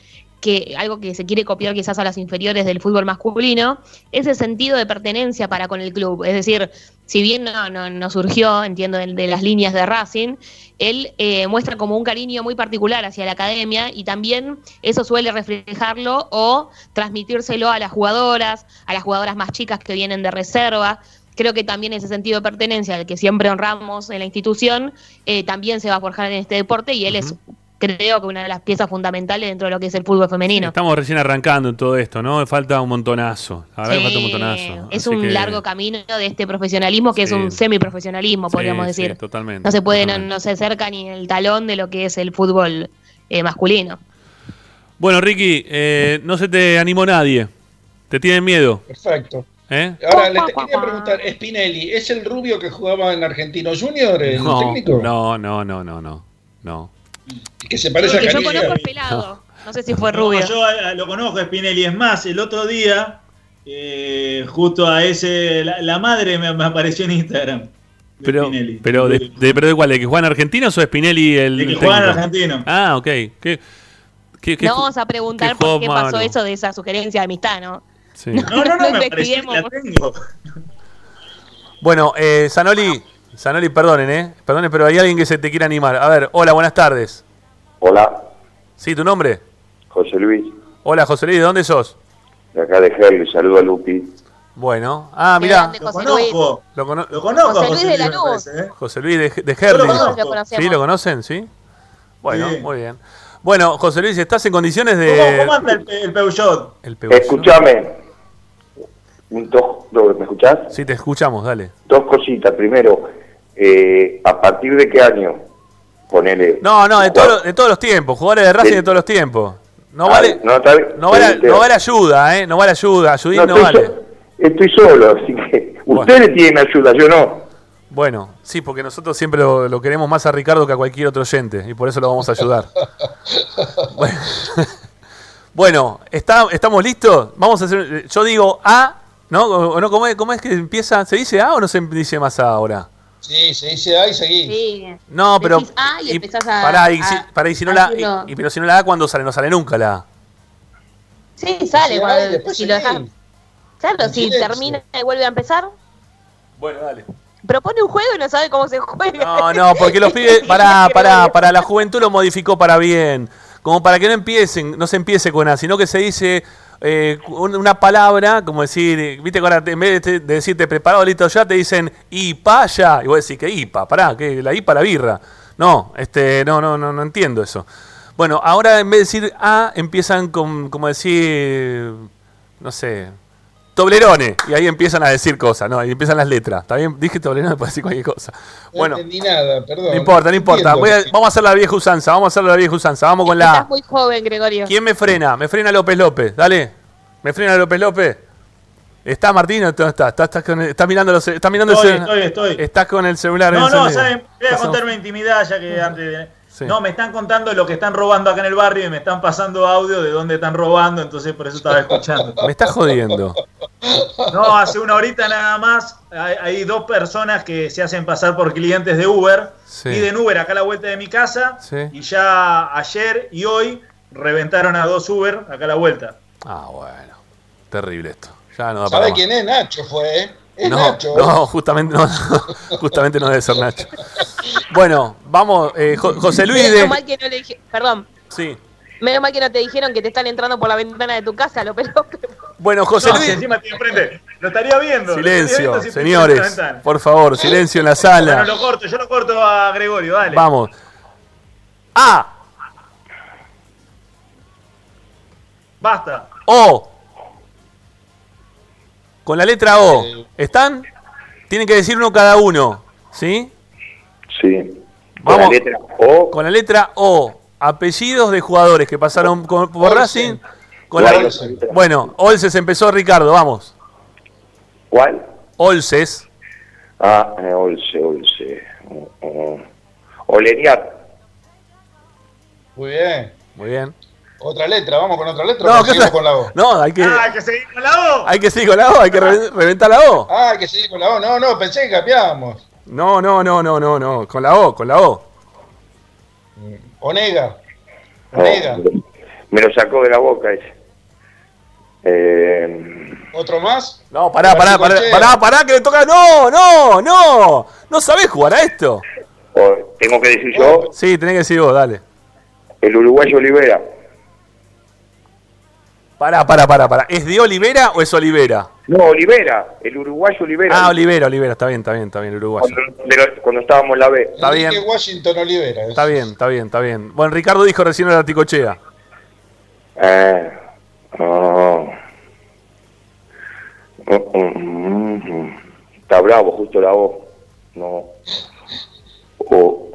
que 0.42 0.76
algo 0.78 1.00
que 1.00 1.16
se 1.16 1.26
quiere 1.26 1.46
copiar 1.46 1.74
quizás 1.74 1.98
a 1.98 2.04
las 2.04 2.18
inferiores 2.18 2.66
del 2.66 2.80
fútbol 2.80 3.06
masculino, 3.06 3.80
es 4.12 4.28
el 4.28 4.36
sentido 4.36 4.78
de 4.78 4.86
pertenencia 4.86 5.48
para 5.48 5.68
con 5.68 5.82
el 5.82 5.94
club. 5.94 6.24
Es 6.24 6.34
decir, 6.34 6.70
si 7.06 7.22
bien 7.22 7.46
no, 7.46 7.90
no, 7.90 8.10
surgió, 8.10 8.64
entiendo, 8.64 8.98
de, 8.98 9.08
de 9.08 9.28
las 9.28 9.42
líneas 9.42 9.74
de 9.74 9.86
Racing, 9.86 10.36
él 10.78 11.14
eh, 11.18 11.48
muestra 11.48 11.76
como 11.76 11.98
un 11.98 12.04
cariño 12.04 12.44
muy 12.44 12.54
particular 12.54 13.04
hacia 13.06 13.26
la 13.26 13.32
academia 13.32 13.90
y 13.92 14.04
también 14.04 14.60
eso 14.84 15.04
suele 15.04 15.32
reflejarlo 15.32 16.28
o 16.32 16.70
transmitírselo 16.94 17.70
a 17.72 17.80
las 17.80 17.92
jugadoras, 17.92 18.68
a 18.86 18.94
las 18.94 19.04
jugadoras 19.04 19.36
más 19.36 19.52
chicas 19.52 19.80
que 19.80 19.94
vienen 19.94 20.22
de 20.22 20.32
reserva. 20.32 21.00
Creo 21.38 21.54
que 21.54 21.64
también 21.64 21.94
ese 21.94 22.08
sentido 22.10 22.40
de 22.40 22.44
pertenencia, 22.50 22.96
al 22.96 23.06
que 23.06 23.16
siempre 23.16 23.50
honramos 23.50 24.10
en 24.10 24.20
la 24.20 24.26
institución, 24.26 24.92
eh, 25.26 25.44
también 25.44 25.80
se 25.80 25.90
va 25.90 25.96
a 25.98 26.02
forjar 26.02 26.32
en 26.32 26.40
este 26.40 26.56
deporte 26.56 26.94
y 26.94 27.06
él 27.06 27.16
es, 27.16 27.36
creo 27.78 28.20
que 28.20 28.26
una 28.28 28.42
de 28.42 28.50
las 28.50 28.62
piezas 28.62 28.90
fundamentales 28.90 29.48
dentro 29.48 29.68
de 29.68 29.72
lo 29.72 29.80
que 29.80 29.86
es 29.86 29.94
el 29.94 30.04
fútbol 30.04 30.28
femenino. 30.28 30.70
Estamos 30.70 30.96
recién 30.98 31.20
arrancando 31.20 31.70
en 31.70 31.78
todo 31.78 31.96
esto, 31.96 32.24
¿no? 32.24 32.46
Falta 32.48 32.82
un 32.82 32.90
montonazo. 32.90 33.66
La 33.78 33.84
verdad 33.84 33.98
que 33.98 34.02
falta 34.04 34.18
un 34.18 34.26
Sí, 34.26 34.32
montonazo. 34.32 34.88
Es 34.92 35.08
Así 35.08 35.16
un 35.16 35.22
que- 35.22 35.30
largo 35.32 35.62
camino 35.62 36.00
de 36.08 36.26
este 36.26 36.48
profesionalismo 36.48 37.14
que 37.14 37.28
Sí. 37.28 37.34
es 37.36 37.40
un 37.40 37.52
semiprofesionalismo, 37.52 38.50
podríamos 38.50 38.88
Sí, 38.88 38.94
sí, 38.94 39.02
decir. 39.04 39.18
totalmente. 39.18 39.68
no 39.68 39.72
se 39.72 39.82
puede, 39.84 40.06
no, 40.08 40.18
no 40.18 40.40
se 40.40 40.50
acerca 40.52 40.90
ni 40.90 41.08
el 41.08 41.28
talón 41.28 41.68
de 41.68 41.76
lo 41.76 41.90
que 41.92 42.06
es 42.06 42.18
el 42.18 42.34
fútbol 42.34 42.90
eh, 43.30 43.44
masculino. 43.44 44.00
Bueno, 44.98 45.22
Ricky, 45.22 45.64
eh, 45.68 46.20
no 46.24 46.38
se 46.38 46.48
te 46.48 46.80
animó 46.80 47.06
nadie. 47.06 47.48
¿Te 48.10 48.20
tienen 48.20 48.44
miedo? 48.44 48.82
Perfecto. 48.88 49.46
¿Eh? 49.70 49.96
Ahora, 50.12 50.30
le 50.30 50.40
te 50.42 50.54
quería 50.54 50.82
preguntar, 50.82 51.20
Spinelli, 51.30 51.92
¿es 51.92 52.10
el 52.10 52.24
rubio 52.24 52.58
que 52.58 52.70
jugaba 52.70 53.14
en 53.14 53.24
Argentino 53.24 53.72
Junior, 53.78 54.22
el 54.24 54.42
No, 54.44 54.60
técnico? 54.60 55.00
no, 55.04 55.38
no, 55.38 55.66
no, 55.66 55.84
no, 55.84 56.02
no. 56.02 56.24
no. 56.64 56.90
Que 57.68 57.78
se 57.78 57.92
parece 57.92 58.16
El 58.18 58.24
que 58.24 58.30
a 58.30 58.32
yo 58.32 58.38
Canilla. 58.42 58.54
conozco 58.62 58.74
es 58.78 58.84
pelado. 58.84 59.44
No 59.66 59.74
sé 59.74 59.84
si 59.84 59.94
fue 59.96 60.14
No, 60.14 60.20
rubio. 60.20 60.46
yo 60.48 60.64
a- 60.64 60.90
a- 60.90 60.94
lo 60.94 61.06
conozco, 61.08 61.40
Spinelli. 61.42 61.84
Es 61.84 61.94
más, 61.94 62.26
el 62.26 62.40
otro 62.40 62.66
día, 62.66 63.20
eh, 63.66 64.46
justo 64.48 64.88
a 64.88 65.04
ese, 65.04 65.66
la, 65.66 65.82
la 65.82 66.00
madre 66.00 66.38
me, 66.38 66.54
me 66.54 66.64
apareció 66.64 67.04
en 67.04 67.12
Instagram. 67.12 67.62
de 67.64 67.70
Pero, 68.24 68.46
Spinelli. 68.46 68.80
pero, 68.82 69.10
de, 69.10 69.32
de- 69.38 69.54
pero 69.54 69.68
de 69.68 69.76
cuál? 69.76 69.90
¿De 69.90 70.00
que 70.00 70.06
juegan 70.06 70.24
argentinos 70.32 70.78
o 70.78 70.82
Spinelli 70.82 71.38
el 71.38 71.58
De 71.58 71.66
que 71.66 71.72
el 71.74 71.78
juegan 71.78 72.04
argentinos. 72.04 72.64
Ah, 72.66 72.96
ok. 72.96 73.04
¿Qué, 73.04 73.60
qué, 74.40 74.58
qué 74.58 74.66
no 74.66 74.76
vamos 74.76 74.96
a 74.98 75.06
preguntar 75.06 75.50
qué 75.50 75.56
por 75.58 75.82
qué 75.82 75.88
pasó 75.88 76.16
malo? 76.16 76.20
eso 76.22 76.44
de 76.44 76.54
esa 76.54 76.72
sugerencia 76.72 77.20
de 77.20 77.26
amistad, 77.26 77.60
¿no? 77.60 77.84
Sí. 78.18 78.32
No, 78.32 78.64
no, 78.66 78.78
no, 78.78 78.90
me 78.90 79.10
pareció 79.10 79.36
que 79.36 79.42
investiguemos. 79.42 79.56
la 79.56 79.70
tengo. 79.70 80.14
Bueno, 81.82 82.14
eh, 82.18 82.48
Sanoli, 82.50 83.04
Sanoli, 83.36 83.70
perdonen, 83.70 84.10
¿eh? 84.10 84.34
Perdonen, 84.44 84.72
pero 84.72 84.88
hay 84.88 84.98
alguien 84.98 85.16
que 85.16 85.26
se 85.28 85.38
te 85.38 85.52
quiere 85.52 85.66
animar. 85.66 85.96
A 85.98 86.10
ver, 86.10 86.30
hola, 86.32 86.54
buenas 86.54 86.74
tardes. 86.74 87.24
Hola, 87.80 88.24
¿Sí, 88.76 88.96
tu 88.96 89.04
nombre? 89.04 89.40
José 89.90 90.18
Luis, 90.18 90.46
Hola, 90.84 91.06
José 91.06 91.26
Luis, 91.28 91.38
¿de 91.38 91.44
dónde 91.44 91.64
sos? 91.64 91.96
de 92.54 92.62
acá 92.64 92.82
de 92.82 92.88
Herli, 92.88 93.32
saludo 93.32 93.60
a 93.60 93.62
Lupi. 93.62 94.04
Bueno, 94.56 95.12
ah, 95.14 95.38
mirá. 95.40 95.72
Luis. 96.04 96.32
Lo, 96.76 96.86
cono- 96.88 97.06
Lo 97.12 97.22
conozco, 97.22 97.54
José 97.54 97.70
Luis 97.86 97.88
de 97.88 97.98
Lanús. 98.00 98.22
parece, 98.46 98.60
¿eh? 98.62 98.70
José 98.70 99.02
Luis 99.02 99.18
de, 99.18 99.52
Herli. 99.60 99.80
conozco. 99.88 100.34
Lo. 100.36 100.46
¿Sí? 100.46 100.70
¿Lo 100.70 100.80
conocen? 100.80 101.22
¿Sí? 101.22 101.48
Bueno, 102.24 102.50
Sí. 102.50 102.58
muy 102.62 102.78
bien. 102.78 102.98
Bueno, 103.44 103.78
José 103.78 104.02
Luis, 104.02 104.18
¿estás 104.18 104.44
en 104.48 104.52
condiciones 104.52 104.96
¿Cómo, 104.96 105.06
de...? 105.06 105.38
cómo 105.40 105.54
anda 105.54 105.74
el, 105.74 105.88
el 105.90 106.12
Peugeot? 106.14 106.74
El 106.82 106.98
Peugeot. 106.98 107.22
Escúchame, 107.22 107.92
un 109.30 109.50
dos- 109.50 109.86
¿me 110.18 110.24
escuchás? 110.24 110.60
Sí, 110.74 110.86
te 110.86 110.94
escuchamos, 110.94 111.44
dale. 111.46 111.72
Dos 111.86 112.04
cositas. 112.06 112.52
Primero, 112.54 113.10
eh, 113.56 114.22
¿a 114.24 114.40
partir 114.42 114.76
de 114.76 114.90
qué 114.90 115.02
año? 115.02 115.36
Ponele. 116.10 116.60
No, 116.62 116.88
no, 116.88 117.02
de, 117.02 117.12
todo 117.12 117.42
de 117.42 117.54
todos 117.54 117.70
los 117.70 117.80
tiempos, 117.80 118.18
jugadores 118.18 118.46
de 118.46 118.54
Racing 118.54 118.72
de 118.76 118.84
todos 118.84 118.96
los 118.96 119.06
tiempos. 119.06 119.56
No 119.94 120.06
Ah, 120.06 120.10
vale, 120.10 120.40
no, 120.44 120.60
vale, 120.62 120.88
no 120.98 121.58
vale 121.60 121.74
ayuda, 121.74 122.38
¿eh? 122.38 122.46
No 122.48 122.56
vale 122.58 122.72
ayuda, 122.72 123.14
ayudín 123.14 123.46
No, 123.48 123.62
vale. 123.62 123.86
so- 123.88 123.94
estoy 124.38 124.70
solo, 124.70 125.12
así 125.18 125.34
que 125.36 125.76
ustedes 125.86 126.34
tienen 126.36 126.58
ayuda, 126.60 126.94
yo 126.98 127.10
no. 127.10 127.48
Bueno, 127.90 128.30
sí, 128.44 128.62
porque 128.62 128.84
nosotros 128.84 129.18
siempre 129.18 129.40
lo, 129.42 129.68
lo 129.68 129.82
queremos 129.82 130.08
más 130.08 130.26
a 130.26 130.32
Ricardo 130.32 130.68
que 130.68 130.74
a 130.74 130.78
cualquier 130.78 131.08
otro 131.08 131.24
oyente 131.24 131.66
y 131.68 131.74
por 131.74 131.90
eso 131.90 132.00
lo 132.00 132.10
vamos 132.10 132.30
a 132.30 132.34
ayudar. 132.34 132.66
bueno, 133.96 134.18
Bueno, 135.54 136.00
¿está, 136.12 136.46
¿estamos 136.52 136.84
listos? 136.84 137.30
Vamos 137.38 137.60
a 137.62 137.66
hacer. 137.66 138.08
Yo 138.08 138.24
digo 138.24 138.60
A, 138.64 138.96
¿no? 139.30 139.46
¿O 139.46 139.82
no? 139.82 139.90
¿Cómo, 139.90 140.08
es, 140.08 140.16
¿Cómo 140.16 140.34
es 140.34 140.42
que 140.42 140.52
empieza? 140.54 141.06
¿Se 141.06 141.16
dice 141.16 141.42
A 141.42 141.54
o 141.54 141.60
no 141.60 141.68
se 141.68 141.80
dice 141.82 142.20
más 142.20 142.40
A 142.40 142.50
ahora? 142.50 142.88
Sí, 143.20 143.54
se 143.54 143.68
dice 143.68 143.98
A 143.98 144.08
y 144.08 144.14
seguí. 144.14 144.48
Sí. 144.48 144.96
No, 145.10 145.40
pero. 145.42 145.60
Decís 145.60 145.74
A 145.76 146.02
y 146.02 146.12
empezás 146.12 146.48
a. 146.48 146.62
Pará, 146.62 146.92
y, 146.92 147.02
si, 147.04 147.16
a- 147.16 147.28
pará, 147.34 147.50
y 147.50 147.56
si 147.56 147.66
no 147.66 147.72
a 147.72 147.74
la, 147.74 147.88
decirlo. 147.90 148.24
y, 148.28 148.36
pero 148.36 148.50
si 148.50 148.60
no 148.60 148.66
la 148.66 148.78
A, 148.80 148.84
¿cuándo 148.84 149.08
sale? 149.08 149.24
No 149.24 149.32
sale 149.32 149.50
nunca 149.50 149.78
la 149.78 149.94
A. 149.96 150.06
Sí, 151.36 151.68
sale. 151.68 152.00
Cuando- 152.00 152.22
A 152.22 152.26
y 152.26 152.32
después 152.32 152.58
si 152.58 152.66
lo 152.66 152.76
seguí. 152.76 152.86
dejas. 152.88 153.02
Claro, 153.80 154.04
En 154.06 154.14
si 154.14 154.24
silencio. 154.24 154.48
termina 154.48 154.82
y 155.00 155.04
vuelve 155.04 155.26
a 155.26 155.28
empezar. 155.28 155.70
Bueno, 156.60 156.80
dale. 156.82 157.06
Propone 157.46 157.82
un 157.84 157.88
juego 157.90 158.08
y 158.16 158.18
no 158.18 158.28
sabe 158.28 158.50
cómo 158.50 158.68
se 158.68 158.80
juega. 158.80 159.24
No, 159.24 159.54
no, 159.54 159.76
porque 159.76 160.00
los 160.00 160.12
pibes, 160.12 160.40
para, 160.48 160.90
para, 160.94 161.32
para 161.32 161.52
la 161.52 161.62
juventud 161.62 162.00
lo 162.02 162.10
modificó 162.10 162.58
para 162.58 162.78
bien. 162.78 163.30
Como 163.62 163.84
para 163.84 164.00
que 164.00 164.08
no 164.08 164.14
empiecen, 164.14 164.78
no 164.78 164.88
se 164.88 164.96
empiece 164.96 165.32
con 165.32 165.48
A, 165.48 165.58
sino 165.58 165.78
que 165.78 165.86
se 165.88 166.00
dice 166.00 166.44
eh, 166.82 167.20
un- 167.28 167.56
una 167.56 167.80
palabra, 167.80 168.44
como 168.46 168.62
decir, 168.62 169.22
viste 169.22 169.40
ahora 169.40 169.64
en 169.66 169.80
vez 169.80 170.02
de, 170.02 170.20
de 170.20 170.34
decirte 170.36 170.68
preparado, 170.68 171.04
listo 171.06 171.28
ya, 171.28 171.46
te 171.46 171.56
dicen 171.56 171.92
IPA 172.10 172.66
ya. 172.68 173.04
Y 173.04 173.08
vos 173.08 173.18
decís 173.26 173.38
que 173.40 173.50
IPA, 173.50 173.88
pará, 173.88 174.16
que 174.18 174.42
la 174.44 174.54
IPA 174.54 174.74
la 174.76 174.82
birra. 174.82 175.22
No, 175.58 175.94
este, 175.98 176.44
no, 176.46 176.62
no, 176.62 176.78
no, 176.78 176.94
no 176.94 177.02
entiendo 177.02 177.42
eso. 177.42 177.66
Bueno, 178.16 178.40
ahora 178.44 178.80
en 178.80 178.90
vez 178.90 179.12
de 179.12 179.20
decir 179.20 179.34
A, 179.40 179.72
empiezan 179.76 180.28
con, 180.30 180.70
como 180.70 180.88
decir, 180.88 181.94
no 182.60 182.72
sé, 182.72 183.10
Toblerone. 183.78 184.36
Y 184.50 184.54
ahí 184.56 184.68
empiezan 184.68 185.04
a 185.04 185.10
decir 185.10 185.38
cosas, 185.38 185.70
¿no? 185.70 185.86
Y 185.86 185.92
empiezan 185.92 186.18
las 186.18 186.28
letras. 186.28 186.64
¿Está 186.64 186.76
bien? 186.76 187.00
Dije 187.00 187.20
Toblerone 187.20 187.56
para 187.58 187.68
decir 187.68 187.84
cualquier 187.84 188.04
cosa. 188.06 188.32
No 188.34 188.72
Bueno. 188.74 188.96
entendí 188.98 189.22
nada, 189.22 189.64
perdón. 189.66 189.86
No 189.92 189.96
importa, 189.96 190.30
no 190.32 190.36
importa. 190.36 190.72
entiendo. 190.72 190.80
Voy 190.80 190.90
a- 190.90 191.12
vamos 191.14 191.26
a 191.26 191.30
hacer 191.30 191.44
la 191.44 191.54
vieja 191.54 191.76
usanza, 191.76 192.12
vamos 192.12 192.26
a 192.26 192.30
hacer 192.30 192.44
la 192.44 192.56
vieja 192.58 192.76
usanza. 192.76 193.06
Vamos 193.06 193.26
con 193.28 193.38
la 193.38 193.46
Estás 193.46 193.70
muy 193.70 193.82
joven, 193.84 194.24
Gregorio. 194.24 194.66
¿Quién 194.66 194.84
me 194.84 194.96
frena? 194.96 195.38
Me 195.38 195.48
frena 195.48 195.72
López 195.72 195.98
López, 195.98 196.36
dale. 196.36 196.72
¿Me 197.24 197.32
frena 197.34 197.56
López 197.56 197.80
López? 197.80 198.18
¿Está 199.06 199.32
Martín 199.32 199.64
o 199.64 199.74
no 199.78 199.88
está? 199.88 200.10
¿Estás, 200.10 200.30
el- 200.50 200.62
estás 200.62 200.88
mirando, 200.88 201.14
los, 201.14 201.26
mirando 201.28 201.74
Estoy, 201.74 201.92
el 201.92 201.98
celular? 202.00 202.18
estoy, 202.18 202.50
estoy. 202.52 202.66
¿Estás 202.66 202.88
con 202.88 203.06
el 203.06 203.18
celular 203.18 203.54
No, 203.54 203.70
no? 203.70 203.90
¿saben? 203.90 204.24
Voy 204.42 204.50
a 204.52 204.58
contar 204.58 204.84
una 204.84 204.94
intimidad 204.96 205.48
ya 205.48 205.60
que 205.60 205.80
antes 205.80 206.04
de... 206.12 206.37
Sí. 206.58 206.66
No, 206.66 206.82
me 206.82 206.90
están 206.90 207.12
contando 207.12 207.54
lo 207.54 207.68
que 207.68 207.74
están 207.74 207.94
robando 207.94 208.32
acá 208.32 208.40
en 208.40 208.48
el 208.48 208.56
barrio 208.56 208.86
y 208.86 208.90
me 208.90 208.98
están 208.98 209.22
pasando 209.22 209.68
audio 209.68 210.02
de 210.02 210.10
dónde 210.10 210.36
están 210.36 210.56
robando, 210.56 211.04
entonces 211.04 211.34
por 211.34 211.46
eso 211.48 211.58
estaba 211.58 211.80
escuchando. 211.82 212.34
Me 212.48 212.52
estás 212.52 212.72
jodiendo. 212.72 213.36
No, 214.34 214.58
hace 214.58 214.80
una 214.80 214.96
horita 214.96 215.28
nada 215.28 215.60
más 215.60 216.00
hay, 216.10 216.36
hay 216.42 216.64
dos 216.64 216.86
personas 216.86 217.44
que 217.44 217.70
se 217.70 217.84
hacen 217.84 218.06
pasar 218.06 218.36
por 218.36 218.56
clientes 218.56 218.98
de 218.98 219.06
Uber, 219.06 219.52
Sí. 219.68 219.90
piden 219.90 220.18
Uber 220.18 220.36
acá 220.40 220.54
a 220.54 220.56
la 220.56 220.62
vuelta 220.64 220.88
de 220.88 220.98
mi 220.98 221.06
casa 221.06 221.58
Sí. 221.62 221.78
y 221.92 222.02
ya 222.02 222.76
ayer 222.76 223.30
y 223.32 223.46
hoy 223.46 223.84
reventaron 224.12 224.76
a 224.76 224.88
dos 224.88 225.08
Uber 225.12 225.42
acá 225.52 225.66
a 225.66 225.68
la 225.68 225.76
vuelta. 225.76 226.16
Ah, 226.44 226.70
bueno. 226.72 227.14
Terrible 227.70 228.10
esto. 228.10 228.30
Ya 228.58 228.74
no 228.74 228.80
da 228.82 228.90
para 228.90 229.04
¿Sabe 229.04 229.10
más. 229.12 229.16
quién 229.20 229.32
es? 229.32 229.46
Nacho 229.46 229.84
fue, 229.84 230.24
¿eh? 230.24 230.36
Es 230.58 230.70
No, 230.70 230.78
Nacho. 230.92 231.14
no, 231.18 231.46
justamente 231.46 231.94
no, 231.96 232.08
justamente 232.80 233.20
no 233.20 233.28
debe 233.30 233.42
ser 233.42 233.58
Nacho. 233.58 233.88
Bueno, 234.74 235.16
vamos, 235.26 235.72
eh, 235.76 235.96
Jo- 235.98 236.20
José 236.20 236.46
Luis 236.48 236.64
Menos 236.64 236.80
de... 236.82 236.88
mal 236.88 237.06
que 237.06 237.18
no 237.18 237.28
le 237.30 237.38
dije, 237.38 237.60
perdón, 237.72 238.08
Sí. 238.30 238.58
menos 239.02 239.22
mal 239.22 239.32
que 239.32 239.40
no 239.40 239.52
te 239.52 239.60
dijeron 239.60 239.94
que 239.94 240.02
te 240.02 240.08
están 240.08 240.26
entrando 240.28 240.58
por 240.60 240.68
la 240.68 240.76
ventana 240.76 241.14
de 241.14 241.22
tu 241.22 241.36
casa, 241.36 241.64
lo 241.64 241.74
peló. 241.76 242.06
Bueno, 242.58 242.86
José 242.86 243.10
No, 243.10 243.16
Luis... 243.16 243.26
si 243.28 243.32
encima 243.34 243.56
estoy 243.58 243.72
enfrente. 243.72 244.22
Lo 244.40 244.48
estaría 244.48 244.78
viendo. 244.80 245.12
estaría 245.14 245.32
Silencio, 245.48 245.58
viendo 245.72 245.82
si 245.84 245.92
señores. 245.92 246.60
Por 246.84 247.00
favor, 247.00 247.38
silencio 247.38 247.80
en 247.80 247.86
la 247.86 247.92
Bueno, 247.92 248.02
sala. 248.02 248.44
lo 248.46 248.58
corto, 248.58 248.88
yo 248.88 248.98
lo 248.98 249.08
corto 249.08 249.40
a 249.44 249.72
Gregorio, 249.74 250.14
dale. 250.16 250.36
Vamos. 250.36 250.70
A, 251.94 252.34
Basta. 255.80 256.28
O. 256.46 256.92
Con 259.28 259.38
la 259.38 259.44
letra 259.46 259.82
O. 259.82 260.06
¿Están? 260.38 260.84
Tienen 261.50 261.68
que 261.68 261.74
decir 261.76 261.98
uno 261.98 262.14
cada 262.14 262.38
uno. 262.38 262.82
¿Sí? 263.12 263.52
Sí. 264.40 264.82
Vamos. 265.22 265.48
Con 265.48 265.52
la 265.52 265.60
letra 265.60 265.80
O. 265.98 266.32
Con 266.32 266.44
la 266.46 266.50
letra 266.52 266.92
O. 266.96 267.42
Apellidos 267.60 268.32
de 268.32 268.40
jugadores 268.40 268.88
que 268.88 268.98
pasaron 268.98 269.46
con- 269.46 269.70
por 269.70 269.94
Racing. 269.94 270.38
Con 270.88 271.04
la- 271.04 271.12
bueno, 271.74 272.14
Olses 272.16 272.56
empezó 272.56 272.90
Ricardo, 272.90 273.34
vamos. 273.34 273.76
¿Cuál? 274.88 275.26
Olses. 275.58 276.26
Ah, 276.98 277.36
eh, 277.40 277.54
Olse, 277.54 278.02
Olse. 278.02 278.64
Oh, 278.90 279.10
oh. 279.24 279.60
Oleriat. 280.28 280.90
Muy 282.78 282.92
bien. 282.92 283.34
Muy 283.58 283.70
bien. 283.72 283.94
Otra 284.40 284.68
letra, 284.68 284.98
vamos 285.00 285.18
con 285.18 285.28
otra 285.28 285.44
letra. 285.46 285.66
No, 285.68 285.80
o 285.80 285.84
¿qué 285.84 285.90
seguimos 285.90 286.06
tal? 286.06 286.14
con 286.14 286.24
la 286.24 286.36
O. 286.38 286.52
No, 286.54 286.82
hay 286.82 286.92
que, 286.94 287.04
Ah, 287.04 287.24
hay 287.24 287.32
que 287.32 287.42
seguir 287.42 287.64
con 287.74 287.82
la 287.84 287.92
O. 288.22 288.28
hay 288.28 288.40
que 288.40 288.52
seguir 288.52 288.70
con 288.70 288.78
la 288.78 288.92
O, 288.92 289.02
hay 289.02 289.12
que 289.12 289.20
re- 289.20 289.50
reventar 289.50 289.90
la 289.90 290.00
O. 290.12 290.28
Ah, 290.30 290.52
hay 290.52 290.58
que 290.60 290.68
seguir 290.68 290.90
con 290.90 291.00
la 291.00 291.10
O. 291.10 291.20
No, 291.20 291.40
no, 291.40 291.58
pensé 291.58 291.82
que 291.84 291.92
cambiamos. 291.92 292.68
No, 292.86 293.22
no, 293.22 293.44
no, 293.44 293.64
no, 293.64 293.80
no, 293.80 294.00
no. 294.00 294.28
Con 294.28 294.44
la 294.44 294.56
O, 294.56 294.76
con 294.76 294.88
la 294.88 295.02
O. 295.02 295.24
Onega. 297.00 297.58
No, 298.32 298.40
Onega. 298.40 298.78
me 299.52 299.62
lo 299.62 299.74
sacó 299.74 300.04
de 300.04 300.10
la 300.10 300.18
boca 300.20 300.52
ese. 300.52 300.74
Eh, 302.04 303.14
¿Otro 303.34 303.60
más? 303.60 304.02
No, 304.12 304.32
pará, 304.32 304.56
pará, 304.56 304.78
pará, 304.78 304.96
pará, 305.12 305.40
pará, 305.40 305.58
que 305.66 305.74
le 305.74 305.82
toca. 305.82 306.06
No, 306.06 306.50
no, 306.50 307.02
no. 307.02 307.66
No 307.90 308.02
sabés 308.02 308.28
jugar 308.30 308.54
a 308.54 308.62
esto. 308.62 309.02
tengo 310.00 310.22
que 310.22 310.30
decir 310.30 310.54
yo, 310.58 310.86
Sí, 310.92 311.18
tenés 311.18 311.34
que 311.34 311.38
decir 311.40 311.60
vos, 311.62 311.74
dale. 311.74 312.02
el 312.82 312.96
uruguayo 312.96 313.38
Olivera. 313.38 313.82
Pará, 316.18 316.48
pará, 316.48 316.66
pará, 316.66 316.88
pará. 316.88 317.06
¿Es 317.10 317.26
de 317.26 317.40
Olivera 317.40 317.92
o 317.92 318.02
es 318.02 318.12
Olivera? 318.12 318.68
No, 318.88 319.06
Olivera, 319.06 319.78
el 319.82 319.98
uruguayo 319.98 320.38
Olivera. 320.42 320.76
Ah, 320.76 320.90
Olivera, 320.90 321.28
Olivera, 321.28 321.52
está 321.52 321.68
bien, 321.68 321.82
está 321.82 321.94
bien, 321.94 322.06
está 322.06 322.22
bien, 322.22 322.34
el 322.34 322.38
uruguayo. 322.38 322.76
cuando, 323.44 323.62
estábamos 323.62 323.94
en 323.94 324.00
la 324.00 324.10
B. 324.10 324.22
Está 324.34 324.50
bien. 324.50 324.66
Enrique 324.68 324.88
Washington 324.88 325.38
Olivera. 325.38 325.86
Está 325.88 326.06
bien, 326.06 326.28
está 326.30 326.48
bien, 326.48 326.66
está 326.66 326.80
bien. 326.80 327.16
Bueno, 327.16 327.34
Ricardo 327.36 327.64
dijo 327.64 327.84
recién 327.84 328.10
la 328.10 328.24
ticochea. 328.24 328.80
Ah, 330.02 330.50
oh. 331.20 331.92
Mm, 334.08 334.16
mm, 334.16 335.32
mm. 335.32 335.58
Está 336.02 336.22
bravo, 336.22 336.52
justo 336.54 336.82
la 336.82 336.92
voz. 336.94 337.16
No. 337.76 338.06
Oh. 339.50 339.92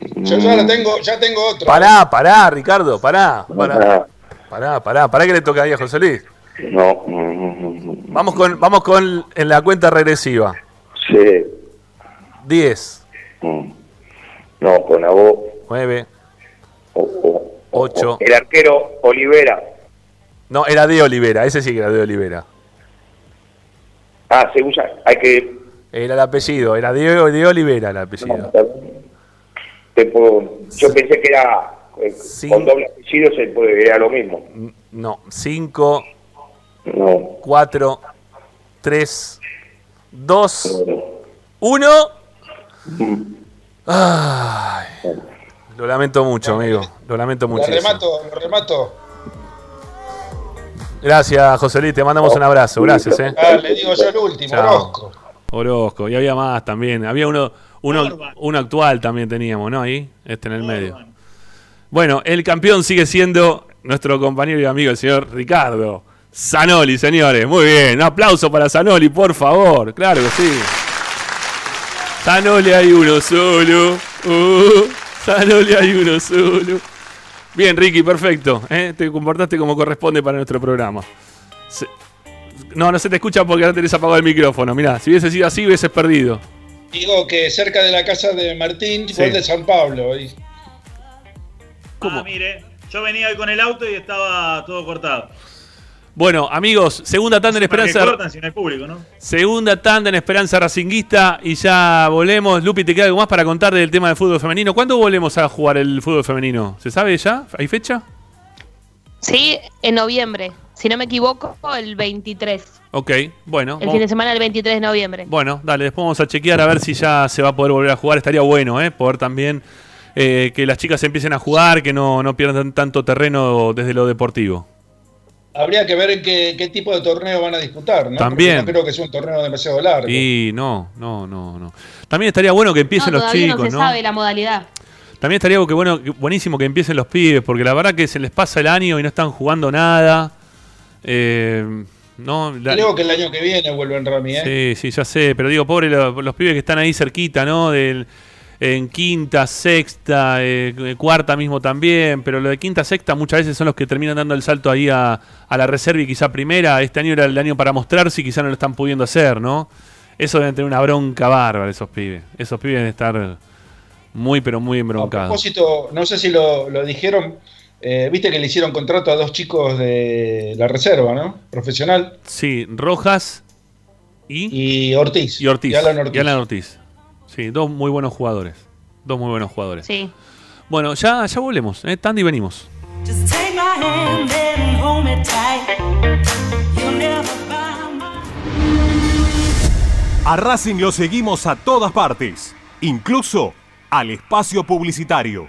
Yo 0.00 0.38
ya 0.38 0.56
la 0.56 0.66
tengo, 0.66 0.98
ya 1.00 1.18
tengo 1.20 1.46
otro. 1.50 1.66
Pará, 1.66 2.08
pará, 2.08 2.48
Ricardo, 2.50 2.98
pará. 3.00 3.44
Pará, 3.54 4.06
pará, 4.48 4.80
pará, 4.80 5.08
pará 5.08 5.26
que 5.26 5.32
le 5.34 5.40
toca 5.42 5.62
ahí 5.62 5.72
a 5.72 5.76
José 5.78 5.98
Luis. 5.98 6.24
No. 6.58 7.02
mm, 7.06 7.14
mm, 7.14 7.90
mm. 7.90 8.04
Vamos 8.12 8.34
con, 8.34 8.58
vamos 8.58 8.82
con 8.82 9.26
en 9.34 9.48
la 9.48 9.60
cuenta 9.62 9.90
regresiva. 9.90 10.54
Sí. 11.08 11.44
10, 12.46 12.96
Mm. 13.42 13.72
No, 14.60 14.82
con 14.82 15.00
la 15.02 15.10
voz. 15.10 15.38
9, 15.70 16.06
Oh, 16.92 17.08
oh. 17.22 17.52
8. 17.70 18.18
El 18.20 18.34
arquero 18.34 18.98
Olivera. 19.02 19.62
No, 20.50 20.66
era 20.66 20.86
de 20.86 21.00
Olivera, 21.00 21.44
ese 21.46 21.62
sí 21.62 21.72
que 21.72 21.78
era 21.78 21.90
de 21.90 22.02
Olivera. 22.02 22.44
Ah, 24.28 24.50
se 24.54 24.62
usa. 24.62 24.84
Hay 25.04 25.16
que. 25.16 25.58
Era 25.92 26.14
el 26.14 26.20
apellido, 26.20 26.76
era 26.76 26.92
de, 26.92 27.30
de 27.32 27.46
Olivera 27.46 27.90
el 27.90 27.96
apellido. 27.96 28.50
Te 30.04 30.10
puedo- 30.10 30.42
yo 30.76 30.92
pensé 30.94 31.20
que 31.20 31.28
era. 31.28 31.76
eh, 32.02 32.14
Con 32.48 32.64
doble 32.64 32.86
apellido 32.86 33.30
se 33.36 33.46
puede, 33.48 33.82
era 33.86 33.98
lo 33.98 34.08
mismo. 34.08 34.42
No, 34.92 35.20
5, 35.28 36.02
No. 36.86 37.18
4, 37.42 38.00
3, 38.80 39.40
2, 40.10 40.84
1. 41.60 41.86
Ay, 43.86 44.86
lo 45.76 45.86
lamento 45.86 46.24
mucho, 46.24 46.54
amigo. 46.54 46.80
Lo 47.08 47.16
lamento 47.16 47.46
Lo 47.46 47.54
mucho. 47.54 47.66
remato, 47.70 48.20
lo 48.32 48.40
remato. 48.40 48.92
Gracias, 51.02 51.58
José 51.60 51.80
Luis. 51.80 51.94
Te 51.94 52.04
mandamos 52.04 52.34
un 52.36 52.42
abrazo. 52.42 52.82
Gracias, 52.82 53.18
eh. 53.20 53.34
Ah, 53.36 53.52
le 53.56 53.74
digo 53.74 53.92
yo 53.94 54.08
el 54.08 54.16
último, 54.16 54.50
Chao. 54.50 54.74
Orozco. 54.74 55.12
Orozco. 55.52 56.08
Y 56.08 56.16
había 56.16 56.34
más 56.34 56.64
también. 56.64 57.04
Había 57.06 57.26
uno, 57.26 57.50
uno, 57.82 58.18
uno 58.36 58.58
actual 58.58 59.00
también 59.00 59.28
teníamos, 59.28 59.70
¿no? 59.70 59.80
Ahí, 59.82 60.08
este 60.24 60.48
en 60.48 60.54
el 60.54 60.62
medio. 60.64 60.98
Bueno, 61.90 62.22
el 62.24 62.42
campeón 62.44 62.84
sigue 62.84 63.06
siendo 63.06 63.66
nuestro 63.82 64.20
compañero 64.20 64.60
y 64.60 64.64
amigo, 64.64 64.90
el 64.90 64.96
señor 64.96 65.28
Ricardo 65.32 66.04
Zanoli, 66.32 66.96
señores. 66.98 67.46
Muy 67.48 67.64
bien. 67.64 67.96
Un 67.96 68.02
aplauso 68.02 68.50
para 68.50 68.68
Zanoli, 68.68 69.08
por 69.08 69.34
favor. 69.34 69.92
Claro 69.94 70.22
que 70.22 70.30
sí. 70.30 70.52
Zanoli 72.24 72.72
hay 72.72 72.92
uno 72.92 73.20
solo. 73.20 73.98
Uh, 74.24 74.88
Zanoli 75.24 75.74
hay 75.74 75.92
uno 75.94 76.20
solo. 76.20 76.78
Bien, 77.54 77.76
Ricky, 77.76 78.02
perfecto. 78.02 78.62
¿eh? 78.70 78.94
Te 78.96 79.10
comportaste 79.10 79.56
como 79.58 79.74
corresponde 79.74 80.22
para 80.22 80.36
nuestro 80.36 80.60
programa. 80.60 81.00
Se- 81.68 81.88
No, 82.76 82.92
no 82.92 82.98
se 82.98 83.08
te 83.08 83.16
escucha 83.16 83.44
porque 83.44 83.64
no 83.66 83.74
tenés 83.74 83.92
apagado 83.94 84.16
el 84.18 84.22
micrófono. 84.22 84.74
Mirá, 84.74 84.98
si 85.00 85.10
hubiese 85.10 85.30
sido 85.30 85.46
así, 85.48 85.66
hubieses 85.66 85.90
perdido. 85.90 86.38
Digo 86.92 87.26
que 87.26 87.50
cerca 87.50 87.82
de 87.82 87.92
la 87.92 88.04
casa 88.04 88.32
de 88.32 88.54
Martín, 88.56 89.08
Sí. 89.08 89.22
de 89.22 89.42
San 89.42 89.64
Pablo. 89.64 90.18
Y- 90.18 90.30
Ah, 92.02 92.22
mire, 92.24 92.64
yo 92.90 93.02
venía 93.02 93.28
hoy 93.28 93.36
con 93.36 93.48
el 93.50 93.60
auto 93.60 93.88
y 93.88 93.94
estaba 93.94 94.64
todo 94.66 94.84
cortado. 94.86 95.28
Bueno, 96.14 96.48
amigos, 96.50 97.02
segunda 97.04 97.40
tanda 97.40 97.60
en 97.60 97.68
¿Para 97.68 97.84
qué 97.84 97.90
Esperanza. 97.90 98.16
cortan 98.26 98.44
hay 98.44 98.50
público, 98.50 98.86
no? 98.86 99.04
Segunda 99.18 99.80
tanda 99.80 100.08
en 100.08 100.16
Esperanza 100.16 100.58
Racinguista 100.58 101.38
y 101.42 101.54
ya 101.54 102.08
volvemos. 102.10 102.64
Lupi, 102.64 102.82
¿te 102.84 102.94
queda 102.94 103.04
algo 103.06 103.18
más 103.18 103.26
para 103.28 103.44
contar 103.44 103.72
del 103.72 103.90
tema 103.90 104.08
del 104.08 104.16
fútbol 104.16 104.40
femenino? 104.40 104.74
¿Cuándo 104.74 104.96
volvemos 104.96 105.38
a 105.38 105.48
jugar 105.48 105.76
el 105.76 106.02
fútbol 106.02 106.24
femenino? 106.24 106.76
¿Se 106.80 106.90
sabe 106.90 107.16
ya? 107.16 107.44
¿Hay 107.56 107.68
fecha? 107.68 108.02
Sí, 109.20 109.58
en 109.82 109.94
noviembre. 109.94 110.50
Si 110.74 110.88
no 110.88 110.96
me 110.96 111.04
equivoco, 111.04 111.56
el 111.76 111.94
23. 111.94 112.79
Ok, 112.92 113.10
bueno. 113.46 113.74
El 113.74 113.80
vamos- 113.80 113.92
fin 113.94 114.00
de 114.02 114.08
semana 114.08 114.30
del 114.30 114.40
23 114.40 114.74
de 114.76 114.80
noviembre. 114.80 115.24
Bueno, 115.28 115.60
dale, 115.62 115.84
después 115.84 116.02
vamos 116.04 116.18
a 116.20 116.26
chequear 116.26 116.60
a 116.60 116.66
ver 116.66 116.80
si 116.80 116.92
ya 116.94 117.28
se 117.28 117.40
va 117.42 117.50
a 117.50 117.56
poder 117.56 117.72
volver 117.72 117.90
a 117.92 117.96
jugar. 117.96 118.18
Estaría 118.18 118.40
bueno, 118.40 118.80
¿eh? 118.82 118.90
Poder 118.90 119.16
también 119.16 119.62
eh, 120.16 120.52
que 120.54 120.66
las 120.66 120.76
chicas 120.76 121.02
empiecen 121.04 121.32
a 121.32 121.38
jugar, 121.38 121.82
que 121.84 121.92
no, 121.92 122.22
no 122.22 122.36
pierdan 122.36 122.72
tanto 122.72 123.04
terreno 123.04 123.72
desde 123.74 123.94
lo 123.94 124.06
deportivo. 124.06 124.66
Habría 125.54 125.84
que 125.86 125.94
ver 125.94 126.10
en 126.10 126.22
qué, 126.22 126.54
qué 126.58 126.68
tipo 126.68 126.92
de 126.94 127.00
torneo 127.00 127.40
van 127.42 127.54
a 127.54 127.58
disputar, 127.58 128.10
¿no? 128.10 128.16
También. 128.16 128.58
Porque 128.58 128.72
no 128.72 128.78
creo 128.78 128.84
que 128.86 128.92
sea 128.92 129.04
un 129.04 129.10
torneo 129.10 129.42
demasiado 129.42 129.80
largo. 129.80 130.08
Y 130.08 130.50
no, 130.54 130.90
no, 130.96 131.26
no, 131.26 131.58
no. 131.58 131.72
También 132.08 132.28
estaría 132.28 132.52
bueno 132.52 132.72
que 132.74 132.80
empiecen 132.80 133.12
no, 133.12 133.18
los 133.20 133.32
chicos, 133.32 133.58
no 133.58 133.64
se 133.64 133.70
sabe 133.70 134.02
la 134.02 134.12
modalidad. 134.12 134.66
También 135.18 135.36
estaría 135.38 135.58
que 135.66 135.74
bueno, 135.74 136.02
que- 136.02 136.10
buenísimo 136.10 136.56
que 136.58 136.64
empiecen 136.64 136.96
los 136.96 137.06
pibes, 137.06 137.42
porque 137.42 137.62
la 137.62 137.74
verdad 137.74 137.94
que 137.94 138.06
se 138.08 138.18
les 138.18 138.30
pasa 138.30 138.60
el 138.60 138.66
año 138.68 138.98
y 138.98 139.02
no 139.02 139.08
están 139.08 139.30
jugando 139.30 139.70
nada. 139.72 140.32
Eh, 141.02 141.84
no, 142.24 142.56
la- 142.58 142.74
Creo 142.74 142.94
que 142.94 143.02
el 143.02 143.10
año 143.10 143.30
que 143.30 143.40
viene 143.40 143.70
vuelven 143.72 144.04
Rami, 144.04 144.36
¿eh? 144.36 144.74
Sí, 144.76 144.80
sí, 144.80 144.96
ya 144.96 145.04
sé, 145.04 145.34
pero 145.34 145.48
digo, 145.48 145.66
pobre 145.66 145.88
los, 145.88 146.22
los 146.24 146.34
pibes 146.34 146.52
que 146.54 146.58
están 146.60 146.78
ahí 146.78 146.92
cerquita, 146.92 147.44
¿no? 147.44 147.70
Del, 147.70 148.06
en 148.62 148.88
quinta, 148.90 149.46
sexta, 149.46 150.36
eh, 150.40 150.94
cuarta 150.98 151.34
mismo 151.36 151.60
también, 151.60 152.22
pero 152.22 152.40
lo 152.40 152.50
de 152.50 152.58
quinta, 152.58 152.84
sexta 152.84 153.14
muchas 153.14 153.40
veces 153.40 153.56
son 153.56 153.64
los 153.64 153.74
que 153.74 153.86
terminan 153.86 154.16
dando 154.16 154.34
el 154.34 154.42
salto 154.42 154.70
ahí 154.70 154.88
a, 154.90 155.18
a 155.48 155.56
la 155.56 155.66
reserva 155.66 156.02
y 156.02 156.06
quizá 156.06 156.30
primera. 156.30 156.82
Este 156.82 157.00
año 157.00 157.12
era 157.14 157.24
el 157.24 157.38
año 157.38 157.56
para 157.56 157.72
mostrarse 157.72 158.20
y 158.20 158.24
quizá 158.24 158.42
no 158.42 158.48
lo 158.48 158.52
están 158.54 158.74
pudiendo 158.74 159.04
hacer, 159.04 159.40
¿no? 159.40 159.70
Eso 160.18 160.38
deben 160.38 160.54
tener 160.54 160.66
una 160.66 160.80
bronca 160.82 161.28
bárbara 161.28 161.70
esos 161.70 161.88
pibes. 161.88 162.22
Esos 162.36 162.60
pibes 162.60 162.76
deben 162.76 162.90
estar 162.90 163.38
muy, 164.12 164.42
pero 164.42 164.60
muy 164.60 164.76
A 164.76 164.80
embroncados. 164.82 165.28
propósito, 165.28 165.88
no 165.92 166.04
sé 166.04 166.18
si 166.18 166.28
lo, 166.28 166.68
lo 166.68 166.84
dijeron, 166.84 167.36
eh, 167.82 168.08
viste 168.12 168.30
que 168.30 168.38
le 168.38 168.46
hicieron 168.46 168.72
contrato 168.72 169.10
a 169.10 169.16
dos 169.16 169.32
chicos 169.32 169.78
de 169.78 170.54
la 170.56 170.68
reserva, 170.68 171.14
¿no? 171.14 171.38
Profesional. 171.50 172.18
Sí, 172.24 172.66
Rojas 172.68 173.42
y, 174.28 174.90
y 174.90 174.94
Ortiz. 174.94 175.40
Y 175.40 175.46
Ortiz. 175.46 175.72
Y 175.72 175.74
Alan 175.74 175.98
Ortiz. 175.98 176.14
Y 176.14 176.18
Alan 176.18 176.38
Ortiz. 176.38 176.78
Sí, 177.26 177.50
dos 177.50 177.70
muy 177.70 177.90
buenos 177.90 178.12
jugadores. 178.12 178.54
Dos 179.04 179.18
muy 179.18 179.30
buenos 179.30 179.50
jugadores. 179.50 179.86
Sí. 179.86 180.10
Bueno, 180.68 180.94
ya, 180.94 181.26
ya 181.26 181.40
volvemos. 181.40 181.84
¿eh? 181.84 181.96
Tandy, 181.96 182.22
venimos. 182.22 182.68
A 190.24 190.36
Racing 190.36 190.76
lo 190.76 190.92
seguimos 190.92 191.46
a 191.46 191.56
todas 191.56 191.90
partes, 191.92 192.54
incluso 192.82 193.52
al 193.88 194.10
espacio 194.10 194.64
publicitario. 194.64 195.48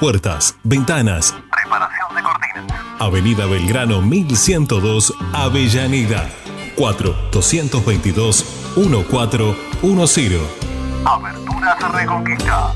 Puertas, 0.00 0.56
ventanas. 0.64 1.34
Preparación 1.52 2.16
de 2.16 2.22
cortinas. 2.22 2.80
Avenida 2.98 3.44
Belgrano 3.44 4.00
1102, 4.00 5.12
Avellaneda. 5.34 6.26
4 6.74 7.14
222 7.30 8.46
1410. 8.76 10.40
Aberturas 11.04 11.92
Reconquista. 11.92 12.72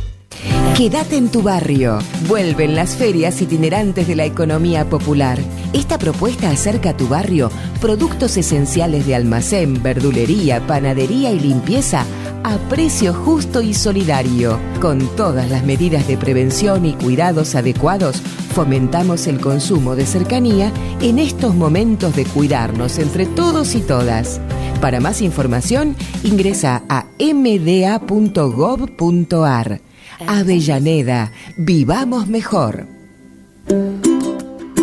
Quédate 0.76 1.16
en 1.16 1.30
tu 1.30 1.40
barrio. 1.40 1.98
Vuelven 2.28 2.74
las 2.74 2.94
ferias 2.94 3.40
itinerantes 3.40 4.06
de 4.06 4.16
la 4.16 4.26
economía 4.26 4.90
popular. 4.90 5.38
Esta 5.72 5.96
propuesta 5.96 6.50
acerca 6.50 6.90
a 6.90 6.96
tu 6.96 7.08
barrio 7.08 7.50
productos 7.80 8.36
esenciales 8.36 9.06
de 9.06 9.14
almacén, 9.14 9.82
verdulería, 9.82 10.66
panadería 10.66 11.30
y 11.32 11.40
limpieza 11.40 12.04
a 12.44 12.58
precio 12.68 13.12
justo 13.12 13.60
y 13.62 13.74
solidario. 13.74 14.60
Con 14.80 15.00
todas 15.16 15.50
las 15.50 15.64
medidas 15.64 16.06
de 16.06 16.16
prevención 16.16 16.86
y 16.86 16.92
cuidados 16.92 17.56
adecuados, 17.56 18.20
fomentamos 18.54 19.26
el 19.26 19.40
consumo 19.40 19.96
de 19.96 20.06
cercanía 20.06 20.70
en 21.00 21.18
estos 21.18 21.54
momentos 21.54 22.14
de 22.14 22.24
cuidarnos 22.24 22.98
entre 22.98 23.26
todos 23.26 23.74
y 23.74 23.80
todas. 23.80 24.40
Para 24.80 25.00
más 25.00 25.22
información, 25.22 25.96
ingresa 26.22 26.84
a 26.88 27.06
mda.gov.ar. 27.18 27.80
Avellaneda, 30.26 31.32
vivamos 31.56 32.28
mejor. 32.28 32.86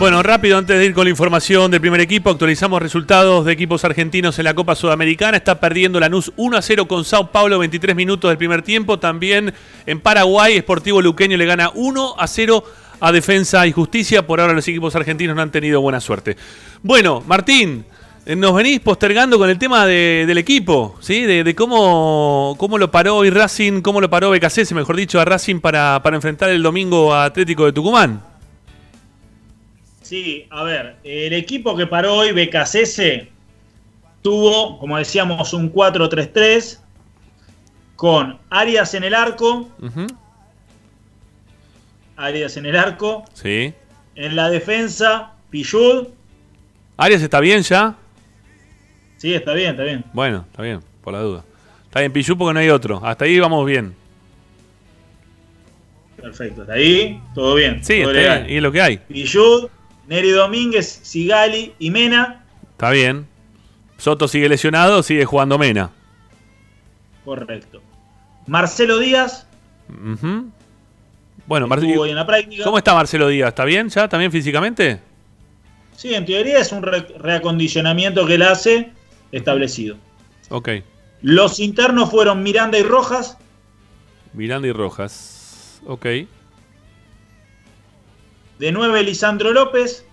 Bueno, 0.00 0.22
rápido 0.22 0.56
antes 0.56 0.78
de 0.78 0.86
ir 0.86 0.94
con 0.94 1.04
la 1.04 1.10
información 1.10 1.70
del 1.70 1.82
primer 1.82 2.00
equipo, 2.00 2.30
actualizamos 2.30 2.80
resultados 2.80 3.44
de 3.44 3.52
equipos 3.52 3.84
argentinos 3.84 4.38
en 4.38 4.46
la 4.46 4.54
Copa 4.54 4.74
Sudamericana. 4.74 5.36
Está 5.36 5.60
perdiendo 5.60 6.00
Lanús 6.00 6.32
1 6.36 6.56
a 6.56 6.62
0 6.62 6.88
con 6.88 7.04
Sao 7.04 7.30
Paulo, 7.30 7.58
23 7.58 7.94
minutos 7.94 8.30
del 8.30 8.38
primer 8.38 8.62
tiempo. 8.62 8.98
También 8.98 9.52
en 9.84 10.00
Paraguay, 10.00 10.58
Sportivo 10.60 11.02
Luqueño 11.02 11.36
le 11.36 11.44
gana 11.44 11.70
1 11.74 12.14
a 12.18 12.26
0 12.26 12.64
a 12.98 13.12
Defensa 13.12 13.66
y 13.66 13.72
Justicia. 13.72 14.26
Por 14.26 14.40
ahora 14.40 14.54
los 14.54 14.66
equipos 14.66 14.96
argentinos 14.96 15.36
no 15.36 15.42
han 15.42 15.50
tenido 15.52 15.82
buena 15.82 16.00
suerte. 16.00 16.34
Bueno, 16.82 17.22
Martín, 17.26 17.84
eh, 18.24 18.34
nos 18.34 18.54
venís 18.54 18.80
postergando 18.80 19.36
con 19.36 19.50
el 19.50 19.58
tema 19.58 19.84
de- 19.84 20.24
del 20.26 20.38
equipo, 20.38 20.96
¿sí? 21.00 21.20
De, 21.26 21.44
de 21.44 21.54
cómo, 21.54 22.54
cómo 22.58 22.78
lo 22.78 22.90
paró 22.90 23.16
hoy 23.16 23.28
Racing, 23.28 23.82
cómo 23.82 24.00
lo 24.00 24.08
paró 24.08 24.30
BKC, 24.30 24.72
mejor 24.72 24.96
dicho, 24.96 25.20
a 25.20 25.26
Racing 25.26 25.60
para, 25.60 26.00
para 26.02 26.16
enfrentar 26.16 26.48
el 26.48 26.62
domingo 26.62 27.12
a 27.12 27.26
Atlético 27.26 27.66
de 27.66 27.74
Tucumán. 27.74 28.29
Sí, 30.10 30.44
a 30.50 30.64
ver, 30.64 30.96
el 31.04 31.32
equipo 31.34 31.76
que 31.76 31.86
paró 31.86 32.14
hoy, 32.16 32.32
BKCS, 32.32 33.28
tuvo, 34.22 34.76
como 34.80 34.98
decíamos, 34.98 35.52
un 35.54 35.72
4-3-3 35.72 36.80
con 37.94 38.36
Arias 38.50 38.92
en 38.94 39.04
el 39.04 39.14
arco. 39.14 39.68
Arias 42.16 42.56
en 42.56 42.66
el 42.66 42.74
arco, 42.74 43.24
Sí. 43.34 43.72
en 44.16 44.34
la 44.34 44.50
defensa, 44.50 45.30
Pillud, 45.48 46.08
Arias 46.96 47.22
está 47.22 47.38
bien 47.38 47.62
ya. 47.62 47.94
sí, 49.16 49.32
está 49.32 49.52
bien, 49.54 49.70
está 49.70 49.84
bien. 49.84 50.04
Bueno, 50.12 50.44
está 50.50 50.62
bien, 50.62 50.80
por 51.04 51.12
la 51.12 51.20
duda. 51.20 51.44
Está 51.84 52.00
bien, 52.00 52.12
Pichu 52.12 52.36
porque 52.36 52.54
no 52.54 52.58
hay 52.58 52.68
otro. 52.70 53.00
Hasta 53.06 53.26
ahí 53.26 53.38
vamos 53.38 53.64
bien. 53.64 53.94
Perfecto, 56.20 56.62
hasta 56.62 56.72
ahí, 56.72 57.22
todo 57.32 57.54
bien. 57.54 57.82
Sí, 57.84 58.00
todo 58.02 58.10
está 58.10 58.20
legal. 58.22 58.38
bien, 58.42 58.52
y 58.52 58.56
es 58.56 58.62
lo 58.64 58.72
que 58.72 58.82
hay. 58.82 58.96
Pillud, 58.98 59.68
Neri 60.10 60.30
Domínguez, 60.30 61.00
Sigali 61.04 61.72
y 61.78 61.90
Mena, 61.90 62.44
Está 62.72 62.90
bien. 62.90 63.26
Soto 63.96 64.26
sigue 64.28 64.48
lesionado, 64.48 65.02
sigue 65.02 65.24
jugando 65.24 65.56
Mena. 65.58 65.90
correcto. 67.24 67.80
Marcelo 68.46 68.98
Díaz. 68.98 69.46
Bueno, 71.46 71.66
Marcelo. 71.66 72.02
¿Cómo 72.64 72.78
está 72.78 72.94
Marcelo 72.94 73.28
Díaz? 73.28 73.48
¿Está 73.50 73.64
bien 73.64 73.88
ya 73.88 74.08
también 74.08 74.32
físicamente? 74.32 75.00
Sí, 75.96 76.14
en 76.14 76.24
teoría 76.24 76.58
es 76.58 76.72
un 76.72 76.82
re- 76.82 77.06
reacondicionamiento 77.18 78.26
que 78.26 78.34
él 78.34 78.42
hace 78.42 78.90
establecido. 79.32 79.96
Ok. 80.48 80.70
Los 81.22 81.60
internos 81.60 82.10
fueron 82.10 82.42
Miranda 82.42 82.78
y 82.78 82.82
Rojas, 82.82 83.36
Miranda 84.32 84.66
y 84.68 84.72
Rojas. 84.72 85.80
Ok. 85.86 86.06
De 88.60 88.72
9 88.72 89.02
Lisandro 89.02 89.52
López, 89.52 90.04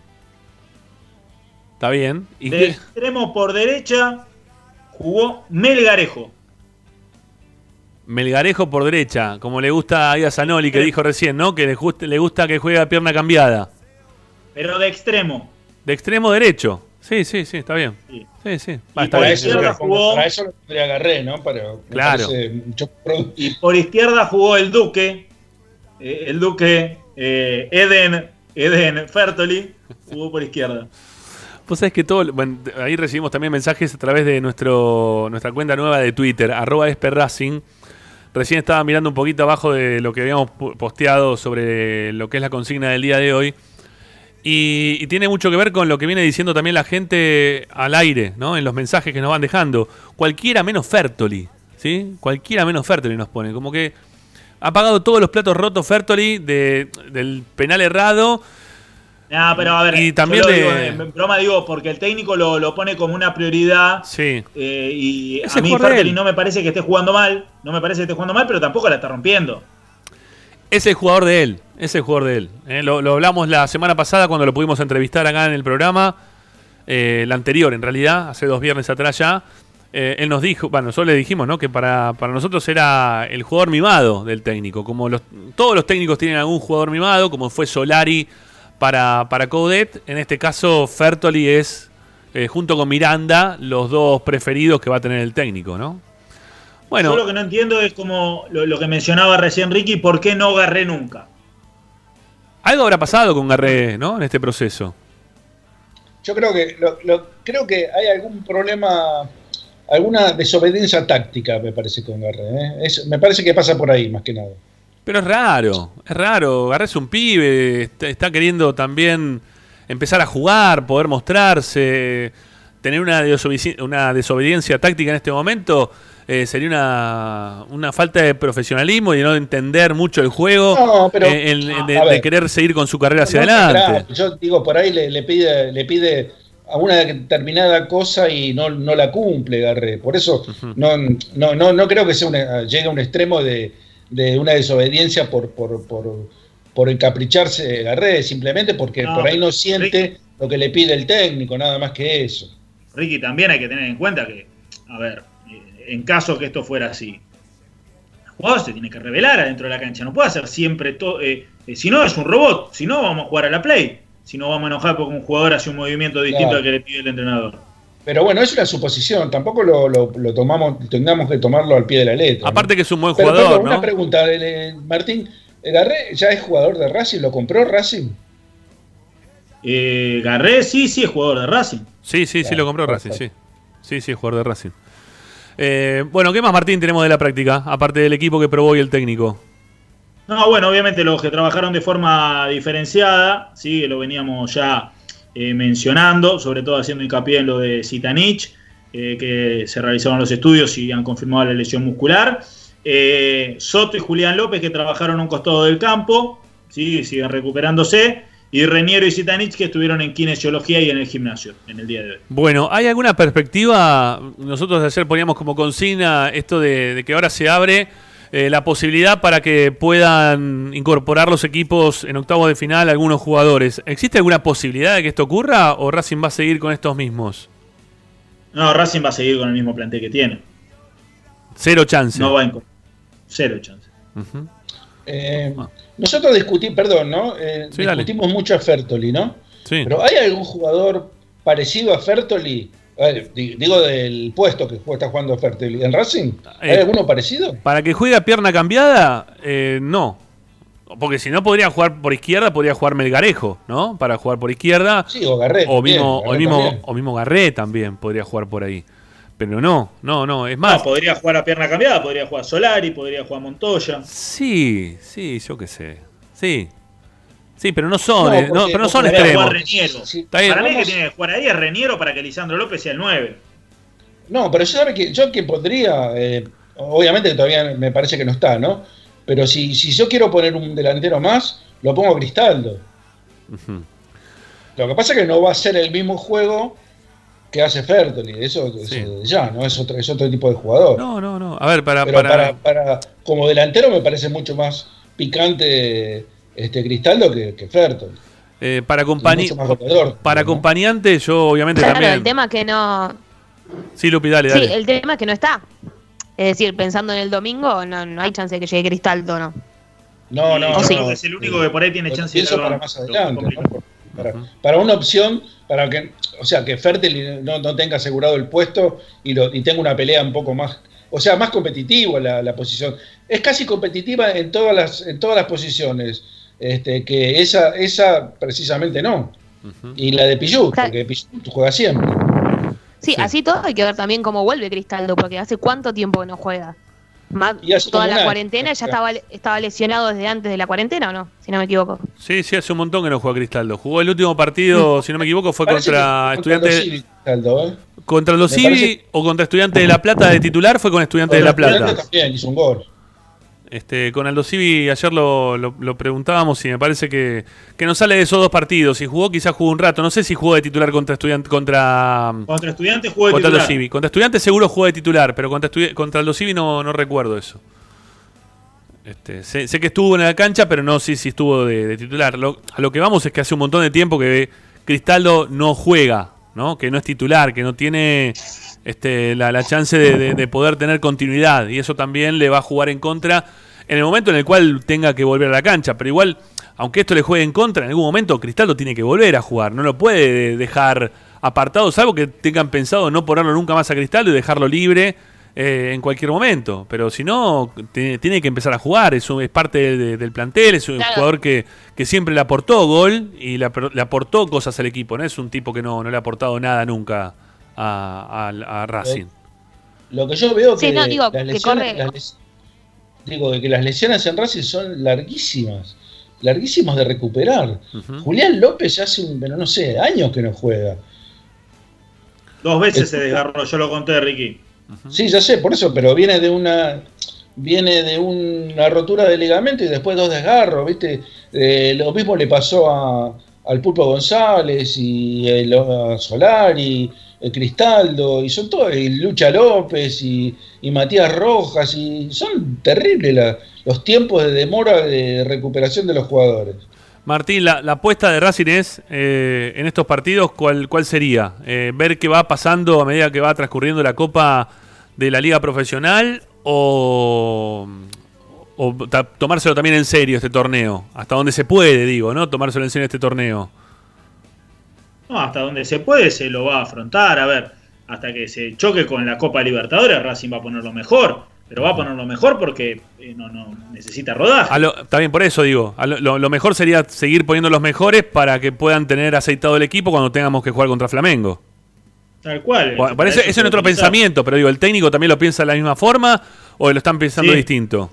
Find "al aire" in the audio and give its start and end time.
47.69-48.33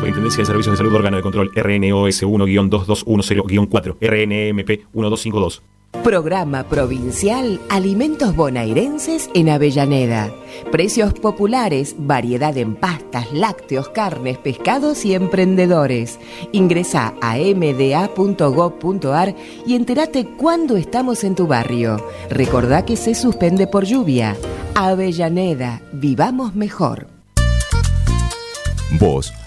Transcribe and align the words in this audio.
Superintendencia 0.00 0.40
de 0.40 0.46
Servicios 0.46 0.72
de 0.72 0.76
Salud 0.78 0.94
Órgano 0.94 1.18
de 1.18 1.22
Control 1.22 1.50
RNOS 1.54 2.22
1-2210-4 2.22 3.96
RNMP 4.00 4.68
1252 4.94 5.62
Programa 6.02 6.64
Provincial 6.64 7.60
Alimentos 7.68 8.34
Bonaerenses 8.34 9.28
en 9.34 9.50
Avellaneda. 9.50 10.32
Precios 10.72 11.12
populares, 11.12 11.96
variedad 11.98 12.56
en 12.56 12.76
pastas, 12.76 13.30
lácteos, 13.34 13.90
carnes, 13.90 14.38
pescados 14.38 15.04
y 15.04 15.12
emprendedores. 15.14 16.18
Ingresa 16.52 17.12
a 17.20 17.36
mda.gov.ar 17.36 18.14
y 19.66 19.74
entérate 19.74 20.24
cuándo 20.24 20.78
estamos 20.78 21.24
en 21.24 21.34
tu 21.34 21.46
barrio. 21.46 22.02
Recordá 22.30 22.86
que 22.86 22.96
se 22.96 23.14
suspende 23.14 23.66
por 23.66 23.84
lluvia. 23.84 24.34
Avellaneda, 24.74 25.82
vivamos 25.92 26.54
mejor. 26.54 27.06
Vos 28.98 29.30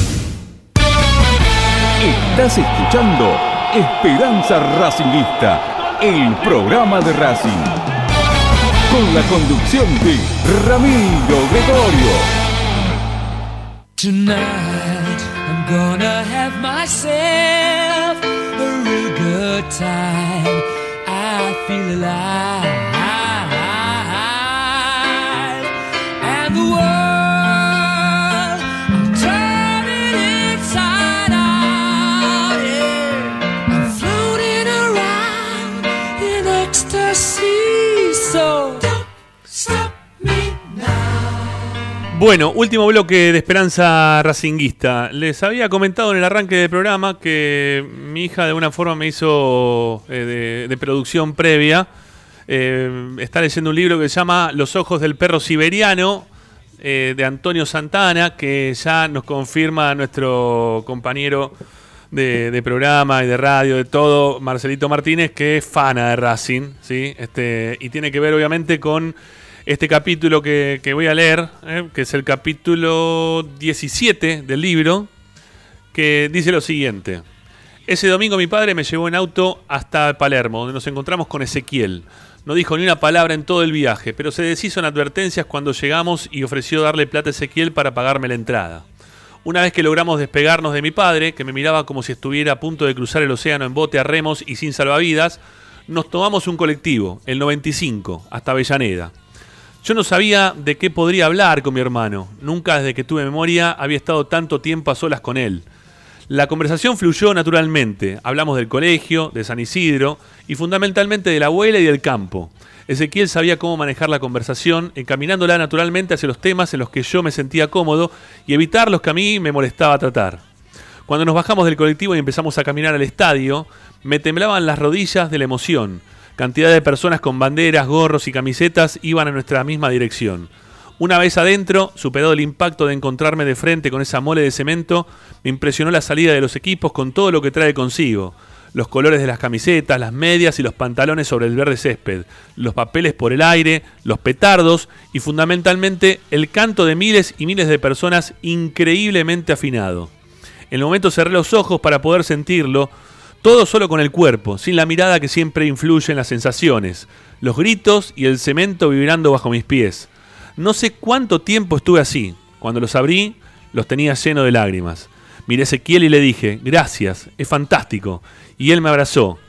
Estás 2.01 2.57
escuchando 2.57 3.37
Esperanza 3.75 4.57
Racingista, 4.79 5.97
el 6.01 6.33
programa 6.37 6.99
de 6.99 7.13
Racing. 7.13 7.63
Con 8.91 9.13
la 9.13 9.21
conducción 9.29 9.85
de 9.99 10.17
Ramiro 10.67 11.47
Gregorio. 11.51 12.41
Bueno, 42.21 42.51
último 42.51 42.85
bloque 42.85 43.31
de 43.31 43.39
Esperanza 43.39 44.21
Racinguista. 44.21 45.09
Les 45.11 45.41
había 45.41 45.69
comentado 45.69 46.11
en 46.11 46.19
el 46.19 46.23
arranque 46.23 46.55
del 46.55 46.69
programa 46.69 47.17
que 47.19 47.83
mi 47.83 48.25
hija 48.25 48.43
de 48.43 48.49
alguna 48.49 48.69
forma 48.69 48.93
me 48.93 49.07
hizo 49.07 50.03
eh, 50.07 50.13
de, 50.13 50.67
de 50.67 50.77
producción 50.77 51.33
previa. 51.33 51.87
Eh, 52.47 53.15
está 53.17 53.41
leyendo 53.41 53.71
un 53.71 53.75
libro 53.75 53.99
que 53.99 54.07
se 54.07 54.19
llama 54.19 54.51
Los 54.53 54.75
ojos 54.75 55.01
del 55.01 55.15
perro 55.15 55.39
siberiano 55.39 56.27
eh, 56.77 57.15
de 57.17 57.25
Antonio 57.25 57.65
Santana, 57.65 58.35
que 58.35 58.71
ya 58.75 59.07
nos 59.07 59.23
confirma 59.23 59.95
nuestro 59.95 60.83
compañero 60.85 61.53
de, 62.11 62.51
de 62.51 62.61
programa 62.61 63.23
y 63.23 63.27
de 63.27 63.37
radio, 63.37 63.77
de 63.77 63.85
todo, 63.85 64.39
Marcelito 64.39 64.87
Martínez, 64.87 65.31
que 65.31 65.57
es 65.57 65.65
fana 65.65 66.11
de 66.11 66.17
Racing, 66.17 66.73
¿sí? 66.81 67.15
Este, 67.17 67.77
y 67.79 67.89
tiene 67.89 68.11
que 68.11 68.19
ver 68.19 68.35
obviamente 68.35 68.79
con 68.79 69.15
este 69.71 69.87
capítulo 69.87 70.41
que, 70.41 70.91
voy 70.93 71.07
a 71.07 71.13
leer, 71.13 71.47
eh, 71.65 71.87
que 71.93 72.01
es 72.01 72.13
el 72.13 72.25
capítulo 72.25 73.47
17 73.57 74.41
del 74.41 74.59
libro, 74.59 75.07
que 75.93 76.29
dice 76.31 76.51
lo 76.51 76.59
siguiente. 76.59 77.21
Ese 77.87 78.09
domingo 78.09 78.35
mi 78.35 78.47
padre 78.47 78.75
me 78.75 78.83
llevó 78.83 79.07
en 79.07 79.15
auto 79.15 79.63
hasta 79.69 80.17
Palermo, 80.17 80.59
donde 80.59 80.73
nos 80.73 80.87
encontramos 80.87 81.27
con 81.27 81.41
Ezequiel. 81.41 82.03
No 82.43 82.53
dijo 82.53 82.77
ni 82.77 82.83
una 82.83 82.99
palabra 82.99 83.33
en 83.33 83.43
todo 83.43 83.63
el 83.63 83.71
viaje, 83.71 84.13
pero 84.13 84.31
se 84.31 84.43
deshizo 84.43 84.81
en 84.81 84.87
advertencias 84.87 85.45
cuando 85.45 85.71
llegamos 85.71 86.27
y 86.31 86.43
ofreció 86.43 86.81
darle 86.81 87.07
plata 87.07 87.29
a 87.29 87.31
Ezequiel 87.31 87.71
para 87.71 87.93
pagarme 87.93 88.27
la 88.27 88.35
entrada. 88.35 88.83
Una 89.45 89.61
vez 89.61 89.71
que 89.71 89.83
logramos 89.83 90.19
despegarnos 90.19 90.73
de 90.73 90.81
mi 90.81 90.91
padre, 90.91 91.33
que 91.33 91.45
me 91.45 91.53
miraba 91.53 91.85
como 91.85 92.03
si 92.03 92.11
estuviera 92.11 92.51
a 92.53 92.59
punto 92.59 92.85
de 92.85 92.93
cruzar 92.93 93.23
el 93.23 93.31
océano 93.31 93.63
en 93.63 93.73
bote 93.73 93.99
a 93.99 94.03
remos 94.03 94.43
y 94.45 94.57
sin 94.57 94.73
salvavidas, 94.73 95.39
nos 95.87 96.09
tomamos 96.09 96.47
un 96.47 96.57
colectivo, 96.57 97.21
el 97.25 97.39
95, 97.39 98.27
hasta 98.29 98.51
Avellaneda. 98.51 99.11
Yo 99.83 99.95
no 99.95 100.03
sabía 100.03 100.53
de 100.55 100.77
qué 100.77 100.91
podría 100.91 101.25
hablar 101.25 101.63
con 101.63 101.73
mi 101.73 101.81
hermano. 101.81 102.27
Nunca 102.39 102.77
desde 102.77 102.93
que 102.93 103.03
tuve 103.03 103.23
memoria 103.23 103.71
había 103.71 103.97
estado 103.97 104.27
tanto 104.27 104.61
tiempo 104.61 104.91
a 104.91 104.95
solas 104.95 105.21
con 105.21 105.37
él. 105.37 105.63
La 106.27 106.45
conversación 106.45 106.97
fluyó 106.97 107.33
naturalmente. 107.33 108.19
Hablamos 108.23 108.57
del 108.57 108.67
colegio, 108.67 109.31
de 109.33 109.43
San 109.43 109.59
Isidro 109.59 110.19
y 110.47 110.53
fundamentalmente 110.53 111.31
de 111.31 111.39
la 111.39 111.47
abuela 111.47 111.79
y 111.79 111.83
del 111.83 111.99
campo. 111.99 112.51
Ezequiel 112.87 113.27
sabía 113.27 113.57
cómo 113.57 113.75
manejar 113.75 114.07
la 114.09 114.19
conversación, 114.19 114.91
encaminándola 114.93 115.57
naturalmente 115.57 116.13
hacia 116.13 116.27
los 116.27 116.39
temas 116.39 116.71
en 116.75 116.79
los 116.79 116.91
que 116.91 117.01
yo 117.01 117.23
me 117.23 117.31
sentía 117.31 117.69
cómodo 117.69 118.11
y 118.45 118.53
evitar 118.53 118.91
los 118.91 119.01
que 119.01 119.09
a 119.09 119.15
mí 119.15 119.39
me 119.39 119.51
molestaba 119.51 119.97
tratar. 119.97 120.39
Cuando 121.07 121.25
nos 121.25 121.33
bajamos 121.33 121.65
del 121.65 121.75
colectivo 121.75 122.15
y 122.15 122.19
empezamos 122.19 122.55
a 122.59 122.63
caminar 122.63 122.93
al 122.93 123.01
estadio, 123.01 123.65
me 124.03 124.19
temblaban 124.19 124.67
las 124.67 124.77
rodillas 124.77 125.31
de 125.31 125.39
la 125.39 125.45
emoción. 125.45 126.01
Cantidad 126.41 126.71
de 126.71 126.81
personas 126.81 127.21
con 127.21 127.37
banderas, 127.37 127.85
gorros 127.85 128.27
y 128.27 128.31
camisetas 128.31 128.97
iban 129.03 129.27
a 129.27 129.31
nuestra 129.31 129.63
misma 129.63 129.91
dirección. 129.91 130.49
Una 130.97 131.19
vez 131.19 131.37
adentro, 131.37 131.91
superado 131.93 132.33
el 132.33 132.39
impacto 132.39 132.87
de 132.87 132.95
encontrarme 132.95 133.45
de 133.45 133.53
frente 133.53 133.91
con 133.91 134.01
esa 134.01 134.21
mole 134.21 134.41
de 134.41 134.49
cemento, 134.49 135.05
me 135.43 135.51
impresionó 135.51 135.91
la 135.91 136.01
salida 136.01 136.33
de 136.33 136.41
los 136.41 136.55
equipos 136.55 136.93
con 136.93 137.11
todo 137.11 137.31
lo 137.31 137.43
que 137.43 137.51
trae 137.51 137.75
consigo. 137.75 138.33
Los 138.73 138.87
colores 138.87 139.21
de 139.21 139.27
las 139.27 139.37
camisetas, 139.37 139.99
las 139.99 140.13
medias 140.13 140.57
y 140.57 140.63
los 140.63 140.73
pantalones 140.73 141.27
sobre 141.27 141.45
el 141.45 141.55
verde 141.55 141.77
césped, 141.77 142.23
los 142.55 142.73
papeles 142.73 143.13
por 143.13 143.33
el 143.33 143.43
aire, 143.43 143.83
los 144.03 144.17
petardos 144.17 144.89
y 145.13 145.19
fundamentalmente 145.19 146.21
el 146.31 146.49
canto 146.49 146.85
de 146.85 146.95
miles 146.95 147.35
y 147.37 147.45
miles 147.45 147.67
de 147.67 147.77
personas 147.77 148.33
increíblemente 148.41 149.53
afinado. 149.53 150.09
En 150.71 150.79
el 150.79 150.85
momento 150.85 151.11
cerré 151.11 151.29
los 151.29 151.53
ojos 151.53 151.81
para 151.81 152.01
poder 152.01 152.23
sentirlo, 152.23 152.89
todo 153.41 153.65
solo 153.65 153.89
con 153.89 153.99
el 153.99 154.11
cuerpo, 154.11 154.57
sin 154.57 154.75
la 154.75 154.85
mirada 154.85 155.19
que 155.19 155.27
siempre 155.27 155.65
influye 155.65 156.11
en 156.11 156.17
las 156.17 156.27
sensaciones, 156.27 157.07
los 157.39 157.57
gritos 157.57 158.13
y 158.15 158.25
el 158.25 158.37
cemento 158.39 158.89
vibrando 158.89 159.31
bajo 159.31 159.49
mis 159.49 159.63
pies. 159.63 160.09
No 160.57 160.73
sé 160.73 160.91
cuánto 160.91 161.41
tiempo 161.41 161.77
estuve 161.77 161.99
así. 161.99 162.35
Cuando 162.59 162.79
los 162.79 162.95
abrí, 162.95 163.35
los 163.73 163.87
tenía 163.87 164.13
lleno 164.13 164.43
de 164.43 164.51
lágrimas. 164.51 165.09
Miré 165.47 165.61
a 165.61 165.63
Ezequiel 165.63 166.03
y 166.03 166.09
le 166.09 166.19
dije, 166.19 166.59
gracias, 166.61 167.29
es 167.37 167.47
fantástico. 167.47 168.21
Y 168.57 168.71
él 168.71 168.81
me 168.81 168.89
abrazó. 168.89 169.39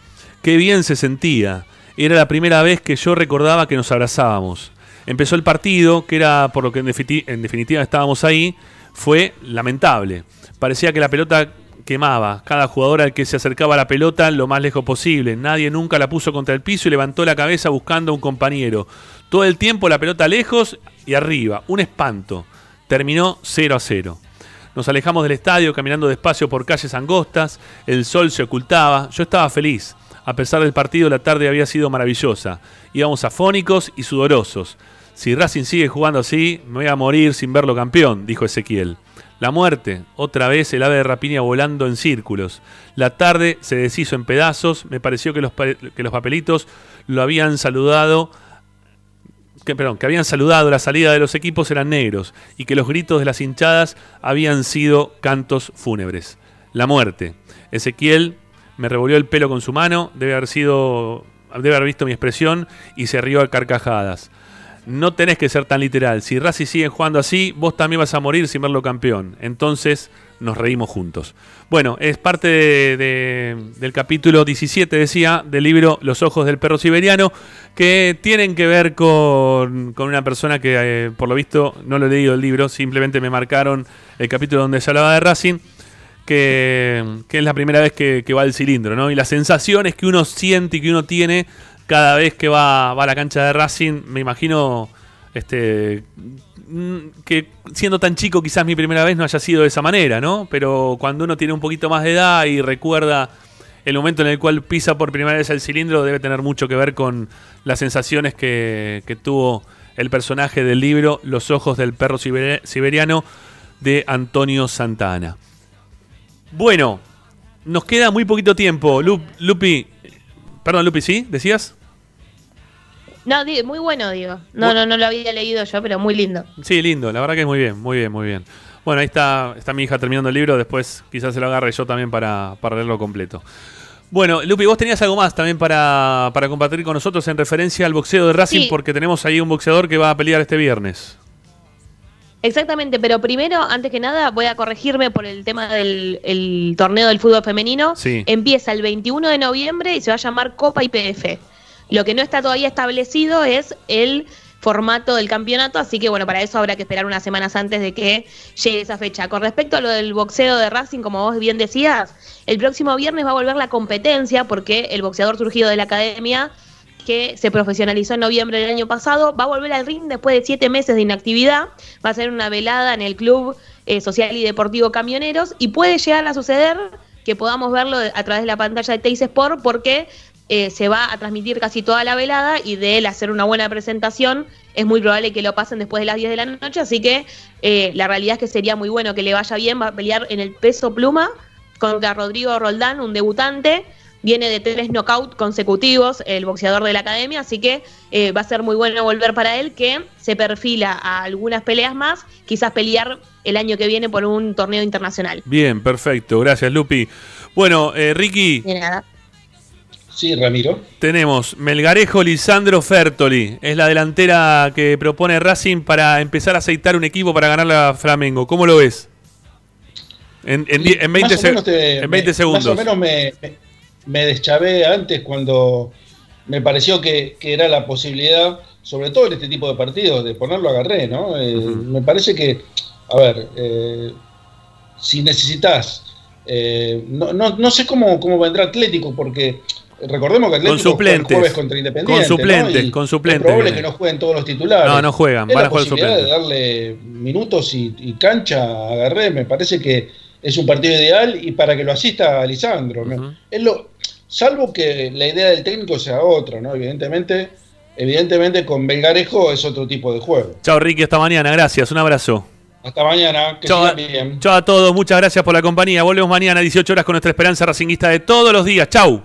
Qué 0.42 0.56
bien 0.56 0.84
se 0.84 0.96
sentía. 0.96 1.66
Era 1.98 2.16
la 2.16 2.28
primera 2.28 2.62
vez 2.62 2.80
que 2.80 2.96
yo 2.96 3.14
recordaba 3.14 3.68
que 3.68 3.76
nos 3.76 3.92
abrazábamos. 3.92 4.72
Empezó 5.04 5.34
el 5.34 5.42
partido, 5.42 6.06
que 6.06 6.16
era 6.16 6.48
por 6.54 6.64
lo 6.64 6.72
que 6.72 6.78
en, 6.78 6.86
defini- 6.86 7.24
en 7.26 7.42
definitiva 7.42 7.82
estábamos 7.82 8.24
ahí, 8.24 8.56
fue 8.94 9.34
lamentable. 9.42 10.24
Parecía 10.58 10.92
que 10.92 11.00
la 11.00 11.10
pelota 11.10 11.52
quemaba. 11.84 12.42
Cada 12.44 12.68
jugador 12.68 13.02
al 13.02 13.14
que 13.14 13.24
se 13.24 13.36
acercaba 13.36 13.76
la 13.76 13.86
pelota 13.86 14.30
lo 14.30 14.46
más 14.46 14.60
lejos 14.60 14.84
posible. 14.84 15.36
Nadie 15.36 15.70
nunca 15.70 15.98
la 15.98 16.08
puso 16.08 16.32
contra 16.32 16.54
el 16.54 16.62
piso 16.62 16.88
y 16.88 16.90
levantó 16.90 17.24
la 17.24 17.36
cabeza 17.36 17.68
buscando 17.68 18.12
a 18.12 18.14
un 18.14 18.20
compañero. 18.20 18.86
Todo 19.28 19.44
el 19.44 19.58
tiempo 19.58 19.88
la 19.88 19.98
pelota 19.98 20.28
lejos 20.28 20.78
y 21.06 21.14
arriba. 21.14 21.62
Un 21.68 21.80
espanto. 21.80 22.44
Terminó 22.88 23.38
0 23.42 23.74
a 23.74 23.80
0. 23.80 24.18
Nos 24.74 24.88
alejamos 24.88 25.22
del 25.22 25.32
estadio 25.32 25.72
caminando 25.72 26.08
despacio 26.08 26.48
por 26.48 26.64
calles 26.64 26.94
angostas. 26.94 27.60
El 27.86 28.04
sol 28.04 28.30
se 28.30 28.42
ocultaba. 28.42 29.10
Yo 29.10 29.22
estaba 29.22 29.50
feliz. 29.50 29.94
A 30.24 30.34
pesar 30.34 30.62
del 30.62 30.72
partido, 30.72 31.10
la 31.10 31.18
tarde 31.18 31.48
había 31.48 31.66
sido 31.66 31.90
maravillosa. 31.90 32.60
Íbamos 32.92 33.24
afónicos 33.24 33.92
y 33.96 34.04
sudorosos. 34.04 34.78
Si 35.14 35.34
Racing 35.34 35.64
sigue 35.64 35.88
jugando 35.88 36.20
así, 36.20 36.60
me 36.66 36.74
voy 36.74 36.86
a 36.86 36.96
morir 36.96 37.34
sin 37.34 37.52
verlo 37.52 37.74
campeón, 37.74 38.24
dijo 38.24 38.44
Ezequiel. 38.44 38.96
La 39.42 39.50
muerte, 39.50 40.04
otra 40.14 40.46
vez 40.46 40.72
el 40.72 40.84
ave 40.84 40.94
de 40.94 41.02
rapiña 41.02 41.40
volando 41.40 41.88
en 41.88 41.96
círculos. 41.96 42.62
La 42.94 43.16
tarde 43.16 43.58
se 43.60 43.74
deshizo 43.74 44.14
en 44.14 44.24
pedazos, 44.24 44.86
me 44.86 45.00
pareció 45.00 45.34
que 45.34 45.40
los, 45.40 45.50
que 45.50 46.02
los 46.04 46.12
papelitos 46.12 46.68
lo 47.08 47.22
habían 47.22 47.58
saludado, 47.58 48.30
que, 49.64 49.74
perdón, 49.74 49.98
que 49.98 50.06
habían 50.06 50.24
saludado 50.24 50.70
la 50.70 50.78
salida 50.78 51.12
de 51.12 51.18
los 51.18 51.34
equipos 51.34 51.72
eran 51.72 51.88
negros 51.88 52.34
y 52.56 52.66
que 52.66 52.76
los 52.76 52.86
gritos 52.86 53.18
de 53.18 53.24
las 53.24 53.40
hinchadas 53.40 53.96
habían 54.20 54.62
sido 54.62 55.16
cantos 55.20 55.72
fúnebres. 55.74 56.38
La 56.72 56.86
muerte. 56.86 57.34
Ezequiel 57.72 58.36
me 58.76 58.88
revolvió 58.88 59.16
el 59.16 59.26
pelo 59.26 59.48
con 59.48 59.60
su 59.60 59.72
mano, 59.72 60.12
debe 60.14 60.34
haber 60.34 60.46
sido, 60.46 61.26
debe 61.56 61.74
haber 61.74 61.86
visto 61.86 62.06
mi 62.06 62.12
expresión 62.12 62.68
y 62.96 63.08
se 63.08 63.20
rió 63.20 63.40
a 63.40 63.48
carcajadas. 63.48 64.30
No 64.84 65.14
tenés 65.14 65.38
que 65.38 65.48
ser 65.48 65.64
tan 65.64 65.80
literal. 65.80 66.22
Si 66.22 66.38
Racing 66.40 66.66
sigue 66.66 66.88
jugando 66.88 67.18
así, 67.20 67.54
vos 67.56 67.76
también 67.76 68.00
vas 68.00 68.14
a 68.14 68.20
morir 68.20 68.48
sin 68.48 68.62
verlo 68.62 68.82
campeón. 68.82 69.36
Entonces 69.40 70.10
nos 70.40 70.56
reímos 70.56 70.90
juntos. 70.90 71.36
Bueno, 71.70 71.96
es 72.00 72.18
parte 72.18 72.48
de- 72.48 72.96
de- 72.96 73.56
del 73.78 73.92
capítulo 73.92 74.44
17, 74.44 74.96
decía, 74.96 75.44
del 75.48 75.62
libro 75.62 76.00
Los 76.02 76.20
ojos 76.22 76.46
del 76.46 76.58
perro 76.58 76.78
siberiano, 76.78 77.32
que 77.76 78.18
tienen 78.20 78.56
que 78.56 78.66
ver 78.66 78.96
con, 78.96 79.92
con 79.92 80.08
una 80.08 80.24
persona 80.24 80.58
que, 80.58 80.74
eh, 80.76 81.10
por 81.16 81.28
lo 81.28 81.36
visto, 81.36 81.76
no 81.86 82.00
lo 82.00 82.06
he 82.06 82.10
leído 82.10 82.34
el 82.34 82.40
libro, 82.40 82.68
simplemente 82.68 83.20
me 83.20 83.30
marcaron 83.30 83.86
el 84.18 84.28
capítulo 84.28 84.62
donde 84.62 84.80
se 84.80 84.90
hablaba 84.90 85.14
de 85.14 85.20
Racing. 85.20 85.58
Que, 86.24 87.04
que 87.28 87.38
es 87.38 87.44
la 87.44 87.52
primera 87.52 87.80
vez 87.80 87.90
que, 87.92 88.22
que 88.24 88.32
va 88.32 88.42
al 88.42 88.54
cilindro, 88.54 88.94
¿no? 88.94 89.10
Y 89.10 89.16
las 89.16 89.26
sensaciones 89.28 89.96
que 89.96 90.06
uno 90.06 90.24
siente 90.24 90.76
y 90.76 90.80
que 90.80 90.90
uno 90.90 91.04
tiene 91.04 91.46
cada 91.86 92.16
vez 92.16 92.34
que 92.34 92.48
va, 92.48 92.94
va 92.94 93.04
a 93.04 93.06
la 93.06 93.14
cancha 93.14 93.44
de 93.44 93.52
Racing, 93.52 94.02
me 94.06 94.20
imagino 94.20 94.88
este 95.34 96.04
mm, 96.68 96.98
que 97.24 97.48
siendo 97.74 97.98
tan 97.98 98.14
chico 98.14 98.42
quizás 98.42 98.64
mi 98.66 98.76
primera 98.76 99.04
vez 99.04 99.16
no 99.16 99.24
haya 99.24 99.38
sido 99.38 99.62
de 99.62 99.68
esa 99.68 99.82
manera, 99.82 100.20
¿no? 100.20 100.46
Pero 100.50 100.96
cuando 100.98 101.24
uno 101.24 101.36
tiene 101.36 101.52
un 101.52 101.60
poquito 101.60 101.88
más 101.88 102.02
de 102.02 102.12
edad 102.12 102.44
y 102.44 102.60
recuerda 102.60 103.30
el 103.84 103.96
momento 103.96 104.22
en 104.22 104.28
el 104.28 104.38
cual 104.38 104.62
pisa 104.62 104.96
por 104.96 105.10
primera 105.10 105.36
vez 105.36 105.50
el 105.50 105.60
cilindro, 105.60 106.04
debe 106.04 106.20
tener 106.20 106.40
mucho 106.42 106.68
que 106.68 106.76
ver 106.76 106.94
con 106.94 107.28
las 107.64 107.78
sensaciones 107.78 108.34
que, 108.34 109.02
que 109.06 109.16
tuvo 109.16 109.62
el 109.96 110.08
personaje 110.08 110.62
del 110.64 110.80
libro 110.80 111.20
Los 111.24 111.50
ojos 111.50 111.76
del 111.76 111.92
perro 111.92 112.16
siber- 112.18 112.60
siberiano 112.64 113.24
de 113.80 114.04
Antonio 114.06 114.68
Santana. 114.68 115.36
Bueno, 116.52 117.00
nos 117.64 117.84
queda 117.84 118.10
muy 118.10 118.24
poquito 118.24 118.54
tiempo. 118.54 119.02
Lu- 119.02 119.20
Lupi, 119.40 119.86
perdón, 120.62 120.84
Lupi, 120.84 121.00
¿sí? 121.00 121.26
¿Decías? 121.28 121.74
No, 123.24 123.44
muy 123.64 123.78
bueno, 123.78 124.10
digo. 124.10 124.40
No, 124.52 124.74
no, 124.74 124.84
no 124.84 124.96
lo 124.96 125.06
había 125.06 125.32
leído 125.32 125.62
yo, 125.64 125.82
pero 125.82 125.98
muy 125.98 126.14
lindo. 126.14 126.44
Sí, 126.62 126.82
lindo, 126.82 127.12
la 127.12 127.20
verdad 127.20 127.34
que 127.34 127.42
es 127.42 127.46
muy 127.46 127.58
bien, 127.58 127.78
muy 127.78 127.98
bien, 127.98 128.10
muy 128.10 128.26
bien. 128.26 128.44
Bueno, 128.84 129.00
ahí 129.00 129.06
está, 129.06 129.54
está 129.56 129.72
mi 129.72 129.84
hija 129.84 129.96
terminando 129.98 130.28
el 130.28 130.34
libro, 130.34 130.56
después 130.56 131.04
quizás 131.12 131.32
se 131.34 131.38
lo 131.40 131.46
agarre 131.46 131.70
yo 131.70 131.86
también 131.86 132.10
para, 132.10 132.56
para 132.60 132.74
leerlo 132.76 132.98
completo. 132.98 133.40
Bueno, 134.10 134.42
Lupi, 134.42 134.66
vos 134.66 134.76
tenías 134.76 135.00
algo 135.02 135.14
más 135.16 135.34
también 135.34 135.56
para, 135.56 136.30
para 136.34 136.48
compartir 136.48 136.82
con 136.82 136.94
nosotros 136.94 137.26
en 137.28 137.36
referencia 137.38 137.86
al 137.86 137.92
boxeo 137.94 138.26
de 138.26 138.32
Racing, 138.32 138.62
Sí. 138.62 138.66
porque 138.68 138.92
tenemos 138.92 139.24
ahí 139.24 139.40
un 139.40 139.48
boxeador 139.48 139.88
que 139.88 139.96
va 139.98 140.10
a 140.10 140.16
pelear 140.16 140.40
este 140.40 140.56
viernes. 140.56 141.16
Exactamente, 142.42 142.98
pero 142.98 143.20
primero, 143.20 143.62
antes 143.62 143.90
que 143.92 144.00
nada, 144.00 144.30
voy 144.32 144.46
a 144.46 144.56
corregirme 144.56 145.12
por 145.12 145.26
el 145.26 145.44
tema 145.44 145.72
del 145.72 146.20
el 146.24 146.74
torneo 146.76 147.06
del 147.06 147.20
fútbol 147.20 147.44
femenino. 147.44 147.94
Sí. 147.94 148.24
Empieza 148.26 148.72
el 148.72 148.82
21 148.82 149.28
de 149.28 149.38
noviembre 149.38 149.94
y 149.94 150.00
se 150.00 150.10
va 150.10 150.14
a 150.14 150.18
llamar 150.18 150.56
Copa 150.56 150.82
IPF. 150.82 151.38
Lo 151.88 152.04
que 152.04 152.14
no 152.14 152.22
está 152.22 152.42
todavía 152.42 152.68
establecido 152.68 153.44
es 153.44 153.76
el 153.86 154.26
formato 154.62 155.16
del 155.16 155.28
campeonato, 155.28 155.78
así 155.78 155.98
que 155.98 156.08
bueno, 156.08 156.24
para 156.24 156.40
eso 156.40 156.56
habrá 156.58 156.76
que 156.76 156.82
esperar 156.82 157.04
unas 157.04 157.22
semanas 157.22 157.54
antes 157.56 157.80
de 157.80 157.92
que 157.92 158.26
llegue 158.62 158.80
esa 158.80 158.96
fecha. 158.96 159.28
Con 159.28 159.42
respecto 159.42 159.76
a 159.76 159.80
lo 159.80 159.88
del 159.88 160.14
boxeo 160.14 160.56
de 160.56 160.70
Racing, 160.70 161.00
como 161.00 161.22
vos 161.24 161.38
bien 161.38 161.58
decías, 161.58 162.14
el 162.46 162.58
próximo 162.58 162.94
viernes 162.96 163.26
va 163.26 163.30
a 163.30 163.34
volver 163.34 163.56
la 163.56 163.68
competencia 163.68 164.44
porque 164.44 164.88
el 164.92 165.02
boxeador 165.02 165.36
surgido 165.36 165.68
de 165.68 165.76
la 165.76 165.82
academia 165.82 166.52
que 167.06 167.36
se 167.36 167.50
profesionalizó 167.50 168.14
en 168.14 168.20
noviembre 168.20 168.60
del 168.60 168.70
año 168.70 168.86
pasado, 168.86 169.34
va 169.34 169.44
a 169.44 169.48
volver 169.48 169.72
al 169.72 169.86
ring 169.86 170.04
después 170.04 170.38
de 170.38 170.44
siete 170.44 170.68
meses 170.68 170.94
de 170.94 171.02
inactividad, 171.02 171.68
va 172.04 172.10
a 172.10 172.14
ser 172.14 172.30
una 172.30 172.48
velada 172.48 172.94
en 172.94 173.02
el 173.02 173.16
Club 173.16 173.56
eh, 173.86 174.00
Social 174.00 174.36
y 174.36 174.44
Deportivo 174.44 174.92
Camioneros 174.92 175.54
y 175.58 175.68
puede 175.68 175.98
llegar 175.98 176.26
a 176.26 176.34
suceder 176.34 176.78
que 177.24 177.36
podamos 177.36 177.72
verlo 177.72 177.96
a 177.96 178.24
través 178.24 178.42
de 178.42 178.46
la 178.46 178.56
pantalla 178.56 178.92
de 178.94 178.98
Teis 178.98 179.22
Sport 179.22 179.60
porque 179.62 180.08
eh, 180.48 180.70
se 180.70 180.88
va 180.88 181.12
a 181.12 181.16
transmitir 181.18 181.60
casi 181.60 181.82
toda 181.82 182.04
la 182.04 182.14
velada 182.14 182.56
y 182.62 182.76
de 182.76 182.98
él 182.98 183.06
hacer 183.06 183.30
una 183.30 183.44
buena 183.44 183.68
presentación 183.68 184.46
es 184.74 184.86
muy 184.86 185.00
probable 185.00 185.32
que 185.32 185.42
lo 185.42 185.54
pasen 185.54 185.78
después 185.78 186.00
de 186.00 186.06
las 186.06 186.16
10 186.16 186.30
de 186.30 186.36
la 186.36 186.46
noche, 186.46 186.80
así 186.80 187.00
que 187.00 187.26
eh, 187.62 187.92
la 187.94 188.08
realidad 188.08 188.34
es 188.34 188.40
que 188.40 188.46
sería 188.46 188.76
muy 188.76 188.88
bueno 188.88 189.14
que 189.14 189.22
le 189.22 189.34
vaya 189.34 189.56
bien, 189.56 189.80
va 189.80 189.88
a 189.88 189.92
pelear 189.92 190.26
en 190.30 190.40
el 190.40 190.54
peso 190.54 190.94
pluma 190.94 191.30
contra 191.78 192.14
Rodrigo 192.14 192.58
Roldán, 192.58 193.00
un 193.00 193.12
debutante, 193.12 193.84
viene 194.22 194.48
de 194.48 194.60
tres 194.60 194.88
knockouts 194.88 195.34
consecutivos 195.36 196.22
el 196.26 196.44
boxeador 196.46 196.84
de 196.84 196.92
la 196.92 197.00
academia, 197.00 197.40
así 197.40 197.58
que 197.58 197.82
eh, 198.10 198.32
va 198.32 198.42
a 198.42 198.44
ser 198.44 198.62
muy 198.62 198.76
bueno 198.76 199.02
volver 199.04 199.34
para 199.34 199.56
él, 199.58 199.72
que 199.72 200.02
se 200.20 200.36
perfila 200.36 200.92
a 200.92 201.22
algunas 201.24 201.62
peleas 201.62 201.94
más, 201.94 202.24
quizás 202.46 202.70
pelear 202.72 203.18
el 203.44 203.56
año 203.56 203.76
que 203.76 203.86
viene 203.88 204.08
por 204.08 204.24
un 204.24 204.54
torneo 204.54 204.82
internacional. 204.82 205.42
Bien, 205.44 205.82
perfecto. 205.82 206.38
Gracias, 206.40 206.70
Lupi. 206.72 207.08
Bueno, 207.54 207.92
eh, 207.96 208.14
Ricky, 208.14 208.60
De 208.60 208.78
nada. 208.80 209.04
Sí, 210.14 210.34
Ramiro. 210.36 210.78
tenemos 210.98 211.56
Melgarejo 211.56 212.22
Lisandro 212.22 212.82
Fertoli. 212.82 213.58
Es 213.62 213.76
la 213.76 213.88
delantera 213.88 214.70
que 214.74 214.96
propone 214.98 215.40
Racing 215.40 215.80
para 215.80 216.20
empezar 216.20 216.54
a 216.54 216.58
aceitar 216.58 216.94
un 216.96 217.02
equipo 217.04 217.32
para 217.34 217.48
ganar 217.48 217.72
a 217.72 217.94
Flamengo. 217.94 218.46
¿Cómo 218.46 218.66
lo 218.66 218.76
ves? 218.76 219.08
En, 220.44 220.66
en 220.68 220.86
en 220.86 221.12
20, 221.12 221.20
Más 221.34 221.44
o 221.44 221.46
menos 221.48 221.64
se- 221.64 221.70
te- 221.70 221.98
en 222.04 222.10
20 222.10 222.30
me- 222.30 222.34
segundos. 222.34 222.64
Más 222.64 222.72
o 222.74 222.76
menos 222.76 222.96
me, 222.98 223.32
me, 223.40 223.54
me 224.06 224.26
deschavé 224.26 224.84
antes 224.86 225.20
cuando 225.20 225.92
me 226.46 226.60
pareció 226.60 227.00
que, 227.00 227.36
que 227.38 227.52
era 227.54 227.68
la 227.68 227.86
posibilidad, 227.86 228.58
sobre 228.82 229.10
todo 229.10 229.26
en 229.28 229.34
este 229.34 229.48
tipo 229.48 229.68
de 229.68 229.76
partidos, 229.76 230.24
de 230.24 230.34
ponerlo 230.34 230.68
a 230.70 230.72
Garré, 230.72 231.06
¿no? 231.06 231.38
Eh, 231.40 231.54
Me 231.54 232.02
parece 232.02 232.34
que, 232.34 232.60
a 233.10 233.16
ver, 233.16 233.48
eh, 233.56 234.12
si 234.98 235.22
necesitas, 235.22 236.04
eh, 236.46 237.04
no, 237.08 237.32
no, 237.32 237.56
no 237.56 237.70
sé 237.70 237.86
cómo, 237.86 238.18
cómo 238.18 238.38
vendrá 238.38 238.64
Atlético, 238.64 239.14
porque 239.14 239.60
recordemos 240.08 240.50
que 240.50 240.56
Atlético 240.56 240.74
Con 240.74 240.82
juega 240.82 240.90
suplentes. 240.92 241.36
jueves 241.36 241.52
contra 241.52 241.78
Independiente. 241.78 242.28
Con 242.28 242.38
suplentes, 242.38 242.90
con 242.90 243.06
suplentes 243.08 243.40
Es 243.40 243.46
probable 243.46 243.70
viene. 243.70 243.76
que 243.76 243.82
no 243.88 243.92
jueguen 243.96 244.18
todos 244.18 244.34
los 244.34 244.44
titulares. 244.44 244.86
No, 244.92 245.00
no 245.02 245.12
juegan, 245.12 245.48
Es 245.48 245.54
van 245.54 245.62
la 245.62 245.66
a 245.68 245.70
jugar 245.70 245.84
posibilidad 245.84 246.16
de 246.16 246.22
suplentes. 246.22 246.48
darle 246.48 246.96
minutos 247.04 247.74
y, 247.74 247.94
y 247.98 248.12
cancha 248.14 248.64
a 248.64 248.96
Garré, 248.96 249.30
me 249.30 249.44
parece 249.44 249.80
que 249.80 250.10
es 250.42 250.56
un 250.58 250.66
partido 250.66 250.94
ideal 250.94 251.38
y 251.40 251.52
para 251.52 251.76
que 251.76 251.84
lo 251.84 251.92
asista 251.92 252.40
a 252.40 252.46
Lisandro. 252.46 253.04
Es 253.48 253.62
lo, 253.62 253.90
salvo 254.32 254.72
que 254.72 255.10
la 255.12 255.26
idea 255.28 255.50
del 255.50 255.62
técnico 255.62 255.98
sea 255.98 256.22
otra, 256.22 256.60
¿no? 256.60 256.74
Evidentemente, 256.74 257.50
evidentemente 257.96 258.64
con 258.64 258.86
Belgarejo 258.86 259.52
es 259.52 259.62
otro 259.64 259.86
tipo 259.86 260.12
de 260.14 260.20
juego. 260.20 260.54
Chao, 260.62 260.80
Ricky. 260.80 261.02
Hasta 261.02 261.18
mañana. 261.18 261.52
Gracias. 261.52 261.92
Un 261.92 261.98
abrazo. 261.98 262.46
Hasta 262.82 263.04
mañana, 263.04 263.58
que 263.60 263.68
Chao, 263.68 263.82
sigan 263.90 263.96
bien. 263.96 264.40
chao 264.40 264.54
a 264.54 264.64
todos. 264.64 264.92
Muchas 264.94 265.18
gracias 265.18 265.44
por 265.44 265.54
la 265.54 265.62
compañía. 265.62 266.02
Volvemos 266.02 266.30
mañana 266.30 266.58
a 266.60 266.62
18 266.62 266.92
horas 266.94 267.04
con 267.04 267.12
nuestra 267.12 267.30
esperanza 267.30 267.66
racinguista 267.66 268.08
de 268.08 268.20
todos 268.20 268.52
los 268.52 268.64
días. 268.64 268.88
Chau. 268.88 269.22